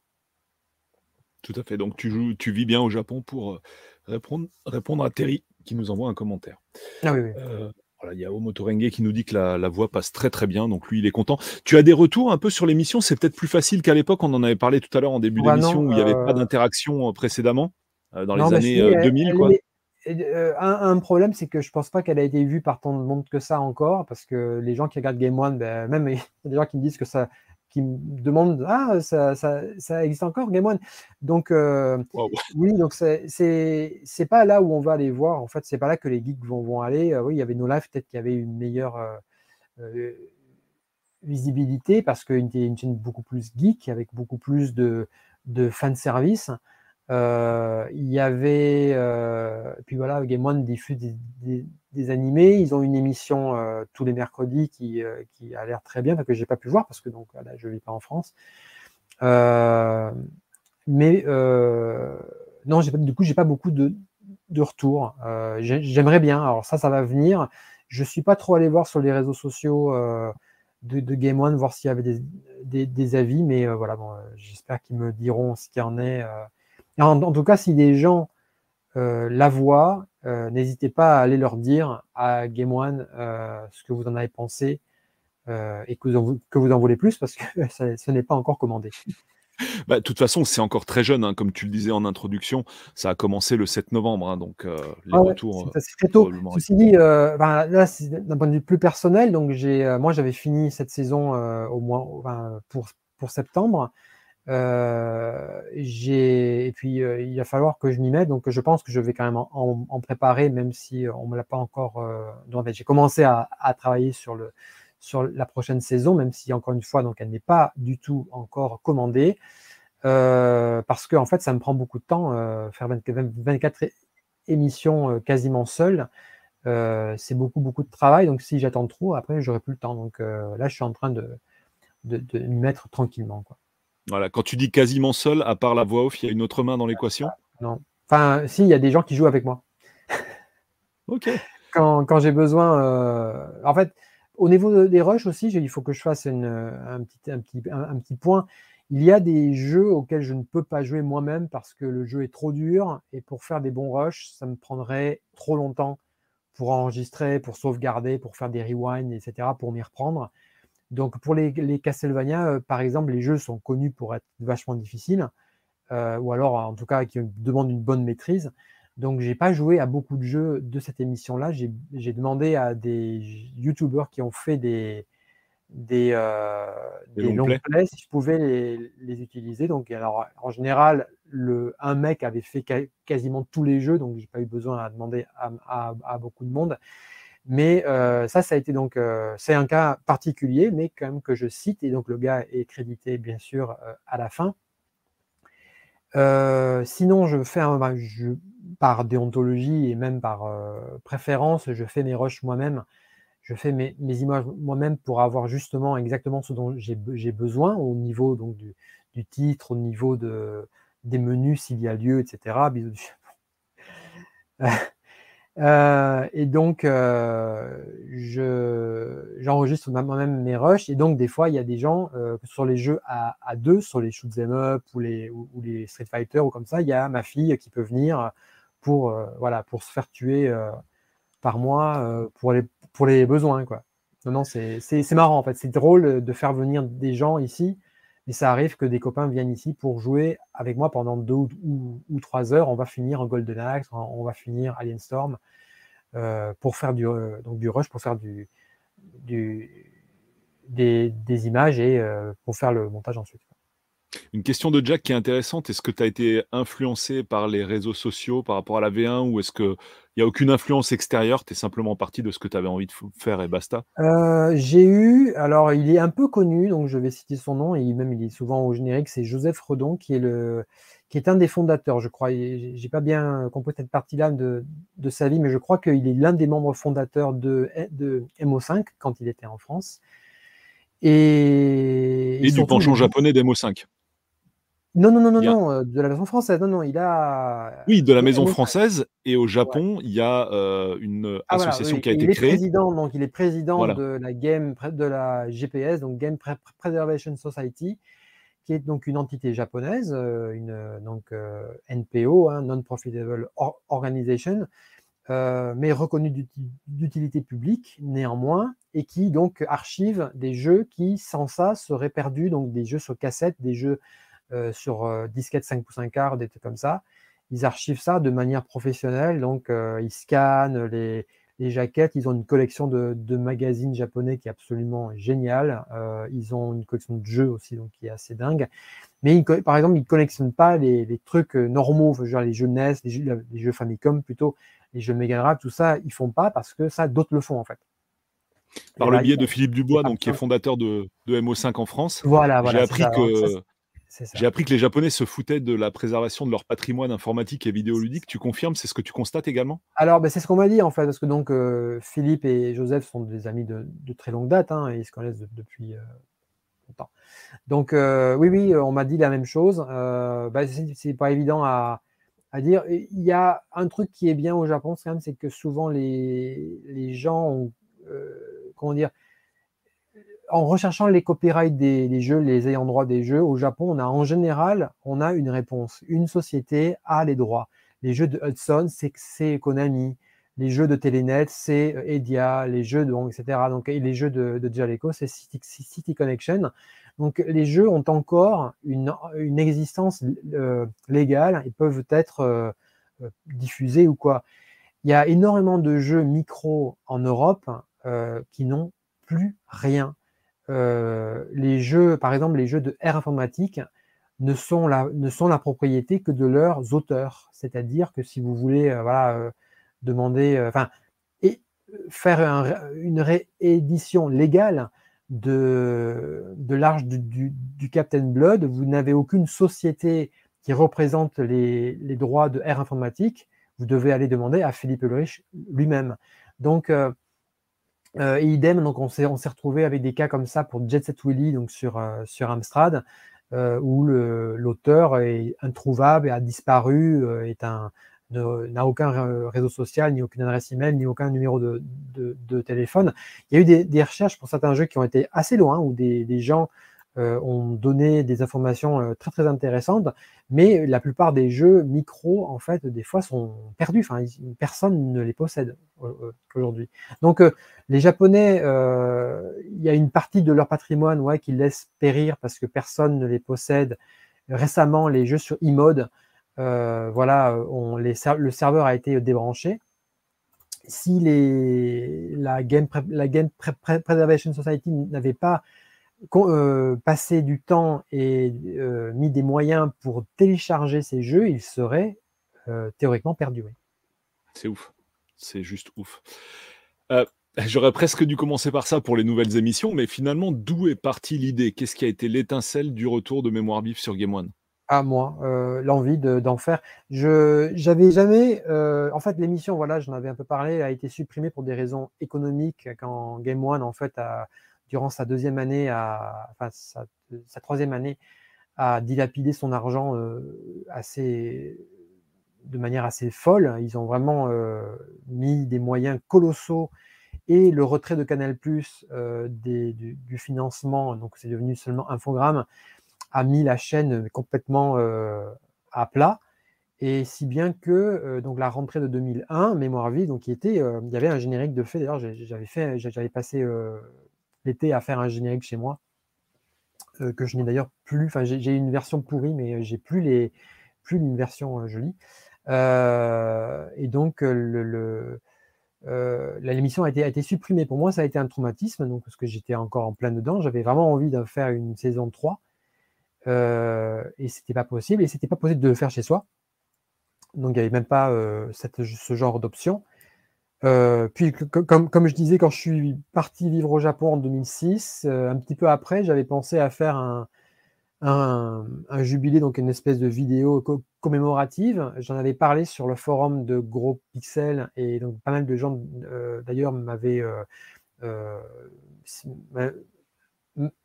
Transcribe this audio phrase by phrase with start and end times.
[1.43, 1.77] Tout à fait.
[1.77, 3.61] Donc tu, joues, tu vis bien au Japon pour
[4.07, 6.57] répondre, répondre à Terry qui nous envoie un commentaire.
[7.03, 7.69] Ah oui, oui
[8.13, 10.87] il y a Omotorenge qui nous dit que la, voix passe très très bien, donc
[10.87, 11.37] lui il est content.
[11.65, 13.01] Tu as des retours un peu sur l'émission?
[13.01, 15.41] C'est peut-être plus facile qu'à l'époque, on en avait parlé tout à l'heure en début
[15.41, 17.73] bah d'émission où il n'y avait pas euh, d'interaction euh, précédemment,
[18.15, 19.33] euh, dans les bah années 2000.
[19.33, 19.49] quoi.
[20.59, 23.27] un, problème, c'est que je pense pas qu'elle a été vue par tant de monde
[23.29, 26.19] que ça encore, parce que les gens qui regardent Game One, ben, même il y
[26.19, 27.29] a des gens qui me disent que ça,
[27.69, 30.79] qui me demandent Ah, ça, ça, ça existe encore, Game One?
[31.21, 32.03] Donc, euh,
[32.55, 35.41] oui, donc c'est pas là où on va aller voir.
[35.41, 37.13] En fait, c'est pas là que les geeks vont, vont aller.
[37.13, 38.97] Euh, oui, il y avait No Life, peut-être qu'il y avait une meilleure
[39.79, 40.11] euh,
[41.23, 45.07] visibilité parce qu'une une chaîne beaucoup plus geek, avec beaucoup plus de,
[45.45, 46.49] de fanservice.
[46.49, 46.55] Euh,
[47.09, 50.97] il y avait, euh, puis voilà, Game One diffuse
[51.41, 52.55] des, animés.
[52.57, 55.01] Ils ont une émission euh, tous les mercredis qui,
[55.33, 57.67] qui a l'air très bien, que j'ai pas pu voir parce que donc là, je
[57.67, 58.33] vis pas en France.
[60.87, 61.23] mais
[62.65, 63.95] non, du coup, j'ai pas beaucoup de,
[64.49, 65.15] de retours.
[65.59, 66.41] J'aimerais bien.
[66.41, 67.49] Alors ça, ça va venir.
[67.87, 69.93] Je suis pas trop allé voir sur les réseaux sociaux.
[70.81, 72.21] De, Game One, voir s'il y avait
[72.63, 73.97] des, des, avis, mais voilà,
[74.37, 76.23] j'espère qu'ils me diront ce qu'il en est
[77.05, 78.29] en, tout cas, si des gens
[78.95, 83.83] euh, la voient, euh, n'hésitez pas à aller leur dire à Game One euh, ce
[83.83, 84.79] que vous en avez pensé
[85.87, 87.43] et que vous, en, que vous en voulez plus parce que
[87.97, 88.91] ce n'est pas encore commandé.
[89.89, 92.63] Bah, de toute façon, c'est encore très jeune, hein, comme tu le disais en introduction.
[92.95, 95.69] Ça a commencé le 7 novembre, hein, donc les ah retours.
[95.75, 96.31] C'est très tôt.
[96.53, 97.85] Ceci dit, ben, là,
[98.21, 101.33] d'un point de vue plus personnel, donc j'ai, moi, j'avais fini cette saison
[101.67, 103.91] au moins pour, pour septembre.
[104.49, 108.91] Euh, et puis euh, il va falloir que je m'y mette, donc je pense que
[108.91, 111.99] je vais quand même en, préparer, même si on me l'a pas encore.
[111.99, 112.31] Euh,
[112.71, 113.47] j'ai commencé à,
[113.77, 114.35] travailler sur
[115.23, 118.81] la prochaine saison, même si encore une fois, donc elle n'est pas du tout encore
[118.81, 119.37] commandée,
[120.01, 122.31] parce que fait, ça me prend beaucoup de temps
[122.71, 123.85] faire 24,
[124.47, 126.09] émissions quasiment seul.
[126.65, 129.95] c'est beaucoup beaucoup de travail, donc si j'attends trop, après j'aurai plus le temps.
[129.95, 131.39] Donc là, je suis en train de
[132.05, 133.43] m'y mettre tranquillement.
[134.09, 136.41] Voilà, quand tu dis quasiment seul, à part la voix off, il y a une
[136.41, 137.29] autre main dans l'équation?
[137.61, 137.79] Non.
[138.09, 139.63] Enfin, si, il y a des gens qui jouent avec moi.
[141.07, 141.29] ok.
[141.71, 142.81] Quand, j'ai besoin.
[142.81, 143.93] Euh, en fait,
[144.35, 147.99] au niveau des rushs aussi, il faut que je fasse un, petit, un, petit, un,
[147.99, 148.47] petit point.
[148.89, 152.05] Il y a des jeux auxquels je ne peux pas jouer moi-même parce que le
[152.05, 155.99] jeu est trop dur et pour faire des bons rushs, ça me prendrait trop longtemps
[156.55, 160.31] pour enregistrer, pour sauvegarder, pour faire des rewinds, etc., pour m'y reprendre.
[160.91, 164.75] Donc pour les, les Castlevania, euh, par exemple, les jeux sont connus pour être vachement
[164.75, 165.29] difficiles,
[165.91, 168.51] euh, ou alors en tout cas qui demandent une bonne maîtrise.
[168.97, 171.51] Donc j'ai pas joué à beaucoup de jeux de cette émission-là.
[171.51, 173.19] J'ai demandé à des
[173.55, 175.05] YouTubeurs qui ont fait des,
[175.69, 176.67] des, euh,
[177.15, 177.85] des, longs plays.
[177.85, 179.67] si je pouvais les, les, utiliser.
[179.67, 182.65] Donc alors en général, le, un mec avait fait
[183.05, 186.43] quasiment tous les jeux, donc j'ai pas eu besoin à demander à, à, à beaucoup
[186.43, 186.77] de monde.
[187.45, 191.21] Mais euh, ça, ça a été donc, euh, c'est un cas particulier, mais quand même
[191.21, 194.55] que je cite, et donc le gars est crédité bien sûr euh, à la fin.
[196.85, 197.93] sinon, je fais un, bah,
[198.79, 200.41] par déontologie et même par
[201.03, 202.83] préférence, je fais mes rushs moi-même.
[203.41, 208.35] je fais mes, images moi-même pour avoir justement exactement ce dont j'ai besoin au niveau
[208.35, 210.69] donc, du, titre, au niveau de,
[211.03, 212.69] des menus s'il y a lieu, etc.
[215.59, 217.83] Euh, et donc, euh,
[219.39, 220.89] j'enregistre moi-même mes rushs.
[220.89, 223.81] Et donc, des fois, il y a des gens, euh, sur les jeux à, deux,
[223.81, 226.87] sur les shoot them up ou les, ou, les Street Fighter ou comme ça, il
[226.87, 228.31] y a ma fille qui peut venir
[228.81, 230.53] pour, voilà, pour se faire tuer
[231.41, 232.63] par mois pour, les,
[232.93, 233.65] pour les besoins.
[233.65, 233.83] Quoi.
[234.25, 235.55] Non, non, c'est marrant en fait.
[235.55, 237.77] C'est drôle de faire venir des gens ici.
[238.29, 241.99] Et ça arrive que des copains viennent ici pour jouer avec moi pendant deux ou,
[242.21, 242.69] trois heures.
[242.69, 245.39] On va finir en Golden Axe, on va finir Alien Storm
[246.13, 248.47] euh, pour faire du, euh, donc rush, pour faire des,
[251.47, 253.41] images et euh, pour faire le montage ensuite.
[254.33, 255.69] Une question de Jack qui est intéressante.
[255.69, 259.29] Est-ce que tu as été influencé par les réseaux sociaux par rapport à la V1
[259.29, 259.75] ou est-ce qu'il
[260.17, 261.45] n'y a aucune influence extérieure?
[261.45, 264.53] Tu es simplement parti de ce que tu avais envie de faire et basta euh,
[264.55, 267.83] J'ai eu, alors il est un peu connu, donc je vais citer son nom, et
[267.93, 270.65] même il est souvent au générique, c'est Joseph Redon qui est, le,
[271.09, 272.29] qui est un des fondateurs, je crois.
[272.31, 274.65] J'ai pas bien compris cette partie-là de,
[274.97, 278.85] de, sa vie, mais je crois qu'il est l'un des membres fondateurs de, de MO5
[278.97, 280.01] quand il était en France.
[281.01, 283.85] Et, et, du penchant japonais d'MO5.
[284.95, 286.59] Non, non, non, non, non, euh, de la version française.
[286.59, 287.85] Non, non, il a.
[287.87, 289.05] Oui, de la maison française.
[289.23, 292.49] Et au Japon, il y a euh, une ah, association qui a été il créée.
[292.49, 296.37] Président, donc, il est président de la Game, de la GPS, donc Game
[296.79, 297.99] Preservation Society,
[298.65, 301.31] qui est donc une entité japonaise, euh, une donc
[301.89, 303.49] NPO, hein, Non-Profitable
[303.89, 304.65] Organization,
[305.29, 306.47] mais reconnue
[306.87, 312.71] d'utilité publique néanmoins, et qui donc archive des jeux qui, sans ça, seraient perdus, donc
[312.71, 313.99] des jeux sur cassette, des jeux
[314.51, 317.03] euh, sur euh, disquette 5 pouces 1 quart, des trucs comme ça.
[317.51, 321.27] Ils archivent ça de manière professionnelle, donc euh, ils scannent les,
[321.59, 325.83] les, jaquettes, ils ont une collection de, de, magazines japonais qui est absolument géniale.
[326.31, 328.67] ils ont une collection de jeux aussi, donc qui est assez dingue.
[329.23, 332.95] Mais par exemple, ils ne collectionnent pas les, les trucs normaux, genre les jeux NES,
[333.03, 334.55] les jeux, les jeux Famicom plutôt,
[334.93, 337.59] les jeux Mega Drive, tout ça, ils font pas parce que ça, d'autres le font
[337.59, 337.79] en fait.
[338.97, 342.21] Par le biais de Philippe Dubois, donc, qui est fondateur de, de MO5 en France.
[342.23, 342.79] Voilà, voilà.
[342.79, 343.63] J'ai appris que
[344.33, 347.71] j'ai appris que les Japonais se foutaient de la préservation de leur patrimoine informatique et
[347.71, 348.25] vidéoludique.
[348.25, 349.81] Tu confirmes C'est ce que tu constates également?
[349.95, 352.73] Alors, ben, c'est ce qu'on m'a dit en fait, parce que donc euh, Philippe et
[352.73, 353.85] Joseph sont des amis de,
[354.17, 355.99] très longue date, hein, et ils se connaissent depuis euh,
[356.87, 357.11] longtemps.
[357.67, 359.85] Donc, euh, oui, oui, on m'a dit la même chose.
[359.87, 362.01] Ben, c'est pas évident à,
[362.55, 362.83] dire.
[362.89, 367.13] Il y a un truc qui est bien au Japon, c'est que souvent les, les
[367.13, 367.73] gens ont,
[368.75, 369.11] comment dire,
[370.51, 374.05] en recherchant les copyrights des, jeux, les ayants droit des jeux, au Japon, on a
[374.05, 376.03] en général, on a une réponse.
[376.07, 377.69] Une société a les droits.
[378.01, 380.17] Les jeux de Hudson, c'est Konami.
[380.57, 382.67] Les jeux de Telenet, c'est euh, Edia.
[382.67, 383.59] Les jeux de, etc.
[383.69, 386.71] Donc, les jeux de, Jaleco, c'est City, Connection.
[387.17, 389.13] Donc, les jeux ont encore une,
[389.57, 390.23] existence
[390.53, 391.63] euh, légale.
[391.65, 392.71] Ils peuvent être euh,
[393.47, 394.43] diffusés ou quoi.
[395.03, 397.69] Il y a énormément de jeux micro en Europe
[398.51, 398.91] qui n'ont
[399.25, 400.15] plus rien.
[400.69, 403.81] Euh, les jeux, par exemple, les jeux de R informatique
[404.39, 407.49] ne sont la, propriété que de leurs auteurs.
[407.51, 409.51] C'est-à-dire que si vous voulez, euh, euh,
[410.01, 410.89] demander, enfin,
[411.41, 411.61] et
[412.09, 412.39] faire
[412.95, 414.89] une réédition légale
[415.29, 417.53] de, de l'arche du,
[417.91, 420.31] Captain Blood, vous n'avez aucune société
[420.61, 423.49] qui représente les, droits de R informatique.
[423.77, 425.43] Vous devez aller demander à Philippe Ulrich
[425.73, 426.15] lui-même.
[426.59, 426.91] Donc,
[428.17, 431.53] et idem, donc on s'est retrouvé avec des cas comme ça pour Jet Set Willy
[431.53, 433.03] donc sur euh, sur Amstrad
[433.53, 437.91] euh, où l'auteur est introuvable et a disparu, est un
[438.31, 441.81] n'a aucun réseau social, ni aucune adresse email, ni aucun numéro de,
[442.13, 443.11] de, téléphone.
[443.49, 445.79] Il y a eu des, des, recherches pour certains jeux qui ont été assez loin,
[445.79, 446.65] où des, des gens euh,
[447.41, 450.07] ont donné des informations euh, très très intéressantes,
[450.49, 453.99] mais la plupart des jeux micro, en fait, des fois sont perdus.
[453.99, 454.23] Enfin,
[454.57, 456.89] personne ne les possède euh, aujourd'hui.
[457.21, 457.41] Donc,
[457.89, 462.59] les Japonais, il y a une partie de leur patrimoine ouais, qu'ils laissent périr parce
[462.59, 463.97] que personne ne les possède.
[464.49, 466.09] Récemment, les jeux sur e-mode,
[466.57, 469.79] voilà, on, le serveur a été débranché
[470.87, 471.19] si
[472.35, 472.87] la Game
[474.03, 475.63] Preservation Society n'avait pas
[476.35, 482.17] euh, passé du temps et euh, mis des moyens pour télécharger ces jeux, ils seraient
[482.67, 483.63] euh, théoriquement perdus.
[484.53, 484.91] C'est ouf.
[485.37, 486.21] C'est juste ouf.
[487.57, 491.37] J'aurais presque dû commencer par ça pour les nouvelles émissions, mais finalement, d'où est partie
[491.37, 491.71] l'idée?
[491.71, 494.51] Qu'est-ce qui a été l'étincelle du retour de Mémoire Vive sur Game One?
[494.87, 495.37] À moi,
[495.83, 496.81] l'envie d'en faire.
[497.09, 501.49] Je j'avais jamais, en fait, l'émission, voilà, j'en avais un peu parlé, a été supprimée
[501.49, 504.47] pour des raisons économiques quand Game One, en fait, a,
[504.89, 508.17] durant sa deuxième année, à, enfin, sa, troisième année,
[508.77, 510.15] a dilapidé son argent
[510.89, 511.77] assez,
[512.63, 513.77] de manière assez folle.
[513.81, 514.49] Ils ont vraiment
[515.27, 516.89] mis des moyens colossaux
[517.47, 519.05] et le retrait de Canal Plus
[519.49, 522.65] du, du, financement, donc c'est devenu seulement Infogrames,
[523.31, 525.49] a mis la chaîne complètement euh,
[525.91, 526.39] à plat.
[527.01, 531.09] Et si bien que euh, donc la rentrée de 2001, Mémoire vie, donc euh, il
[531.11, 531.99] y avait un générique de fait.
[531.99, 533.65] D'ailleurs, j'avais j'avais passé
[534.65, 535.99] l'été à faire un générique chez moi
[537.35, 538.27] que je n'ai d'ailleurs plus.
[538.27, 540.53] Enfin, j'ai une version pourrie, mais j'ai plus les,
[541.03, 542.15] plus une version jolie.
[542.67, 545.41] et donc le,
[546.61, 547.85] l'émission a été, supprimée.
[547.85, 550.61] Pour moi, ça a été un traumatisme, donc, parce que j'étais encore en plein dedans.
[550.61, 552.61] J'avais vraiment envie de faire une saison 3.
[553.47, 556.45] Euh, et c'était pas possible, et c'était pas possible de le faire chez soi.
[557.55, 560.03] Donc il n'y avait même pas euh, ce genre d'option.
[560.85, 565.25] Euh, puis comme, comme je disais, quand je suis parti vivre au Japon en 2006,
[565.29, 567.47] un petit peu après, j'avais pensé à faire un,
[568.21, 570.83] un, jubilé, donc une espèce de vidéo
[571.21, 572.13] commémorative.
[572.17, 575.99] J'en avais parlé sur le forum de Gros Pixel et donc pas mal de gens
[576.65, 577.43] d'ailleurs m'avaient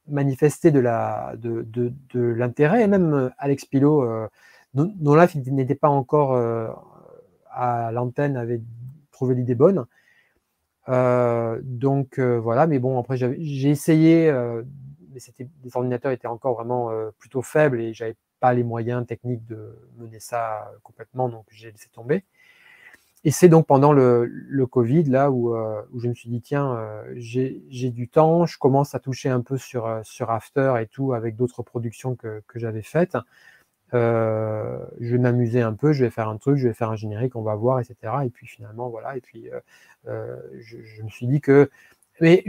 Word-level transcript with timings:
manifester 0.08 0.70
de 0.70 0.80
la 0.80 1.34
de, 1.36 1.62
de, 1.62 1.92
de 2.12 2.20
l'intérêt 2.20 2.82
et 2.82 2.86
même 2.86 3.14
euh, 3.14 3.30
Alex 3.38 3.64
Pilot 3.64 4.02
euh, 4.02 4.28
dont, 4.74 5.14
là 5.14 5.26
n'était 5.34 5.74
pas 5.74 5.88
encore 5.88 6.34
euh, 6.34 6.68
à 7.50 7.92
l'antenne 7.92 8.36
avait 8.36 8.60
trouvé 9.14 9.34
l'idée 9.34 9.54
bonne 9.54 9.86
donc 10.86 12.20
voilà 12.20 12.66
mais 12.66 12.78
bon 12.78 12.98
après 12.98 13.16
j'ai 13.16 13.70
essayé 13.70 14.30
mais 15.12 15.20
c'était 15.20 15.48
les 15.64 15.76
ordinateurs 15.76 16.12
étaient 16.12 16.26
encore 16.26 16.54
vraiment 16.54 16.90
plutôt 17.18 17.40
faibles 17.40 17.80
et 17.80 17.94
j'avais 17.94 18.16
pas 18.40 18.52
les 18.52 18.64
moyens 18.64 19.06
techniques 19.06 19.46
de 19.46 19.78
mener 19.96 20.20
ça 20.20 20.70
complètement 20.82 21.30
donc 21.30 21.46
j'ai 21.50 21.70
laissé 21.70 21.88
tomber 21.90 22.24
et 23.26 23.30
c'est 23.30 23.48
donc 23.48 23.66
pendant 23.66 23.94
le, 23.94 24.26
le, 24.26 24.66
Covid, 24.66 25.04
là, 25.04 25.30
où, 25.30 25.56
euh, 25.56 25.80
où, 25.92 26.00
je 26.00 26.08
me 26.08 26.14
suis 26.14 26.28
dit, 26.28 26.42
tiens, 26.42 26.76
euh, 26.76 27.14
j'ai 27.16 27.90
du 27.90 28.06
temps, 28.06 28.44
je 28.44 28.58
commence 28.58 28.94
à 28.94 28.98
toucher 28.98 29.30
un 29.30 29.40
peu 29.40 29.56
sur, 29.56 29.86
euh, 29.86 30.00
sur 30.04 30.30
After 30.30 30.74
et 30.78 30.86
tout, 30.86 31.14
avec 31.14 31.34
d'autres 31.34 31.62
productions 31.62 32.16
que, 32.16 32.42
que 32.46 32.58
j'avais 32.58 32.82
faites. 32.82 33.16
Euh, 33.94 34.78
je 35.00 35.12
vais 35.12 35.18
m'amuser 35.18 35.62
un 35.62 35.72
peu, 35.74 35.92
je 35.92 36.04
vais 36.04 36.10
faire 36.10 36.28
un 36.28 36.36
truc, 36.36 36.56
je 36.56 36.68
vais 36.68 36.74
faire 36.74 36.90
un 36.90 36.96
générique, 36.96 37.36
on 37.36 37.42
va 37.42 37.54
voir, 37.54 37.80
etc. 37.80 37.96
Et 38.24 38.30
puis 38.30 38.46
finalement, 38.46 38.88
voilà. 38.88 39.16
Et 39.16 39.20
puis, 39.20 39.48
je, 40.06 40.76
je, 40.82 41.02
me 41.02 41.08
suis 41.08 41.26
dit 41.26 41.40
que. 41.40 41.70
Mais 42.20 42.44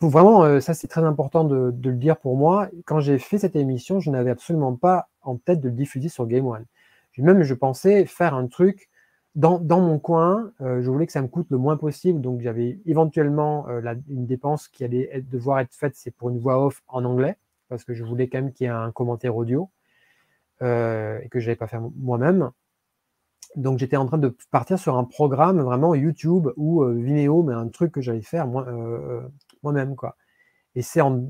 vraiment, 0.00 0.60
ça 0.60 0.74
c'est 0.74 0.88
très 0.88 1.02
important 1.04 1.44
de, 1.44 1.72
le 1.84 1.96
dire 1.96 2.16
pour 2.18 2.36
moi. 2.36 2.68
Quand 2.86 3.00
j'ai 3.00 3.18
fait 3.18 3.38
cette 3.38 3.56
émission, 3.56 4.00
je 4.00 4.10
n'avais 4.10 4.30
absolument 4.30 4.74
pas 4.76 5.08
en 5.22 5.36
tête 5.36 5.60
de 5.60 5.68
le 5.68 5.74
diffuser 5.74 6.08
sur 6.08 6.26
Game 6.26 6.46
One. 6.46 6.64
Même, 7.18 7.42
je 7.42 7.54
pensais 7.54 8.06
faire 8.06 8.34
un 8.34 8.46
truc 8.46 8.88
dans, 9.36 9.60
mon 9.80 9.98
coin, 9.98 10.52
euh, 10.60 10.82
je 10.82 10.90
voulais 10.90 11.06
que 11.06 11.12
ça 11.12 11.22
me 11.22 11.28
coûte 11.28 11.46
le 11.50 11.58
moins 11.58 11.76
possible, 11.76 12.20
donc 12.20 12.40
j'avais 12.40 12.80
éventuellement 12.86 13.68
euh, 13.68 13.94
une 14.08 14.26
dépense 14.26 14.66
qui 14.68 14.84
allait 14.84 15.24
devoir 15.30 15.60
être 15.60 15.72
faite, 15.72 15.94
c'est 15.94 16.10
pour 16.10 16.30
une 16.30 16.38
voix 16.38 16.64
off 16.64 16.82
en 16.88 17.04
anglais, 17.04 17.36
parce 17.68 17.84
que 17.84 17.94
je 17.94 18.02
voulais 18.04 18.28
quand 18.28 18.38
même 18.38 18.52
qu'il 18.52 18.64
y 18.64 18.68
ait 18.68 18.72
un 18.72 18.90
commentaire 18.90 19.36
audio 19.36 19.62
euh, 19.62 19.66
et 20.60 21.28
que 21.30 21.40
je 21.40 21.46
n'allais 21.46 21.56
pas 21.56 21.66
faire 21.66 21.82
moi-même. 21.96 22.50
Donc 23.56 23.78
j'étais 23.78 23.96
en 23.96 24.06
train 24.06 24.18
de 24.18 24.36
partir 24.50 24.78
sur 24.78 24.96
un 24.96 25.04
programme 25.04 25.60
vraiment 25.60 25.94
YouTube 25.94 26.48
ou 26.56 26.84
Vimeo, 26.84 27.42
mais 27.42 27.54
un 27.54 27.68
truc 27.68 27.92
que 27.92 28.00
j'allais 28.00 28.22
faire 28.22 28.46
moi-même. 29.62 29.96
quoi. 29.96 30.16
Et 30.74 30.82
c'est 30.82 31.00
en, 31.00 31.26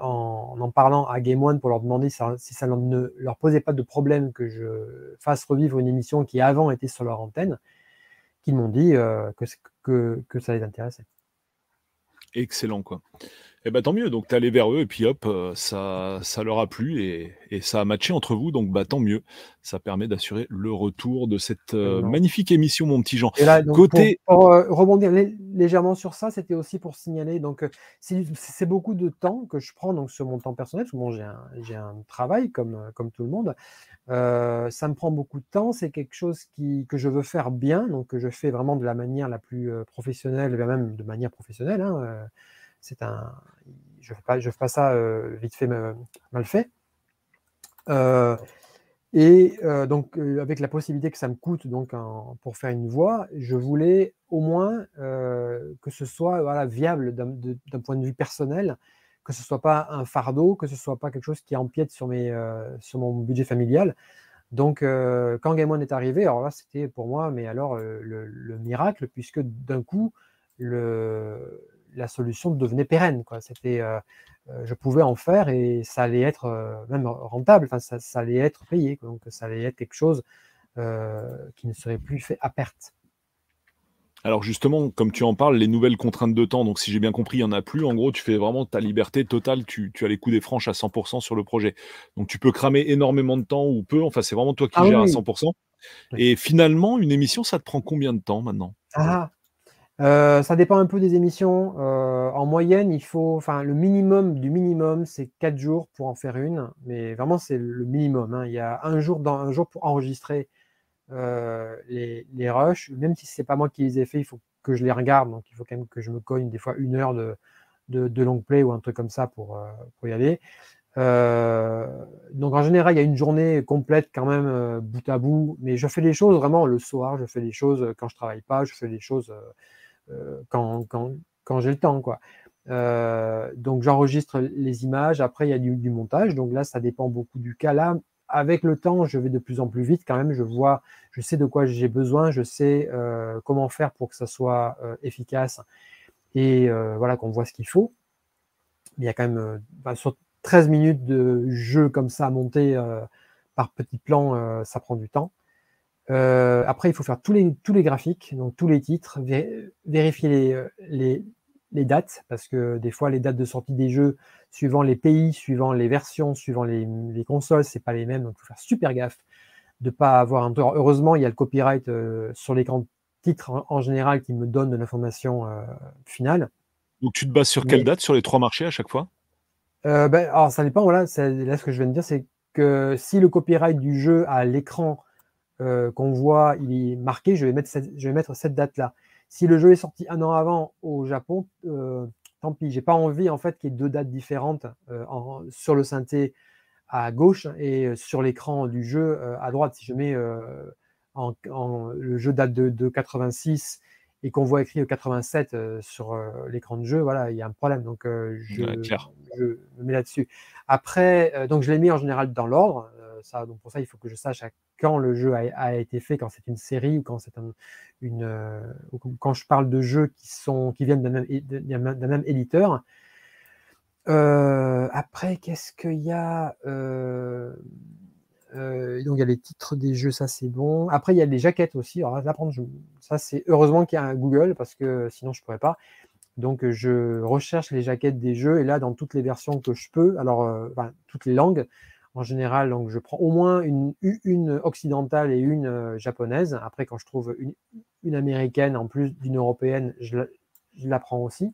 en, 0.00 0.70
parlant 0.70 1.06
à 1.06 1.20
Game 1.20 1.42
One 1.42 1.60
pour 1.60 1.70
leur 1.70 1.80
demander 1.80 2.10
si 2.10 2.16
ça, 2.54 2.66
ne 2.66 3.12
leur 3.16 3.36
posait 3.36 3.60
pas 3.60 3.72
de 3.72 3.82
problème 3.82 4.32
que 4.32 4.48
je 4.48 5.14
fasse 5.18 5.44
revivre 5.44 5.78
une 5.78 5.88
émission 5.88 6.24
qui 6.24 6.40
avant 6.40 6.70
était 6.70 6.88
sur 6.88 7.04
leur 7.04 7.20
antenne, 7.20 7.58
qu'ils 8.42 8.54
m'ont 8.54 8.68
dit 8.68 8.94
euh, 8.94 9.30
que, 9.36 9.44
que, 9.82 10.22
que 10.28 10.40
ça 10.40 10.54
les 10.54 10.62
intéressait. 10.62 11.04
Excellent, 12.34 12.82
quoi. 12.82 13.00
Eh 13.64 13.72
ben 13.72 13.82
tant 13.82 13.92
mieux, 13.92 14.08
donc 14.08 14.28
tu 14.28 14.34
es 14.34 14.36
allé 14.36 14.50
vers 14.50 14.72
eux 14.72 14.78
et 14.78 14.86
puis 14.86 15.04
hop, 15.04 15.26
euh, 15.26 15.52
ça, 15.56 16.20
ça 16.22 16.44
leur 16.44 16.60
a 16.60 16.68
plu 16.68 17.02
et, 17.02 17.34
et, 17.50 17.60
ça 17.60 17.80
a 17.80 17.84
matché 17.84 18.12
entre 18.12 18.36
vous, 18.36 18.52
donc 18.52 18.70
bah 18.70 18.84
tant 18.84 19.00
mieux. 19.00 19.22
Ça 19.62 19.80
permet 19.80 20.06
d'assurer 20.06 20.46
le 20.48 20.72
retour 20.72 21.26
de 21.26 21.38
cette 21.38 21.74
euh, 21.74 22.00
magnifique 22.00 22.52
émission, 22.52 22.86
mon 22.86 23.02
petit 23.02 23.18
Jean. 23.18 23.32
Et 23.36 23.44
là, 23.44 23.62
Côté... 23.62 24.20
pour, 24.26 24.52
euh, 24.52 24.64
rebondir 24.70 25.10
légèrement 25.10 25.96
sur 25.96 26.14
ça, 26.14 26.30
c'était 26.30 26.54
aussi 26.54 26.78
pour 26.78 26.94
signaler, 26.94 27.40
donc 27.40 27.68
c'est 28.00 28.66
beaucoup 28.66 28.94
de 28.94 29.08
temps 29.08 29.44
que 29.50 29.58
je 29.58 29.72
prends 29.74 29.92
donc 29.92 30.12
sur 30.12 30.26
mon 30.26 30.38
temps 30.38 30.54
personnel, 30.54 30.84
parce 30.84 30.92
que 30.92 30.96
bon, 30.96 31.10
j'ai 31.10 31.74
un, 31.74 31.82
un, 31.82 32.02
travail 32.06 32.52
comme, 32.52 32.92
comme 32.94 33.10
tout 33.10 33.24
le 33.24 33.30
monde. 33.30 33.56
ça 34.06 34.88
me 34.88 34.94
prend 34.94 35.10
beaucoup 35.10 35.40
de 35.40 35.46
temps, 35.50 35.72
c'est 35.72 35.90
quelque 35.90 36.14
chose 36.14 36.44
qui, 36.54 36.86
que 36.88 36.96
je 36.96 37.08
veux 37.08 37.22
faire 37.22 37.50
bien, 37.50 37.88
donc 37.88 38.06
que 38.06 38.20
je 38.20 38.28
fais 38.28 38.52
vraiment 38.52 38.76
de 38.76 38.84
la 38.84 38.94
manière 38.94 39.28
la 39.28 39.38
plus 39.38 39.70
professionnelle, 39.84 40.56
même 40.56 40.94
de 40.94 41.02
manière 41.02 41.32
professionnelle. 41.32 41.80
Hein, 41.80 42.28
c'est 42.80 43.02
un, 43.02 43.32
je 44.00 44.14
fais 44.14 44.22
pas, 44.22 44.38
je 44.38 44.50
fais 44.50 44.58
pas 44.58 44.68
ça 44.68 44.92
euh, 44.92 45.36
vite 45.40 45.54
fait 45.54 45.66
mal 45.66 46.44
fait. 46.44 46.70
Euh, 47.88 48.36
et 49.14 49.58
euh, 49.64 49.86
donc 49.86 50.18
avec 50.18 50.60
la 50.60 50.68
possibilité 50.68 51.10
que 51.10 51.16
ça 51.16 51.28
me 51.28 51.34
coûte 51.34 51.66
donc 51.66 51.92
pour 52.42 52.56
faire 52.56 52.70
une 52.70 52.88
voix, 52.88 53.26
je 53.36 53.56
voulais 53.56 54.14
au 54.28 54.40
moins 54.40 54.86
que 54.96 55.90
ce 55.90 56.04
soit 56.04 56.42
voilà, 56.42 56.66
viable 56.66 57.14
d'un 57.14 57.80
point 57.80 57.96
de 57.96 58.04
vue 58.04 58.14
personnel, 58.14 58.76
que 59.24 59.32
ce 59.32 59.42
soit 59.42 59.60
pas 59.60 59.88
un 59.90 60.04
fardeau, 60.04 60.54
que 60.54 60.66
ce 60.66 60.76
soit 60.76 60.98
pas 60.98 61.10
quelque 61.10 61.24
chose 61.24 61.40
qui 61.40 61.56
empiète 61.56 61.90
sur 61.90 62.06
mes 62.06 62.30
sur 62.80 62.98
mon 62.98 63.14
budget 63.14 63.44
familial. 63.44 63.94
Donc, 64.52 64.80
quand 64.80 65.54
Game 65.54 65.70
One 65.70 65.82
est 65.82 65.92
arrivé, 65.92 66.22
alors 66.22 66.42
là, 66.42 66.50
c'était 66.50 66.88
pour 66.88 67.06
moi, 67.06 67.30
mais 67.30 67.46
alors 67.46 67.78
le 67.78 68.58
miracle, 68.58 69.08
puisque 69.08 69.40
d'un 69.40 69.82
coup, 69.82 70.12
le, 70.58 71.62
la 71.94 72.08
solution 72.08 72.50
devenait 72.50 72.84
pérenne. 72.84 73.24
Quoi. 73.24 73.40
C'était, 73.40 73.80
euh, 73.80 73.98
euh, 74.50 74.64
je 74.64 74.74
pouvais 74.74 75.02
en 75.02 75.14
faire 75.14 75.48
et 75.48 75.82
ça 75.84 76.02
allait 76.02 76.20
être 76.20 76.46
euh, 76.46 76.74
même 76.88 77.06
rentable, 77.06 77.66
enfin, 77.66 77.78
ça, 77.78 77.98
ça, 77.98 78.20
allait 78.20 78.36
être 78.36 78.64
payé. 78.66 78.98
Donc 79.02 79.22
ça 79.28 79.46
allait 79.46 79.64
être 79.64 79.76
quelque 79.76 79.94
chose 79.94 80.22
qui 81.56 81.66
ne 81.66 81.72
serait 81.72 81.98
plus 81.98 82.20
fait 82.20 82.38
à 82.40 82.50
perte. 82.50 82.94
Alors 84.22 84.44
justement, 84.44 84.90
comme 84.90 85.10
tu 85.10 85.24
en 85.24 85.34
parles, 85.34 85.56
les 85.56 85.66
nouvelles 85.66 85.96
contraintes 85.96 86.34
de 86.34 86.44
temps, 86.44 86.64
donc 86.64 86.78
si 86.78 86.92
j'ai 86.92 87.00
bien 87.00 87.10
compris, 87.10 87.38
il 87.38 87.40
n'y 87.40 87.44
en 87.44 87.50
a 87.50 87.62
plus. 87.62 87.84
En 87.84 87.94
gros, 87.96 88.12
tu 88.12 88.22
fais 88.22 88.36
vraiment 88.36 88.64
ta 88.64 88.78
liberté 88.78 89.24
totale, 89.24 89.64
tu, 89.66 89.92
as 90.02 90.06
les 90.06 90.18
coups 90.18 90.34
des 90.34 90.40
franches 90.40 90.68
à 90.68 90.72
100% 90.72 91.20
sur 91.20 91.34
le 91.34 91.42
projet. 91.42 91.74
Donc 92.16 92.28
tu 92.28 92.38
peux 92.38 92.52
cramer 92.52 92.84
énormément 92.86 93.36
de 93.36 93.42
temps 93.42 93.66
ou 93.66 93.82
peu, 93.82 94.04
enfin 94.04 94.22
c'est 94.22 94.36
vraiment 94.36 94.54
toi 94.54 94.68
qui 94.68 94.78
ah 94.78 94.86
gères 94.86 95.00
à 95.00 95.06
100%. 95.06 95.52
Et 96.16 96.36
finalement, 96.36 96.98
une 96.98 97.10
émission, 97.10 97.42
ça 97.42 97.58
te 97.58 97.64
prend 97.64 97.80
combien 97.80 98.12
de 98.12 98.20
temps 98.20 98.42
maintenant? 98.42 98.74
Ah, 98.94 99.30
euh, 100.00 100.42
ça 100.44 100.54
dépend 100.54 100.78
un 100.78 100.86
peu 100.86 101.00
des 101.00 101.14
émissions. 101.14 101.74
Euh, 101.78 102.30
en 102.30 102.46
moyenne, 102.46 102.92
il 102.92 103.02
faut, 103.02 103.36
enfin, 103.36 103.62
le 103.64 103.74
minimum 103.74 104.38
du 104.38 104.50
minimum, 104.50 105.06
c'est 105.06 105.28
4 105.40 105.56
jours 105.58 105.88
pour 105.94 106.06
en 106.06 106.14
faire 106.14 106.36
une, 106.36 106.70
mais 106.86 107.14
vraiment, 107.14 107.38
c'est 107.38 107.58
le 107.58 107.84
minimum. 107.84 108.32
Hein. 108.34 108.46
Il 108.46 108.52
y 108.52 108.60
a 108.60 108.80
un 108.84 109.00
jour, 109.00 109.18
dans, 109.18 109.38
un 109.38 109.50
jour 109.50 109.66
pour 109.68 109.84
enregistrer 109.84 110.48
euh, 111.12 111.76
les, 111.88 112.50
rushs, 112.50 112.90
même 112.90 113.16
si 113.16 113.26
c'est 113.26 113.44
pas 113.44 113.56
moi 113.56 113.68
qui 113.68 113.82
les 113.84 113.98
ai 114.00 114.06
fait, 114.06 114.20
il 114.20 114.24
faut 114.24 114.40
que 114.62 114.74
je 114.74 114.84
les 114.84 114.92
regarde, 114.92 115.30
donc 115.30 115.44
il 115.50 115.54
faut 115.54 115.64
quand 115.64 115.76
même 115.76 115.88
que 115.88 116.00
je 116.00 116.10
me 116.10 116.20
cogne 116.20 116.50
des 116.50 116.58
fois 116.58 116.74
une 116.78 116.94
heure 116.96 117.14
de, 117.14 118.22
long 118.22 118.40
play 118.40 118.62
ou 118.62 118.72
un 118.72 118.80
truc 118.80 118.96
comme 118.96 119.10
ça 119.10 119.26
pour, 119.28 119.58
y 120.04 120.12
aller. 120.12 120.40
donc 120.96 122.54
en 122.54 122.62
général, 122.62 122.94
il 122.94 122.96
y 122.98 123.00
a 123.00 123.02
une 123.02 123.16
journée 123.16 123.64
complète 123.64 124.10
quand 124.14 124.26
même 124.26 124.80
bout 124.80 125.08
à 125.08 125.18
bout, 125.18 125.56
mais 125.60 125.76
je 125.76 125.88
fais 125.88 126.02
les 126.02 126.12
choses 126.12 126.36
vraiment 126.36 126.66
le 126.66 126.78
soir, 126.78 127.18
je 127.18 127.26
fais 127.26 127.40
les 127.40 127.52
choses 127.52 127.94
quand 127.96 128.08
je 128.08 128.16
travaille 128.16 128.42
pas, 128.42 128.64
je 128.64 128.74
fais 128.74 128.88
les 128.88 129.00
choses 129.00 129.32
quand, 130.48 130.84
quand, 131.44 131.60
j'ai 131.60 131.70
le 131.70 131.78
temps. 131.78 132.00
Quoi. 132.00 132.20
Euh, 132.70 133.50
donc 133.56 133.82
j'enregistre 133.82 134.40
les 134.40 134.84
images, 134.84 135.20
après 135.20 135.46
il 135.46 135.50
y 135.50 135.54
a 135.54 135.58
du, 135.58 135.90
montage, 135.90 136.34
donc 136.34 136.52
là 136.52 136.64
ça 136.64 136.80
dépend 136.80 137.08
beaucoup 137.08 137.38
du 137.38 137.56
cas. 137.56 137.72
Là, 137.72 137.96
avec 138.28 138.62
le 138.62 138.76
temps, 138.76 139.06
je 139.06 139.18
vais 139.18 139.30
de 139.30 139.38
plus 139.38 139.60
en 139.60 139.68
plus 139.68 139.82
vite 139.82 140.02
quand 140.06 140.16
même. 140.16 140.32
Je 140.32 140.42
vois, 140.42 140.82
je 141.12 141.20
sais 141.22 141.38
de 141.38 141.46
quoi 141.46 141.64
j'ai 141.64 141.88
besoin, 141.88 142.30
je 142.30 142.42
sais 142.42 142.88
euh, 142.92 143.40
comment 143.44 143.68
faire 143.68 143.92
pour 143.92 144.10
que 144.10 144.16
ça 144.16 144.26
soit 144.26 144.76
euh, 144.82 144.96
efficace 145.02 145.60
et 146.34 146.68
voilà 146.98 147.16
qu'on 147.16 147.30
voit 147.30 147.46
ce 147.46 147.52
qu'il 147.52 147.66
faut. 147.66 147.92
il 148.98 149.04
y 149.04 149.08
a 149.08 149.14
quand 149.14 149.26
même 149.28 149.62
bah, 149.82 149.96
sur 149.96 150.16
13 150.42 150.68
minutes 150.68 151.04
de 151.06 151.48
jeu 151.48 151.88
comme 151.88 152.10
ça 152.10 152.26
à 152.26 152.30
monter 152.30 152.80
par 153.56 153.70
petits 153.70 153.98
plans, 153.98 154.62
ça 154.64 154.78
prend 154.78 154.94
du 154.94 155.08
temps. 155.08 155.32
Après, 156.08 156.88
il 156.90 156.94
faut 156.94 157.02
faire 157.02 157.20
tous 157.20 157.32
les, 157.32 157.54
tous 157.62 157.72
les 157.72 157.82
graphiques, 157.82 158.34
donc 158.36 158.56
tous 158.56 158.68
les 158.68 158.80
titres, 158.80 159.20
vérifier 159.86 160.28
les, 160.28 160.64
les, 160.88 161.24
les 161.72 161.84
dates, 161.84 162.24
parce 162.28 162.48
que 162.48 162.78
des 162.78 162.90
fois, 162.90 163.10
les 163.10 163.20
dates 163.20 163.36
de 163.36 163.44
sortie 163.44 163.74
des 163.74 163.90
jeux, 163.90 164.16
suivant 164.50 164.82
les 164.82 164.96
pays, 164.96 165.32
suivant 165.32 165.72
les 165.72 165.88
versions, 165.88 166.34
suivant 166.34 166.64
les, 166.64 166.86
les 167.12 167.24
consoles, 167.24 167.64
c'est 167.64 167.82
pas 167.82 167.92
les 167.92 168.06
mêmes, 168.06 168.22
donc 168.22 168.34
il 168.36 168.40
faut 168.40 168.46
faire 168.46 168.58
super 168.58 168.94
gaffe 168.94 169.18
de 169.80 169.90
pas 169.90 170.20
avoir 170.20 170.44
un 170.44 170.52
Heureusement, 170.56 171.16
il 171.16 171.22
y 171.22 171.24
a 171.24 171.28
le 171.28 171.34
copyright 171.34 171.88
euh, 171.88 172.30
sur 172.34 172.54
l'écran 172.54 172.86
titre 173.22 173.64
en, 173.68 173.80
général 173.80 174.22
qui 174.22 174.32
me 174.32 174.46
donne 174.46 174.70
de 174.70 174.76
l'information 174.76 175.46
euh, 175.46 175.62
finale. 176.06 176.50
Donc 177.02 177.12
tu 177.14 177.26
te 177.26 177.32
bases 177.32 177.48
sur 177.48 177.66
quelle 177.66 177.84
date? 177.84 178.00
Sur 178.00 178.14
les 178.14 178.22
trois 178.22 178.38
marchés 178.38 178.64
à 178.64 178.70
chaque 178.70 178.88
fois? 178.88 179.08
Euh, 179.86 180.08
ben, 180.08 180.28
Alors 180.30 180.50
ça 180.50 180.64
dépend, 180.64 180.82
voilà, 180.82 181.00
là 181.00 181.06
ce 181.06 181.64
que 181.64 181.72
je 181.72 181.78
viens 181.78 181.86
de 181.86 181.92
dire, 181.92 182.04
c'est 182.04 182.26
que 182.54 182.96
si 182.96 183.20
le 183.20 183.28
copyright 183.28 183.78
du 183.78 184.00
jeu 184.00 184.24
à 184.28 184.44
l'écran 184.44 185.04
qu'on 185.58 186.12
voit, 186.12 186.56
il 186.60 186.92
est 186.92 186.96
marqué, 186.96 187.36
je 187.36 187.46
vais 187.46 187.52
mettre 187.52 188.34
cette 188.34 188.54
date-là. 188.54 188.94
Si 189.28 189.46
le 189.46 189.58
jeu 189.58 189.72
est 189.72 189.76
sorti 189.76 190.06
un 190.08 190.22
an 190.22 190.32
avant 190.32 190.72
au 190.82 191.04
Japon, 191.04 191.46
euh, 191.66 192.06
tant 192.40 192.52
pis. 192.52 192.70
J'ai 192.70 192.82
pas 192.82 192.94
envie 192.94 193.28
en 193.28 193.38
fait 193.38 193.58
qu'il 193.58 193.70
y 193.70 193.74
ait 193.74 193.76
deux 193.76 193.90
dates 193.90 194.10
différentes 194.10 194.66
euh, 194.90 195.04
sur 195.50 195.74
le 195.74 195.84
synthé 195.84 196.34
à 196.88 197.12
gauche 197.12 197.46
et 197.58 197.94
sur 197.96 198.22
l'écran 198.22 198.66
du 198.66 198.82
jeu 198.82 199.18
euh, 199.20 199.38
à 199.40 199.52
droite. 199.52 199.74
Si 199.74 199.84
je 199.84 199.92
mets 199.92 200.14
le 200.14 202.18
jeu 202.18 202.32
date 202.32 202.54
de, 202.54 202.88
86 202.88 203.80
et 204.22 204.30
qu'on 204.30 204.44
voit 204.44 204.62
écrit 204.62 204.84
87 204.86 205.56
sur 205.80 206.16
l'écran 206.48 206.76
de 206.76 206.84
jeu, 206.84 207.00
voilà, 207.00 207.30
il 207.30 207.36
y 207.36 207.42
a 207.42 207.46
un 207.46 207.52
problème. 207.52 207.82
Donc 207.82 208.00
je, 208.04 208.38
je, 209.36 209.44
me 209.44 209.84
mets 209.84 209.92
là-dessus. 209.92 210.28
Après, 210.66 211.46
donc 211.48 211.62
je 211.62 211.72
l'ai 211.72 211.78
mis 211.78 211.90
en 211.90 211.98
général 211.98 212.32
dans 212.32 212.46
l'ordre. 212.46 212.90
ça, 213.22 213.46
donc 213.46 213.60
pour 213.60 213.70
ça, 213.70 213.80
il 213.80 213.86
faut 213.86 213.98
que 213.98 214.08
je 214.08 214.16
sache 214.16 214.42
à 214.42 214.50
quand 214.78 214.98
le 214.98 215.14
jeu 215.14 215.34
a, 215.34 215.74
été 215.74 216.00
fait, 216.00 216.18
quand 216.18 216.28
c'est 216.28 216.46
une 216.46 216.56
série 216.56 216.98
ou 216.98 217.02
quand 217.02 217.18
c'est 217.18 217.34
une, 218.00 218.22
euh, 218.22 218.62
quand 219.18 219.34
je 219.34 219.46
parle 219.46 219.68
de 219.68 219.80
jeux 219.80 220.12
qui 220.16 220.28
sont 220.28 220.72
qui 220.72 220.84
viennent 220.84 221.02
d'un 221.02 222.08
même, 222.08 222.22
éditeur. 222.26 222.82
Euh, 224.08 224.88
après, 224.92 225.36
qu'est-ce 225.36 225.72
qu'il 225.72 226.00
y 226.00 226.12
a 226.12 226.56
euh, 228.54 229.02
Donc 229.04 229.16
il 229.16 229.20
y 229.20 229.22
a 229.22 229.26
les 229.26 229.38
titres 229.38 229.76
des 229.76 229.94
jeux, 229.94 230.10
ça 230.10 230.26
c'est 230.28 230.48
bon. 230.48 230.88
Après, 230.88 231.14
il 231.14 231.18
y 231.18 231.22
a 231.22 231.26
les 231.26 231.38
jaquettes 231.38 231.76
aussi. 231.76 232.00
Alors 232.00 232.20
là, 232.20 232.32
prendre, 232.32 232.52
ça 233.00 233.18
c'est 233.18 233.44
heureusement 233.46 233.86
qu'il 233.86 233.96
y 233.96 234.00
a 234.00 234.04
un 234.04 234.14
Google 234.14 234.54
parce 234.54 234.74
que 234.74 235.08
sinon 235.10 235.32
je 235.32 235.42
pourrais 235.42 235.58
pas. 235.58 235.76
Donc 236.36 236.68
je 236.68 237.20
recherche 237.22 237.72
les 237.72 237.82
jaquettes 237.82 238.20
des 238.20 238.34
jeux 238.34 238.60
et 238.60 238.64
là 238.64 238.78
dans 238.78 238.94
toutes 238.94 239.14
les 239.14 239.22
versions 239.22 239.60
que 239.60 239.74
je 239.74 239.90
peux, 239.90 240.18
alors 240.18 240.48
toutes 241.08 241.26
les 241.26 241.34
langues, 241.34 241.66
en 242.18 242.24
général, 242.24 242.70
donc 242.70 242.90
je 242.90 242.98
prends 242.98 243.18
au 243.18 243.30
moins 243.30 243.62
une, 243.62 243.94
occidentale 244.64 245.30
et 245.30 245.38
une 245.38 245.66
euh, 245.66 245.98
japonaise. 245.98 246.58
Après, 246.62 246.84
quand 246.84 246.98
je 246.98 247.06
trouve 247.06 247.36
une, 248.02 248.14
américaine 248.14 248.76
en 248.76 248.88
plus 248.88 249.10
d'une 249.10 249.36
européenne, 249.36 249.94
je 250.00 250.18
la, 250.84 250.98
prends 250.98 251.18
aussi. 251.18 251.52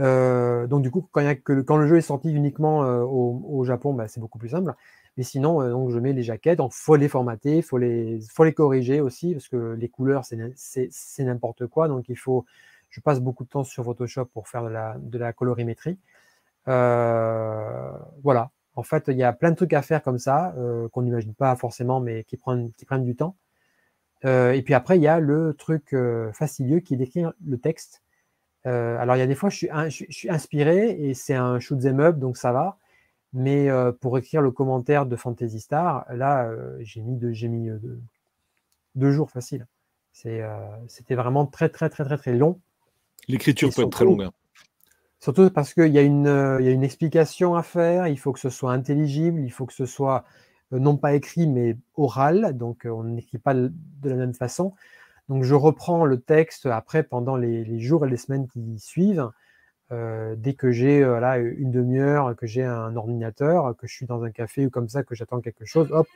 Euh, 0.00 0.66
donc 0.66 0.82
du 0.82 0.90
coup, 0.90 1.06
quand, 1.12 1.22
le 1.76 1.86
jeu 1.86 1.98
est 1.98 2.00
sorti 2.00 2.32
uniquement 2.32 2.82
euh, 2.82 3.02
au, 3.02 3.62
Japon, 3.64 3.94
bah, 3.94 4.08
c'est 4.08 4.20
beaucoup 4.20 4.38
plus 4.38 4.48
simple. 4.48 4.74
Mais 5.16 5.24
sinon, 5.24 5.68
donc, 5.68 5.90
je 5.90 5.98
mets 5.98 6.12
les 6.12 6.22
jaquettes, 6.22 6.60
il 6.62 6.68
faut 6.70 6.96
les 6.96 7.08
formater, 7.08 7.58
il 7.58 7.62
faut 7.62 7.78
les, 7.78 8.20
faut 8.32 8.44
les 8.44 8.54
corriger 8.54 9.00
aussi, 9.00 9.32
parce 9.32 9.48
que 9.48 9.74
les 9.74 9.88
couleurs, 9.88 10.24
c'est 10.24 11.24
n'importe 11.24 11.66
quoi. 11.66 11.88
Donc 11.88 12.08
il 12.08 12.16
faut, 12.16 12.46
je 12.90 13.00
passe 13.00 13.20
beaucoup 13.20 13.44
de 13.44 13.48
temps 13.50 13.64
sur 13.64 13.84
Photoshop 13.84 14.26
pour 14.26 14.48
faire 14.48 14.64
de 14.64 14.68
la, 14.70 14.96
de 14.98 15.18
la 15.18 15.32
colorimétrie. 15.32 15.98
voilà, 16.66 18.50
en 18.76 18.82
fait, 18.82 19.04
il 19.08 19.16
y 19.16 19.22
a 19.22 19.32
plein 19.32 19.50
de 19.50 19.56
trucs 19.56 19.72
à 19.72 19.82
faire 19.82 20.02
comme 20.02 20.18
ça, 20.18 20.54
euh, 20.56 20.88
qu'on 20.88 21.02
n'imagine 21.02 21.34
pas 21.34 21.54
forcément, 21.56 22.00
mais 22.00 22.24
qui 22.24 22.36
prennent, 22.36 22.72
qui 22.72 22.84
prennent 22.84 23.04
du 23.04 23.16
temps. 23.16 23.36
Euh, 24.24 24.52
et 24.52 24.62
puis 24.62 24.74
après, 24.74 24.96
il 24.98 25.02
y 25.02 25.08
a 25.08 25.20
le 25.20 25.54
truc 25.54 25.92
euh, 25.94 26.32
fastidieux 26.32 26.80
qui 26.80 26.94
est 26.94 26.96
d'écrire 26.96 27.32
le 27.46 27.58
texte. 27.58 28.02
alors, 28.64 29.16
il 29.16 29.20
y 29.20 29.22
a 29.22 29.26
des 29.26 29.34
fois, 29.34 29.50
je 29.50 29.56
suis, 29.56 29.68
je, 29.88 30.04
suis 30.10 30.30
inspiré 30.30 30.90
et 30.90 31.14
c'est 31.14 31.34
un 31.34 31.58
shoot 31.60 31.80
them 31.80 32.00
up, 32.00 32.18
donc 32.18 32.36
ça 32.36 32.52
va. 32.52 32.78
Mais 33.32 33.68
pour 34.00 34.18
écrire 34.18 34.42
le 34.42 34.50
commentaire 34.50 35.06
de 35.06 35.14
Fantasy 35.14 35.60
Star, 35.60 36.04
là, 36.12 36.50
j'ai 36.80 37.00
mis, 37.00 37.16
deux, 37.16 37.30
mis 37.46 37.70
deux, 38.96 39.12
jours 39.12 39.30
facile. 39.30 39.66
C'était 40.12 41.14
vraiment 41.14 41.46
très, 41.46 41.68
très, 41.68 41.88
très, 41.88 42.04
très, 42.04 42.16
très 42.16 42.34
long. 42.34 42.60
L'écriture 43.28 43.70
peut 43.72 43.82
être 43.82 43.90
très 43.90 44.04
longue. 44.04 44.22
Hein. 44.22 44.32
Surtout 45.20 45.50
parce 45.50 45.74
qu'il 45.74 45.88
y, 45.88 45.98
a 45.98 46.02
une, 46.02 46.26
euh, 46.26 46.62
y 46.62 46.68
a 46.68 46.70
une 46.70 46.82
explication 46.82 47.54
à 47.54 47.62
faire, 47.62 48.06
il 48.06 48.18
faut 48.18 48.32
que 48.32 48.40
ce 48.40 48.48
soit 48.48 48.72
intelligible, 48.72 49.40
il 49.40 49.50
faut 49.50 49.66
que 49.66 49.74
ce 49.74 49.84
soit 49.84 50.24
euh, 50.72 50.78
non 50.78 50.96
pas 50.96 51.12
écrit 51.12 51.46
mais 51.46 51.76
oral, 51.94 52.56
donc 52.56 52.86
euh, 52.86 52.90
on 52.90 53.04
n'écrit 53.04 53.36
pas 53.36 53.52
de 53.52 53.70
la 54.02 54.14
même 54.14 54.32
façon. 54.32 54.74
Donc 55.28 55.44
je 55.44 55.54
reprends 55.54 56.06
le 56.06 56.20
texte 56.20 56.64
après 56.64 57.02
pendant 57.02 57.36
les, 57.36 57.80
jours 57.80 58.06
et 58.06 58.10
les 58.10 58.16
semaines 58.16 58.48
qui 58.48 58.78
suivent. 58.78 59.30
Dès 59.90 60.54
que 60.54 60.70
j'ai 60.70 61.00
là 61.00 61.38
une 61.38 61.70
demi-heure, 61.70 62.36
que 62.36 62.46
j'ai 62.46 62.64
un 62.64 62.94
ordinateur, 62.96 63.76
que 63.76 63.86
je 63.86 63.94
suis 63.94 64.06
dans 64.06 64.22
un 64.22 64.30
café 64.30 64.66
ou 64.66 64.70
comme 64.70 64.88
ça, 64.88 65.02
que 65.02 65.14
j'attends 65.14 65.40
quelque 65.40 65.64
chose, 65.64 65.90
hop, 65.92 66.06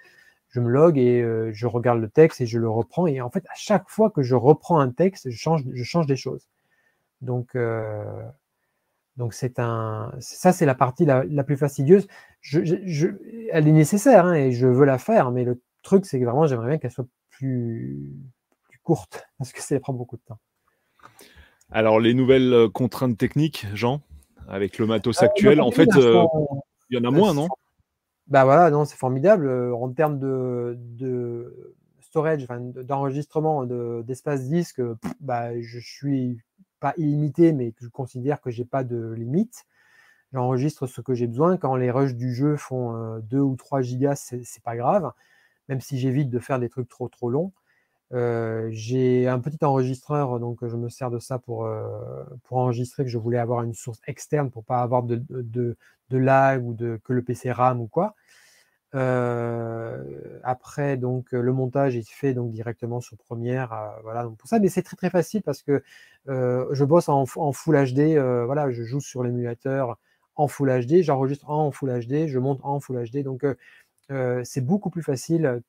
je 0.50 0.60
me 0.60 0.68
log 0.68 0.98
et 0.98 1.22
je 1.52 1.66
regarde 1.66 2.00
le 2.00 2.08
texte 2.08 2.40
et 2.40 2.46
je 2.46 2.58
le 2.58 2.68
reprends. 2.68 3.06
Et 3.06 3.20
en 3.20 3.30
fait, 3.30 3.44
à 3.46 3.54
chaque 3.56 3.88
fois 3.88 4.10
que 4.10 4.22
je 4.22 4.34
reprends 4.34 4.78
un 4.78 4.90
texte, 4.90 5.30
je 5.30 5.36
change, 5.36 6.06
des 6.06 6.16
choses. 6.16 6.48
Donc, 7.20 7.56
c'est 9.30 9.58
un, 9.58 10.12
ça 10.20 10.52
c'est 10.52 10.66
la 10.66 10.74
partie 10.74 11.04
la, 11.04 11.44
plus 11.44 11.56
fastidieuse. 11.56 12.06
Elle 12.52 13.68
est 13.68 13.72
nécessaire 13.72 14.26
hein, 14.26 14.34
et 14.34 14.52
je 14.52 14.66
veux 14.66 14.84
la 14.84 14.98
faire, 14.98 15.30
mais 15.30 15.44
le 15.44 15.60
truc 15.82 16.06
c'est 16.06 16.18
que 16.18 16.24
vraiment 16.24 16.46
j'aimerais 16.46 16.68
bien 16.68 16.78
qu'elle 16.78 16.90
soit 16.90 17.06
plus, 17.30 18.12
courte 18.82 19.26
parce 19.38 19.52
que 19.52 19.62
ça 19.62 19.78
prend 19.80 19.92
beaucoup 19.92 20.16
de 20.16 20.22
temps. 20.22 20.38
Alors 21.74 22.00
les 22.00 22.14
nouvelles 22.14 22.52
euh, 22.52 22.68
contraintes 22.68 23.18
techniques, 23.18 23.66
Jean, 23.74 24.00
avec 24.48 24.78
le 24.78 24.86
matos 24.86 25.20
euh, 25.20 25.26
actuel, 25.26 25.60
en 25.60 25.72
fait, 25.72 25.88
euh, 25.96 26.24
il 26.88 26.96
y 26.96 27.00
en 27.00 27.04
a 27.04 27.10
moins, 27.10 27.34
non? 27.34 27.48
Bah 28.28 28.44
voilà, 28.44 28.70
non, 28.70 28.86
c'est 28.86 28.96
formidable 28.96 29.50
en 29.74 29.90
termes 29.90 30.18
de, 30.18 30.78
de 30.78 31.74
storage, 32.00 32.46
d'enregistrement, 32.48 33.66
d'espace 33.66 34.48
disque. 34.48 34.80
bah 35.20 35.60
je 35.60 35.78
suis 35.78 36.38
illimité, 36.96 37.52
mais 37.52 37.72
je 37.80 37.88
considère 37.88 38.40
que 38.40 38.50
j'ai 38.50 38.64
pas 38.64 38.84
de 38.84 39.12
limite. 39.12 39.64
J'enregistre 40.32 40.86
ce 40.86 41.00
que 41.00 41.14
j'ai 41.14 41.26
besoin. 41.26 41.56
Quand 41.56 41.76
les 41.76 41.90
rushs 41.90 42.14
du 42.14 42.34
jeu 42.34 42.56
font 42.56 43.18
2 43.18 43.38
euh, 43.38 43.40
ou 43.40 43.56
3 43.56 43.82
gigas, 43.82 44.16
c'est 44.16 44.62
pas 44.62 44.76
grave, 44.76 45.12
même 45.68 45.80
si 45.80 45.98
j'évite 45.98 46.30
de 46.30 46.38
faire 46.38 46.58
des 46.58 46.68
trucs 46.68 46.88
trop 46.88 47.08
trop 47.08 47.30
longs. 47.30 47.52
Euh, 48.14 48.68
j'ai 48.70 49.26
un 49.26 49.40
petit 49.40 49.64
enregistreur, 49.64 50.38
donc 50.38 50.64
je 50.66 50.76
me 50.76 50.88
sers 50.88 51.10
de 51.10 51.18
ça 51.18 51.38
pour, 51.38 51.66
euh, 51.66 52.24
pour 52.44 52.58
enregistrer 52.58 53.02
que 53.04 53.10
je 53.10 53.18
voulais 53.18 53.38
avoir 53.38 53.62
une 53.64 53.74
source 53.74 54.00
externe 54.06 54.50
pour 54.50 54.64
pas 54.64 54.82
avoir 54.82 55.02
de, 55.02 55.20
de, 55.28 55.76
de 56.10 56.18
lag 56.18 56.64
ou 56.64 56.74
de, 56.74 57.00
que 57.04 57.12
le 57.12 57.22
PC 57.22 57.50
RAM 57.50 57.80
ou 57.80 57.88
quoi. 57.88 58.14
Euh, 58.94 60.38
après, 60.44 60.96
donc, 60.96 61.32
le 61.32 61.52
montage 61.52 61.96
est 61.96 62.08
fait 62.08 62.34
donc 62.34 62.52
directement 62.52 63.00
sur 63.00 63.16
Premiere. 63.16 63.72
Euh, 63.72 63.88
voilà, 64.04 64.22
donc 64.22 64.36
pour 64.38 64.48
ça, 64.48 64.60
mais 64.60 64.68
c'est 64.68 64.82
très 64.82 64.96
très 64.96 65.10
facile 65.10 65.42
parce 65.42 65.62
que 65.62 65.82
je 66.28 66.84
bosse 66.84 67.08
en, 67.08 67.26
Full 67.26 67.76
HD. 67.94 68.16
voilà, 68.46 68.70
je 68.70 68.84
joue 68.84 69.00
sur 69.00 69.24
l'émulateur 69.24 69.98
en 70.36 70.48
Full 70.48 70.86
HD, 70.86 71.02
j'enregistre 71.02 71.48
en 71.50 71.70
Full 71.70 72.06
HD, 72.06 72.28
je 72.28 72.38
monte 72.38 72.60
en 72.62 72.80
Full 72.80 73.04
HD. 73.10 73.24
Donc, 73.24 73.44
c'est 74.08 74.64
beaucoup 74.64 74.90
plus 74.90 75.02
facile 75.02 75.62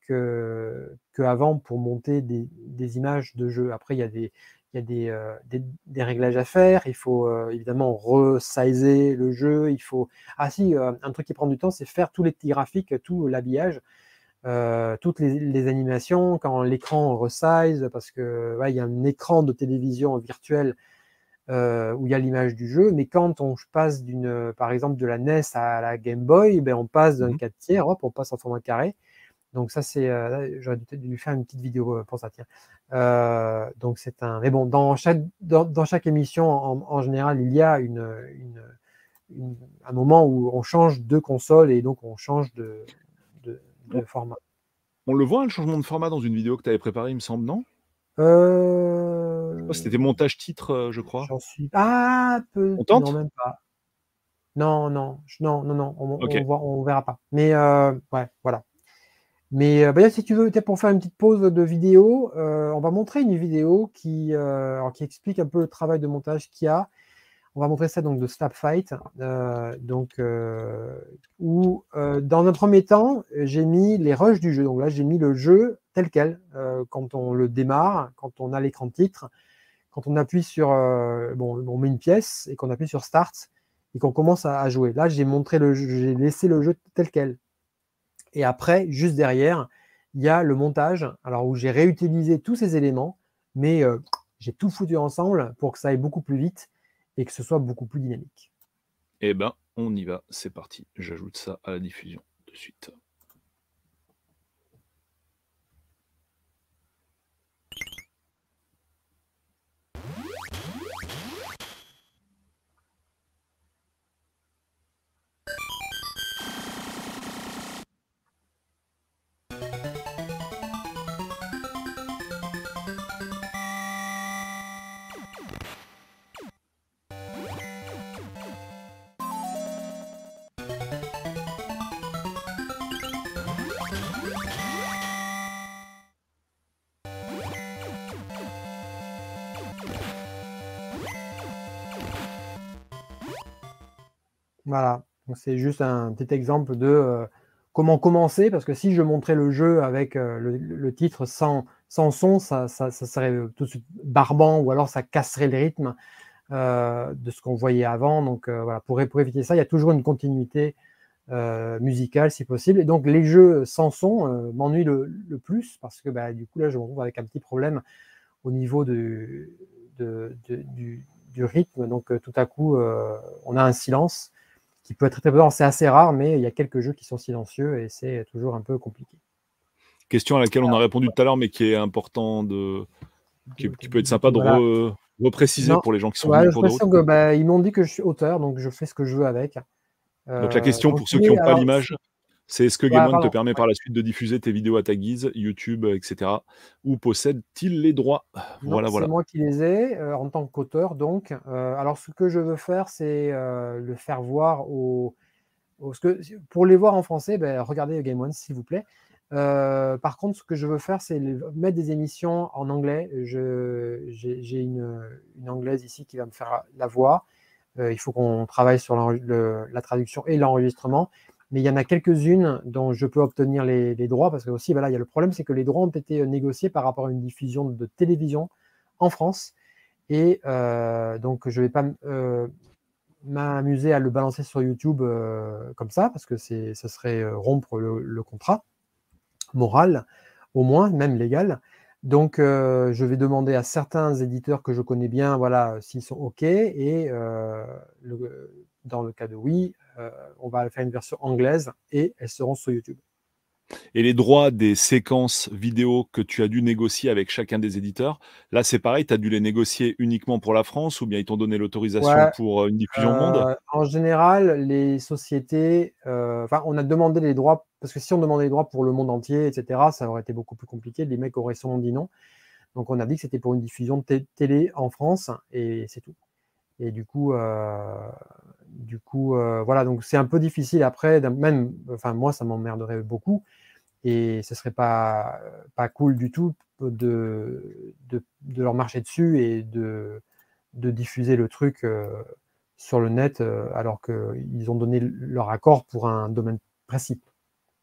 qu'avant 1.13 1.57
pour 1.57 1.79
monter 1.79 2.21
des, 2.21 2.97
images 2.97 3.35
de 3.35 3.47
jeu. 3.47 3.71
Après, 3.73 3.95
il 3.95 3.99
y 3.99 4.03
a 4.03 4.07
des, 4.07 4.31
y 4.73 4.77
a 4.77 4.81
des, 4.81 5.61
des, 5.85 6.03
réglages 6.03 6.37
à 6.37 6.45
faire, 6.45 6.83
il 6.85 6.95
faut 6.95 7.49
évidemment 7.49 7.95
resizer 7.95 9.15
le 9.15 9.31
jeu, 9.31 9.71
il 9.71 9.81
faut... 9.81 10.09
Ah 10.37 10.49
si, 10.49 10.75
un 10.75 11.11
truc 11.11 11.27
qui 11.27 11.33
prend 11.33 11.47
du 11.47 11.57
temps, 11.57 11.71
c'est 11.71 11.85
faire 11.85 12.11
tous 12.11 12.23
les 12.23 12.31
petits 12.31 12.49
graphiques, 12.49 12.93
tout 13.03 13.27
l'habillage, 13.27 13.81
toutes 15.01 15.19
les, 15.19 15.67
animations, 15.67 16.37
quand 16.37 16.61
l'écran 16.63 17.17
resize, 17.17 17.89
parce 17.91 18.11
que 18.11 18.59
il 18.67 18.75
y 18.75 18.79
a 18.79 18.83
un 18.83 19.03
écran 19.03 19.43
de 19.43 19.53
télévision 19.53 20.21
virtuel 21.47 21.95
où 21.95 22.07
il 22.07 22.09
y 22.09 22.13
a 22.13 22.19
l'image 22.19 22.55
du 22.55 22.67
jeu, 22.67 22.91
mais 22.91 23.05
quand 23.05 23.41
on 23.41 23.55
passe 23.71 24.03
d'une, 24.03 24.53
par 24.57 24.71
exemple, 24.71 24.97
de 24.97 25.05
la 25.05 25.17
NES 25.17 25.41
à 25.53 25.81
la 25.81 25.97
Game 25.97 26.21
Boy, 26.21 26.61
ben, 26.61 26.73
on 26.73 26.87
passe 26.87 27.19
d'un 27.19 27.35
4 27.37 27.51
mmh 27.51 27.55
tiers, 27.59 27.87
hop, 27.87 27.99
on 28.03 28.11
passe 28.11 28.33
en 28.33 28.37
format 28.37 28.59
carré. 28.59 28.95
Donc 29.55 29.71
ça, 29.71 29.81
c'est, 29.81 30.09
euh, 30.09 30.59
j'aurais 30.59 30.77
dû 30.77 31.07
lui 31.07 31.17
faire 31.17 31.33
une 31.33 31.45
petite 31.45 31.61
vidéo 31.61 31.97
euh, 31.97 32.03
pour 32.03 32.19
ça. 32.19 32.29
Tiens. 32.29 32.45
Euh, 32.91 33.69
donc 33.77 33.99
c'est 33.99 34.21
un. 34.21 34.41
Mais 34.41 34.51
bon, 34.51 34.65
dans 34.65 34.97
chaque 34.97 35.21
dans, 35.39 35.85
chaque 35.85 36.05
émission, 36.07 36.45
en, 36.45 37.01
général, 37.01 37.39
il 37.39 37.53
y 37.53 37.61
a 37.61 37.79
une, 37.79 38.05
un 39.85 39.91
moment 39.93 40.25
où 40.25 40.51
on 40.53 40.61
change 40.61 41.01
de 41.01 41.19
console 41.19 41.71
et 41.71 41.81
donc 41.81 42.03
on 42.03 42.17
change 42.17 42.53
de, 42.53 42.85
de 43.43 44.01
format. 44.01 44.35
On 45.07 45.13
le 45.13 45.23
voit, 45.23 45.43
le 45.43 45.49
changement 45.49 45.77
de 45.77 45.85
format 45.85 46.09
dans 46.09 46.19
une 46.19 46.35
vidéo 46.35 46.57
que 46.57 46.63
tu 46.63 46.69
avais 46.69 46.79
préparée, 46.79 47.11
il 47.11 47.15
me 47.15 47.19
semble, 47.19 47.45
non? 47.45 47.63
Euh... 49.55 49.73
C'était 49.73 49.97
montage 49.97 50.37
titre, 50.37 50.73
euh, 50.73 50.91
je 50.91 51.01
crois. 51.01 51.25
J'en 51.27 51.39
suis. 51.39 51.69
Ah, 51.73 52.41
peu. 52.53 52.75
On 52.77 52.83
tente 52.83 53.05
Non, 53.05 53.13
même 53.13 53.29
pas. 53.35 53.59
Non, 54.55 54.89
non, 54.89 55.19
non, 55.41 55.63
non, 55.63 55.73
non, 55.73 55.95
on, 55.99 56.19
on, 56.21 56.43
voit- 56.45 56.61
on 56.61 56.83
verra 56.83 57.03
pas. 57.03 57.19
Mais 57.31 57.53
euh, 57.53 57.91
ouais, 58.13 58.27
voilà. 58.43 58.63
Mais 59.51 59.85
euh, 59.85 59.91
bah, 59.91 60.09
si 60.09 60.23
tu 60.23 60.33
veux, 60.33 60.49
peut-être 60.49 60.65
pour 60.65 60.79
faire 60.79 60.89
une 60.89 60.99
petite 60.99 61.17
pause 61.17 61.41
de 61.41 61.61
vidéo, 61.61 62.31
euh, 62.35 62.71
on 62.71 62.79
va 62.79 62.89
montrer 62.89 63.21
une 63.21 63.35
vidéo 63.35 63.91
qui, 63.93 64.33
euh, 64.33 64.77
alors, 64.77 64.93
qui 64.93 65.03
explique 65.03 65.39
un 65.39 65.45
peu 65.45 65.61
le 65.61 65.67
travail 65.67 65.99
de 65.99 66.07
montage 66.07 66.49
qu'il 66.49 66.65
y 66.65 66.69
a. 66.69 66.89
On 67.57 67.61
va 67.61 67.69
montrer 67.69 67.87
ça 67.87 68.01
donc 68.01 68.19
de 68.19 68.27
Snap 68.27 68.53
Fight, 68.53 68.93
donc 69.79 70.21
où 71.39 71.85
dans 71.93 72.47
un 72.47 72.51
premier 72.51 72.83
temps 72.83 73.23
j'ai 73.33 73.63
mis 73.63 73.97
les 73.97 74.13
rushs 74.13 74.41
du 74.41 74.53
jeu. 74.53 74.65
Donc 74.65 74.81
là 74.81 74.89
j'ai 74.89 75.05
mis 75.05 75.17
le 75.17 75.33
jeu 75.33 75.79
tel 75.93 76.09
quel 76.09 76.41
quand 76.89 77.15
on 77.15 77.33
le 77.33 77.47
démarre, 77.47 78.11
quand 78.17 78.41
on 78.41 78.51
a 78.51 78.59
l'écran 78.59 78.87
de 78.87 78.91
titre, 78.91 79.29
quand 79.95 80.07
on 80.07 80.17
appuie 80.17 80.43
sur 80.43 80.71
euh, 80.71 81.33
bon, 81.35 81.65
on 81.69 81.77
met 81.77 81.87
une 81.87 81.99
pièce 81.99 82.49
et 82.51 82.57
qu'on 82.57 82.69
appuie 82.69 82.87
sur 82.87 83.05
Start 83.05 83.49
et 83.95 83.99
qu'on 83.99 84.11
commence 84.11 84.45
à, 84.45 84.69
jouer. 84.69 84.91
Là 84.91 85.07
j'ai 85.07 85.23
montré 85.23 85.57
le 85.57 85.73
jeu, 85.73 85.87
j'ai 85.87 86.13
laissé 86.15 86.49
le 86.49 86.61
jeu 86.61 86.75
tel 86.93 87.09
quel. 87.09 87.37
Et 88.33 88.43
après 88.43 88.91
juste 88.91 89.15
derrière 89.15 89.69
il 90.13 90.21
y 90.21 90.27
a 90.27 90.43
le 90.43 90.53
montage, 90.53 91.07
alors 91.23 91.47
où 91.47 91.55
j'ai 91.55 91.71
réutilisé 91.71 92.41
tous 92.41 92.57
ces 92.57 92.75
éléments, 92.75 93.17
mais 93.55 93.83
euh, 93.83 93.99
j'ai 94.39 94.51
tout 94.51 94.69
foutu 94.69 94.97
ensemble 94.97 95.55
pour 95.59 95.71
que 95.71 95.79
ça 95.79 95.87
aille 95.89 95.97
beaucoup 95.97 96.21
plus 96.21 96.37
vite 96.37 96.69
et 97.15 97.23
que 97.23 97.31
ce 97.31 97.41
soit 97.41 97.59
beaucoup 97.59 97.85
plus 97.85 98.01
dynamique. 98.01 98.51
Eh 99.21 99.33
ben, 99.33 99.53
on 99.77 99.95
y 99.95 100.03
va, 100.03 100.23
c'est 100.29 100.49
parti. 100.49 100.87
J'ajoute 100.97 101.37
ça 101.37 101.59
à 101.63 101.71
la 101.71 101.79
diffusion 101.79 102.21
de 102.51 102.55
suite. 102.57 102.91
Voilà, 144.75 145.05
c'est 145.35 145.57
juste 145.57 145.79
un 145.79 146.11
petit 146.11 146.33
exemple 146.33 146.75
de 146.75 146.85
euh, 146.85 147.25
comment 147.71 147.97
commencer, 147.97 148.51
parce 148.51 148.65
que 148.65 148.73
si 148.73 148.93
je 148.93 149.01
montrais 149.01 149.33
le 149.33 149.49
jeu 149.49 149.81
avec 149.81 150.17
euh, 150.17 150.37
le, 150.59 150.93
titre 150.93 151.25
sans, 151.25 151.65
son, 151.87 152.39
ça, 152.39 152.67
serait 152.67 153.33
tout 153.55 153.63
de 153.63 153.69
suite 153.69 153.85
barbant, 154.03 154.59
ou 154.59 154.71
alors 154.71 154.89
ça 154.89 155.01
casserait 155.01 155.47
le 155.47 155.57
rythme 155.57 155.95
euh, 156.51 157.13
de 157.13 157.31
ce 157.31 157.39
qu'on 157.41 157.55
voyait 157.55 157.85
avant. 157.85 158.21
Donc 158.21 158.49
euh, 158.49 158.63
voilà, 158.63 158.81
pour, 158.81 158.99
éviter 158.99 159.43
ça, 159.43 159.55
il 159.55 159.59
y 159.59 159.61
a 159.61 159.65
toujours 159.65 159.93
une 159.93 160.03
continuité 160.03 160.75
euh, 161.31 161.79
musicale 161.79 162.31
si 162.31 162.43
possible. 162.43 162.81
Et 162.81 162.83
donc 162.83 163.05
les 163.05 163.23
jeux 163.23 163.63
sans 163.63 163.91
son 163.91 164.27
euh, 164.27 164.51
m'ennuient 164.51 164.83
le, 164.83 165.39
plus, 165.41 165.77
parce 165.81 166.01
que 166.01 166.09
bah, 166.09 166.33
du 166.33 166.47
coup 166.47 166.59
là, 166.59 166.69
je 166.69 166.77
me 166.77 166.83
retrouve 166.83 167.01
avec 167.01 167.17
un 167.17 167.23
petit 167.23 167.39
problème 167.39 167.81
au 168.43 168.51
niveau 168.51 168.83
du, 168.83 169.53
rythme. 171.37 171.87
Donc 171.87 172.11
euh, 172.11 172.19
tout 172.19 172.33
à 172.35 172.45
coup, 172.45 172.75
euh, 172.75 173.17
on 173.45 173.55
a 173.55 173.63
un 173.63 173.71
silence 173.71 174.33
qui 174.85 174.93
peut 174.93 175.07
être 175.07 175.19
très 175.19 175.31
présent. 175.31 175.49
C'est 175.49 175.65
assez 175.65 175.89
rare, 175.89 176.13
mais 176.13 176.33
il 176.35 176.39
y 176.41 176.45
a 176.45 176.51
quelques 176.51 176.79
jeux 176.79 176.93
qui 176.93 177.03
sont 177.03 177.17
silencieux 177.17 177.81
et 177.81 177.89
c'est 177.89 178.25
toujours 178.31 178.55
un 178.55 178.61
peu 178.61 178.77
compliqué. 178.77 179.17
Question 180.07 180.37
à 180.37 180.39
laquelle 180.39 180.63
on 180.63 180.71
a 180.73 180.77
répondu 180.77 181.07
tout 181.13 181.21
à 181.21 181.25
l'heure, 181.25 181.35
mais 181.37 181.49
qui 181.49 181.71
est 181.71 181.75
important 181.75 182.43
de. 182.43 182.85
qui, 183.57 183.69
qui 183.79 183.89
peut 183.89 183.99
être 183.99 184.07
sympa 184.07 184.29
de 184.31 184.37
Voilà. 184.39 184.57
re- 184.57 184.93
repréciser 185.21 185.73
Non. 185.73 185.81
pour 185.81 185.91
les 185.91 185.99
gens 185.99 186.11
qui 186.11 186.19
sont 186.19 186.29
Ouais, 186.29 186.39
venus 186.47 186.53
pour 186.53 186.89
que 186.89 187.01
bah, 187.01 187.33
ils 187.33 187.45
m'ont 187.45 187.59
dit 187.59 187.71
que 187.71 187.83
je 187.83 187.91
suis 187.91 188.03
auteur, 188.03 188.39
donc 188.39 188.59
je 188.59 188.69
fais 188.69 188.85
ce 188.85 188.93
que 188.93 189.03
je 189.05 189.17
veux 189.17 189.25
avec. 189.25 189.55
Donc 190.27 190.53
la 190.53 190.57
Euh, 190.57 190.61
question 190.61 190.89
donc, 190.89 190.99
pour 190.99 191.09
ceux 191.09 191.19
qui 191.19 191.27
n'ont 191.27 191.35
pas 191.35 191.53
l'image, 191.53 191.95
c'est 192.47 192.65
est-ce 192.65 192.77
que 192.77 192.85
Ouais, 192.85 192.91
Game 192.91 193.13
One 193.13 193.21
te 193.23 193.27
permet 193.27 193.53
par 193.53 193.67
la 193.67 193.73
suite 193.73 193.93
de 193.93 194.01
diffuser 194.01 194.39
tes 194.39 194.51
vidéos 194.51 194.77
à 194.77 194.83
ta 194.83 194.95
guise, 194.95 195.31
YouTube, 195.35 195.85
etc. 195.85 196.43
Ou 196.83 196.97
possède-t-il 196.97 197.81
les 197.81 197.93
droits? 197.93 198.25
Non, 198.61 198.71
Voilà, 198.71 198.87
c'est 198.87 198.91
voilà. 198.91 199.07
moi 199.07 199.23
qui 199.23 199.37
les 199.39 199.63
ai 199.63 199.97
euh, 199.97 200.15
en 200.15 200.29
tant 200.29 200.45
qu'auteur. 200.47 200.95
Donc, 200.95 201.31
Euh, 201.47 201.75
alors 201.75 201.97
ce 201.97 202.11
que 202.11 202.29
je 202.29 202.39
veux 202.39 202.55
faire, 202.55 202.89
c'est 202.89 203.31
euh, 203.31 203.79
le 203.79 203.95
faire 203.95 204.21
voir 204.21 204.69
aux. 204.69 205.15
que 206.01 206.19
pour 206.49 206.65
les 206.65 206.75
voir 206.75 206.93
en 206.93 207.03
français, 207.03 207.37
ben, 207.37 207.61
regardez 207.61 208.01
Game 208.03 208.19
One, 208.21 208.31
s'il 208.31 208.55
vous 208.55 208.63
plaît. 208.63 208.85
Par 209.31 210.17
contre, 210.17 210.37
ce 210.37 210.43
que 210.43 210.55
je 210.55 210.67
veux 210.67 210.77
faire, 210.77 211.01
c'est 211.01 211.19
mettre 211.19 211.75
des 211.75 211.91
émissions 211.91 212.49
en 212.53 212.69
anglais. 212.69 213.09
J'ai 213.23 214.59
une, 214.59 215.01
une 215.37 215.49
anglaise 215.49 215.83
ici 215.83 216.05
qui 216.05 216.17
va 216.17 216.25
me 216.25 216.31
faire 216.31 216.63
la 216.77 216.87
voix. 216.87 217.25
Il 217.77 217.99
faut 217.99 218.13
qu'on 218.13 218.45
travaille 218.45 218.79
sur 218.79 218.95
le- 219.11 219.67
la 219.71 219.81
traduction 219.81 220.25
et 220.27 220.37
l'enregistrement. 220.37 221.09
Mais 221.55 221.61
il 221.61 221.63
y 221.63 221.69
en 221.69 221.77
a 221.77 221.85
quelques-unes 221.85 222.61
dont 222.65 222.91
je 222.91 223.07
peux 223.07 223.21
obtenir 223.21 223.63
les, 223.63 223.95
droits 224.09 224.29
parce 224.29 224.43
que 224.43 224.49
aussi, 224.49 224.73
voilà, 224.73 224.89
il 224.89 224.91
y 224.91 224.95
a 224.97 224.99
le 224.99 225.05
problème, 225.05 225.31
c'est 225.31 225.45
que 225.45 225.53
les 225.53 225.63
droits 225.63 225.83
ont 225.83 225.89
été 225.89 226.19
euh, 226.19 226.25
négociés 226.25 226.69
par 226.69 226.83
rapport 226.83 227.07
à 227.07 227.11
une 227.11 227.21
diffusion 227.21 227.63
de 227.63 227.85
télévision 227.85 228.49
en 228.99 229.09
France. 229.09 229.53
Et 230.09 230.41
euh, 230.43 231.17
donc, 231.17 231.47
je 231.47 231.61
ne 231.61 231.65
vais 231.65 231.71
pas 231.71 231.85
euh, 232.03 232.49
m'amuser 233.23 233.93
à 233.93 233.99
le 233.99 234.09
balancer 234.09 234.43
sur 234.43 234.61
YouTube 234.61 235.01
comme 235.77 235.91
ça 235.91 236.09
parce 236.09 236.25
que 236.25 236.35
ce 236.35 236.73
serait 236.73 237.25
rompre 237.31 237.79
le, 237.79 238.21
contrat 238.21 238.65
moral, 239.53 240.05
au 240.55 240.63
moins, 240.63 240.89
même 240.89 241.15
légal. 241.15 241.61
Donc, 242.03 242.35
je 242.37 243.05
vais 243.05 243.15
demander 243.15 243.55
à 243.55 243.63
certains 243.63 244.13
éditeurs 244.13 244.61
que 244.61 244.73
je 244.73 244.81
connais 244.81 245.07
bien, 245.07 245.37
voilà, 245.37 245.77
s'ils 245.79 246.01
sont 246.01 246.17
OK. 246.17 246.43
Et 246.43 247.09
dans 248.83 249.03
le 249.03 249.13
cas 249.13 249.29
de 249.29 249.35
oui, 249.35 249.73
on 250.39 250.49
va 250.49 250.69
faire 250.69 250.83
une 250.83 250.91
version 250.91 251.17
anglaise 251.21 251.71
et 251.91 252.13
elles 252.17 252.29
seront 252.29 252.55
sur 252.55 252.71
YouTube. 252.71 252.97
Et 253.95 254.03
les 254.03 254.13
droits 254.13 254.51
des 254.51 254.75
séquences 254.75 255.49
vidéo 255.51 256.07
que 256.11 256.21
tu 256.21 256.43
as 256.43 256.47
dû 256.47 256.61
négocier 256.61 257.09
avec 257.09 257.31
chacun 257.31 257.57
des 257.57 257.79
éditeurs, 257.79 258.19
là 258.51 258.63
c'est 258.63 258.77
pareil, 258.77 259.07
tu 259.07 259.13
as 259.13 259.17
dû 259.17 259.29
les 259.31 259.39
négocier 259.39 259.95
uniquement 259.97 260.37
pour 260.39 260.53
la 260.53 260.63
France 260.63 261.01
ou 261.01 261.07
bien 261.07 261.17
ils 261.17 261.25
t'ont 261.25 261.35
donné 261.35 261.57
l'autorisation 261.57 262.09
Ouais. 262.09 262.31
pour 262.35 262.61
euh, 262.61 262.67
une 262.67 262.77
diffusion 262.77 263.09
au 263.09 263.19
monde? 263.19 263.37
Euh, 263.37 263.55
en 263.73 263.83
général, 263.83 264.67
les 264.67 264.99
sociétés, 264.99 265.95
euh, 266.05 266.43
enfin, 266.43 266.61
on 266.65 266.77
a 266.77 266.83
demandé 266.83 267.19
les 267.21 267.33
droits, 267.33 267.65
parce 267.79 267.91
que 267.91 267.99
si 267.99 268.13
on 268.13 268.19
demandait 268.19 268.43
les 268.43 268.49
droits 268.51 268.69
pour 268.69 268.83
le 268.83 268.91
monde 268.91 269.09
entier, 269.09 269.47
etc., 269.47 269.91
ça 269.91 270.07
aurait 270.09 270.21
été 270.21 270.31
beaucoup 270.33 270.55
plus 270.55 270.67
compliqué. 270.67 271.05
Les 271.05 271.17
mecs 271.17 271.35
auraient 271.35 271.55
sûrement 271.55 271.79
dit 271.79 271.91
non. 271.91 272.09
Donc, 272.75 272.91
on 272.91 272.99
a 272.99 273.05
dit 273.07 273.15
que 273.15 273.21
c'était 273.21 273.39
pour 273.39 273.55
une 273.55 273.61
diffusion 273.61 273.97
de 273.97 274.03
té- 274.03 274.27
télé 274.35 274.71
en 274.75 274.91
France, 274.91 275.31
et 275.51 275.85
c'est 275.87 276.01
tout. 276.01 276.13
Et 276.79 276.91
du 276.91 277.03
coup, 277.05 277.33
euh, 277.33 277.95
du 278.75 278.99
coup, 278.99 279.35
euh, 279.35 279.63
voilà, 279.63 279.83
donc 279.85 280.03
c'est 280.03 280.17
un 280.17 280.25
peu 280.25 280.39
difficile 280.39 280.83
après, 280.83 281.21
même, 281.21 281.73
enfin, 281.91 282.13
moi, 282.13 282.33
ça 282.33 282.45
m'emmerderait 282.45 283.01
beaucoup, 283.01 283.43
et 284.03 284.41
ce 284.43 284.53
serait 284.55 284.71
pas, 284.71 285.39
pas 285.75 285.89
cool 285.89 286.15
du 286.15 286.31
tout 286.31 286.53
de, 286.79 287.95
de, 288.09 288.23
de 288.41 288.63
leur 288.63 288.73
marcher 288.73 289.01
dessus 289.01 289.39
et 289.39 289.63
de, 289.63 290.21
de 290.73 290.91
diffuser 290.91 291.35
le 291.35 291.47
truc 291.47 291.83
euh, 291.83 292.05
sur 292.77 292.99
le 292.99 293.09
net 293.09 293.41
euh, 293.41 293.67
alors 293.73 294.01
qu'ils 294.01 294.69
ont 294.69 294.75
donné 294.75 294.99
leur 295.01 295.49
accord 295.49 295.85
pour 295.85 296.07
un 296.07 296.29
domaine 296.29 296.59
précis. 296.87 297.19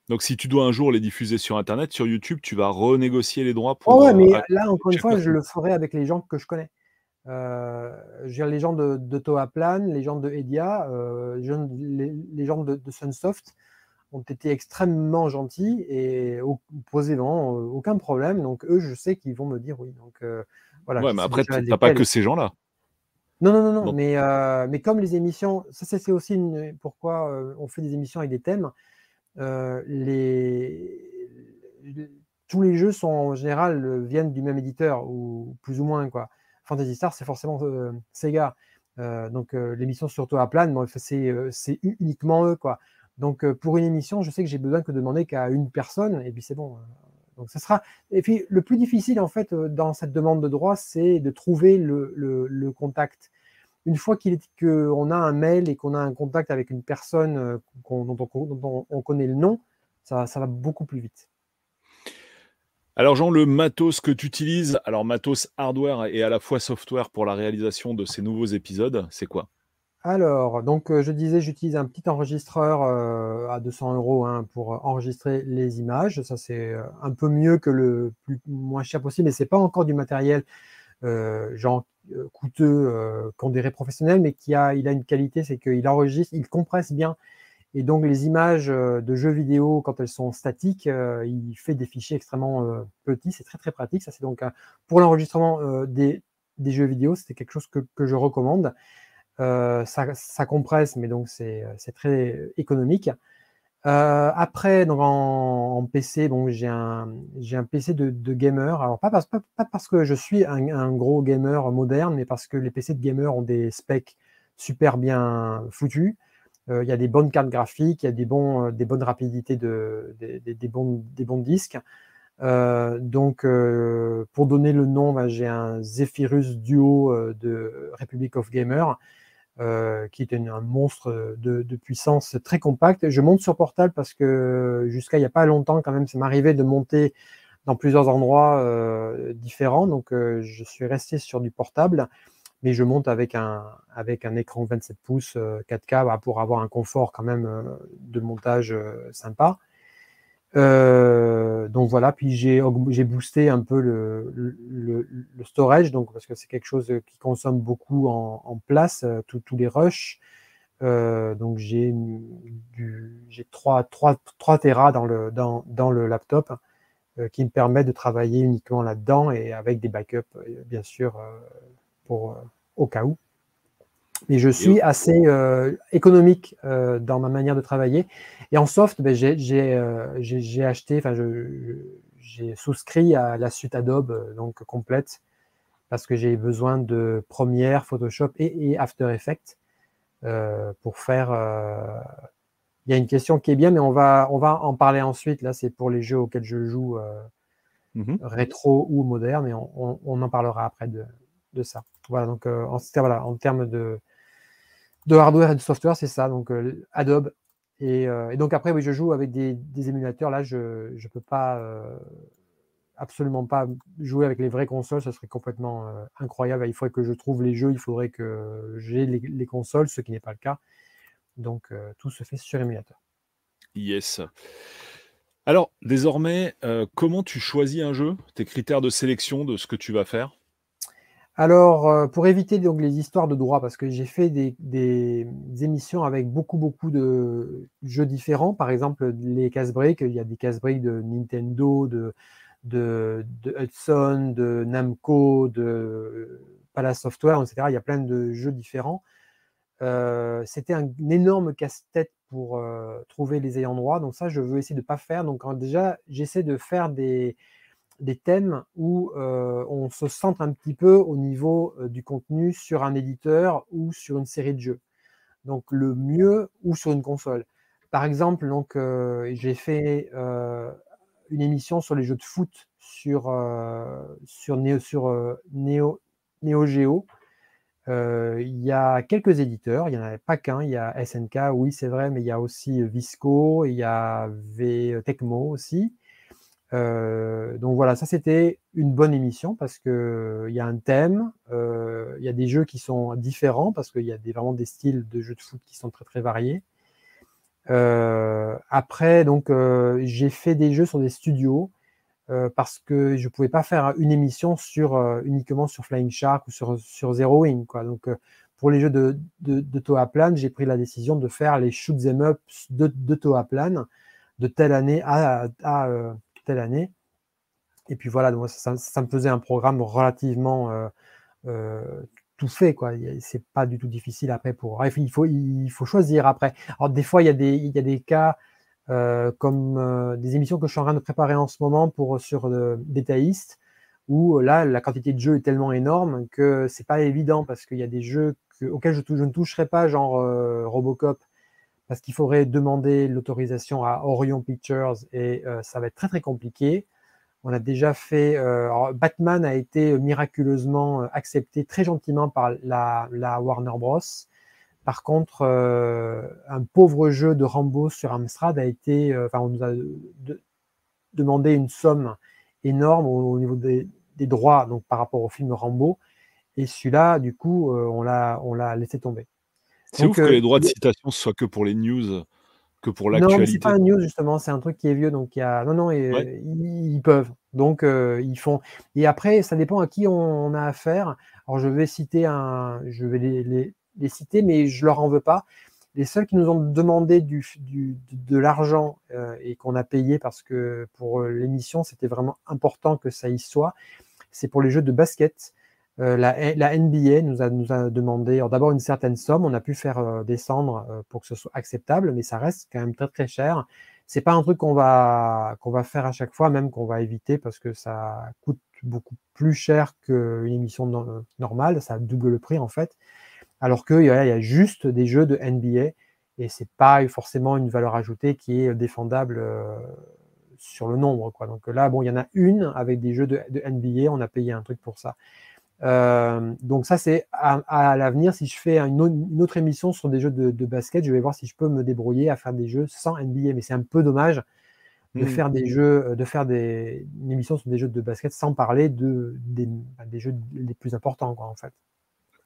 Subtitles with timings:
[0.09, 3.45] Donc si tu dois un jour les diffuser sur Internet, sur YouTube, tu vas renégocier
[3.45, 3.99] les droits Oh pour...
[3.99, 6.47] ouais, euh, mais là, encore une fois, je le ferai avec les gens que je
[6.47, 6.71] connais.
[7.29, 12.13] Euh, dire, les gens de, de Toaplan, les gens de Edia, euh, les gens, les,
[12.33, 13.55] les gens de, de Sunsoft
[14.11, 16.41] ont été extrêmement gentils et
[16.91, 18.43] posé vraiment euh, aucun problème.
[18.43, 19.93] Donc eux, je sais qu'ils vont me dire oui.
[19.93, 20.43] Donc euh,
[20.85, 21.01] voilà.
[21.01, 22.53] ouais, mais après, déjà t'as pas que ces gens-là.
[23.41, 23.93] Non, non, non, non.
[23.93, 27.95] Mais, euh, mais comme les émissions, ça c'est aussi une, pourquoi euh, on fait des
[27.95, 28.71] émissions avec des thèmes.
[29.37, 31.01] les,
[31.85, 32.11] les-
[32.49, 36.29] tous les jeux sont en général viennent du même éditeur ou plus ou moins quoi.
[36.65, 38.55] Fantasy Star, c'est forcément euh, Sega.
[38.99, 42.79] Euh, donc euh, l'émission sur Toaplan, bon, c'est uniquement eux quoi.
[43.19, 46.23] Donc, pour une émission, je sais que j'ai besoin que de demander qu'à une personne,
[46.23, 46.79] et puis c'est bon.
[47.37, 47.83] Donc, ça sera.
[48.11, 51.77] Et puis, le plus difficile, en fait, dans cette demande de droit, c'est de trouver
[51.77, 53.31] le, contact.
[53.85, 54.17] Une fois
[54.59, 59.27] qu'on a un mail et qu'on a un contact avec une personne dont, on connaît
[59.27, 59.61] le nom,
[60.05, 61.29] ça va beaucoup plus vite.
[62.95, 67.09] Alors Jean, le matos que tu utilises, alors matos hardware et à la fois software
[67.09, 69.49] pour la réalisation de ces nouveaux épisodes, c'est quoi?
[70.05, 74.85] Alors, donc euh, je disais, j'utilise un petit enregistreur euh, à 200 euros hein, pour
[74.85, 76.21] enregistrer les images.
[76.23, 79.59] Ça, c'est euh, un peu mieux que le plus moins cher possible, mais c'est pas
[79.59, 80.45] encore du matériel
[81.55, 81.85] genre
[82.33, 86.49] coûteux qu'on dirait professionnel, mais qui a, il a une qualité, c'est qu'il enregistre, il
[86.49, 87.17] compresse bien
[87.75, 91.75] et donc, les images euh, de jeux vidéo, quand elles sont statiques, euh, il fait
[91.75, 93.33] des fichiers extrêmement euh, petits.
[93.33, 94.03] C'est très, très pratique.
[94.03, 94.43] Ça, c'est donc
[94.89, 96.23] pour l'enregistrement des,
[96.65, 98.75] jeux vidéo, c'était quelque chose que, je recommande.
[99.39, 103.11] Ça, compresse, mais donc c'est très économique.
[103.85, 107.09] après, donc en, PC, donc j'ai un,
[107.53, 108.83] un PC de, gamer.
[108.83, 112.57] Alors, pas parce, pas, parce que je suis un, gros gamer moderne, mais parce que
[112.59, 114.17] les PC de gamer ont des specs
[114.57, 116.17] super bien foutus.
[116.71, 119.57] Euh, il y a des bonnes cartes graphiques, il y a des, euh, bonnes rapidités,
[119.57, 121.03] de, des, bons,
[121.39, 121.79] disques.
[122.43, 123.47] Euh, donc,
[124.33, 128.99] pour donner le nom, ben, j'ai un Zephyrus Duo de Republic of Gamer,
[130.13, 133.09] qui est un monstre de, puissance très compact.
[133.11, 136.19] Je monte sur portable parce que jusqu'à il n'y a pas longtemps, quand même, ça
[136.19, 137.15] m'arrivait de monter
[137.67, 138.65] dans plusieurs endroits
[139.35, 139.87] différents.
[139.87, 142.09] Donc, je suis resté sur du portable
[142.63, 143.65] mais je monte avec un,
[143.95, 147.63] avec un écran 27 pouces 4K euh, bah, pour avoir un confort quand même euh,
[148.01, 149.59] de montage euh, sympa.
[150.55, 156.67] donc voilà, puis j'ai boosté un peu le, le, storage, donc parce que c'est quelque
[156.67, 160.21] chose qui consomme beaucoup en, place, tous les rushs.
[160.81, 161.95] donc j'ai
[163.51, 166.53] 3, 3, 3 Tera dans le, dans, dans le laptop
[167.33, 170.37] qui me permet de travailler uniquement là-dedans et avec des backups,
[170.67, 171.19] bien sûr,
[172.07, 172.37] pour,
[172.77, 173.17] au cas où.
[174.29, 178.07] Mais je suis assez euh, économique euh, dans ma manière de travailler.
[178.51, 181.15] Et en soft, ben, euh, j'ai acheté, enfin,
[182.19, 185.21] j'ai souscrit à la suite Adobe donc complète
[185.89, 189.59] parce que j'ai besoin de Premiere, Photoshop et, After Effects
[190.83, 191.31] pour faire.
[192.87, 195.03] Il y a une question qui est bien, mais on va, on va en parler
[195.03, 195.43] ensuite.
[195.43, 196.99] Là, c'est pour les jeux auxquels je joue
[197.95, 198.19] mm-hmm.
[198.23, 201.05] rétro ou moderne, et on, on, en parlera après de,
[201.53, 201.85] de ça.
[202.13, 203.99] Voilà, donc euh, en, termes de,
[205.07, 206.29] de hardware et de software, c'est ça.
[206.29, 207.33] Donc euh, Adobe.
[207.81, 209.57] Euh, et, donc après, oui, je joue avec des,
[209.89, 210.29] émulateurs.
[210.29, 211.59] Là, je ne peux pas,
[212.99, 213.67] absolument pas
[213.99, 215.01] jouer avec les vraies consoles.
[215.01, 215.91] Ça serait complètement
[216.21, 216.69] incroyable.
[216.69, 220.11] Il faudrait que je trouve les jeux, il faudrait que j'ai les, consoles, ce qui
[220.11, 220.59] n'est pas le cas.
[221.39, 223.01] Donc tout se fait sur émulateur.
[223.75, 224.21] Yes.
[225.47, 226.55] Alors, désormais,
[226.95, 228.17] comment tu choisis un jeu?
[228.35, 230.37] Tes critères de sélection de ce que tu vas faire?
[231.37, 235.27] Alors, euh, pour éviter donc les histoires de droit, parce que j'ai fait des,
[235.63, 238.53] émissions avec beaucoup, beaucoup de jeux différents.
[238.53, 242.15] Par exemple, les casse-breaks, il y a des casse-breaks de Nintendo, de,
[242.65, 243.25] de,
[243.59, 246.43] Hudson, de Namco, de
[246.75, 247.67] Palace Software, etc.
[247.71, 249.03] Il y a plein de jeux différents.
[249.81, 254.01] Euh, c'était un, énorme casse-tête pour euh, trouver les ayants droit.
[254.01, 255.25] Donc ça, je veux essayer de ne pas faire.
[255.25, 257.37] Donc déjà, j'essaie de faire des,
[258.03, 262.53] des thèmes où euh, on se centre un petit peu au niveau euh, du contenu
[262.53, 264.81] sur un éditeur ou sur une série de jeux.
[265.45, 267.47] Donc le mieux ou sur une console.
[267.91, 270.11] Par exemple, donc euh, j'ai fait
[271.31, 273.25] une émission sur les jeux de foot sur
[274.25, 276.01] sur Neo sur Neo,
[276.43, 277.07] Neo Geo.
[277.89, 281.39] il y a quelques éditeurs, il n'y en avait pas qu'un, il y a SNK,
[281.55, 284.29] oui c'est vrai, mais il y a aussi Visco, il y a
[285.05, 285.93] Tecmo aussi.
[286.73, 292.17] Euh, donc voilà, ça c'était une bonne émission parce qu'il y a un thème, euh,
[292.19, 295.07] il y a des jeux qui sont différents parce qu'il y a vraiment des styles
[295.09, 296.63] de jeux de foot qui sont très très variés.
[297.71, 299.51] Euh, après, donc
[300.03, 301.71] j'ai fait des jeux sur des studios
[302.57, 304.57] parce que je ne pouvais pas faire une émission
[305.25, 307.67] uniquement sur Flying Shark ou sur, sur Zero Wing.
[307.67, 308.09] Donc
[308.57, 311.99] pour les jeux de, de, de Toaplan, j'ai pris la décision de faire les shoot
[311.99, 312.41] them up
[312.71, 313.85] de, de Toaplan
[314.39, 315.51] de telle année à
[316.45, 316.91] telle année.
[317.89, 320.89] Et puis voilà, donc ça, me faisait un programme relativement euh,
[321.47, 322.03] euh,
[322.37, 322.75] tout fait.
[322.75, 322.93] quoi.
[323.21, 324.85] C'est pas du tout difficile après pour.
[324.97, 326.55] Il faut, il faut choisir après.
[326.79, 328.39] Alors des fois, il y a des, il y a des cas
[328.91, 332.21] euh, comme des émissions que je suis en train de préparer en ce moment pour
[332.21, 333.59] sur détailliste
[334.09, 337.79] où là la quantité de jeux est tellement énorme que c'est pas évident parce qu'il
[337.79, 340.13] y a des jeux auxquels je, je, ne toucherai pas, genre
[340.67, 341.23] Robocop,
[341.93, 346.87] parce qu'il faudrait demander l'autorisation à Orion Pictures et ça va être très très compliqué.
[347.45, 348.35] On a déjà fait.
[348.95, 353.11] Batman a été miraculeusement accepté très gentiment par la,
[353.43, 354.01] Warner Bros.
[354.87, 359.15] Par contre, un pauvre jeu de Rambo sur Amstrad a été.
[359.15, 359.75] Enfin, on nous a
[361.13, 362.17] demandé une somme
[362.65, 363.87] énorme au, niveau des,
[364.21, 365.99] droits donc par rapport au film Rambo.
[366.57, 369.27] Et celui-là, du coup, on l'a laissé tomber.
[369.93, 372.25] C'est ouf que les droits de citation soient que pour les news
[372.83, 373.39] que pour l'actualité.
[373.39, 375.43] Non, c'est pas un news justement, c'est un truc qui est vieux, donc il y
[375.43, 378.61] a non non, ils, peuvent, donc ils font.
[378.97, 381.17] Et après, ça dépend à qui on, a affaire.
[381.47, 385.21] Alors je vais citer un, je vais les, les, citer, mais je leur en veux
[385.21, 385.47] pas.
[385.95, 390.19] Les seuls qui nous ont demandé du, du de, l'argent euh, et qu'on a payé
[390.19, 393.75] parce que pour l'émission c'était vraiment important que ça y soit,
[394.31, 395.55] c'est pour les jeux de basket.
[396.01, 397.51] Euh, la, NBA nous a,
[397.91, 401.35] demandé d'abord une certaine somme, on a pu faire euh, descendre euh, pour que ce
[401.35, 403.67] soit acceptable, mais ça reste quand même très très cher.
[404.07, 407.03] C'est pas un truc qu'on va qu'on va faire à chaque fois, même qu'on va
[407.03, 412.59] éviter parce que ça coûte beaucoup plus cher qu'une émission normale, ça double le prix
[412.59, 412.97] en fait.
[413.61, 415.93] Alors qu'il y, a juste des jeux de NBA
[416.39, 419.43] et c'est pas forcément une valeur ajoutée qui est défendable
[420.59, 421.33] sur le nombre.
[421.47, 424.29] Donc là, bon, il y en a une avec des jeux de NBA, on a
[424.29, 425.17] payé un truc pour ça.
[425.83, 428.35] Euh, donc ça, c'est à, l'avenir.
[428.35, 429.01] Si je fais une,
[429.41, 432.31] autre émission sur des jeux de, basket, je vais voir si je peux me débrouiller
[432.31, 433.53] à faire des jeux sans NBA.
[433.55, 434.43] Mais c'est un peu dommage
[435.15, 435.29] de hmm.
[435.29, 438.55] faire des jeux, euh, de faire des, une émission sur des jeux de basket sans
[438.55, 441.73] parler de, des, bah, jeux les plus importants, quoi, en fait.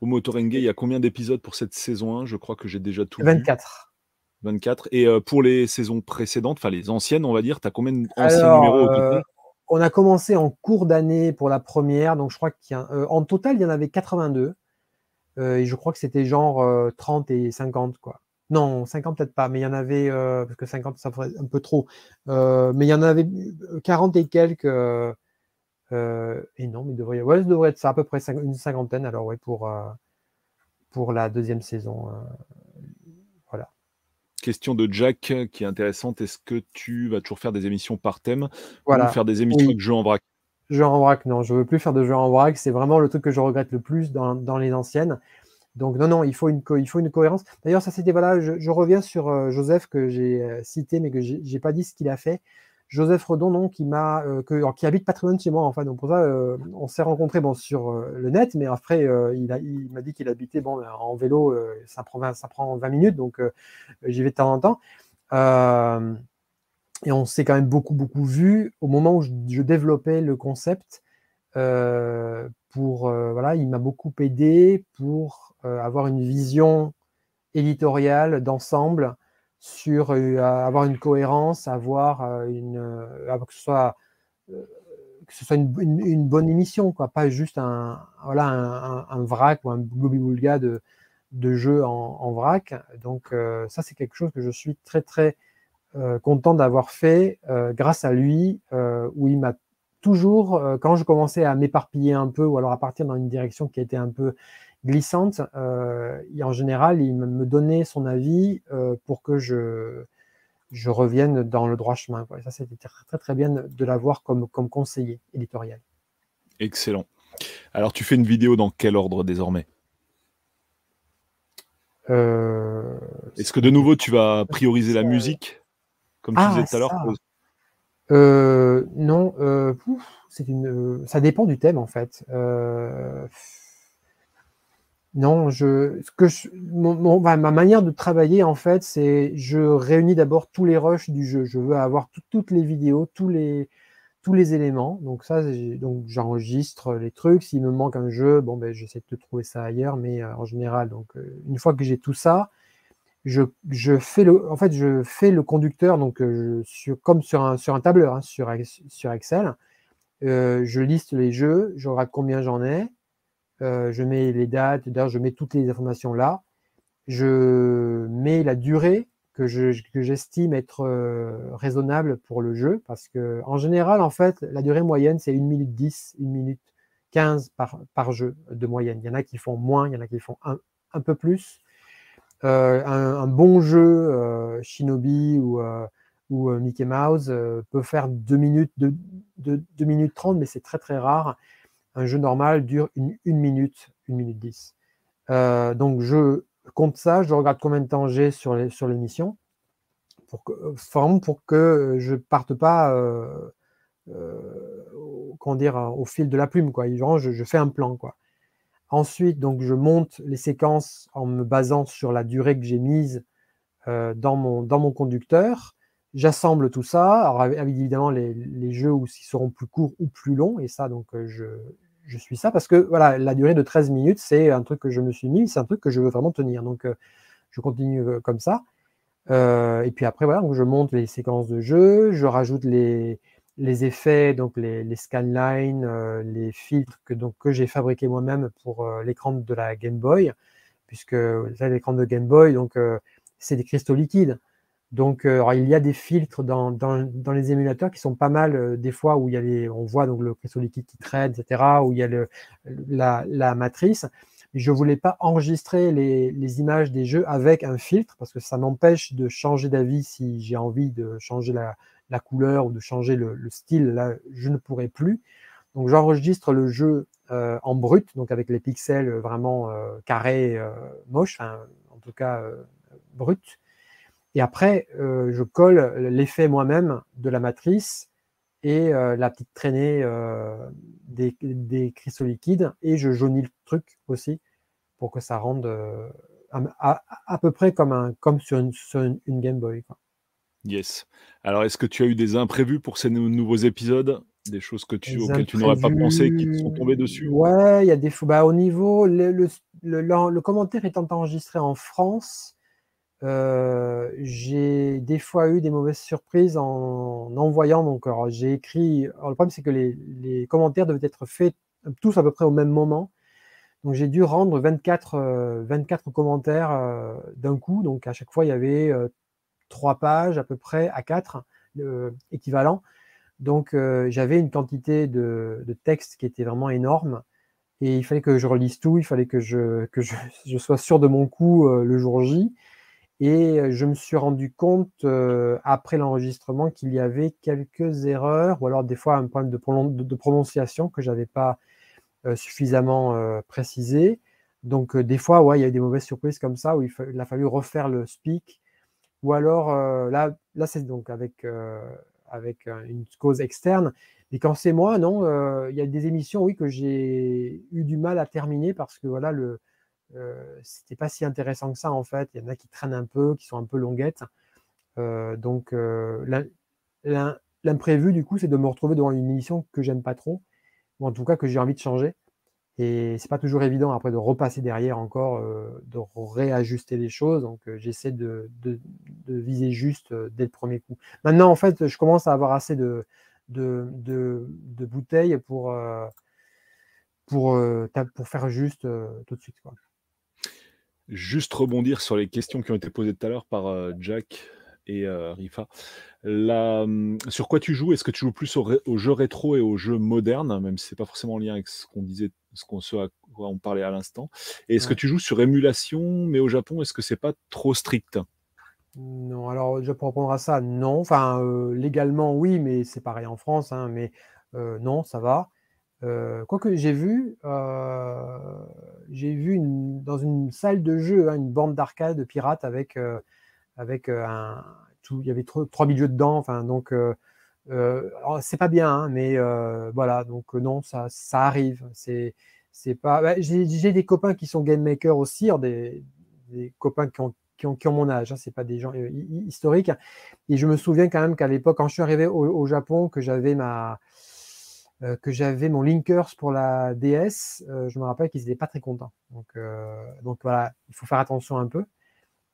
[0.01, 2.81] Au Motorenge, il y a combien d'épisodes pour cette saison 1 Je crois que j'ai
[2.81, 3.93] déjà tout 24.
[4.43, 4.89] 24.
[4.93, 7.93] Et euh, pour les saisons précédentes, enfin les anciennes, on va dire, tu as combien
[7.93, 8.89] d'anciens numéros au
[9.69, 13.57] on a commencé en cours d'année pour la première, donc je crois qu'en euh, total,
[13.57, 14.55] il y en avait 82.
[15.39, 16.65] Euh, et je crois que c'était genre
[16.97, 18.23] 30 euh, et 50, quoi.
[18.51, 21.47] Non, 50 peut-être pas, mais il y en avait, parce que 50, ça ferait un
[21.47, 21.87] peu trop.
[22.27, 23.29] mais il y en avait
[23.85, 24.65] 40 et quelques.
[24.65, 29.07] et non, mais il devrait, ouais, ça devrait être ça, à peu près une cinquantaine,
[29.07, 29.69] alors, ouais, pour,
[30.91, 32.09] pour la deuxième saison
[34.47, 36.21] question de Jack qui est intéressante.
[36.21, 38.49] Est-ce que tu vas toujours faire des émissions par thème
[38.87, 39.07] voilà.
[39.07, 40.21] ou faire des émissions de jeux en vrac?
[40.71, 42.57] Jeux en vrac, non, je veux plus faire de jeux en vrac.
[42.57, 45.19] C'est vraiment le truc que je regrette le plus dans, les anciennes.
[45.75, 47.43] Donc non, non, il faut une, il faut une cohérence.
[47.65, 51.21] D'ailleurs, ça c'était voilà, je, reviens sur euh, Joseph que j'ai euh, cité, mais que
[51.21, 52.41] j'ai pas dit ce qu'il a fait.
[52.89, 54.43] Joseph Redon, non, qui m'a, euh,
[54.77, 55.85] qui habite patrimoine chez moi, en fait.
[55.85, 59.03] Donc pour ça, euh, on s'est rencontrés bon, sur euh, le net, mais après,
[59.35, 61.57] il, a, il m'a dit qu'il habitait bon, en vélo,
[61.87, 63.41] ça, prend 20, ça prend 20 minutes, donc
[64.05, 64.81] j'y vais de temps en temps.
[67.05, 71.03] et on s'est quand même beaucoup, beaucoup vu au moment où je, développais le concept.
[71.53, 76.93] pour, voilà, il m'a beaucoup aidé pour avoir une vision
[77.55, 79.17] éditoriale d'ensemble
[79.67, 83.97] sur euh, avoir une cohérence, avoir euh, une, euh, que ce soit,
[84.49, 89.79] que ce soit une, bonne émission, quoi, pas juste un, voilà, un, vrac ou un
[89.79, 90.83] gobi-boulga de,
[91.33, 92.75] de jeu en, vrac.
[93.03, 93.35] Donc
[93.69, 95.37] ça, c'est quelque chose que je suis très très
[96.23, 97.41] content d'avoir fait
[97.73, 99.55] grâce à lui, où il m'a
[100.01, 103.67] toujours, quand je commençais à m'éparpiller un peu, ou alors à partir dans une direction
[103.67, 104.37] qui était un peu
[104.87, 110.05] glissante, euh, en général, il me donnait son avis euh, pour que je,
[110.71, 112.27] je revienne dans le droit chemin.
[112.45, 115.81] Ça, c'était très, très bien de l'avoir comme, comme conseiller éditorial.
[116.61, 117.05] Excellent.
[117.75, 119.67] Alors, tu fais une vidéo dans quel ordre désormais?
[122.09, 122.99] Euh,
[123.37, 125.61] Est-ce que de nouveau, tu vas prioriser la musique,
[126.23, 126.95] comme tu ah, disais tout à l'heure?
[128.97, 129.35] Non,
[130.31, 132.25] c'est une, ça dépend du thème en fait.
[135.17, 140.49] Non, je, ce que je, ma manière de travailler, en fait, c'est je réunis d'abord
[140.51, 141.45] tous les rushs du jeu.
[141.47, 143.71] Je veux avoir toutes les vidéos, tous les,
[144.23, 144.99] tous les éléments.
[145.03, 145.41] Donc ça,
[146.07, 147.45] j'enregistre les trucs.
[147.45, 150.45] S'il me manque un jeu, bon ben j'essaie de trouver ça ailleurs, mais euh, en
[150.45, 152.51] général, donc euh, une fois que j'ai tout ça,
[153.25, 156.63] je, je, fais le, en fait, je fais le conducteur, donc euh,
[157.03, 158.53] comme sur un, sur un tableur, hein, sur,
[158.89, 159.55] sur Excel.
[160.23, 162.89] je liste les jeux, je regarde combien j'en ai.
[163.63, 166.43] Euh, je mets les dates, je mets toutes les informations là.
[167.07, 173.59] Je mets la durée que j'estime être euh, raisonnable pour le jeu, parce que en
[173.59, 176.61] général, en fait, la durée moyenne, c'est 1 minute 10, 1 minute
[177.11, 177.51] 15
[177.95, 179.01] par, jeu de moyenne.
[179.03, 181.15] Il y en a qui font moins, il y en a qui font un, peu
[181.15, 181.61] plus.
[182.45, 185.61] Euh, un, bon jeu, Shinobi ou,
[186.31, 187.31] Mickey Mouse,
[187.71, 188.95] peut faire 2 minutes, 2,
[189.39, 191.37] 2 minutes 30, mais c'est très très rare
[191.97, 194.75] un jeu normal dure une, minute, une minute dix.
[195.31, 196.45] Euh, donc je
[196.75, 199.37] compte ça, je regarde combien de temps j'ai sur l'émission,
[200.29, 200.53] pour que,
[200.93, 202.95] vraiment pour que je parte pas
[205.39, 206.73] comment dire, au fil de la plume.
[206.73, 206.87] Quoi.
[207.19, 207.97] Je, fais un plan.
[207.97, 208.17] Quoi.
[208.91, 213.25] Ensuite, donc, je monte les séquences en me basant sur la durée que j'ai mise
[213.87, 215.75] dans, mon, dans mon conducteur.
[216.15, 220.59] J'assemble tout ça, alors avec, évidemment les, jeux où seront plus courts ou plus longs,
[220.59, 221.45] et ça, donc je,
[222.07, 224.91] je suis ça parce que voilà, la durée de 13 minutes, c'est un truc que
[224.91, 226.63] je me suis mis, c'est un truc que je veux vraiment tenir.
[226.63, 226.87] Donc,
[227.51, 228.63] je continue comme ça.
[229.31, 233.19] et puis après, voilà, donc je monte les séquences de jeu, je rajoute les,
[233.59, 239.55] effets, donc les, scanlines, euh, les filtres que, j'ai fabriqués moi-même pour euh, l'écran de
[239.55, 240.33] la Game Boy,
[240.87, 241.17] puisque
[241.61, 242.99] l'écran de Game Boy, donc euh,
[243.39, 244.39] c'est des cristaux liquides.
[244.93, 248.93] Donc il y a des filtres dans, dans, les émulateurs qui sont pas mal des
[248.93, 251.63] fois où il y a les, on voit donc le cristaux liquide qui traîne, etc.,
[251.83, 252.29] où il y a le,
[252.89, 254.07] la, la matrice.
[254.55, 258.41] Je ne voulais pas enregistrer les, les, images des jeux avec un filtre parce que
[258.41, 261.77] ça m'empêche de changer d'avis si j'ai envie de changer la,
[262.11, 265.21] la couleur ou de changer le, style, là, je ne pourrais plus.
[265.75, 270.71] Donc j'enregistre le jeu euh, en brut, donc avec les pixels vraiment euh, carrés, euh,
[271.09, 272.43] moches, en tout cas
[273.15, 273.59] brut.
[274.37, 278.11] Et après, je colle l'effet moi-même de la matrice
[278.63, 280.05] et la petite traînée
[281.09, 284.39] des, cristaux liquides, et je jaunis le truc aussi
[284.99, 285.67] pour que ça rende
[286.53, 288.73] à, peu près comme, un, comme sur une,
[289.27, 289.83] une Game Boy.
[289.85, 289.97] Quoi.
[290.67, 291.07] Yes.
[291.45, 294.23] Alors, est-ce que tu as eu des imprévus pour ces nouveaux épisodes?
[294.51, 297.29] Des choses que tu, auxquelles tu n'aurais pas pensé qui te sont tombées dessus?
[297.29, 298.27] Ouais, il y a des fous.
[298.27, 299.49] Bah, au niveau, le, le,
[299.83, 302.56] le, commentaire étant enregistré en France,
[303.23, 307.85] euh, j'ai des fois eu des mauvaises surprises en envoyant.
[307.85, 309.05] Donc, j'ai écrit.
[309.05, 311.55] le problème, c'est que les, commentaires devaient être faits
[312.01, 313.11] tous à peu près au même moment.
[313.85, 317.83] Donc, j'ai dû rendre 24, 24 euh, commentaires euh, d'un coup.
[317.83, 318.93] Donc, à chaque fois, il y avait
[319.69, 321.45] trois pages à peu près à quatre
[321.81, 322.83] euh, équivalents.
[323.39, 327.23] Donc euh, j'avais une quantité de, de, texte qui était vraiment énorme
[327.83, 329.87] et il fallait que je relise tout, il fallait que je,
[330.59, 332.55] sois sûr de mon coup euh, le jour J.
[333.21, 335.05] Et je me suis rendu compte
[335.65, 340.89] après l'enregistrement qu'il y avait quelques erreurs ou alors des fois un problème de, prononciation
[340.89, 341.59] que j'avais pas
[342.35, 344.21] suffisamment précisé.
[344.65, 346.91] Donc des fois, ouais, il y a eu des mauvaises surprises comme ça où il,
[347.13, 348.61] il a fallu refaire le speak
[349.23, 351.81] ou alors, euh, là, là c'est donc avec, euh,
[352.29, 353.93] avec une cause externe.
[354.33, 357.85] Et quand c'est moi, non, euh, il y a des émissions, oui, que j'ai eu
[357.85, 359.61] du mal à terminer parce que voilà, le,
[360.63, 362.31] c'était pas si intéressant que ça en fait.
[362.35, 364.23] Il y en a qui traînent un peu, qui sont un peu longuettes.
[364.97, 365.75] donc,
[367.65, 370.43] l'imprévu, du coup, c'est de me retrouver devant une émission que j'aime pas trop,
[371.01, 372.15] ou en tout cas que j'ai envie de changer.
[372.79, 377.43] Et c'est pas toujours évident après de repasser derrière encore, euh, de réajuster les choses.
[377.43, 378.51] Donc euh, j'essaie de,
[379.27, 380.99] viser juste euh, dès le premier coup.
[381.25, 383.07] Maintenant, en fait, je commence à avoir assez de,
[383.49, 385.75] bouteilles pour,
[387.27, 387.59] pour,
[388.15, 388.87] pour faire juste
[389.27, 389.57] tout de suite.
[391.09, 394.51] Juste rebondir sur les questions qui ont été posées tout à l'heure par Jack
[394.89, 395.69] et Rifa.
[396.23, 397.93] La, hum, sur quoi tu joues?
[397.93, 400.97] Est-ce que tu joues plus aux, jeux rétro et aux jeux modernes, même si c'est
[400.97, 403.83] pas forcément en lien avec ce qu'on disait, ce qu'on se à quoi on parlait
[403.83, 404.31] à l'instant?
[404.69, 407.75] Et est-ce que tu joues sur émulation, mais au Japon, est-ce que c'est pas trop
[407.75, 408.19] strict?
[408.97, 410.99] Non, alors je pour répondre à ça, non.
[410.99, 411.41] Enfin,
[411.73, 414.11] légalement, oui, mais c'est pareil en France, hein, mais
[414.55, 415.51] non, ça va.
[416.01, 417.37] Quoique j'ai vu,
[419.11, 422.99] j'ai vu dans une salle de jeu, hein, une bande d'arcade de pirates avec
[423.77, 424.65] avec un,
[425.03, 427.15] tout, il y avait trois, trois jeux dedans, enfin donc euh,
[427.71, 428.11] euh,
[428.41, 431.89] c'est pas bien, hein, mais euh, voilà, donc non, ça, ça arrive.
[431.93, 432.35] C'est,
[433.01, 433.23] pas.
[433.23, 436.05] Bah, j'ai, des copains qui sont game makers aussi, hein, des,
[436.79, 438.93] copains qui ont, qui ont, mon âge, hein, c'est pas des gens
[439.47, 439.91] historiques.
[440.49, 443.21] Et je me souviens quand même qu'à l'époque, quand je suis arrivé au, Japon, que
[443.21, 443.99] j'avais ma
[445.23, 449.13] que j'avais mon Linkers pour la DS, je me rappelle qu'ils n'étaient pas très contents.
[449.31, 449.57] Donc,
[450.23, 451.85] donc voilà, il faut faire attention un peu.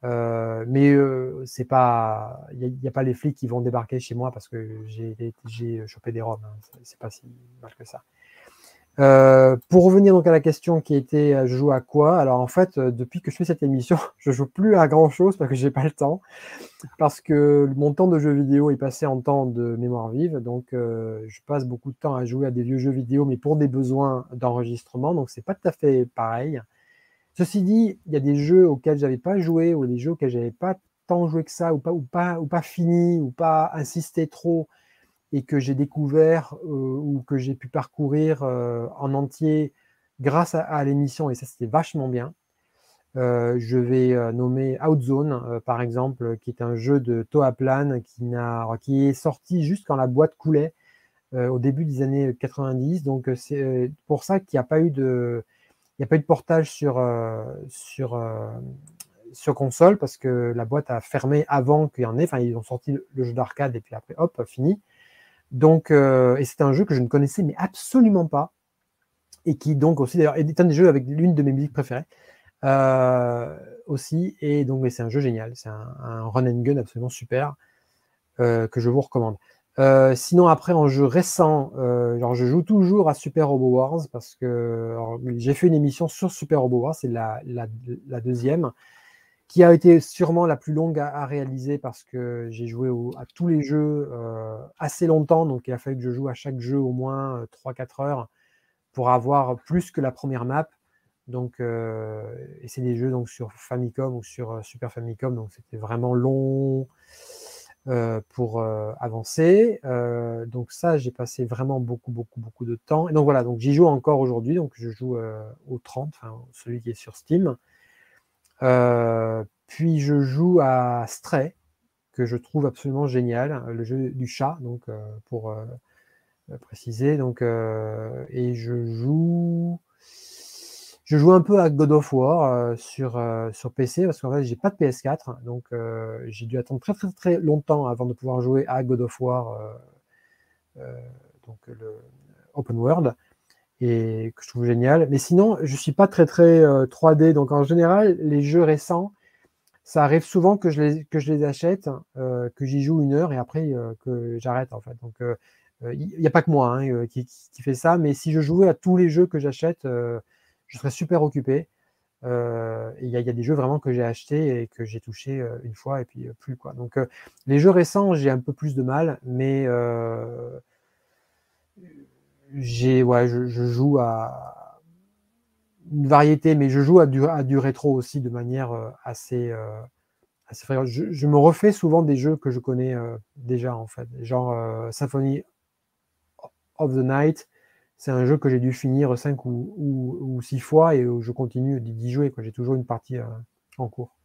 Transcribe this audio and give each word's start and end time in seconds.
Euh, 0.04 0.64
mais 0.66 0.90
euh, 0.90 1.44
c'est 1.46 1.64
pas, 1.64 2.40
il 2.52 2.76
n'y 2.80 2.88
a, 2.88 2.90
pas 2.90 3.04
les 3.04 3.14
flics 3.14 3.36
qui 3.36 3.46
vont 3.46 3.60
débarquer 3.60 4.00
chez 4.00 4.16
moi 4.16 4.32
parce 4.32 4.48
que 4.48 4.80
j'ai 4.86 5.86
chopé 5.86 6.10
des 6.10 6.20
robes. 6.20 6.42
Hein. 6.44 6.56
C'est 6.82 6.98
pas 6.98 7.10
si 7.10 7.22
mal 7.60 7.72
que 7.76 7.84
ça. 7.84 8.02
Euh, 8.98 9.56
pour 9.70 9.84
revenir 9.84 10.12
donc 10.12 10.26
à 10.26 10.30
la 10.30 10.40
question 10.40 10.82
qui 10.82 10.94
était 10.94 11.46
je 11.46 11.56
joue 11.56 11.72
à 11.72 11.80
quoi? 11.80 12.18
Alors 12.18 12.40
en 12.40 12.46
fait, 12.46 12.78
depuis 12.78 13.22
que 13.22 13.30
je 13.30 13.36
fais 13.36 13.44
cette 13.44 13.62
émission, 13.62 13.96
je 14.18 14.32
joue 14.32 14.46
plus 14.46 14.76
à 14.76 14.86
grand 14.88 15.08
chose 15.08 15.36
parce 15.36 15.48
que 15.48 15.56
j'ai 15.56 15.70
pas 15.70 15.84
le 15.84 15.90
temps. 15.90 16.20
Parce 16.98 17.20
que 17.20 17.70
mon 17.76 17.94
temps 17.94 18.08
de 18.08 18.18
jeu 18.18 18.32
vidéo 18.32 18.70
est 18.70 18.76
passé 18.76 19.06
en 19.06 19.20
temps 19.20 19.46
de 19.46 19.76
mémoire 19.76 20.10
vive. 20.10 20.38
Donc 20.38 20.66
je 20.72 21.40
passe 21.46 21.66
beaucoup 21.66 21.92
de 21.92 21.96
temps 21.96 22.16
à 22.16 22.24
jouer 22.24 22.46
à 22.48 22.50
des 22.50 22.62
vieux 22.62 22.78
jeux 22.78 22.90
vidéo, 22.92 23.24
mais 23.24 23.36
pour 23.36 23.56
des 23.56 23.68
besoins 23.68 24.26
d'enregistrement. 24.34 25.14
Donc 25.14 25.30
c'est 25.30 25.44
pas 25.44 25.54
tout 25.54 25.68
à 25.68 25.72
fait 25.72 26.06
pareil. 26.14 26.60
Ceci 27.34 27.62
dit, 27.62 27.98
il 28.06 28.12
y 28.12 28.16
a 28.16 28.20
des 28.20 28.36
jeux 28.36 28.68
auxquels 28.68 28.98
j'avais 28.98 29.18
pas 29.18 29.38
joué 29.38 29.74
ou 29.74 29.86
des 29.86 29.98
jeux 29.98 30.12
auxquels 30.12 30.30
j'avais 30.30 30.50
pas 30.50 30.76
tant 31.06 31.28
joué 31.28 31.44
que 31.44 31.50
ça 31.50 31.74
ou 31.74 31.78
pas 31.78 31.92
ou 31.92 32.02
pas 32.02 32.38
ou 32.40 32.46
pas 32.46 32.62
fini 32.62 33.20
ou 33.20 33.30
pas 33.30 33.70
insisté 33.74 34.26
trop 34.26 34.68
et 35.32 35.42
que 35.42 35.58
j'ai 35.58 35.74
découvert 35.74 36.54
euh, 36.64 36.68
ou 36.68 37.24
que 37.26 37.36
j'ai 37.36 37.54
pu 37.54 37.68
parcourir 37.68 38.42
euh, 38.42 38.86
en 38.98 39.14
entier 39.14 39.72
grâce 40.20 40.54
à, 40.54 40.84
l'émission 40.84 41.30
et 41.30 41.34
ça 41.34 41.46
c'était 41.46 41.66
vachement 41.66 42.08
bien. 42.08 42.34
je 43.14 43.78
vais 43.78 44.32
nommer 44.32 44.78
Outzone, 44.80 45.60
par 45.66 45.80
exemple, 45.80 46.36
qui 46.38 46.50
est 46.50 46.62
un 46.62 46.76
jeu 46.76 47.00
de 47.00 47.24
Toaplan 47.24 48.00
qui, 48.00 48.30
qui 48.80 49.06
est 49.06 49.14
sorti 49.14 49.64
juste 49.64 49.84
quand 49.86 49.96
la 49.96 50.06
boîte 50.06 50.36
coulait 50.36 50.74
au 51.32 51.58
début 51.58 51.84
des 51.84 52.02
années 52.02 52.36
90. 52.38 53.02
Donc 53.02 53.28
c'est 53.34 53.90
pour 54.06 54.22
ça 54.22 54.38
qu'il 54.38 54.56
n'y 54.56 54.60
a 54.60 54.64
pas 54.64 54.78
eu 54.80 54.90
de, 54.90 55.44
il 55.98 56.04
a 56.04 56.06
pas 56.06 56.16
eu 56.16 56.20
de 56.20 56.24
portage 56.24 56.70
sur, 56.70 57.02
sur, 57.68 58.16
sur 59.32 59.54
console 59.54 59.98
parce 59.98 60.16
que 60.16 60.52
la 60.54 60.64
boîte 60.64 60.90
a 60.90 61.00
fermé 61.00 61.44
avant 61.48 61.88
qu'il 61.88 62.02
y 62.02 62.06
en 62.06 62.18
ait. 62.18 62.24
Enfin, 62.24 62.38
ils 62.38 62.56
ont 62.56 62.62
sorti 62.62 62.96
le 63.14 63.24
jeu 63.24 63.32
d'arcade 63.32 63.74
et 63.74 63.80
puis 63.80 63.94
après, 63.94 64.14
hop, 64.18 64.40
fini. 64.46 64.80
Donc, 65.52 65.90
et 65.90 66.44
c'est 66.44 66.60
un 66.60 66.72
jeu 66.72 66.84
que 66.84 66.94
je 66.94 67.00
ne 67.00 67.06
connaissais 67.06 67.42
mais 67.42 67.54
absolument 67.58 68.26
pas 68.26 68.52
et 69.44 69.56
qui 69.56 69.76
donc 69.76 70.00
aussi 70.00 70.16
d'ailleurs 70.16 70.36
est 70.36 70.60
un 70.60 70.64
des 70.64 70.74
jeux 70.74 70.88
avec 70.88 71.04
l'une 71.06 71.34
de 71.34 71.42
mes 71.42 71.52
musiques 71.52 71.72
préférées. 71.72 72.04
Euh, 72.64 73.58
aussi. 73.86 74.36
Et 74.40 74.64
donc, 74.64 74.88
c'est 74.90 75.02
un 75.02 75.10
jeu 75.10 75.20
génial. 75.20 75.52
C'est 75.54 75.68
un, 75.68 76.28
run 76.28 76.46
and 76.46 76.62
gun 76.62 76.76
absolument 76.76 77.08
super 77.08 77.54
euh, 78.40 78.68
que 78.68 78.80
je 78.80 78.88
vous 78.88 79.00
recommande. 79.00 79.36
Euh, 79.78 80.14
sinon, 80.14 80.48
après, 80.48 80.72
en 80.72 80.86
jeu 80.86 81.04
récent, 81.04 81.72
genre, 81.74 82.34
je 82.34 82.46
joue 82.46 82.62
toujours 82.62 83.08
à 83.08 83.14
Super 83.14 83.48
Robo 83.48 83.70
Wars 83.70 84.00
parce 84.12 84.36
que 84.36 84.96
j'ai 85.36 85.54
fait 85.54 85.66
une 85.66 85.74
émission 85.74 86.08
sur 86.08 86.30
Super 86.30 86.60
Robo 86.60 86.80
Wars, 86.80 86.94
c'est 86.94 87.08
la, 87.08 87.40
la, 87.44 88.20
deuxième, 88.20 88.70
qui 89.52 89.62
a 89.62 89.74
été 89.74 90.00
sûrement 90.00 90.46
la 90.46 90.56
plus 90.56 90.72
longue 90.72 90.98
à, 90.98 91.26
réaliser 91.26 91.76
parce 91.76 92.04
que 92.04 92.48
j'ai 92.50 92.66
joué 92.66 92.88
à 93.18 93.26
tous 93.34 93.48
les 93.48 93.60
jeux 93.60 94.10
assez 94.78 95.06
longtemps, 95.06 95.44
donc 95.44 95.68
il 95.68 95.72
a 95.74 95.78
fallu 95.78 95.96
que 95.96 96.02
je 96.02 96.10
joue 96.10 96.28
à 96.28 96.32
chaque 96.32 96.58
jeu 96.58 96.78
au 96.78 96.92
moins 96.92 97.44
3-4 97.52 98.02
heures 98.02 98.28
pour 98.92 99.10
avoir 99.10 99.56
plus 99.56 99.90
que 99.90 100.00
la 100.00 100.10
première 100.10 100.46
map. 100.46 100.70
Donc, 101.28 101.60
euh, 101.60 102.22
et 102.62 102.68
c'est 102.68 102.80
des 102.80 102.96
jeux 102.96 103.10
donc 103.10 103.28
sur 103.28 103.52
Famicom 103.52 104.16
ou 104.16 104.22
sur 104.22 104.52
euh, 104.52 104.62
Super 104.62 104.90
Famicom, 104.90 105.34
donc 105.34 105.52
c'était 105.52 105.76
vraiment 105.76 106.14
long 106.14 106.88
euh, 107.88 108.22
pour 108.30 108.62
avancer. 108.62 109.80
donc 110.46 110.72
ça, 110.72 110.96
j'ai 110.96 111.10
passé 111.10 111.44
vraiment 111.44 111.78
beaucoup, 111.78 112.10
beaucoup, 112.10 112.40
beaucoup 112.40 112.64
de 112.64 112.76
temps. 112.86 113.10
Et 113.10 113.12
donc 113.12 113.24
voilà, 113.24 113.44
donc 113.44 113.58
j'y 113.60 113.74
joue 113.74 113.86
encore 113.86 114.18
aujourd'hui. 114.18 114.54
Donc 114.54 114.72
je 114.76 114.88
joue 114.88 115.18
au 115.68 115.78
30, 115.78 116.14
celui 116.52 116.80
qui 116.80 116.88
est 116.88 116.94
sur 116.94 117.16
Steam. 117.16 117.58
Puis 119.66 120.00
je 120.00 120.20
joue 120.20 120.60
à 120.60 121.04
Stray, 121.06 121.54
que 122.12 122.26
je 122.26 122.36
trouve 122.36 122.66
absolument 122.66 123.06
génial, 123.06 123.64
le 123.68 123.84
jeu 123.84 124.10
du 124.10 124.26
chat, 124.26 124.58
donc 124.60 124.82
pour 125.26 125.54
préciser. 126.60 127.16
Donc, 127.16 127.42
et 127.42 128.54
je 128.54 128.84
joue 128.84 129.80
je 131.12 131.18
joue 131.18 131.32
un 131.32 131.42
peu 131.42 131.60
à 131.60 131.68
God 131.68 131.92
of 131.92 132.10
War 132.14 132.54
euh, 132.54 132.76
sur, 132.76 133.18
euh, 133.18 133.50
sur 133.52 133.70
PC 133.70 134.06
parce 134.06 134.22
qu'en 134.22 134.32
fait, 134.32 134.44
j'ai 134.44 134.56
pas 134.56 134.70
de 134.70 134.76
PS4. 134.76 135.42
Donc, 135.42 135.64
euh, 135.72 136.24
j'ai 136.28 136.46
dû 136.46 136.56
attendre 136.56 136.80
très, 136.80 136.94
très, 136.94 137.12
très 137.12 137.38
longtemps 137.38 137.86
avant 137.86 138.06
de 138.06 138.14
pouvoir 138.14 138.40
jouer 138.40 138.66
à 138.66 138.82
God 138.82 139.02
of 139.02 139.20
War, 139.20 139.78
donc 141.46 141.58
le 141.66 141.96
Open 142.54 142.78
World, 142.78 143.14
et 143.82 144.32
que 144.36 144.42
je 144.42 144.48
trouve 144.48 144.64
génial. 144.64 145.08
Mais 145.10 145.18
sinon, 145.18 145.58
je 145.62 145.76
suis 145.76 145.92
pas 145.92 146.08
très, 146.08 146.26
très 146.26 146.62
3D. 146.86 147.32
Donc, 147.32 147.52
en 147.52 147.64
général, 147.64 148.16
les 148.20 148.42
jeux 148.42 148.62
récents, 148.62 149.12
ça 149.84 150.04
arrive 150.04 150.24
souvent 150.24 150.56
que 150.56 150.70
je 150.70 150.82
les, 150.82 151.04
que 151.06 151.18
je 151.18 151.32
les 151.32 151.44
achète, 151.44 151.90
que 152.14 152.64
j'y 152.66 152.82
joue 152.82 153.02
une 153.02 153.14
heure 153.14 153.32
et 153.32 153.38
après 153.38 153.72
que 154.04 154.38
j'arrête, 154.40 154.72
en 154.72 154.80
fait. 154.80 154.96
Donc, 155.02 155.14
il 155.92 156.20
n'y 156.20 156.26
a 156.26 156.30
pas 156.30 156.42
que 156.42 156.50
moi 156.50 156.78
hein, 156.78 157.06
qui, 157.06 157.26
fait 157.62 157.74
ça. 157.74 157.98
Mais 157.98 158.14
si 158.14 158.32
je 158.32 158.40
jouais 158.40 158.68
à 158.68 158.74
tous 158.74 158.96
les 158.96 159.08
jeux 159.08 159.26
que 159.26 159.38
j'achète, 159.38 159.80
je 159.84 160.78
serais 160.78 160.90
super 160.90 161.22
occupé. 161.22 161.68
Euh, 162.24 162.92
il 163.00 163.08
y, 163.08 163.16
a 163.16 163.22
des 163.22 163.42
jeux 163.42 163.54
vraiment 163.54 163.80
que 163.80 163.92
j'ai 163.92 164.02
achetés 164.02 164.62
et 164.62 164.68
que 164.68 164.84
j'ai 164.84 165.00
touché 165.00 165.40
euh, 165.40 165.58
une 165.64 165.74
fois 165.74 166.00
et 166.00 166.04
puis 166.04 166.28
euh, 166.28 166.32
plus 166.38 166.56
quoi. 166.56 166.72
Donc 166.72 166.96
les 167.46 167.58
jeux 167.58 167.70
récents, 167.70 168.14
j'ai 168.14 168.30
un 168.30 168.38
peu 168.38 168.52
plus 168.52 168.76
de 168.76 168.82
mal, 168.82 169.18
mais 169.24 169.66
j'ai 172.54 173.02
ouais, 173.02 173.28
je, 173.28 173.46
joue 173.46 173.98
à 173.98 174.80
une 175.90 176.06
variété, 176.06 176.54
mais 176.54 176.70
je 176.70 176.80
joue 176.80 177.00
à 177.00 177.06
du, 177.06 177.24
à 177.26 177.42
du 177.42 177.58
rétro 177.58 177.92
aussi 177.94 178.20
de 178.20 178.30
manière 178.30 178.72
assez 179.04 179.52
assez 180.46 180.64
fréquente. 180.64 180.86
Je, 180.86 181.26
me 181.26 181.36
refais 181.36 181.72
souvent 181.72 182.02
des 182.02 182.16
jeux 182.16 182.36
que 182.36 182.50
je 182.50 182.58
connais 182.60 182.94
déjà 183.36 183.76
en 183.76 183.86
fait, 183.86 184.08
genre 184.20 184.54
Symphony 184.92 185.42
of 186.78 186.92
the 186.94 187.04
Night 187.04 187.48
c'est 188.02 188.10
un 188.10 188.26
jeu 188.26 188.36
que 188.36 188.48
j'ai 188.48 188.58
dû 188.58 188.72
finir 188.72 189.16
5 189.16 189.46
ou, 189.46 190.40
6 190.42 190.58
fois 190.58 190.96
et 190.96 191.06
je 191.20 191.30
continue 191.30 191.80
d'y 191.80 192.10
jouer. 192.10 192.34
J'ai 192.38 192.50
toujours 192.50 192.74
une 192.74 192.84
partie 192.84 193.16
euh, 193.16 193.26
en 193.78 193.86
cours. 193.86 194.16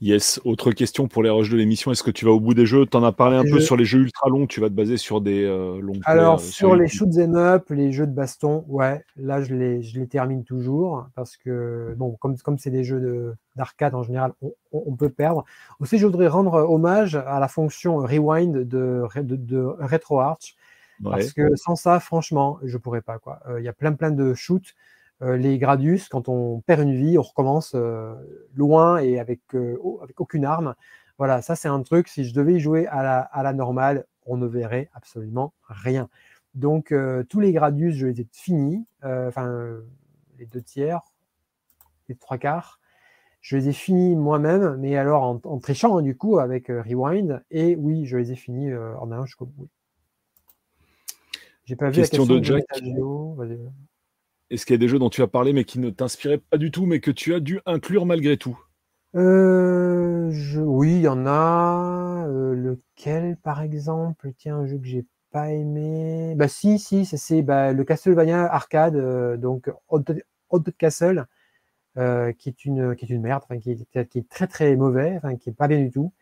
Yes, 0.00 0.40
autre 0.44 0.72
question 0.72 1.08
pour 1.08 1.22
les 1.22 1.28
rushs 1.28 1.50
de 1.50 1.56
l'émission. 1.58 1.92
Est-ce 1.92 2.02
que 2.02 2.10
tu 2.10 2.24
vas 2.24 2.30
au 2.30 2.40
bout 2.40 2.54
des 2.54 2.64
jeux? 2.64 2.86
Tu 2.86 2.96
en 2.96 3.04
as 3.04 3.12
parlé 3.12 3.36
un 3.36 3.42
peu 3.42 3.60
sur 3.60 3.76
les 3.76 3.84
jeux 3.84 4.00
ultra 4.00 4.30
longs, 4.30 4.46
tu 4.46 4.60
vas 4.60 4.68
te 4.68 4.74
baser 4.74 4.96
sur 4.96 5.20
des 5.20 5.44
euh, 5.44 5.78
longs 5.80 6.00
Alors, 6.06 6.36
euh, 6.36 6.38
sur, 6.38 6.74
les 6.74 6.88
shoots 6.88 7.18
and 7.18 7.34
up, 7.34 7.68
les 7.68 7.92
jeux 7.92 8.06
de 8.06 8.12
baston, 8.12 8.64
ouais, 8.68 9.04
là 9.16 9.42
je 9.42 9.54
les, 9.54 9.82
je 9.82 10.00
les 10.00 10.06
termine 10.06 10.42
toujours 10.42 11.06
parce 11.14 11.36
que, 11.36 11.94
bon, 11.98 12.12
comme 12.12 12.38
comme 12.38 12.56
c'est 12.56 12.70
des 12.70 12.82
jeux 12.82 13.36
d'arcade 13.56 13.94
en 13.94 14.02
général, 14.02 14.32
on, 14.72 14.96
peut 14.96 15.10
perdre. 15.10 15.44
Aussi, 15.80 15.98
je 15.98 16.06
voudrais 16.06 16.28
rendre 16.28 16.54
hommage 16.54 17.16
à 17.16 17.38
la 17.38 17.48
fonction 17.48 17.96
rewind 17.98 18.56
de, 18.56 19.02
de, 19.16 19.36
de 19.36 19.58
RetroArch 19.80 20.56
parce 21.02 21.32
que 21.32 21.56
sans 21.56 21.76
ça, 21.76 22.00
franchement, 22.00 22.58
je 22.62 22.76
pourrais 22.76 23.02
pas. 23.02 23.18
quoi. 23.18 23.40
Euh, 23.48 23.60
il 23.60 23.64
y 23.64 23.68
a 23.68 23.72
plein 23.72 23.92
plein 23.92 24.10
de 24.10 24.34
shoots. 24.34 24.74
Euh, 25.22 25.36
les 25.36 25.58
Gradius, 25.58 26.08
quand 26.08 26.28
on 26.28 26.60
perd 26.60 26.82
une 26.82 26.94
vie, 26.94 27.18
on 27.18 27.22
recommence 27.22 27.72
euh, 27.74 28.14
loin 28.54 28.98
et 28.98 29.18
avec, 29.18 29.40
avec 29.54 30.20
aucune 30.20 30.44
arme. 30.44 30.74
Voilà, 31.18 31.42
ça 31.42 31.56
c'est 31.56 31.68
un 31.68 31.82
truc, 31.82 32.08
si 32.08 32.24
je 32.24 32.32
devais 32.32 32.54
y 32.54 32.60
jouer 32.60 32.86
à 32.86 33.02
la, 33.02 33.20
à 33.20 33.42
la 33.42 33.52
normale, 33.52 34.06
on 34.24 34.36
ne 34.36 34.46
verrait 34.46 34.88
absolument 34.94 35.52
rien. 35.68 36.08
Donc 36.54 36.94
tous 37.28 37.40
les 37.40 37.52
Gradius, 37.52 37.94
je 37.94 38.06
les 38.06 38.22
ai 38.22 38.28
finis, 38.32 38.86
enfin 39.02 39.76
les 40.38 40.46
deux 40.46 40.62
tiers, 40.62 41.02
les 42.08 42.14
trois 42.16 42.38
quarts. 42.38 42.80
Je 43.42 43.56
les 43.56 43.68
ai 43.68 43.72
finis 43.72 44.16
moi-même, 44.16 44.76
mais 44.76 44.96
alors 44.96 45.22
en, 45.22 45.58
trichant 45.58 45.98
hein, 45.98 46.02
du 46.02 46.16
coup 46.16 46.38
avec 46.38 46.68
Rewind. 46.68 47.44
Et 47.50 47.76
oui, 47.76 48.06
je 48.06 48.16
les 48.16 48.32
ai 48.32 48.36
finis 48.36 48.74
en 48.74 49.12
allant 49.12 49.26
jusqu'au 49.26 49.46
bout. 49.46 49.68
J'ai 51.66 51.76
pas 51.76 51.90
vu 51.90 51.96
question, 52.00 52.24
de 52.24 52.42
Jack. 52.42 52.64
Est-ce 54.50 54.66
qu'il 54.66 54.74
y 54.74 54.78
a 54.78 54.78
des 54.78 54.88
jeux 54.88 54.98
dont 54.98 55.10
tu 55.10 55.22
as 55.22 55.28
parlé 55.28 55.52
mais 55.52 55.64
qui 55.64 55.78
ne 55.78 55.90
t'inspiraient 55.90 56.38
pas 56.38 56.58
du 56.58 56.72
tout, 56.72 56.84
mais 56.84 56.98
que 56.98 57.12
tu 57.12 57.34
as 57.34 57.40
dû 57.40 57.60
inclure 57.66 58.04
malgré 58.04 58.36
tout 58.36 58.58
euh, 59.14 60.32
Oui, 60.56 60.96
il 60.96 61.02
y 61.02 61.08
en 61.08 61.24
a. 61.26 62.26
Euh, 62.26 62.54
lequel, 62.54 63.36
par 63.36 63.62
exemple? 63.62 64.32
Tiens, 64.36 64.56
un 64.56 64.66
jeu 64.66 64.78
que 64.78 64.86
j'ai 64.86 65.06
pas 65.30 65.52
aimé. 65.52 66.34
Bah 66.36 66.48
si, 66.48 66.80
si, 66.80 67.04
c'est 67.04 67.42
bah, 67.42 67.72
le 67.72 67.84
Castlevania 67.84 68.52
arcade, 68.52 68.96
euh, 68.96 69.36
donc 69.36 69.70
Haunted 69.88 70.76
Castle, 70.76 71.26
qui 71.94 72.48
est 72.48 72.64
une 72.64 72.96
qui 72.96 73.04
est 73.04 73.08
une 73.10 73.22
merde, 73.22 73.44
qui 73.62 73.70
est, 73.70 74.28
très 74.28 74.46
très 74.48 74.74
mauvais, 74.74 75.20
qui 75.40 75.50
est 75.50 75.52
pas 75.52 75.68
bien 75.68 75.78
du 75.78 75.90
tout. 75.92 76.12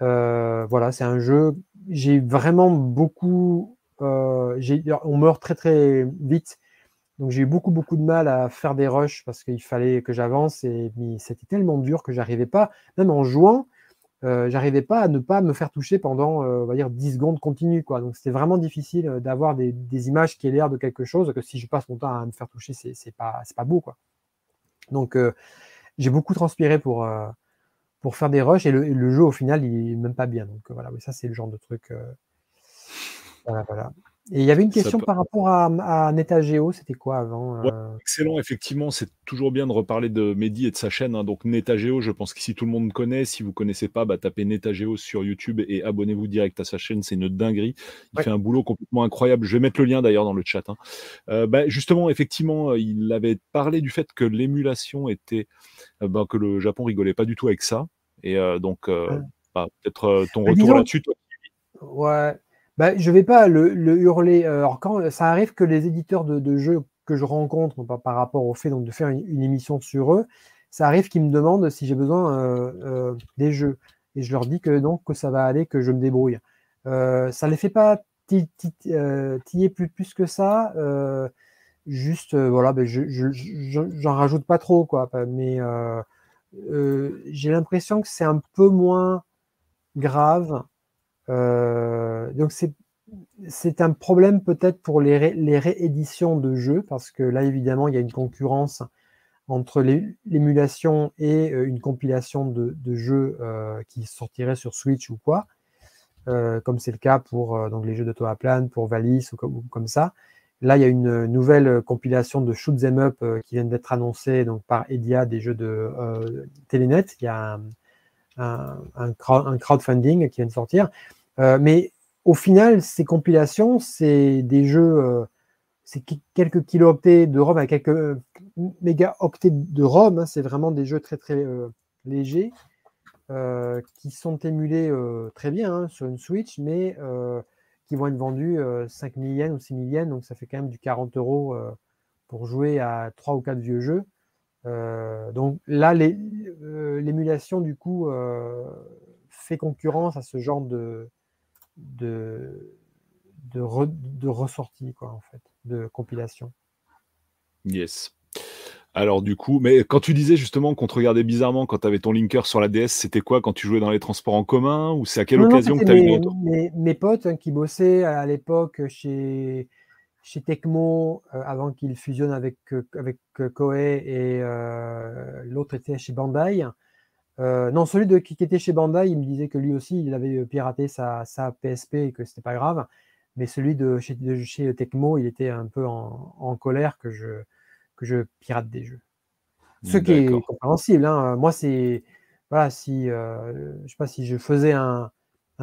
voilà, 0.00 0.90
c'est 0.92 1.04
un 1.04 1.18
jeu. 1.18 1.54
J'ai 1.90 2.20
vraiment 2.20 2.70
beaucoup 2.70 3.76
on 4.00 5.16
meurt 5.18 5.42
très 5.42 5.54
très 5.54 6.06
vite. 6.20 6.58
Donc 7.18 7.30
j'ai 7.32 7.42
eu 7.42 7.46
beaucoup 7.46 7.70
beaucoup 7.70 7.96
de 7.96 8.02
mal 8.02 8.28
à 8.28 8.48
faire 8.48 8.74
des 8.74 8.86
rushs 8.86 9.24
parce 9.24 9.42
qu'il 9.42 9.62
fallait 9.62 10.02
que 10.02 10.12
j'avance 10.12 10.62
et 10.64 10.92
c'était 11.18 11.46
tellement 11.46 11.78
dur 11.78 12.02
que 12.02 12.12
j'arrivais 12.12 12.46
pas, 12.46 12.70
même 12.96 13.10
en 13.10 13.24
jouant, 13.24 13.66
euh, 14.24 14.48
j'arrivais 14.50 14.82
pas 14.82 15.00
à 15.00 15.08
ne 15.08 15.18
pas 15.18 15.40
me 15.42 15.52
faire 15.52 15.70
toucher 15.70 15.98
pendant 15.98 16.42
euh, 16.42 16.62
on 16.62 16.66
va 16.66 16.74
dire 16.74 16.90
10 16.90 17.14
secondes 17.14 17.40
continues 17.40 17.82
quoi. 17.84 18.00
Donc 18.00 18.16
c'était 18.16 18.30
vraiment 18.30 18.58
difficile 18.58 19.18
d'avoir 19.20 19.56
des, 19.56 19.74
images 20.08 20.38
qui 20.38 20.46
aient 20.48 20.52
l'air 20.52 20.70
de 20.70 20.76
quelque 20.76 21.04
chose 21.04 21.32
que 21.34 21.40
si 21.40 21.58
je 21.58 21.66
passe 21.68 21.88
mon 21.88 21.96
temps 21.96 22.14
à 22.14 22.26
me 22.26 22.32
faire 22.32 22.48
toucher 22.48 22.72
c'est 22.72 23.16
pas 23.16 23.40
c'est 23.44 23.56
pas 23.56 23.64
beau 23.64 23.80
quoi. 23.80 23.96
Donc 24.92 25.16
j'ai 25.98 26.10
beaucoup 26.10 26.34
transpiré 26.34 26.78
pour 26.78 27.08
pour 28.00 28.16
faire 28.16 28.30
des 28.30 28.42
rushs 28.42 28.66
et 28.66 28.72
le, 28.72 29.10
jeu 29.10 29.22
au 29.24 29.32
final 29.32 29.64
il 29.64 29.92
est 29.92 29.96
même 29.96 30.14
pas 30.14 30.26
bien. 30.26 30.46
Donc 30.46 30.70
voilà, 30.70 30.90
ça 31.00 31.12
c'est 31.12 31.28
le 31.28 31.34
genre 31.34 31.48
de 31.48 31.56
truc 31.56 31.92
voilà, 33.46 33.92
Et 34.30 34.40
il 34.40 34.44
y 34.44 34.50
avait 34.50 34.62
une 34.62 34.70
question 34.70 34.98
par 34.98 35.16
rapport 35.16 35.48
à, 35.48 35.66
à 36.08 36.12
NetaGeo, 36.12 36.72
c'était 36.72 36.92
quoi 36.92 37.18
avant 37.18 37.64
euh? 37.64 37.96
Excellent, 38.00 38.38
effectivement, 38.38 38.90
c'est 38.90 39.08
toujours 39.24 39.52
bien 39.52 39.66
de 39.66 39.72
reparler 39.72 40.10
de 40.10 40.34
Mehdi 40.34 40.66
et 40.66 40.70
de 40.70 40.76
sa 40.76 40.90
chaîne. 40.90 41.14
Hein. 41.14 41.24
Donc 41.24 41.46
NetaGeo, 41.46 42.02
je 42.02 42.10
pense 42.10 42.34
qu'ici 42.34 42.54
tout 42.54 42.66
le 42.66 42.70
monde 42.70 42.92
connaît. 42.92 43.24
Si 43.24 43.42
vous 43.42 43.50
ne 43.50 43.54
connaissez 43.54 43.88
pas, 43.88 44.04
bah, 44.04 44.18
tapez 44.18 44.44
NetaGeo 44.44 44.98
sur 44.98 45.24
YouTube 45.24 45.62
et 45.66 45.82
abonnez-vous 45.82 46.26
direct 46.26 46.60
à 46.60 46.64
sa 46.64 46.76
chaîne, 46.76 47.02
c'est 47.02 47.14
une 47.14 47.28
dinguerie. 47.28 47.74
Il 48.14 48.22
fait 48.22 48.30
un 48.30 48.38
boulot 48.38 48.62
complètement 48.62 49.02
incroyable. 49.02 49.46
Je 49.46 49.56
vais 49.56 49.60
mettre 49.60 49.80
le 49.80 49.86
lien 49.86 50.02
d'ailleurs 50.02 50.24
dans 50.24 50.34
le 50.34 50.42
chat. 50.44 50.68
Hein. 50.68 50.76
Euh, 51.30 51.46
bah, 51.46 51.66
justement, 51.68 52.10
effectivement, 52.10 52.74
il 52.74 53.10
avait 53.12 53.38
parlé 53.52 53.80
du 53.80 53.88
fait 53.88 54.12
que 54.12 54.24
l'émulation 54.24 55.08
était, 55.08 55.46
euh, 56.02 56.08
bah, 56.08 56.26
que 56.28 56.36
le 56.36 56.60
Japon 56.60 56.84
rigolait 56.84 57.14
pas 57.14 57.24
du 57.24 57.34
tout 57.34 57.48
avec 57.48 57.62
ça. 57.62 57.86
Et 58.22 58.36
donc, 58.60 58.86
peut-être 58.86 60.26
ton 60.34 60.44
retour 60.44 60.74
là-dessus. 60.74 61.02
Ouais, 61.80 62.36
bah, 62.78 62.96
je 62.96 63.10
ne 63.10 63.14
vais 63.14 63.24
pas 63.24 63.48
le, 63.48 63.74
hurler. 63.98 64.44
Euh, 64.44 64.58
alors, 64.58 64.80
quand 64.80 65.10
ça 65.10 65.30
arrive 65.30 65.52
que 65.52 65.64
les 65.64 65.86
éditeurs 65.86 66.24
de, 66.24 66.56
jeux 66.56 66.84
que 67.06 67.16
je 67.16 67.24
rencontre 67.24 67.82
par, 67.84 68.14
rapport 68.14 68.46
au 68.46 68.54
fait 68.54 68.70
donc, 68.70 68.84
de 68.84 68.92
faire 68.92 69.08
une, 69.08 69.42
émission 69.42 69.80
sur 69.80 70.14
eux, 70.14 70.26
ça 70.70 70.86
arrive 70.86 71.08
qu'ils 71.08 71.24
me 71.24 71.30
demandent 71.32 71.68
si 71.70 71.86
j'ai 71.86 71.96
besoin 71.96 73.16
des 73.36 73.52
jeux. 73.52 73.78
Et 74.14 74.22
je 74.22 74.32
leur 74.32 74.46
dis 74.46 74.60
que 74.60 74.78
donc 74.78 75.02
que 75.04 75.14
ça 75.14 75.30
va 75.30 75.44
aller, 75.44 75.66
que 75.66 75.80
je 75.80 75.92
me 75.92 76.00
débrouille. 76.00 76.38
ça 76.84 77.30
ne 77.42 77.50
les 77.50 77.56
fait 77.56 77.70
pas 77.70 78.02
tiller 78.26 79.70
plus, 79.70 80.14
que 80.14 80.26
ça. 80.26 80.72
juste, 81.86 82.36
voilà, 82.36 82.72
ben 82.72 82.84
je, 82.84 83.02
j'en 84.00 84.14
rajoute 84.14 84.44
pas 84.44 84.58
trop, 84.58 84.84
quoi. 84.84 85.10
Mais 85.26 85.58
j'ai 86.52 87.50
l'impression 87.50 88.02
que 88.02 88.08
c'est 88.08 88.24
un 88.24 88.40
peu 88.54 88.68
moins 88.68 89.24
grave. 89.96 90.62
Donc 91.28 92.52
c'est 92.52 92.72
c'est 93.48 93.80
un 93.80 93.92
problème 93.92 94.42
peut-être 94.42 94.80
pour 94.82 95.00
les, 95.00 95.16
rééditions 95.58 96.36
de 96.36 96.54
jeux, 96.54 96.82
parce 96.82 97.10
que 97.10 97.22
là, 97.22 97.42
évidemment, 97.42 97.88
il 97.88 97.94
y 97.94 97.96
a 97.96 98.00
une 98.00 98.12
concurrence 98.12 98.82
entre 99.46 99.82
l'émulation 100.26 101.12
et 101.18 101.52
euh, 101.52 101.66
une 101.66 101.80
compilation 101.80 102.44
de, 102.44 102.94
jeux 102.94 103.38
euh, 103.40 103.82
qui 103.88 104.04
sortiraient 104.04 104.56
sur 104.56 104.74
Switch 104.74 105.08
ou 105.08 105.18
quoi, 105.24 105.46
euh, 106.28 106.60
comme 106.60 106.78
c'est 106.78 106.92
le 106.92 106.98
cas 106.98 107.18
pour 107.18 107.70
donc 107.70 107.86
les 107.86 107.94
jeux 107.94 108.04
de 108.04 108.12
Toaplan, 108.12 108.68
pour 108.68 108.86
Valis 108.88 109.30
ou 109.32 109.64
comme, 109.70 109.86
ça. 109.86 110.12
Là, 110.60 110.76
il 110.76 110.80
y 110.80 110.84
a 110.84 110.88
une 110.88 111.26
nouvelle 111.26 111.82
compilation 111.82 112.40
de 112.40 112.52
Shoot 112.52 112.76
Them 112.78 112.98
Up 112.98 113.24
qui 113.44 113.54
vient 113.54 113.64
d'être 113.64 113.92
annoncée 113.92 114.44
donc, 114.44 114.62
par 114.64 114.90
Edia 114.90 115.24
des 115.24 115.40
jeux 115.40 115.54
de 115.54 115.88
Telenet. 116.66 117.06
Il 117.20 117.24
y 117.24 117.28
a 117.28 117.60
un, 118.36 118.78
un, 118.96 119.12
crowdfunding 119.14 120.28
qui 120.28 120.36
vient 120.36 120.46
de 120.46 120.52
sortir. 120.52 120.90
Mais 121.38 121.92
au 122.28 122.34
final, 122.34 122.82
ces 122.82 123.06
compilations, 123.06 123.78
c'est 123.78 124.42
des 124.42 124.66
jeux, 124.66 124.98
euh, 124.98 125.24
c'est 125.84 126.02
quelques 126.34 126.62
kilooctets 126.66 127.26
de 127.26 127.40
ROM 127.40 127.56
avec 127.56 127.70
quelques 127.70 128.18
mégaoctets 128.82 129.50
de 129.50 129.82
ROM. 129.82 130.18
Hein. 130.18 130.26
c'est 130.26 130.42
vraiment 130.42 130.70
des 130.70 130.84
jeux 130.84 131.00
très 131.00 131.16
très 131.16 131.42
euh, 131.42 131.68
légers 132.04 132.52
euh, 133.30 133.80
qui 133.94 134.10
sont 134.10 134.36
émulés 134.38 134.92
très 135.34 135.50
bien 135.50 135.72
hein, 135.72 135.88
sur 135.88 136.04
une 136.04 136.18
Switch, 136.18 136.58
mais 136.58 136.98
qui 137.86 137.96
vont 137.96 138.08
être 138.08 138.16
vendus 138.16 138.58
5 138.88 139.14
000 139.14 139.26
yens 139.28 139.54
ou 139.54 139.58
6 139.58 139.74
000 139.74 139.86
yens, 139.86 140.08
donc 140.10 140.24
ça 140.24 140.34
fait 140.34 140.46
quand 140.46 140.58
même 140.58 140.68
du 140.68 140.78
40 140.78 141.16
euros 141.16 141.56
pour 142.28 142.44
jouer 142.44 142.78
à 142.78 143.10
3 143.16 143.36
ou 143.36 143.40
4 143.40 143.58
vieux 143.58 143.80
jeux. 143.80 144.04
donc 145.32 145.60
là, 145.66 145.94
l'émulation, 145.94 147.62
du 147.62 147.74
coup, 147.74 148.10
fait 149.30 149.56
concurrence 149.56 150.18
à 150.18 150.22
ce 150.22 150.36
genre 150.36 150.60
de, 150.60 151.08
de, 151.78 152.76
de, 153.54 153.62
de 153.88 154.28
ressortie, 154.28 154.92
quoi, 154.94 155.12
en 155.12 155.20
fait, 155.20 155.42
de 155.64 155.88
compilation. 155.92 156.52
Yes. 157.64 158.14
Alors 158.94 159.22
du 159.22 159.36
coup, 159.36 159.60
mais 159.60 159.84
quand 159.84 160.00
tu 160.00 160.12
disais 160.12 160.36
justement 160.36 160.74
qu'on 160.74 160.88
te 160.88 160.94
regardait 160.94 161.22
bizarrement 161.22 161.66
quand 161.66 161.78
tu 161.78 161.86
avais 161.86 161.98
ton 162.00 162.10
linker 162.10 162.46
sur 162.46 162.60
la 162.60 162.68
DS, 162.68 162.88
c'était 162.88 163.20
quoi 163.20 163.40
quand 163.40 163.52
tu 163.52 163.66
jouais 163.66 163.80
dans 163.80 163.90
les 163.90 164.00
transports 164.00 164.34
en 164.34 164.44
commun 164.44 164.92
ou 164.92 165.04
c'est 165.04 165.20
à 165.20 165.24
quelle 165.24 165.40
occasion 165.40 165.76
que 165.76 165.84
tu 165.84 165.92
as 165.92 165.96
eu 165.96 166.20
mes, 166.42 166.70
mes, 166.74 166.94
potes 166.94 167.26
hein, 167.26 167.36
qui 167.36 167.52
bossaient 167.52 168.02
à 168.02 168.26
l'époque 168.26 168.80
chez, 168.88 169.68
chez 170.22 170.42
Tecmo 170.42 171.22
euh, 171.34 171.42
avant 171.44 171.72
qu'ils 171.72 171.96
fusionnent 171.96 172.32
avec, 172.32 172.56
euh, 172.72 172.86
avec 172.94 173.18
euh, 173.40 173.48
Koei 173.50 174.02
et 174.04 174.42
l'autre 175.44 175.74
était 175.74 175.98
chez 175.98 176.12
Bandai. 176.12 176.66
Euh, 177.40 177.70
non, 177.70 177.86
celui 177.86 178.06
de, 178.06 178.18
qui, 178.18 178.36
était 178.40 178.58
chez 178.58 178.72
Bandai, 178.72 179.08
il 179.08 179.18
me 179.18 179.24
disait 179.24 179.48
que 179.48 179.58
lui 179.58 179.72
aussi, 179.72 180.02
il 180.02 180.12
avait 180.14 180.38
euh, 180.38 180.44
piraté 180.44 180.88
sa, 180.88 181.24
PSP 181.62 181.94
et 181.94 182.12
que 182.12 182.24
c'était 182.24 182.42
pas 182.42 182.54
grave. 182.54 182.86
Mais 183.36 183.46
celui 183.46 183.76
de 183.76 183.98
chez, 183.98 184.16
chez, 184.44 184.74
Tecmo, 184.74 185.18
il 185.18 185.26
était 185.26 185.50
un 185.50 185.66
peu 185.66 185.86
en, 185.86 186.56
colère 186.56 186.98
que 186.98 187.10
je, 187.10 187.42
que 187.96 188.04
je 188.04 188.24
pirate 188.40 188.68
des 188.68 188.82
jeux. 188.84 189.00
Ce 189.84 189.96
qui 189.96 190.12
est 190.12 190.30
compréhensible. 190.46 191.04
Hein. 191.06 191.36
Moi, 191.36 191.52
c'est. 191.52 192.02
Voilà, 192.50 192.70
si. 192.70 193.08
Euh, 193.08 193.74
je 193.84 193.90
sais 193.90 193.96
pas 193.96 194.08
si 194.08 194.26
je 194.26 194.36
faisais 194.38 194.72
un, 194.72 195.12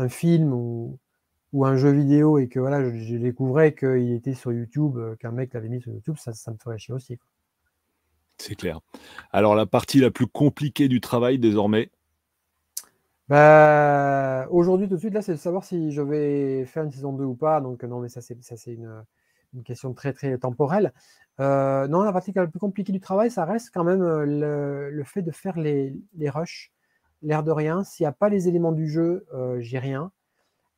film 0.07 0.53
ou, 0.53 0.97
un 1.65 1.75
jeu 1.75 1.91
vidéo 1.91 2.37
et 2.37 2.47
que 2.47 2.59
voilà, 2.59 2.89
je, 2.89 3.17
découvrais 3.17 3.73
qu'il 3.73 4.13
était 4.13 4.33
sur 4.33 4.53
YouTube, 4.53 4.97
qu'un 5.19 5.31
mec 5.31 5.53
l'avait 5.53 5.69
mis 5.69 5.81
sur 5.81 5.91
YouTube, 5.91 6.15
ça, 6.17 6.33
ça 6.33 6.51
me 6.51 6.57
ferait 6.57 6.77
chier 6.77 6.93
aussi. 6.93 7.19
C'est 8.37 8.55
clair. 8.55 8.79
Alors, 9.31 9.55
la 9.55 9.65
partie 9.65 9.99
la 9.99 10.11
plus 10.11 10.27
compliquée 10.27 10.87
du 10.87 11.01
travail 11.01 11.39
désormais 11.39 11.89
bah, 13.27 14.47
Aujourd'hui, 14.49 14.87
tout 14.87 14.95
de 14.95 14.99
suite, 14.99 15.13
là, 15.13 15.21
c'est 15.21 15.33
de 15.33 15.37
savoir 15.37 15.63
si 15.63 15.91
je 15.91 16.01
vais 16.01 16.65
faire 16.65 16.83
une 16.83 16.91
saison 16.91 17.13
2 17.13 17.23
ou 17.23 17.35
pas. 17.35 17.61
Donc, 17.61 17.83
non, 17.83 17.99
mais 17.99 18.09
ça, 18.09 18.21
c'est, 18.21 18.37
c'est 18.41 18.73
une, 18.73 19.03
question 19.63 19.93
très, 19.93 20.11
très 20.13 20.37
temporelle. 20.37 20.93
Euh, 21.39 21.87
non, 21.87 22.03
la 22.03 22.11
partie 22.11 22.33
la 22.33 22.47
plus 22.47 22.59
compliquée 22.59 22.91
du 22.91 22.99
travail, 22.99 23.31
ça 23.31 23.45
reste 23.45 23.71
quand 23.73 23.83
même 23.83 24.01
euh, 24.01 24.91
le, 24.91 25.03
fait 25.05 25.21
de 25.21 25.31
faire 25.31 25.57
les, 25.57 25.95
les 26.17 26.29
rushs. 26.29 26.71
L'air 27.21 27.43
de 27.43 27.51
rien, 27.51 27.83
s'il 27.83 28.03
n'y 28.03 28.07
a 28.07 28.11
pas 28.11 28.29
les 28.29 28.47
éléments 28.47 28.73
du 28.73 28.87
jeu, 28.87 29.25
euh, 29.33 29.57
j'ai 29.61 29.79
rien. 29.79 30.11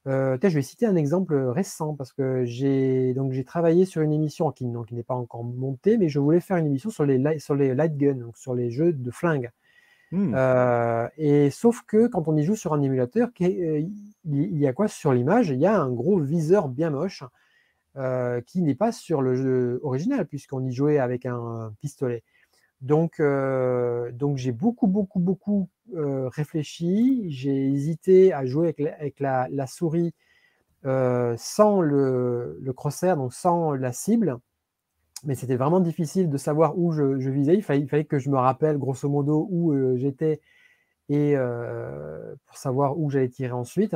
Euh, 0.07 0.37
je 0.41 0.47
vais 0.47 0.61
citer 0.61 0.85
un 0.85 0.95
exemple 0.95 1.35
récent 1.35 1.93
parce 1.93 2.13
que 2.13 2.45
j'ai 2.45 3.13
donc 3.13 3.33
j'ai 3.33 3.43
travaillé 3.43 3.85
sur 3.85 4.01
une 4.01 4.13
émission 4.13 4.51
qui, 4.51 4.65
n'est 4.65 5.03
pas 5.03 5.15
encore 5.15 5.43
montée, 5.43 5.97
mais 5.97 6.07
je 6.07 6.19
voulais 6.19 6.39
faire 6.39 6.57
une 6.57 6.65
émission 6.65 6.89
sur 6.89 7.05
les, 7.05 7.39
sur 7.39 7.55
les 7.55 7.75
light 7.75 7.97
guns, 7.97 8.15
donc 8.15 8.37
sur 8.37 8.55
les 8.55 8.71
jeux 8.71 8.93
de 8.93 9.11
flingue. 9.11 9.51
Hmm. 10.11 10.33
Euh, 10.33 11.09
et 11.17 11.49
sauf 11.49 11.81
que 11.85 12.07
quand 12.07 12.29
on 12.29 12.37
y 12.37 12.43
joue 12.43 12.55
sur 12.55 12.73
un 12.73 12.81
émulateur, 12.81 13.29
euh, 13.41 13.83
il 14.23 14.57
y 14.57 14.65
a 14.65 14.71
quoi 14.71 14.87
sur 14.87 15.11
l'image? 15.11 15.49
Il 15.49 15.59
y 15.59 15.65
a 15.65 15.77
un 15.77 15.91
gros 15.91 16.19
viseur 16.19 16.69
bien 16.69 16.89
moche 16.89 17.23
qui 18.45 18.61
n'est 18.61 18.75
pas 18.75 18.91
sur 18.91 19.23
le 19.23 19.33
jeu 19.33 19.79
original 19.81 20.27
puisqu'on 20.27 20.63
y 20.63 20.71
jouait 20.71 20.99
avec 20.99 21.25
un 21.25 21.73
pistolet. 21.81 22.23
Donc, 22.81 23.19
euh, 23.19 24.11
donc 24.11 24.37
j'ai 24.37 24.51
beaucoup, 24.51 24.87
beaucoup, 24.87 25.19
beaucoup 25.19 25.69
euh, 25.95 26.29
réfléchi. 26.29 27.25
J'ai 27.31 27.69
hésité 27.71 28.33
à 28.33 28.45
jouer 28.45 28.75
avec 28.99 29.19
la, 29.19 29.67
souris 29.67 30.13
euh, 30.85 31.35
sans 31.37 31.81
le, 31.81 32.57
le, 32.61 32.73
crosshair, 32.73 33.17
donc 33.17 33.33
sans 33.33 33.73
la 33.73 33.91
cible. 33.93 34.37
Mais 35.25 35.35
c'était 35.35 35.55
vraiment 35.55 35.79
difficile 35.79 36.29
de 36.29 36.37
savoir 36.37 36.77
où 36.77 36.91
je, 36.91 37.03
visais. 37.29 37.55
Il 37.55 37.65
il 37.75 37.87
fallait, 37.89 38.05
que 38.05 38.19
je 38.19 38.29
me 38.29 38.37
rappelle 38.37 38.77
grosso 38.77 39.09
modo 39.09 39.47
où 39.49 39.73
j'étais 39.97 40.41
et 41.09 41.35
pour 42.45 42.57
savoir 42.57 42.99
où 42.99 43.09
j'allais 43.09 43.29
tirer 43.29 43.53
ensuite. 43.53 43.95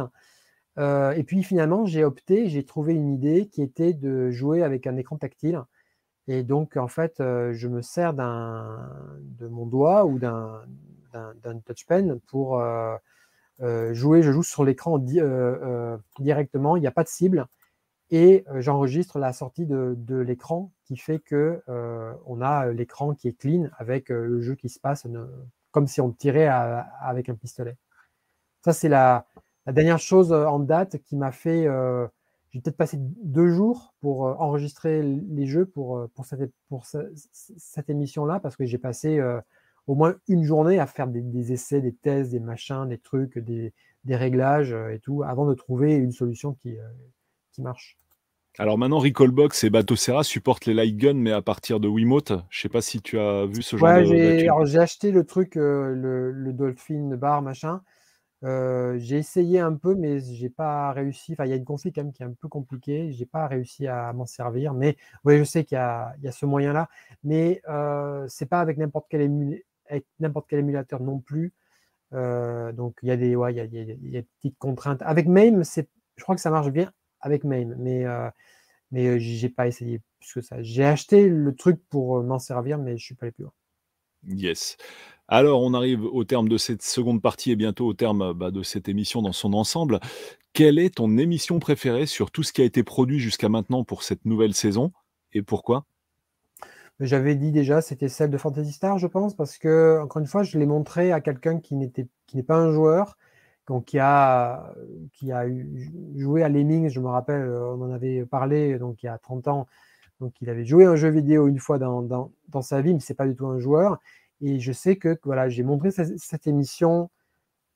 et 0.79 1.23
puis 1.27 1.43
finalement, 1.43 1.85
j'ai 1.85 2.03
opté, 2.03 2.47
j'ai 2.49 2.63
trouvé 2.63 2.95
une 2.95 3.13
idée 3.13 3.47
qui 3.47 3.61
était 3.61 3.93
de 3.93 4.31
jouer 4.31 4.63
avec 4.63 4.87
un 4.87 4.97
écran 4.97 5.17
tactile. 5.17 5.61
Et 6.27 6.43
donc, 6.43 6.77
en 6.77 6.87
fait, 6.87 7.19
euh, 7.19 7.53
je 7.53 7.67
me 7.67 7.81
sers 7.81 8.13
de 8.13 9.47
mon 9.47 9.65
doigt 9.65 10.05
ou 10.05 10.19
d'un 10.19 11.59
touch 11.65 11.85
pen 11.85 12.19
pour 12.27 12.59
euh, 12.59 12.95
euh, 13.61 13.93
jouer. 13.93 14.21
Je 14.21 14.31
joue 14.31 14.43
sur 14.43 14.63
l'écran 14.63 14.99
directement, 16.19 16.77
il 16.77 16.81
n'y 16.81 16.87
a 16.87 16.91
pas 16.91 17.03
de 17.03 17.09
cible. 17.09 17.47
Et 18.13 18.43
j'enregistre 18.55 19.19
la 19.19 19.31
sortie 19.31 19.65
de, 19.65 20.17
l'écran 20.17 20.71
qui 20.83 20.97
fait 20.97 21.19
que 21.19 21.61
on 22.25 22.41
a 22.41 22.67
l'écran 22.67 23.13
qui 23.15 23.29
est 23.29 23.33
clean 23.33 23.69
avec 23.77 24.09
le 24.09 24.41
jeu 24.41 24.55
qui 24.55 24.67
se 24.67 24.79
passe 24.79 25.07
comme 25.71 25.87
si 25.87 26.01
on 26.01 26.11
tirait 26.11 26.47
avec 26.47 27.29
un 27.29 27.35
pistolet. 27.35 27.77
Ça, 28.65 28.73
c'est 28.73 28.89
la, 28.89 29.25
la, 29.65 29.71
dernière 29.71 29.97
chose 29.97 30.33
en 30.33 30.59
date 30.59 30.97
qui 31.03 31.15
m'a 31.15 31.31
fait 31.31 31.67
j'ai 32.51 32.59
peut-être 32.59 32.77
passé 32.77 32.97
deux 32.99 33.47
jours 33.47 33.93
pour 34.01 34.27
euh, 34.27 34.33
enregistrer 34.37 35.01
les 35.03 35.45
jeux 35.45 35.65
pour, 35.65 35.97
euh, 35.97 36.07
pour 36.13 36.25
cette, 36.25 36.51
pour 36.67 36.85
cette 36.85 37.89
émission-là, 37.89 38.39
parce 38.39 38.57
que 38.57 38.65
j'ai 38.65 38.77
passé 38.77 39.19
euh, 39.19 39.39
au 39.87 39.95
moins 39.95 40.15
une 40.27 40.43
journée 40.43 40.77
à 40.77 40.85
faire 40.85 41.07
des, 41.07 41.53
essais, 41.53 41.81
des 41.81 41.93
tests, 41.93 42.31
des 42.31 42.41
machins, 42.41 42.87
des 42.87 42.97
trucs, 42.97 43.39
des, 43.39 43.73
des 44.03 44.15
réglages 44.15 44.73
et 44.73 44.99
tout, 44.99 45.23
avant 45.23 45.47
de 45.47 45.53
trouver 45.53 45.95
une 45.95 46.11
solution 46.11 46.53
qui, 46.53 46.75
qui 47.53 47.61
marche. 47.61 47.97
Alors 48.59 48.77
maintenant, 48.77 48.99
Recallbox 48.99 49.63
et 49.63 49.69
Batocera 49.69 50.23
supportent 50.23 50.65
les 50.65 50.73
light 50.73 50.97
guns, 50.97 51.13
mais 51.13 51.31
à 51.31 51.41
partir 51.41 51.79
de 51.79 51.87
Wiimote. 51.87 52.33
Je 52.49 52.61
sais 52.61 52.69
pas 52.69 52.81
si 52.81 53.01
tu 53.01 53.17
as 53.17 53.45
vu 53.45 53.61
ce 53.61 53.77
genre 53.77 53.89
ouais, 53.89 54.03
de. 54.03 54.65
J'ai 54.65 54.77
acheté 54.77 55.11
le 55.11 55.23
truc, 55.23 55.55
le, 55.55 56.31
le, 56.31 56.53
Dolphin 56.53 57.15
Bar, 57.15 57.41
machin. 57.41 57.81
J'ai 58.43 59.17
essayé 59.17 59.59
un 59.59 59.75
peu, 59.75 59.95
mais 59.95 60.19
j'ai 60.19 60.49
pas 60.49 60.91
réussi. 60.93 61.33
Enfin, 61.33 61.45
il 61.45 61.49
y 61.49 61.53
a 61.53 61.55
une 61.55 61.65
config 61.65 61.93
quand 61.93 62.03
même 62.03 62.13
qui 62.13 62.23
est 62.23 62.25
un 62.25 62.33
peu 62.33 62.47
compliquée. 62.47 63.11
J'ai 63.11 63.25
pas 63.25 63.47
réussi 63.47 63.87
à 63.87 64.11
m'en 64.13 64.25
servir. 64.25 64.73
Mais 64.73 64.97
oui, 65.23 65.37
je 65.39 65.43
sais 65.43 65.63
qu'il 65.63 65.75
y, 65.75 65.79
a, 65.79 66.15
ce 66.31 66.45
moyen-là. 66.45 66.89
Mais 67.23 67.61
euh, 67.69 68.25
c'est 68.27 68.47
pas 68.47 68.59
avec 68.59 68.77
n'importe 68.77 69.07
quel, 69.09 69.21
émulateur 70.51 71.01
non 71.01 71.19
plus. 71.19 71.53
Donc 72.11 72.97
il 73.03 73.09
y 73.09 73.11
a 73.11 73.17
des, 73.17 73.35
ouais, 73.35 73.53
il 73.53 73.57
y 73.57 73.59
a, 73.61 73.67
des 73.67 74.23
petites 74.39 74.57
contraintes. 74.57 75.01
Avec 75.03 75.27
MAME, 75.27 75.63
je 75.63 76.23
crois 76.23 76.35
que 76.35 76.41
ça 76.41 76.51
marche 76.51 76.71
bien 76.71 76.91
avec 77.21 77.43
MAME, 77.43 77.75
mais 77.77 78.05
mais 78.91 79.19
j'ai 79.19 79.49
pas 79.49 79.67
essayé 79.67 80.01
plus 80.19 80.33
que 80.33 80.41
ça. 80.41 80.61
J'ai 80.61 80.83
acheté 80.83 81.27
le 81.29 81.55
truc 81.55 81.81
pour 81.89 82.21
m'en 82.23 82.39
servir, 82.39 82.77
mais 82.77 82.97
je 82.97 83.03
suis 83.03 83.15
pas 83.15 83.25
allé 83.25 83.31
plus 83.31 83.43
loin. 83.43 83.53
Yes. 84.27 84.77
Alors, 85.33 85.63
on 85.63 85.73
arrive 85.73 86.03
au 86.03 86.25
terme 86.25 86.49
de 86.49 86.57
cette 86.57 86.81
seconde 86.81 87.21
partie 87.21 87.51
et 87.51 87.55
bientôt 87.55 87.87
au 87.87 87.93
terme 87.93 88.33
bah, 88.33 88.51
de 88.51 88.63
cette 88.63 88.89
émission 88.89 89.21
dans 89.21 89.31
son 89.31 89.53
ensemble. 89.53 90.01
Quelle 90.51 90.77
est 90.77 90.95
ton 90.95 91.17
émission 91.17 91.59
préférée 91.59 92.05
sur 92.05 92.31
tout 92.31 92.43
ce 92.43 92.51
qui 92.51 92.61
a 92.61 92.65
été 92.65 92.83
produit 92.83 93.17
jusqu'à 93.17 93.47
maintenant 93.47 93.85
pour 93.85 94.03
cette 94.03 94.25
nouvelle 94.25 94.53
saison 94.53 94.91
et 95.31 95.41
pourquoi? 95.41 95.85
J'avais 96.99 97.35
dit 97.35 97.53
déjà, 97.53 97.81
c'était 97.81 98.09
celle 98.09 98.29
de 98.29 98.37
Fantasy 98.37 98.73
Star, 98.73 98.97
je 98.97 99.07
pense, 99.07 99.33
parce 99.33 99.57
que, 99.57 100.01
encore 100.03 100.19
une 100.19 100.27
fois, 100.27 100.43
je 100.43 100.59
l'ai 100.59 100.65
montré 100.65 101.13
à 101.13 101.21
quelqu'un 101.21 101.61
qui 101.61 101.75
n'est 101.75 102.43
pas 102.43 102.57
un 102.57 102.73
joueur, 102.73 103.15
qui 103.85 103.99
a, 103.99 104.73
joué 106.17 106.43
à 106.43 106.49
Lemmings, 106.49 106.89
je 106.89 106.99
me 106.99 107.07
rappelle, 107.07 107.49
on 107.49 107.81
en 107.81 107.91
avait 107.91 108.25
parlé, 108.25 108.77
donc 108.77 109.01
il 109.01 109.05
y 109.05 109.09
a 109.09 109.17
30 109.17 109.47
ans. 109.47 109.67
Donc 110.19 110.33
il 110.41 110.49
avait 110.49 110.65
joué 110.65 110.85
un 110.85 110.95
jeu 110.95 111.09
vidéo 111.09 111.47
une 111.47 111.57
fois 111.57 111.79
dans, 111.79 112.01
dans, 112.01 112.61
sa 112.61 112.81
vie, 112.81 112.93
mais 112.93 112.99
c'est 112.99 113.15
pas 113.15 113.27
du 113.27 113.35
tout 113.35 113.47
un 113.47 113.59
joueur. 113.59 113.99
Et 114.41 114.59
je 114.59 114.71
sais 114.71 114.95
que 114.97 115.19
voilà, 115.23 115.49
j'ai 115.49 115.63
montré 115.63 115.91
cette, 115.91 116.47
émission 116.47 117.09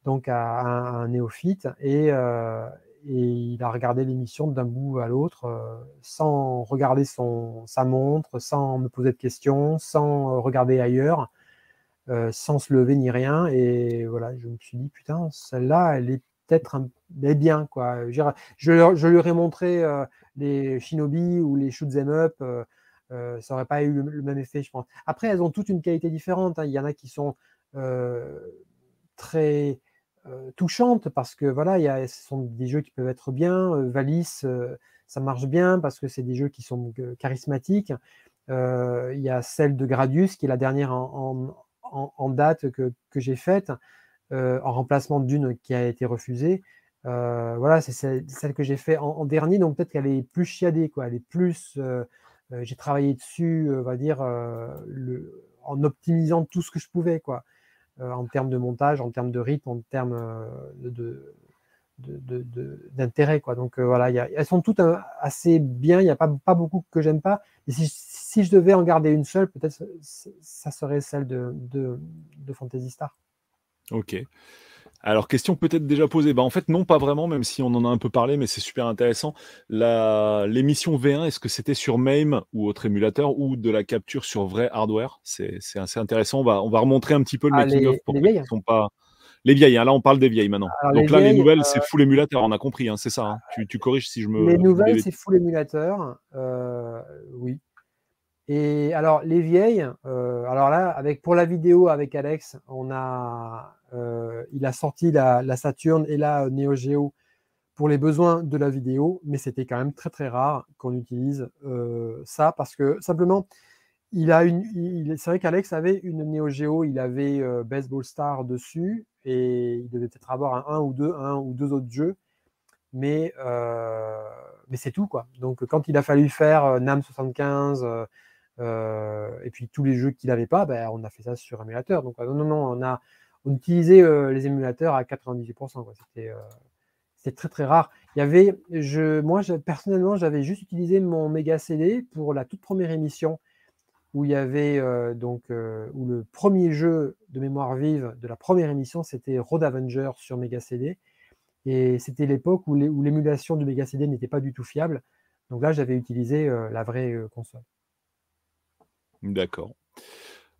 donc 0.03 0.27
à, 0.27 0.61
un, 0.61 1.07
néophyte 1.07 1.67
et, 1.79 2.11
euh, 2.11 2.67
et 3.05 3.19
il 3.19 3.63
a 3.63 3.69
regardé 3.71 4.03
l'émission 4.03 4.47
d'un 4.47 4.65
bout 4.65 4.99
à 4.99 5.07
l'autre 5.07 5.45
euh, 5.45 5.77
sans 6.01 6.63
regarder 6.63 7.05
son, 7.05 7.65
sa 7.67 7.85
montre, 7.85 8.39
sans 8.39 8.79
me 8.79 8.89
poser 8.89 9.11
de 9.11 9.17
questions, 9.17 9.77
sans 9.77 10.37
euh, 10.37 10.39
regarder 10.39 10.79
ailleurs, 10.79 11.31
sans 12.31 12.59
se 12.59 12.73
lever 12.73 12.95
ni 12.95 13.09
rien. 13.11 13.47
Et 13.47 14.05
voilà, 14.05 14.35
je 14.37 14.47
me 14.47 14.57
suis 14.59 14.77
dit, 14.77 14.89
putain, 14.89 15.27
celle-là, 15.31 15.97
elle 15.97 16.11
est 16.11 16.21
peut-être 16.47 16.87
bien. 17.09 17.67
Quoi. 17.71 18.11
Je, 18.11 18.21
je, 18.57 19.07
lui 19.07 19.17
aurais 19.17 19.33
montré 19.33 19.83
les 20.35 20.79
Shinobi 20.79 21.39
ou 21.39 21.55
les 21.55 21.71
Shoot 21.71 21.95
Up. 21.95 22.35
Ça 23.09 23.39
n'aurait 23.51 23.65
pas 23.65 23.83
eu 23.83 23.91
le, 23.91 24.21
même 24.21 24.37
effet, 24.37 24.63
je 24.63 24.71
pense. 24.71 24.85
Après, 25.05 25.27
elles 25.27 25.41
ont 25.41 25.51
toutes 25.51 25.69
une 25.69 25.81
qualité 25.81 26.09
différente. 26.09 26.59
Hein. 26.59 26.65
Il 26.65 26.71
y 26.71 26.79
en 26.79 26.85
a 26.85 26.93
qui 26.93 27.07
sont 27.07 27.35
très 29.15 29.79
euh, 30.27 30.49
touchante 30.55 31.09
parce 31.09 31.35
que 31.35 31.45
voilà, 31.45 31.77
y 31.77 31.87
a, 31.87 32.07
ce 32.07 32.23
sont 32.23 32.41
des 32.41 32.65
jeux 32.65 32.81
qui 32.81 32.89
peuvent 32.91 33.07
être 33.07 33.31
bien. 33.31 33.73
Euh, 33.73 33.91
Valis, 33.91 34.41
euh, 34.43 34.75
ça 35.05 35.19
marche 35.19 35.45
bien 35.45 35.79
parce 35.79 35.99
que 35.99 36.07
c'est 36.07 36.23
des 36.23 36.33
jeux 36.33 36.47
qui 36.49 36.63
sont 36.63 36.93
charismatiques. 37.19 37.93
Il 38.49 39.19
y 39.19 39.29
a 39.29 39.41
celle 39.41 39.75
de 39.75 39.85
Gradius 39.85 40.35
qui 40.35 40.45
est 40.45 40.49
la 40.49 40.57
dernière 40.57 40.93
en, 40.93 41.55
en, 41.83 42.29
date 42.29 42.69
que, 42.71 42.93
que 43.09 43.19
j'ai 43.19 43.35
faite 43.35 43.71
en 44.31 44.71
remplacement 44.71 45.19
d'une 45.19 45.57
qui 45.57 45.73
a 45.73 45.87
été 45.87 46.05
refusée. 46.05 46.63
voilà, 47.03 47.81
c'est 47.81 47.91
celle, 47.91 48.53
que 48.53 48.63
j'ai 48.63 48.77
fait 48.77 48.97
en, 48.97 49.25
dernier, 49.25 49.59
donc 49.59 49.77
peut-être 49.77 49.89
qu'elle 49.89 50.07
est 50.07 50.23
plus 50.23 50.45
chiadée, 50.45 50.89
quoi. 50.89 51.07
Elle 51.07 51.15
est 51.15 51.27
plus. 51.27 51.79
J'ai 52.61 52.75
travaillé 52.75 53.13
dessus, 53.13 53.69
on 53.71 53.81
va 53.81 53.97
dire, 53.97 54.23
le, 54.85 55.45
en 55.63 55.83
optimisant 55.83 56.45
tout 56.45 56.61
ce 56.61 56.71
que 56.71 56.79
je 56.79 56.89
pouvais, 56.89 57.19
quoi. 57.19 57.43
Euh, 58.01 58.11
en 58.11 58.25
termes 58.25 58.49
de 58.49 58.57
montage, 58.57 58.99
en 58.99 59.09
termes 59.09 59.31
de 59.31 59.39
rythme, 59.39 59.69
en 59.69 59.79
termes 59.89 60.13
euh, 60.13 60.49
de, 60.81 61.33
d'intérêt. 62.91 63.39
Quoi. 63.39 63.55
Donc 63.55 63.79
euh, 63.79 63.85
voilà, 63.85 64.09
elles 64.09 64.45
sont 64.45 64.61
toutes 64.61 64.81
assez 65.21 65.59
bien, 65.59 66.01
il 66.01 66.03
n'y 66.03 66.09
a 66.09 66.17
pas, 66.17 66.27
pas 66.43 66.55
beaucoup 66.55 66.83
que 66.91 67.01
j'aime 67.01 67.21
pas. 67.21 67.41
Et 67.67 67.71
si, 67.71 68.43
je 68.43 68.51
devais 68.51 68.73
en 68.73 68.83
garder 68.83 69.11
une 69.11 69.23
seule, 69.23 69.49
peut-être 69.49 69.81
ça 70.01 70.71
serait 70.71 70.99
celle 70.99 71.25
de, 71.25 71.53
de 71.55 72.53
Fantasy 72.53 72.89
Star. 72.89 73.17
Ok. 73.91 74.15
Alors, 75.07 75.27
question 75.27 75.55
peut-être 75.55 75.85
déjà 75.85 76.07
posée. 76.07 76.33
Bah, 76.33 76.41
en 76.41 76.49
fait, 76.49 76.67
non, 76.67 76.83
pas 76.83 76.97
vraiment, 76.97 77.27
même 77.27 77.43
si 77.43 77.61
on 77.61 77.67
en 77.67 77.85
a 77.85 77.87
un 77.87 77.99
peu 77.99 78.09
parlé, 78.09 78.37
mais 78.37 78.47
c'est 78.47 78.59
super 78.59 78.87
intéressant. 78.87 79.35
L'émission 79.69 80.97
V1, 80.97 81.27
est-ce 81.27 81.39
que 81.39 81.47
c'était 81.47 81.75
sur 81.75 81.99
MAME 81.99 82.41
ou 82.53 82.67
autre 82.67 82.87
émulateur 82.87 83.37
ou 83.37 83.55
de 83.55 83.69
la 83.69 83.83
capture 83.83 84.25
sur 84.25 84.47
vrai 84.47 84.67
hardware? 84.71 85.19
C'est 85.23 85.59
assez 85.75 85.99
intéressant. 85.99 86.39
On 86.39 86.43
va, 86.43 86.63
on 86.63 86.69
va 86.71 86.79
remontrer 86.79 87.13
un 87.13 87.21
petit 87.21 87.37
peu 87.37 87.49
le 87.49 87.55
ah, 87.55 87.65
making-of 87.65 87.97
pour 88.03 88.15
les 88.15 88.41
sont 88.45 88.61
pas. 88.61 88.89
Les 89.43 89.53
vieilles, 89.53 89.77
hein, 89.77 89.85
là 89.85 89.93
on 89.93 90.01
parle 90.01 90.17
des 90.17 90.27
vieilles 90.27 90.49
maintenant. 90.49 90.69
Donc 90.95 91.11
là, 91.11 91.19
les 91.19 91.33
nouvelles, 91.33 91.63
c'est 91.63 91.77
euh, 91.77 91.83
full 91.87 92.01
émulateur, 92.01 92.41
on 92.41 92.51
a 92.51 92.57
compris, 92.57 92.89
hein, 92.89 92.97
c'est 92.97 93.11
ça. 93.11 93.25
Hein. 93.25 93.37
Tu, 93.53 93.67
tu, 93.67 93.77
corriges 93.77 94.09
si 94.09 94.23
je 94.23 94.27
me. 94.27 94.49
Les 94.49 94.57
nouvelles, 94.57 94.99
c'est 95.03 95.13
full 95.13 95.35
émulateur, 95.35 96.17
euh, 96.33 96.99
oui. 97.35 97.59
Et 98.47 98.93
alors, 98.93 99.23
les 99.23 99.41
vieilles, 99.41 99.87
euh, 100.05 100.45
alors 100.45 100.69
là, 100.69 100.89
avec, 100.89 101.21
pour 101.21 101.33
la 101.33 101.45
vidéo 101.45 101.87
avec 101.87 102.13
Alex, 102.13 102.57
on 102.67 102.91
a, 102.91 103.75
euh, 103.93 104.43
il 104.51 104.65
a 104.65 104.71
sorti 104.71 105.11
la, 105.11 105.41
la, 105.41 105.57
Saturn 105.57 106.05
et 106.07 106.17
la 106.17 106.49
Neo 106.51 106.75
Geo 106.75 107.13
pour 107.75 107.89
les 107.89 107.97
besoins 107.97 108.43
de 108.43 108.57
la 108.57 108.69
vidéo, 108.69 109.19
mais 109.25 109.37
c'était 109.39 109.65
quand 109.65 109.77
même 109.77 109.93
très 109.93 110.09
très 110.11 110.27
rare 110.29 110.67
qu'on 110.77 110.93
utilise 110.93 111.49
euh, 111.65 112.21
ça 112.25 112.51
parce 112.51 112.75
que 112.75 112.97
simplement, 113.01 113.47
il 114.11 114.31
a 114.31 114.43
une, 114.43 115.17
c'est 115.17 115.31
vrai 115.31 115.39
qu'Alex 115.39 115.73
avait 115.73 115.99
une 116.03 116.23
Neo 116.31 116.47
Geo, 116.49 116.83
il 116.83 116.99
avait 116.99 117.41
Baseball 117.65 118.05
Star 118.05 118.45
dessus 118.45 119.05
et 119.25 119.75
il 119.77 119.89
devait 119.89 120.07
peut-être 120.07 120.31
avoir 120.31 120.69
un, 120.69 120.75
un, 120.75 120.79
ou 120.79 120.93
deux, 120.93 121.13
un 121.15 121.35
ou 121.35 121.53
deux 121.53 121.73
autres 121.73 121.89
jeux, 121.89 122.15
mais 122.93 123.33
mais 124.69 124.77
c'est 124.77 124.91
tout 124.91 125.07
quoi. 125.07 125.27
Donc 125.39 125.65
quand 125.65 125.87
il 125.87 125.97
a 125.97 126.01
fallu 126.01 126.29
faire 126.29 126.79
Nam 126.79 127.01
75 127.03 127.83
euh, 127.83 128.05
et 128.59 129.49
puis 129.51 129.67
tous 129.69 129.83
les 129.83 129.95
jeux 129.95 130.11
qu'il 130.11 130.29
n'avait 130.29 130.47
pas, 130.47 130.65
ben, 130.65 130.89
on 130.91 131.03
a 131.03 131.09
fait 131.09 131.23
ça 131.23 131.35
sur 131.35 131.61
émulateur. 131.61 132.03
Donc 132.03 132.17
non, 132.19 132.33
non, 132.33 132.45
non, 132.45 132.77
on 132.77 132.81
a 132.81 133.01
utilisait 133.51 134.01
euh, 134.01 134.31
les 134.31 134.47
émulateurs 134.47 134.95
à 134.95 135.03
98%. 135.03 135.85
C'était 136.07 136.29
euh, 136.29 137.31
très 137.31 137.49
très 137.49 137.65
rare. 137.65 137.91
Il 138.15 138.19
y 138.19 138.21
avait, 138.21 138.55
moi 139.21 139.41
personnellement, 139.65 140.15
j'avais 140.15 140.43
juste 140.43 140.61
utilisé 140.61 140.99
mon 140.99 141.29
Mega 141.29 141.57
CD 141.57 142.03
pour 142.13 142.33
la 142.33 142.45
toute 142.45 142.61
première 142.61 142.91
émission 142.91 143.39
où 144.13 144.23
il 144.23 144.31
y 144.31 144.35
avait 144.35 144.79
donc 145.15 145.43
où 145.49 146.05
le 146.05 146.23
premier 146.31 146.71
jeu 146.71 147.17
de 147.29 147.39
mémoire 147.41 147.75
vive 147.75 148.15
de 148.21 148.27
la 148.29 148.37
première 148.37 148.69
émission 148.69 149.03
c'était 149.03 149.39
Road 149.39 149.61
Avenger 149.61 150.11
sur 150.15 150.37
Mega 150.37 150.61
CD 150.61 150.97
et 151.65 151.99
c'était 151.99 152.25
l'époque 152.25 152.65
où 152.67 152.75
l'émulation 152.75 153.57
du 153.57 153.65
Mega 153.65 153.85
CD 153.85 154.07
n'était 154.07 154.29
pas 154.29 154.39
du 154.39 154.53
tout 154.53 154.63
fiable. 154.63 155.01
Donc 155.49 155.61
là, 155.61 155.73
j'avais 155.73 155.97
utilisé 155.97 156.47
la 156.47 156.83
vraie 156.83 157.13
console. 157.33 157.63
D'accord. 159.25 159.73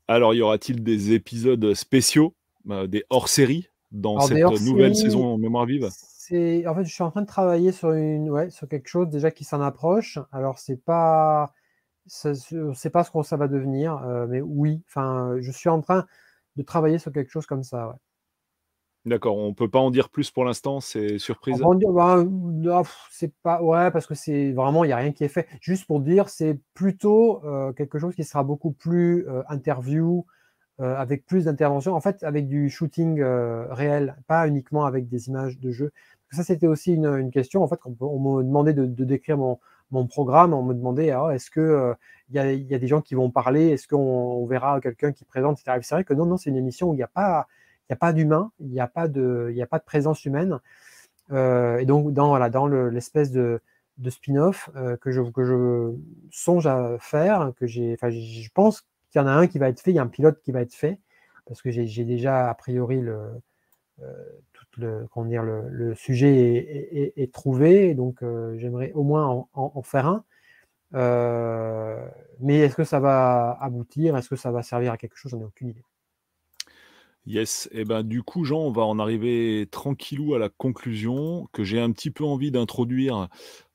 Alors, 0.08 0.34
y 0.34 0.42
aura-t-il 0.42 0.84
des 0.84 1.14
épisodes 1.14 1.74
spéciaux, 1.74 2.36
euh, 2.70 2.88
des 2.88 3.04
hors-séries 3.10 3.70
dans 3.92 4.20
cette 4.20 4.62
nouvelle 4.62 4.96
saison 4.96 5.26
en 5.26 5.38
mémoire 5.38 5.66
vive? 5.66 5.90
c'est 6.28 6.66
en 6.66 6.74
fait 6.74 6.86
je 6.86 6.94
suis 6.94 7.04
en 7.04 7.12
train 7.12 7.22
de 7.22 7.28
travailler 7.28 7.72
sur 7.72 7.92
une 7.92 8.32
ouais, 8.32 8.50
sur 8.50 8.68
quelque 8.68 8.88
chose 8.88 9.10
déjà 9.10 9.30
qui 9.30 9.44
s'en 9.44 9.62
approche 9.62 10.18
alors 10.32 10.58
c'est 10.58 10.84
pas 10.84 11.54
ne 12.24 12.74
sait 12.74 12.90
pas 12.90 13.04
ce 13.04 13.12
que 13.12 13.22
ça 13.22 13.38
va 13.38 13.48
devenir 13.48 13.98
euh, 14.04 14.26
mais 14.28 14.42
oui 14.42 14.82
enfin 14.88 15.36
je 15.40 15.52
suis 15.52 15.70
en 15.70 15.82
train 15.82 16.08
de 16.56 16.64
travailler 16.64 16.98
sur 16.98 17.12
quelque 17.12 17.30
chose 17.30 17.46
comme 17.46 17.64
ça 17.64 17.90
ouais. 17.90 17.96
D'accord, 19.06 19.38
on 19.38 19.53
peut 19.53 19.69
pas 19.69 19.77
en 19.77 19.92
dire 19.92 20.09
plus 20.09 20.32
pour 20.32 20.45
l'instant, 20.45 20.80
c'est 20.80 21.19
surprise? 21.19 21.61
Bah, 21.61 22.84
c'est 23.11 23.32
pas, 23.43 23.61
ouais, 23.61 23.92
parce 23.92 24.08
que 24.08 24.16
c'est 24.16 24.51
vraiment, 24.51 24.84
il 24.84 24.88
n'y 24.88 24.93
a 24.93 24.98
rien 24.98 25.11
qui 25.11 25.24
est 25.24 25.27
fait. 25.27 25.48
Juste 25.61 25.85
pour 25.85 26.00
dire, 26.00 26.27
c'est 26.27 26.59
plutôt 26.74 27.45
euh, 27.45 27.72
quelque 27.72 28.00
chose 28.00 28.16
qui 28.16 28.24
sera 28.24 28.43
beaucoup 28.43 28.72
plus 28.72 29.27
euh, 29.27 29.43
interview, 29.48 30.25
euh, 30.80 30.95
avec 30.95 31.27
plus 31.27 31.45
d'intervention, 31.45 31.93
en 31.93 32.01
fait, 32.01 32.24
avec 32.24 32.48
du 32.48 32.67
shooting 32.72 33.22
réel, 33.22 34.16
pas 34.27 34.48
uniquement 34.48 34.85
avec 34.85 35.08
des 35.08 35.27
images 35.27 35.59
de 35.59 35.72
jeu. 35.72 35.92
Ça, 36.32 36.43
c'était 36.43 36.67
aussi 36.67 36.95
une, 36.95 37.30
question. 37.30 37.64
En 37.64 37.67
fait, 37.67 37.80
on, 37.85 38.19
me 38.19 38.43
demandait 38.43 38.74
de, 38.74 38.85
décrire 39.06 39.38
mon, 39.38 40.08
programme, 40.08 40.51
on 40.56 40.64
me 40.64 40.74
demandait, 40.74 41.11
ah, 41.11 41.30
est-ce 41.32 41.51
que 41.51 41.93
il 42.30 42.35
y, 42.35 42.40
a, 42.40 42.80
des 42.80 42.88
gens 42.88 43.01
qui 43.01 43.14
vont 43.14 43.30
parler, 43.30 43.67
est-ce 43.67 43.88
qu'on 43.88 44.48
verra 44.48 44.82
quelqu'un 44.82 45.11
qui 45.11 45.25
présente, 45.25 45.59
etc. 45.59 45.77
C'est 45.84 45.95
vrai 45.95 46.03
que 46.03 46.16
non, 46.16 46.25
non, 46.25 46.38
c'est 46.38 46.50
une 46.50 46.58
émission 46.58 46.90
où 46.90 46.93
il 46.95 46.98
n'y 46.98 47.03
a 47.03 47.08
pas 47.08 47.45
il 47.88 47.94
n'y 47.94 47.96
a 47.96 47.98
pas 47.98 48.14
d'humain, 48.14 48.52
il 48.60 48.70
n'y 48.70 48.80
a, 48.80 48.88
pas 48.88 49.08
de, 49.08 49.54
présence 49.86 50.26
humaine. 50.26 50.60
Euh, 51.32 51.78
et 51.78 51.86
donc, 51.86 52.14
dans, 52.14 52.36
l'espèce 52.90 53.32
de, 53.32 53.62
spin-off 54.10 54.70
euh, 54.76 54.98
que, 54.98 55.12
je, 55.12 55.22
que 55.22 55.96
songe 56.32 56.66
à 56.66 56.98
faire, 57.00 57.52
que 57.60 57.68
j'ai, 57.68 57.96
je 58.02 58.50
pense 58.54 58.82
qu'il 59.12 59.22
y 59.22 59.24
en 59.24 59.28
a 59.28 59.32
un 59.32 59.48
qui 59.48 59.60
va 59.60 59.70
être 59.70 59.80
fait, 59.80 59.92
il 59.92 59.96
y 59.96 60.00
a 60.00 60.04
un 60.04 60.08
pilote 60.08 60.42
qui 60.42 60.52
va 60.52 60.62
être 60.62 60.74
fait, 60.74 61.00
parce 61.46 61.62
que 61.62 61.70
j'ai 61.70 62.04
déjà 62.06 62.50
a 62.50 62.54
priori 62.56 63.02
le, 63.02 63.20
euh, 64.02 64.12
tout 64.54 64.66
le, 64.82 65.08
comment 65.14 65.28
dire, 65.28 65.44
le, 65.44 65.94
sujet 65.94 66.56
est, 66.56 67.14
est, 67.16 67.34
trouvé, 67.34 67.94
donc 67.94 68.24
j'aimerais 68.56 68.92
au 68.94 69.04
moins 69.04 69.28
en, 69.28 69.50
en, 69.54 69.82
faire 69.84 70.08
un. 70.08 70.24
mais 72.40 72.60
est-ce 72.60 72.76
que 72.76 72.84
ça 72.84 73.00
va 73.00 73.58
aboutir? 73.62 74.18
Est-ce 74.18 74.30
que 74.30 74.36
ça 74.36 74.52
va 74.52 74.64
servir 74.64 74.92
à 74.92 74.98
quelque 74.98 75.18
chose? 75.18 75.32
J'en 75.32 75.42
ai 75.42 75.46
aucune 75.46 75.70
idée. 75.70 75.84
Yes, 77.28 77.68
et 77.72 77.86
ben 77.86 78.04
du 78.04 78.22
coup, 78.22 78.44
Jean, 78.44 78.60
on 78.60 78.72
va 78.72 78.84
en 78.84 79.00
arriver 79.00 79.68
tranquillou 79.72 80.36
à 80.36 80.40
la 80.40 80.50
conclusion 80.50 81.48
que 81.54 81.64
j'ai 81.64 81.80
un 81.80 81.92
petit 81.92 82.12
peu 82.12 82.24
envie 82.24 82.52
d'introduire 82.52 83.30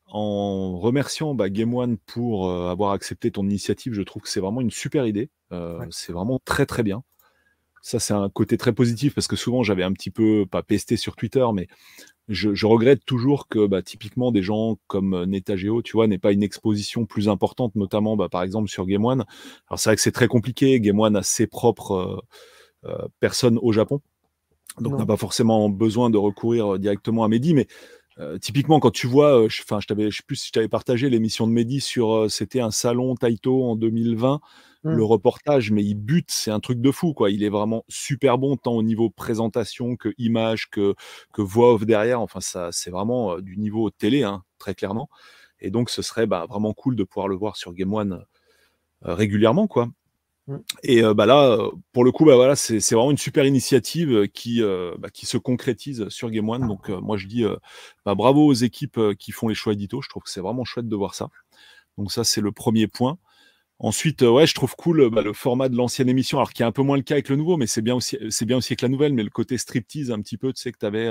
en 0.07 0.79
remerciant 0.79 1.35
bah, 1.35 1.51
Game 1.51 1.75
One 1.75 1.97
pour 1.99 2.49
euh, 2.49 2.71
avoir 2.71 2.93
accepté 2.93 3.31
ton 3.33 3.45
initiative. 3.45 3.93
Je 3.93 4.03
trouve 4.03 4.23
que 4.23 4.29
c'est 4.29 4.41
vraiment 4.41 4.61
une 4.61 4.71
super 4.71 5.05
idée. 5.07 5.31
Euh, 5.53 5.85
c'est 5.91 6.13
vraiment 6.13 6.41
très 6.45 6.65
très 6.65 6.85
bien. 6.85 7.03
Ça, 7.83 7.99
c'est 7.99 8.15
un 8.15 8.29
côté 8.29 8.57
très 8.57 8.73
positif 8.73 9.15
parce 9.15 9.27
que 9.27 9.37
souvent 9.37 9.63
j'avais 9.63 9.85
un 9.85 9.93
petit 9.93 10.11
peu, 10.11 10.47
pas 10.49 10.63
pesté 10.63 10.97
sur 10.97 11.17
Twitter, 11.17 11.47
mais 11.55 11.67
je, 12.29 12.67
regrette 12.67 13.05
toujours 13.05 13.49
que 13.49 13.67
bah, 13.67 13.83
typiquement 13.83 14.31
des 14.31 14.43
gens 14.43 14.79
comme 14.87 15.25
NetaGeo, 15.25 15.83
tu 15.83 15.93
vois, 15.93 16.07
n'aient 16.07 16.19
pas 16.19 16.33
une 16.33 16.45
exposition 16.45 17.07
plus 17.07 17.29
importante, 17.29 17.75
notamment 17.75 18.17
bah, 18.17 18.29
par 18.29 18.43
exemple 18.43 18.69
sur 18.69 18.87
Game 18.87 19.05
One. 19.05 19.25
Alors 19.69 19.81
c'est 19.81 19.91
vrai 19.91 19.97
que 19.97 20.03
c'est 20.03 20.13
très 20.13 20.29
compliqué. 20.29 20.79
Game 20.81 21.01
One 21.01 21.17
a 21.17 21.23
ses 21.23 21.49
propres. 21.49 21.93
Euh, 21.93 22.17
euh, 22.17 22.21
personne 23.21 23.59
au 23.63 23.73
Japon. 23.73 24.01
Donc, 24.79 24.95
on 24.95 24.99
n'a 24.99 25.07
pas 25.07 25.17
forcément 25.17 25.69
besoin 25.69 26.11
de 26.11 26.17
recourir 26.17 26.79
directement 26.79 27.25
à 27.25 27.29
Mehdi, 27.29 27.55
mais 27.55 27.67
Euh, 28.19 28.39
typiquement, 28.39 28.81
quand 28.81 28.91
tu 28.91 29.07
vois, 29.07 29.45
enfin, 29.45 29.81
je 29.81 29.87
t'avais, 29.87 30.11
je 30.11 30.19
sais 30.19 30.23
plus 30.27 30.37
si 30.37 30.49
je 30.49 30.53
t'avais 30.53 30.69
partagé 30.69 31.09
l'émission 31.09 31.47
de 31.47 31.53
Mehdi 31.53 31.81
sur, 31.81 32.31
c'était 32.31 32.61
un 32.61 32.71
salon 32.71 33.15
Taito 33.15 33.65
en 33.65 33.77
2020. 33.77 34.41
Mmh. 34.83 34.91
Le 34.93 35.05
reportage, 35.05 35.71
mais 35.71 35.85
il 35.85 35.95
bute, 35.95 36.31
c'est 36.31 36.51
un 36.51 36.61
truc 36.61 36.81
de 36.81 36.91
fou, 36.91 37.13
quoi. 37.15 37.31
Il 37.31 37.43
est 37.45 37.49
vraiment 37.51 37.85
super 37.89 38.39
bon, 38.39 38.57
tant 38.57 38.73
au 38.73 38.83
niveau 38.83 39.11
présentation 39.11 39.97
que 39.97 40.11
image, 40.19 40.71
que, 40.71 40.95
que 41.33 41.43
voix 41.43 41.75
off 41.75 41.85
derrière. 41.87 42.21
Enfin, 42.21 42.41
ça, 42.41 42.71
c'est 42.73 42.91
vraiment 42.91 43.39
du 43.41 43.59
niveau 43.59 43.91
télé, 43.91 44.23
hein, 44.23 44.43
très 44.59 44.75
clairement. 44.75 45.09
Et 45.61 45.71
donc, 45.71 45.91
ce 45.91 46.03
serait 46.03 46.27
bah, 46.27 46.47
vraiment 46.49 46.73
cool 46.75 46.97
de 46.97 47.05
pouvoir 47.05 47.29
le 47.29 47.37
voir 47.37 47.57
sur 47.57 47.73
Game 47.75 47.93
One 47.93 48.25
régulièrement, 49.03 49.67
quoi. 49.67 49.89
Mmh. 50.51 50.57
Et 50.83 51.03
bah 51.15 51.27
là, 51.27 51.59
pour 51.93 52.05
le 52.05 52.11
coup, 52.13 52.25
bah 52.25 52.35
voilà, 52.35 52.57
c'est 52.57 52.79
vraiment 52.91 53.11
une 53.11 53.19
super 53.19 53.45
initiative 53.45 54.29
qui, 54.29 54.61
bah, 54.99 55.11
qui 55.13 55.27
se 55.27 55.39
concrétise 55.39 56.09
sur 56.09 56.31
Game 56.31 56.49
One. 56.49 56.67
Donc 56.67 56.89
moi, 56.89 57.17
je 57.17 57.27
dis 57.27 57.45
bah, 58.05 58.15
bravo 58.15 58.47
aux 58.47 58.53
équipes 58.53 59.01
qui 59.19 59.33
font 59.33 59.49
les 59.49 59.55
choix 59.55 59.73
édito. 59.73 60.03
Je 60.03 60.09
trouve 60.09 60.23
que 60.23 60.31
c'est 60.31 60.41
vraiment 60.41 60.65
chouette 60.65 60.89
de 60.89 60.97
voir 60.97 61.15
ça. 61.15 61.29
Donc 61.99 62.11
ça, 62.11 62.25
c'est 62.25 62.41
le 62.41 62.53
premier 62.53 62.89
point. 62.89 63.19
Ensuite, 63.79 64.23
ouais, 64.23 64.47
je 64.47 64.55
trouve 64.55 64.75
cool 64.77 65.09
le 65.09 65.33
format 65.33 65.69
de 65.69 65.77
l'ancienne 65.77 66.09
émission, 66.09 66.39
alors 66.39 66.53
qui 66.53 66.63
est 66.63 66.67
un 66.67 66.73
peu 66.73 66.83
moins 66.83 66.97
le 66.97 67.03
cas 67.03 67.15
avec 67.15 67.29
le 67.29 67.37
nouveau, 67.37 67.57
mais 67.57 67.67
c'est 67.67 67.83
bien 67.83 67.95
aussi, 67.95 68.19
c'est 68.29 68.45
bien 68.45 68.57
aussi 68.57 68.73
avec 68.73 68.83
la 68.83 68.89
nouvelle. 68.89 69.15
Mais 69.15 69.23
le 69.23 69.31
côté 69.31 69.57
striptease, 69.57 70.11
un 70.11 70.21
petit 70.21 70.37
peu, 70.37 70.53
tu 70.53 70.61
sais 70.61 70.73
que 70.73 70.79
tu 70.79 70.87
avais 70.87 71.09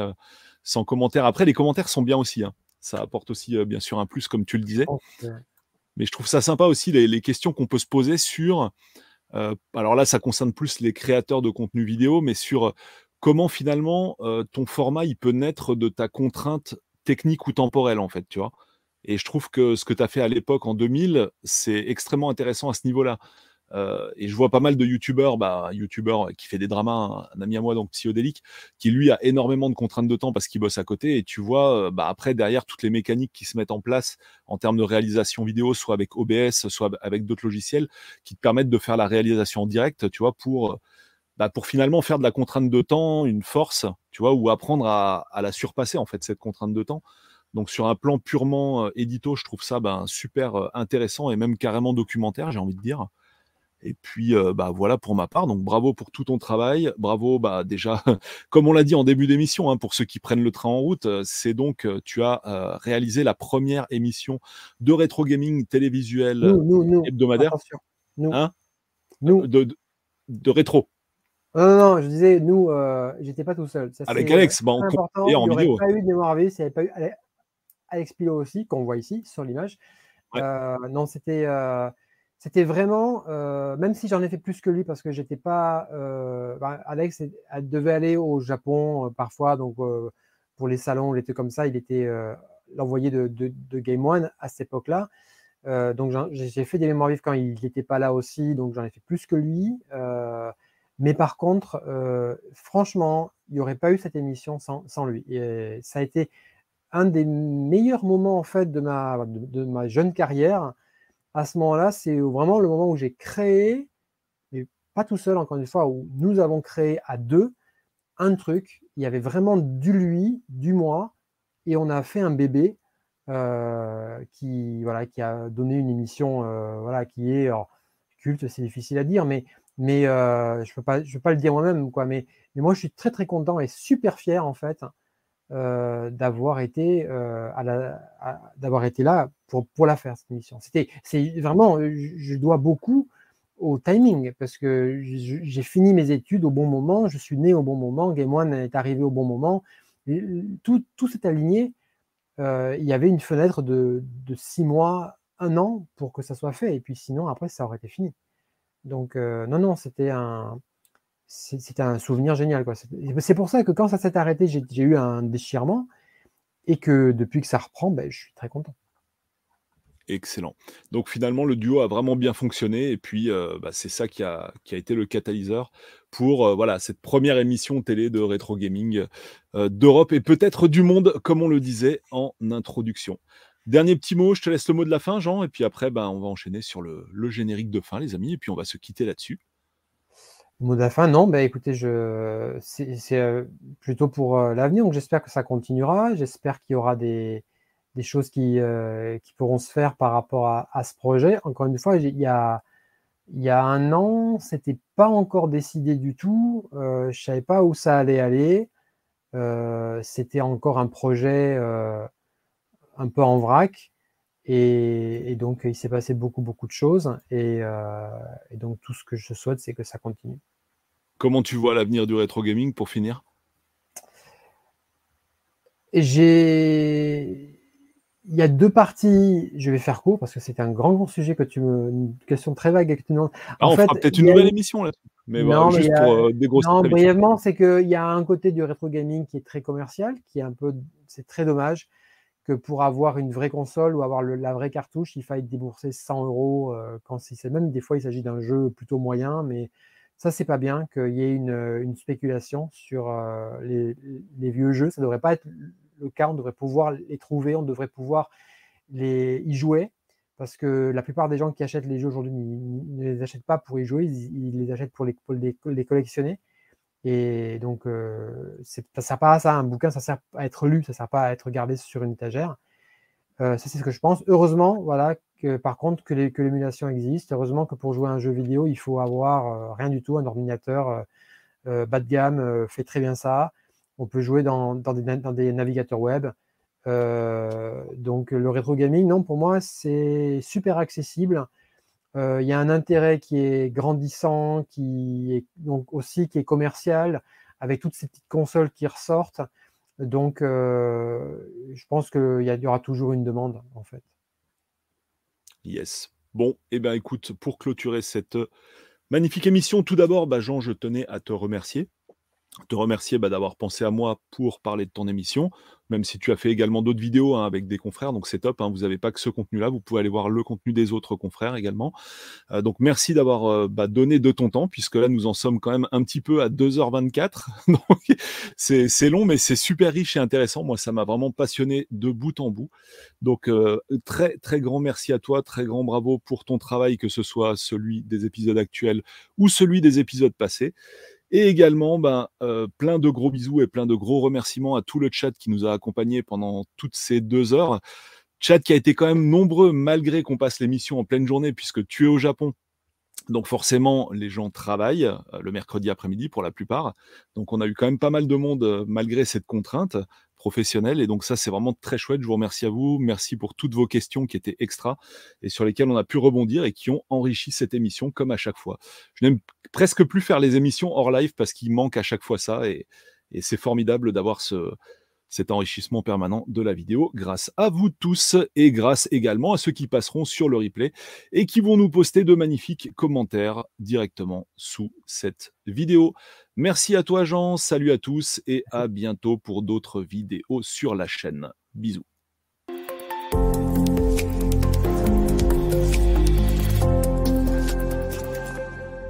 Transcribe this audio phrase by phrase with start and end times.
[0.64, 1.26] sans commentaires.
[1.26, 2.44] Après, les commentaires sont bien aussi.
[2.44, 2.54] Hein.
[2.82, 4.86] Ça apporte aussi bien sûr un plus, comme tu le disais.
[5.98, 8.70] Mais je trouve ça sympa aussi les, les questions qu'on peut se poser sur euh,
[9.32, 12.74] alors là, ça concerne plus les créateurs de contenu vidéo, mais sur
[13.20, 14.18] comment finalement
[14.52, 18.52] ton format il peut naître de ta contrainte technique ou temporelle en fait, tu vois?
[19.06, 22.30] Et je trouve que ce que tu as fait à l'époque en 2000, c'est extrêmement
[22.30, 23.18] intéressant à ce niveau-là.
[23.74, 27.42] Euh, et je vois pas mal de youtubeurs, bah, youtubeur qui fait des dramas, un,
[27.42, 28.44] ami à moi, donc Psyodélique,
[28.78, 31.18] qui lui a énormément de contraintes de temps parce qu'il bosse à côté.
[31.18, 34.18] Et tu vois, euh, bah, après, derrière, toutes les mécaniques qui se mettent en place
[34.48, 37.88] en termes de réalisation vidéo, soit avec OBS, soit avec d'autres logiciels,
[38.24, 40.80] qui te permettent de faire la réalisation en direct, tu vois, pour,
[41.38, 45.26] bah, finalement faire de la contrainte de temps une force, tu vois, ou apprendre à,
[45.42, 47.04] la surpasser, en fait, cette contrainte de temps.
[47.56, 51.58] Donc sur un plan purement euh, édito, je trouve ça ben, super intéressant et même
[51.58, 53.08] carrément documentaire, j'ai envie de dire.
[53.82, 55.48] Et puis, bah, voilà pour ma part.
[55.48, 56.92] Donc, bravo pour tout ton travail.
[56.98, 58.04] Bravo, bah, déjà,
[58.50, 60.80] comme on l'a dit en début d'émission, hein, pour ceux qui prennent le train en
[60.80, 62.42] route, c'est donc, tu as
[62.82, 64.40] réalisé la première émission
[64.80, 66.44] de rétro gaming télévisuel
[67.06, 67.54] hebdomadaire.
[68.18, 68.34] Nous.
[68.34, 68.52] Hein
[69.22, 69.48] nous.
[69.48, 69.68] De,
[70.28, 70.90] de, rétro.
[71.56, 72.70] Non, non, non, je disais, nous,
[73.22, 73.92] j'étais pas tout seul.
[74.08, 75.60] Avec Alex, bah, on et en vidéo.
[75.60, 76.92] Il n'y aurait pas eu de mémoire il n'y avait pas eu
[77.90, 79.78] Alex Pilot aussi, qu'on voit ici sur l'image.
[80.36, 81.46] non, c'était
[82.40, 85.90] c'était vraiment, euh, même si j'en ai fait plus que lui parce que j'étais pas,
[85.92, 87.22] euh, bah, Alex
[87.60, 89.76] devait aller au Japon euh, parfois, donc
[90.56, 92.10] pour les salons, il était comme ça, il était
[92.76, 95.10] l'envoyé de, Game One à cette époque-là.
[95.94, 98.90] donc j'ai fait des mémoires vives quand il n'était pas là aussi, donc j'en ai
[98.90, 99.78] fait plus que lui.
[100.98, 101.84] mais par contre,
[102.54, 105.26] franchement, il n'y aurait pas eu cette émission sans, sans lui.
[105.30, 106.30] Et ça a été
[106.94, 110.74] un des meilleurs moments en fait de ma, de ma jeune carrière
[111.40, 113.90] à ce moment-là, c'est vraiment le moment où j'ai créé,
[114.52, 117.54] mais pas tout seul, encore une fois, où nous avons créé à deux
[118.18, 118.82] un truc.
[118.98, 121.16] Il y avait vraiment du lui, du moi,
[121.66, 122.78] et on a fait un bébé
[123.30, 127.50] euh, qui, voilà, qui a donné une émission euh, voilà, qui est
[128.18, 129.46] culte, c'est difficile à dire, mais,
[129.78, 131.90] mais euh, je ne peux, peux pas le dire moi-même.
[131.92, 134.84] Quoi, mais moi, je suis très, très content et super fier, en fait,
[135.52, 137.50] euh, d'avoir été, euh,
[138.58, 140.60] d'avoir été là pour, pour la faire, cette émission.
[140.60, 143.08] C'était, c'est vraiment, je dois beaucoup
[143.58, 147.64] au timing parce que j'ai fini mes études au bon moment, je suis né au
[147.64, 149.64] bon moment, Game One est arrivé au bon moment,
[150.62, 151.74] tout, tout s'est aligné.
[152.40, 156.36] Euh, il y avait une fenêtre de, de, six mois, un an pour que ça
[156.36, 158.14] soit fait, et puis sinon, après, ça aurait été fini.
[158.84, 160.60] Donc, non, non, c'était un,
[161.30, 162.66] c'était un souvenir génial.
[163.20, 165.88] C'est pour ça que quand ça s'est arrêté, j'ai eu un déchirement
[166.66, 168.76] et que depuis que ça reprend, ben, je suis très content.
[170.08, 170.56] Excellent.
[170.92, 174.24] Donc finalement, le duo a vraiment bien fonctionné et puis euh, bah, c'est ça qui
[174.24, 175.72] a, été le catalyseur
[176.10, 179.06] pour euh, voilà, cette première émission télé de rétro gaming
[179.56, 183.20] euh, d'Europe et peut-être du monde, comme on le disait en introduction.
[183.68, 185.92] Dernier petit mot, je te laisse le mot de la fin, Jean, et puis après,
[185.92, 188.64] ben, on va enchaîner sur le générique de fin, les amis, et puis on va
[188.64, 189.40] se quitter là-dessus.
[190.60, 192.58] Mot de la fin, non, bah, écoutez, je...
[192.62, 193.46] c'est euh,
[193.80, 197.46] plutôt pour euh, l'avenir, donc j'espère que ça continuera, j'espère qu'il y aura des,
[198.02, 201.38] choses qui, euh, qui, pourront se faire par rapport à, ce projet.
[201.44, 202.62] Encore une fois, il y a,
[203.34, 207.64] il y a un an, c'était pas encore décidé du tout, euh, je savais pas
[207.64, 208.70] où ça allait aller,
[210.04, 211.58] c'était encore un projet
[212.98, 213.92] un peu en vrac,
[214.50, 217.62] et, et donc il s'est passé beaucoup, beaucoup de choses, et,
[218.52, 220.40] et donc tout ce que je souhaite, c'est que ça continue.
[221.20, 223.24] Comment tu vois l'avenir du rétro gaming pour finir?
[225.94, 227.56] J'ai.
[228.32, 231.08] Il y a deux parties, je vais faire court parce que c'est un grand, grand
[231.08, 231.90] sujet que tu me.
[231.90, 233.32] Une question très vague que tu demandes.
[233.60, 234.92] Ah, on fera peut-être une nouvelle émission là
[235.28, 236.32] Mais voilà, juste pour euh,
[236.64, 240.16] Non, brièvement, c'est qu'il y a un côté du rétro gaming qui est très commercial,
[240.28, 240.74] qui est un peu.
[241.08, 241.90] C'est très dommage
[242.50, 246.26] que pour avoir une vraie console ou avoir la vraie cartouche, il faille débourser 100
[246.26, 249.70] euros euh, quand c'est même des fois il s'agit d'un jeu plutôt moyen, mais
[250.18, 254.90] ça, c'est pas bien qu'il y ait une, spéculation sur euh, les, vieux jeux.
[254.90, 255.46] Ça devrait pas être
[256.02, 258.30] le cas, on devrait pouvoir les trouver, on devrait pouvoir
[258.90, 259.92] les, y jouer.
[260.38, 263.58] Parce que la plupart des gens qui achètent les jeux aujourd'hui ne les achètent pas
[263.60, 265.16] pour y jouer, ils, les achètent pour les,
[265.66, 266.40] les, collectionner.
[267.06, 269.56] Et donc, euh, ça sert pas à ça.
[269.56, 272.12] Un bouquin, ça sert à être lu, ça sert pas à être gardé sur une
[272.14, 272.58] étagère.
[273.42, 274.24] Euh, ça, c'est ce que je pense.
[274.28, 277.32] Heureusement, voilà, que, par contre, que l'émulation existe.
[277.32, 280.18] Heureusement que pour jouer à un jeu vidéo, il faut avoir euh, rien du tout,
[280.18, 281.06] un ordinateur
[281.68, 283.54] euh, bas de gamme fait très bien ça.
[283.98, 286.28] On peut jouer dans, des, navigateurs web.
[286.86, 291.48] donc le rétro gaming, non, pour moi, c'est super accessible.
[292.16, 297.22] Il y a un intérêt qui est grandissant, qui est donc aussi qui est commercial,
[297.60, 299.42] avec toutes ces petites consoles qui ressortent.
[300.00, 304.02] Donc, je pense qu'il y, aura toujours une demande, en fait.
[305.64, 306.12] Yes.
[306.34, 308.38] Bon, eh bien, écoute, pour clôturer cette
[309.12, 311.90] magnifique émission, tout d'abord, bah, Jean, je tenais à te remercier
[312.68, 315.52] te remercier bah, d'avoir pensé à moi pour parler de ton émission,
[315.90, 318.62] même si tu as fait également d'autres vidéos hein, avec des confrères, donc c'est top,
[318.62, 321.16] hein, vous n'avez pas que ce contenu-là, vous pouvez aller voir le contenu des autres
[321.16, 321.94] confrères également.
[322.52, 325.60] Euh, donc merci d'avoir euh, bah, donné de ton temps, puisque là nous en sommes
[325.60, 328.18] quand même un petit peu à 2h24, donc
[328.58, 332.40] c'est long, mais c'est super riche et intéressant, moi ça m'a vraiment passionné de bout
[332.40, 332.70] en bout.
[333.22, 337.10] Donc euh, très très grand merci à toi, très grand bravo pour ton travail, que
[337.10, 339.02] ce soit celui des épisodes actuels
[339.38, 340.74] ou celui des épisodes passés.
[341.32, 345.00] Et également, ben, euh, plein de gros bisous et plein de gros remerciements à tout
[345.00, 347.80] le chat qui nous a accompagnés pendant toutes ces deux heures.
[348.40, 351.86] Chat qui a été quand même nombreux malgré qu'on passe l'émission en pleine journée puisque
[351.88, 352.54] tu es au Japon.
[353.28, 356.96] Donc forcément, les gens travaillent euh, le mercredi après-midi pour la plupart.
[357.36, 359.98] Donc on a eu quand même pas mal de monde euh, malgré cette contrainte
[361.00, 362.22] Et donc ça, c'est vraiment très chouette.
[362.22, 362.98] Je vous remercie à vous.
[363.00, 364.98] Merci pour toutes vos questions qui étaient extra
[365.42, 368.38] et sur lesquelles on a pu rebondir et qui ont enrichi cette émission comme à
[368.38, 368.80] chaque fois.
[369.16, 369.40] Je n'aime
[369.72, 372.88] presque plus faire les émissions hors live parce qu'il manque à chaque fois ça et,
[373.32, 374.74] et c'est formidable d'avoir ce,
[375.30, 379.72] cet enrichissement permanent de la vidéo grâce à vous tous et grâce également à ceux
[379.72, 380.92] qui passeront sur le replay
[381.32, 386.14] et qui vont nous poster de magnifiques commentaires directement sous cette vidéo.
[386.56, 391.08] Merci à toi Jean, salut à tous et à bientôt pour d'autres vidéos sur la
[391.08, 391.50] chaîne.
[391.76, 392.06] Bisous.